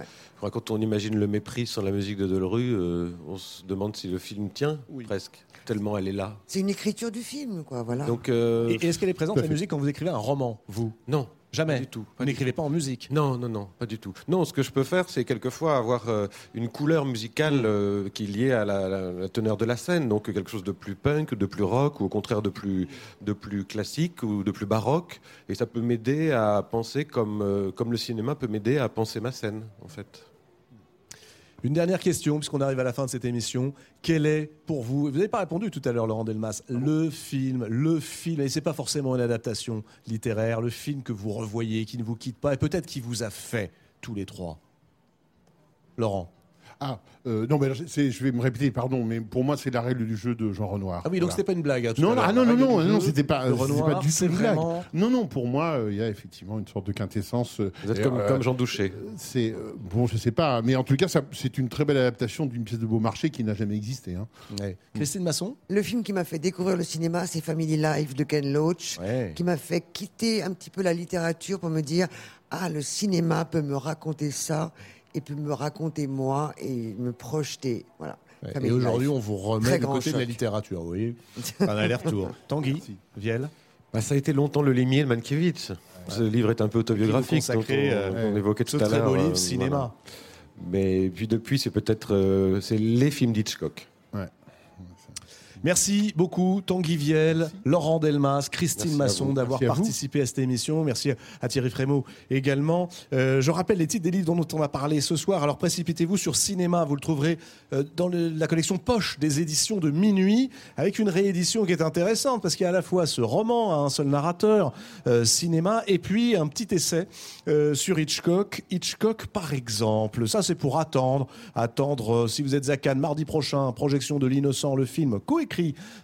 Ouais. 0.43 0.49
Quand 0.51 0.71
on 0.71 0.79
imagine 0.81 1.15
le 1.17 1.27
mépris 1.27 1.67
sans 1.67 1.81
la 1.83 1.91
musique 1.91 2.17
de 2.17 2.25
Delru, 2.27 2.71
euh, 2.73 3.11
on 3.27 3.37
se 3.37 3.63
demande 3.63 3.95
si 3.95 4.07
le 4.07 4.17
film 4.17 4.49
tient, 4.49 4.79
presque, 5.05 5.43
tellement 5.65 5.97
elle 5.99 6.07
est 6.07 6.11
là. 6.13 6.35
C'est 6.47 6.59
une 6.59 6.69
écriture 6.69 7.11
du 7.11 7.21
film, 7.21 7.63
quoi, 7.63 7.83
voilà. 7.83 8.05
Donc, 8.05 8.27
euh, 8.29 8.67
Et, 8.69 8.73
et 8.75 8.87
est-ce 8.87 8.97
qu'elle 8.99 9.09
est 9.09 9.13
présente, 9.13 9.37
la 9.37 9.47
musique, 9.47 9.69
quand 9.69 9.77
vous 9.77 9.87
écrivez 9.87 10.09
un 10.11 10.17
roman, 10.17 10.59
vous? 10.67 10.91
Non. 11.07 11.27
Jamais. 11.51 11.73
Pas 11.73 11.79
du 11.81 11.87
tout. 11.87 12.05
N'écrivez 12.21 12.53
pas 12.53 12.61
en 12.61 12.69
musique 12.69 13.09
Non, 13.11 13.37
non, 13.37 13.49
non, 13.49 13.67
pas 13.77 13.85
du 13.85 13.99
tout. 13.99 14.13
Non, 14.29 14.45
ce 14.45 14.53
que 14.53 14.63
je 14.63 14.71
peux 14.71 14.83
faire, 14.85 15.09
c'est 15.09 15.25
quelquefois 15.25 15.75
avoir 15.77 16.07
euh, 16.07 16.27
une 16.53 16.69
couleur 16.69 17.03
musicale 17.05 17.63
euh, 17.65 18.07
qui 18.09 18.23
est 18.23 18.27
liée 18.27 18.51
à 18.53 18.63
la, 18.63 18.87
la- 18.87 19.11
la 19.11 19.27
teneur 19.29 19.57
de 19.57 19.65
la 19.65 19.75
scène, 19.75 20.07
donc 20.07 20.31
quelque 20.31 20.49
chose 20.49 20.63
de 20.63 20.71
plus 20.71 20.95
punk, 20.95 21.33
de 21.35 21.45
plus 21.45 21.63
rock, 21.63 21.99
ou 21.99 22.05
au 22.05 22.09
contraire 22.09 22.41
de 22.41 22.49
plus, 22.49 22.87
de 23.21 23.33
plus 23.33 23.65
classique 23.65 24.23
ou 24.23 24.43
de 24.43 24.51
plus 24.51 24.65
baroque. 24.65 25.19
Et 25.49 25.55
ça 25.55 25.65
peut 25.65 25.81
m'aider 25.81 26.31
à 26.31 26.63
penser 26.63 27.03
comme, 27.03 27.41
euh, 27.41 27.71
comme 27.71 27.91
le 27.91 27.97
cinéma 27.97 28.35
peut 28.35 28.47
m'aider 28.47 28.77
à 28.77 28.87
penser 28.87 29.19
ma 29.19 29.33
scène, 29.33 29.63
en 29.83 29.89
fait. 29.89 30.23
Une 31.63 31.73
dernière 31.73 31.99
question, 31.99 32.39
puisqu'on 32.39 32.59
arrive 32.61 32.79
à 32.79 32.83
la 32.83 32.91
fin 32.91 33.05
de 33.05 33.09
cette 33.09 33.25
émission. 33.25 33.73
Quel 34.01 34.25
est 34.25 34.51
pour 34.65 34.81
vous, 34.81 35.01
vous 35.01 35.11
n'avez 35.11 35.27
pas 35.27 35.39
répondu 35.39 35.69
tout 35.69 35.81
à 35.85 35.91
l'heure, 35.91 36.07
Laurent 36.07 36.23
Delmas, 36.23 36.63
le 36.67 37.11
film, 37.11 37.65
le 37.65 37.99
film, 37.99 38.41
et 38.41 38.49
c'est 38.49 38.61
pas 38.61 38.73
forcément 38.73 39.15
une 39.15 39.21
adaptation 39.21 39.83
littéraire, 40.07 40.59
le 40.59 40.71
film 40.71 41.03
que 41.03 41.11
vous 41.11 41.31
revoyez, 41.31 41.85
qui 41.85 41.99
ne 41.99 42.03
vous 42.03 42.15
quitte 42.15 42.37
pas, 42.37 42.53
et 42.53 42.57
peut-être 42.57 42.87
qui 42.87 42.99
vous 42.99 43.21
a 43.21 43.29
fait 43.29 43.71
tous 44.01 44.15
les 44.15 44.25
trois? 44.25 44.59
Laurent 45.97 46.31
Ah, 46.83 46.99
euh, 47.27 47.45
non, 47.47 47.59
mais 47.59 47.71
je 47.75 48.23
vais 48.23 48.31
me 48.31 48.41
répéter, 48.41 48.71
pardon, 48.71 49.05
mais 49.05 49.21
pour 49.21 49.43
moi, 49.43 49.55
c'est 49.55 49.69
la 49.69 49.81
règle 49.81 50.07
du 50.07 50.17
jeu 50.17 50.33
de 50.33 50.51
Jean 50.51 50.65
Renoir. 50.67 51.03
Ah 51.05 51.09
oui, 51.11 51.19
donc 51.19 51.27
Voilà. 51.29 51.35
c'était 51.35 51.43
pas 51.45 51.51
une 51.53 51.61
blague. 51.61 51.85
hein, 51.85 51.93
tout 51.93 52.01
Non, 52.01 52.15
ah, 52.17 52.33
non, 52.33 52.43
non, 52.43 52.57
non, 52.57 52.83
non, 52.83 52.99
c'était 52.99 53.23
pas, 53.23 53.41
Renoir, 53.51 53.85
pas 53.85 53.99
du 53.99 54.07
tout 54.07 54.11
c'est 54.11 54.25
une 54.25 54.31
blague. 54.35 54.55
vraiment- 54.55 54.83
Non, 54.91 55.11
non, 55.11 55.27
pour 55.27 55.47
moi, 55.47 55.73
euh, 55.77 55.91
il 55.91 55.97
y 55.97 56.01
a 56.01 56.07
effectivement 56.09 56.57
une 56.57 56.67
sorte 56.67 56.87
de 56.87 56.91
quintessence. 56.91 57.59
euh, 57.59 57.71
Vous 57.85 57.91
êtes 57.91 58.01
comme, 58.01 58.17
euh, 58.17 58.27
comme 58.27 58.41
Jean 58.41 58.55
Douché. 58.55 58.91
C'est 59.15 59.51
euh, 59.51 59.73
bon, 59.93 60.07
je 60.07 60.17
sais 60.17 60.31
pas, 60.31 60.63
mais 60.63 60.75
en 60.75 60.83
tout 60.83 60.95
cas, 60.95 61.05
c'est 61.31 61.57
une 61.59 61.69
très 61.69 61.85
belle 61.85 61.97
adaptation 61.97 62.47
d'une 62.47 62.63
pièce 62.63 62.79
de 62.79 62.87
Beaumarchais 62.87 63.29
qui 63.29 63.43
n'a 63.43 63.53
jamais 63.53 63.75
existé. 63.75 64.15
hein. 64.15 64.27
Christine 64.95 65.21
Masson 65.23 65.55
Le 65.69 65.83
film 65.83 66.01
qui 66.01 66.13
m'a 66.13 66.23
fait 66.23 66.39
découvrir 66.39 66.77
le 66.77 66.83
cinéma, 66.83 67.27
c'est 67.27 67.41
Family 67.41 67.77
Life 67.77 68.15
de 68.15 68.23
Ken 68.23 68.51
Loach, 68.51 68.97
qui 69.35 69.43
m'a 69.43 69.57
fait 69.57 69.81
quitter 69.93 70.41
un 70.41 70.51
petit 70.53 70.71
peu 70.71 70.81
la 70.81 70.93
littérature 70.95 71.59
pour 71.59 71.69
me 71.69 71.81
dire 71.81 72.07
ah 72.49 72.67
le 72.69 72.81
cinéma 72.81 73.45
peut 73.45 73.61
me 73.61 73.75
raconter 73.77 74.31
ça 74.31 74.73
et 75.13 75.21
peut 75.21 75.35
me 75.35 75.53
raconter 75.53 76.07
moi 76.07 76.53
et 76.57 76.95
me 76.97 77.11
projeter. 77.11 77.85
Voilà. 77.99 78.17
Ouais, 78.43 78.53
Et 78.65 78.71
aujourd'hui, 78.71 79.07
on 79.07 79.19
vous 79.19 79.37
Très 79.37 79.47
remet 79.47 79.79
du 79.79 79.85
côté 79.85 80.11
de 80.11 80.17
la 80.17 80.25
littérature, 80.25 80.81
vous 80.81 80.87
voyez 80.87 81.15
Un 81.59 81.67
aller-retour. 81.67 82.31
Tanguy, 82.47 82.81
Viel 83.15 83.49
Bah, 83.93 84.01
ça 84.01 84.15
a 84.15 84.17
été 84.17 84.33
longtemps 84.33 84.61
le 84.63 84.73
limier 84.73 85.03
de 85.03 85.07
Mankiewicz. 85.07 85.73
Ce 86.07 86.23
livre 86.23 86.49
est 86.49 86.61
un 86.61 86.67
peu 86.67 86.79
autobiographique, 86.79 87.45
dont 87.47 87.59
on, 87.59 87.65
euh, 87.69 88.31
on 88.33 88.35
évoquait 88.35 88.63
tout 88.63 88.79
ce 88.79 88.83
à 88.83 88.87
très 88.87 88.97
l'heure. 88.97 89.07
beau 89.09 89.15
livre, 89.15 89.31
euh, 89.31 89.35
cinéma. 89.35 89.93
Mais 90.71 91.09
puis 91.13 91.27
depuis, 91.27 91.59
c'est 91.59 91.69
peut-être 91.69 92.15
euh, 92.15 92.59
c'est 92.61 92.77
les 92.77 93.11
films 93.11 93.31
d'Hitchcock. 93.31 93.87
Merci 95.63 96.11
beaucoup, 96.15 96.61
Tanguy 96.65 96.97
Viel, 96.97 97.51
Laurent 97.65 97.99
Delmas, 97.99 98.47
Christine 98.51 98.97
Merci 98.97 98.97
Masson 98.97 99.33
d'avoir 99.33 99.61
à 99.61 99.65
participé 99.67 100.21
à 100.21 100.25
cette 100.25 100.39
émission. 100.39 100.83
Merci 100.83 101.11
à 101.39 101.47
Thierry 101.47 101.69
Frémaux 101.69 102.03
également. 102.31 102.89
Euh, 103.13 103.41
je 103.41 103.51
rappelle 103.51 103.77
les 103.77 103.85
titres 103.85 104.03
des 104.03 104.09
livres 104.09 104.33
dont 104.33 104.47
on 104.57 104.61
a 104.63 104.67
parlé 104.67 105.01
ce 105.01 105.15
soir. 105.15 105.43
Alors 105.43 105.59
précipitez-vous 105.59 106.17
sur 106.17 106.35
Cinéma. 106.35 106.83
Vous 106.85 106.95
le 106.95 106.99
trouverez 107.01 107.37
euh, 107.73 107.83
dans 107.95 108.07
le- 108.07 108.29
la 108.29 108.47
collection 108.47 108.77
Poche 108.79 109.19
des 109.19 109.39
éditions 109.39 109.77
de 109.77 109.91
Minuit, 109.91 110.49
avec 110.77 110.97
une 110.97 111.09
réédition 111.09 111.63
qui 111.63 111.73
est 111.73 111.83
intéressante 111.83 112.41
parce 112.41 112.55
qu'il 112.55 112.63
y 112.63 112.67
a 112.67 112.69
à 112.69 112.73
la 112.73 112.81
fois 112.81 113.05
ce 113.05 113.21
roman 113.21 113.71
à 113.75 113.85
un 113.85 113.89
seul 113.89 114.07
narrateur, 114.07 114.73
euh, 115.05 115.25
Cinéma, 115.25 115.83
et 115.85 115.99
puis 115.99 116.35
un 116.35 116.47
petit 116.47 116.73
essai 116.73 117.07
euh, 117.47 117.75
sur 117.75 117.99
Hitchcock. 117.99 118.63
Hitchcock, 118.71 119.27
par 119.27 119.53
exemple. 119.53 120.27
Ça, 120.27 120.41
c'est 120.41 120.55
pour 120.55 120.79
attendre. 120.79 121.27
Attendre, 121.53 122.13
euh, 122.23 122.27
si 122.27 122.41
vous 122.41 122.55
êtes 122.55 122.67
à 122.69 122.77
Cannes, 122.77 122.99
mardi 122.99 123.25
prochain, 123.25 123.71
projection 123.73 124.17
de 124.17 124.25
L'Innocent, 124.25 124.75
le 124.75 124.85
film 124.85 125.19
coécrit 125.19 125.50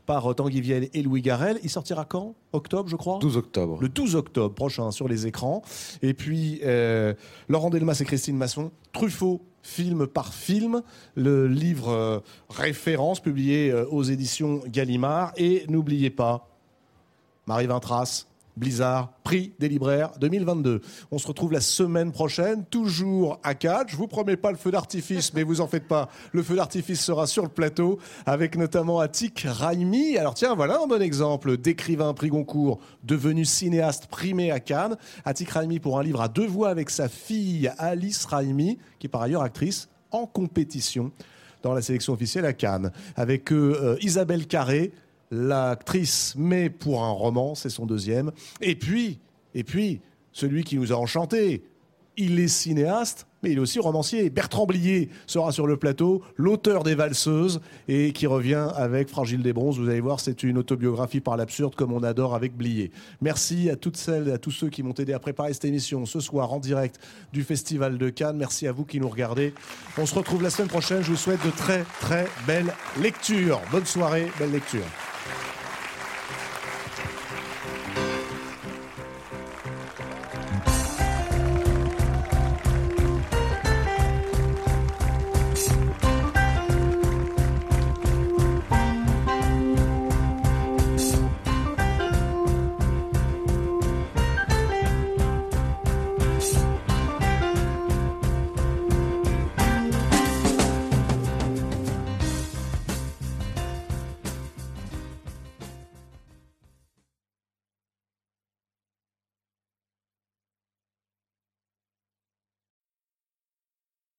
par 0.05 0.31
euh, 0.31 0.33
Tanguy 0.33 0.61
Viel 0.61 0.89
et 0.93 1.01
Louis 1.01 1.21
Garrel. 1.21 1.59
Il 1.63 1.69
sortira 1.69 2.05
quand? 2.05 2.35
Octobre, 2.53 2.89
je 2.89 2.95
crois? 2.95 3.19
12 3.19 3.37
octobre. 3.37 3.77
Le 3.81 3.89
12 3.89 4.15
octobre 4.15 4.53
prochain 4.53 4.91
sur 4.91 5.07
les 5.07 5.27
écrans. 5.27 5.61
Et 6.01 6.13
puis, 6.13 6.59
euh, 6.63 7.13
Laurent 7.47 7.69
Delmas 7.69 7.97
et 8.01 8.05
Christine 8.05 8.37
Masson, 8.37 8.71
Truffaut, 8.93 9.41
film 9.67 10.07
par 10.07 10.33
film, 10.33 10.81
le 11.15 11.47
livre 11.47 11.89
euh, 11.89 12.19
référence 12.49 13.19
publié 13.19 13.69
euh, 13.69 13.85
aux 13.89 14.03
éditions 14.03 14.61
Gallimard. 14.67 15.33
Et 15.35 15.65
n'oubliez 15.67 16.09
pas, 16.09 16.49
Marie 17.47 17.67
Vintras, 17.67 18.27
Blizzard, 18.57 19.13
prix 19.23 19.53
des 19.59 19.69
libraires 19.69 20.11
2022. 20.19 20.81
On 21.11 21.17
se 21.17 21.27
retrouve 21.27 21.53
la 21.53 21.61
semaine 21.61 22.11
prochaine, 22.11 22.65
toujours 22.65 23.39
à 23.43 23.53
4. 23.53 23.89
Je 23.89 23.95
vous 23.95 24.07
promets 24.07 24.35
pas 24.35 24.51
le 24.51 24.57
feu 24.57 24.71
d'artifice, 24.71 25.33
mais 25.33 25.43
vous 25.43 25.61
en 25.61 25.67
faites 25.67 25.87
pas. 25.87 26.09
Le 26.31 26.43
feu 26.43 26.55
d'artifice 26.55 27.01
sera 27.01 27.27
sur 27.27 27.43
le 27.43 27.49
plateau, 27.49 27.99
avec 28.25 28.57
notamment 28.57 28.99
Atik 28.99 29.45
Raimi. 29.47 30.17
Alors 30.17 30.33
tiens, 30.33 30.55
voilà 30.55 30.79
un 30.81 30.87
bon 30.87 31.01
exemple 31.01 31.57
d'écrivain 31.57 32.13
prix 32.13 32.29
Goncourt, 32.29 32.79
devenu 33.03 33.45
cinéaste 33.45 34.07
primé 34.07 34.51
à 34.51 34.59
Cannes. 34.59 34.97
Atik 35.23 35.49
Raimi 35.49 35.79
pour 35.79 35.99
un 35.99 36.03
livre 36.03 36.21
à 36.21 36.27
deux 36.27 36.47
voix 36.47 36.69
avec 36.69 36.89
sa 36.89 37.07
fille 37.07 37.71
Alice 37.77 38.25
Raimi, 38.25 38.79
qui 38.99 39.07
est 39.07 39.09
par 39.09 39.21
ailleurs 39.21 39.43
actrice 39.43 39.87
en 40.11 40.25
compétition 40.25 41.11
dans 41.63 41.73
la 41.73 41.81
sélection 41.81 42.13
officielle 42.13 42.45
à 42.45 42.53
Cannes. 42.53 42.91
Avec 43.15 43.51
euh, 43.51 43.97
Isabelle 44.01 44.47
Carré, 44.47 44.91
l'actrice, 45.31 46.33
mais 46.37 46.69
pour 46.69 47.03
un 47.03 47.11
roman, 47.11 47.55
c'est 47.55 47.69
son 47.69 47.85
deuxième. 47.85 48.31
Et 48.61 48.75
puis, 48.75 49.19
et 49.53 49.63
puis, 49.63 50.01
celui 50.31 50.63
qui 50.63 50.77
nous 50.77 50.91
a 50.91 50.95
enchantés, 50.95 51.63
il 52.17 52.39
est 52.39 52.47
cinéaste, 52.47 53.27
mais 53.43 53.51
il 53.51 53.57
est 53.57 53.61
aussi 53.61 53.79
romancier. 53.79 54.29
Bertrand 54.31 54.65
Blier 54.65 55.09
sera 55.27 55.51
sur 55.51 55.67
le 55.67 55.77
plateau, 55.77 56.23
l'auteur 56.35 56.83
des 56.83 56.95
Valseuses, 56.95 57.61
et 57.87 58.11
qui 58.11 58.25
revient 58.25 58.67
avec 58.75 59.09
Fragile 59.09 59.43
des 59.43 59.53
Bronzes. 59.53 59.79
Vous 59.79 59.87
allez 59.87 60.01
voir, 60.01 60.19
c'est 60.19 60.41
une 60.41 60.57
autobiographie 60.57 61.21
par 61.21 61.37
l'absurde, 61.37 61.75
comme 61.75 61.93
on 61.93 62.01
adore 62.01 62.33
avec 62.33 62.55
Blier. 62.55 62.91
Merci 63.21 63.69
à 63.69 63.75
toutes 63.75 63.97
celles 63.97 64.29
et 64.29 64.31
à 64.31 64.37
tous 64.39 64.51
ceux 64.51 64.69
qui 64.69 64.81
m'ont 64.81 64.93
aidé 64.93 65.13
à 65.13 65.19
préparer 65.19 65.53
cette 65.53 65.65
émission 65.65 66.05
ce 66.05 66.19
soir 66.19 66.51
en 66.51 66.59
direct 66.59 66.99
du 67.31 67.43
Festival 67.43 67.99
de 67.99 68.09
Cannes. 68.09 68.37
Merci 68.37 68.67
à 68.67 68.71
vous 68.71 68.85
qui 68.85 68.99
nous 68.99 69.09
regardez. 69.09 69.53
On 69.97 70.05
se 70.05 70.15
retrouve 70.15 70.41
la 70.41 70.49
semaine 70.49 70.69
prochaine. 70.69 71.03
Je 71.03 71.11
vous 71.11 71.17
souhaite 71.17 71.43
de 71.45 71.51
très, 71.51 71.83
très 72.01 72.27
belles 72.47 72.73
lectures. 72.99 73.61
Bonne 73.71 73.85
soirée, 73.85 74.27
belle 74.39 74.51
lecture. 74.51 74.85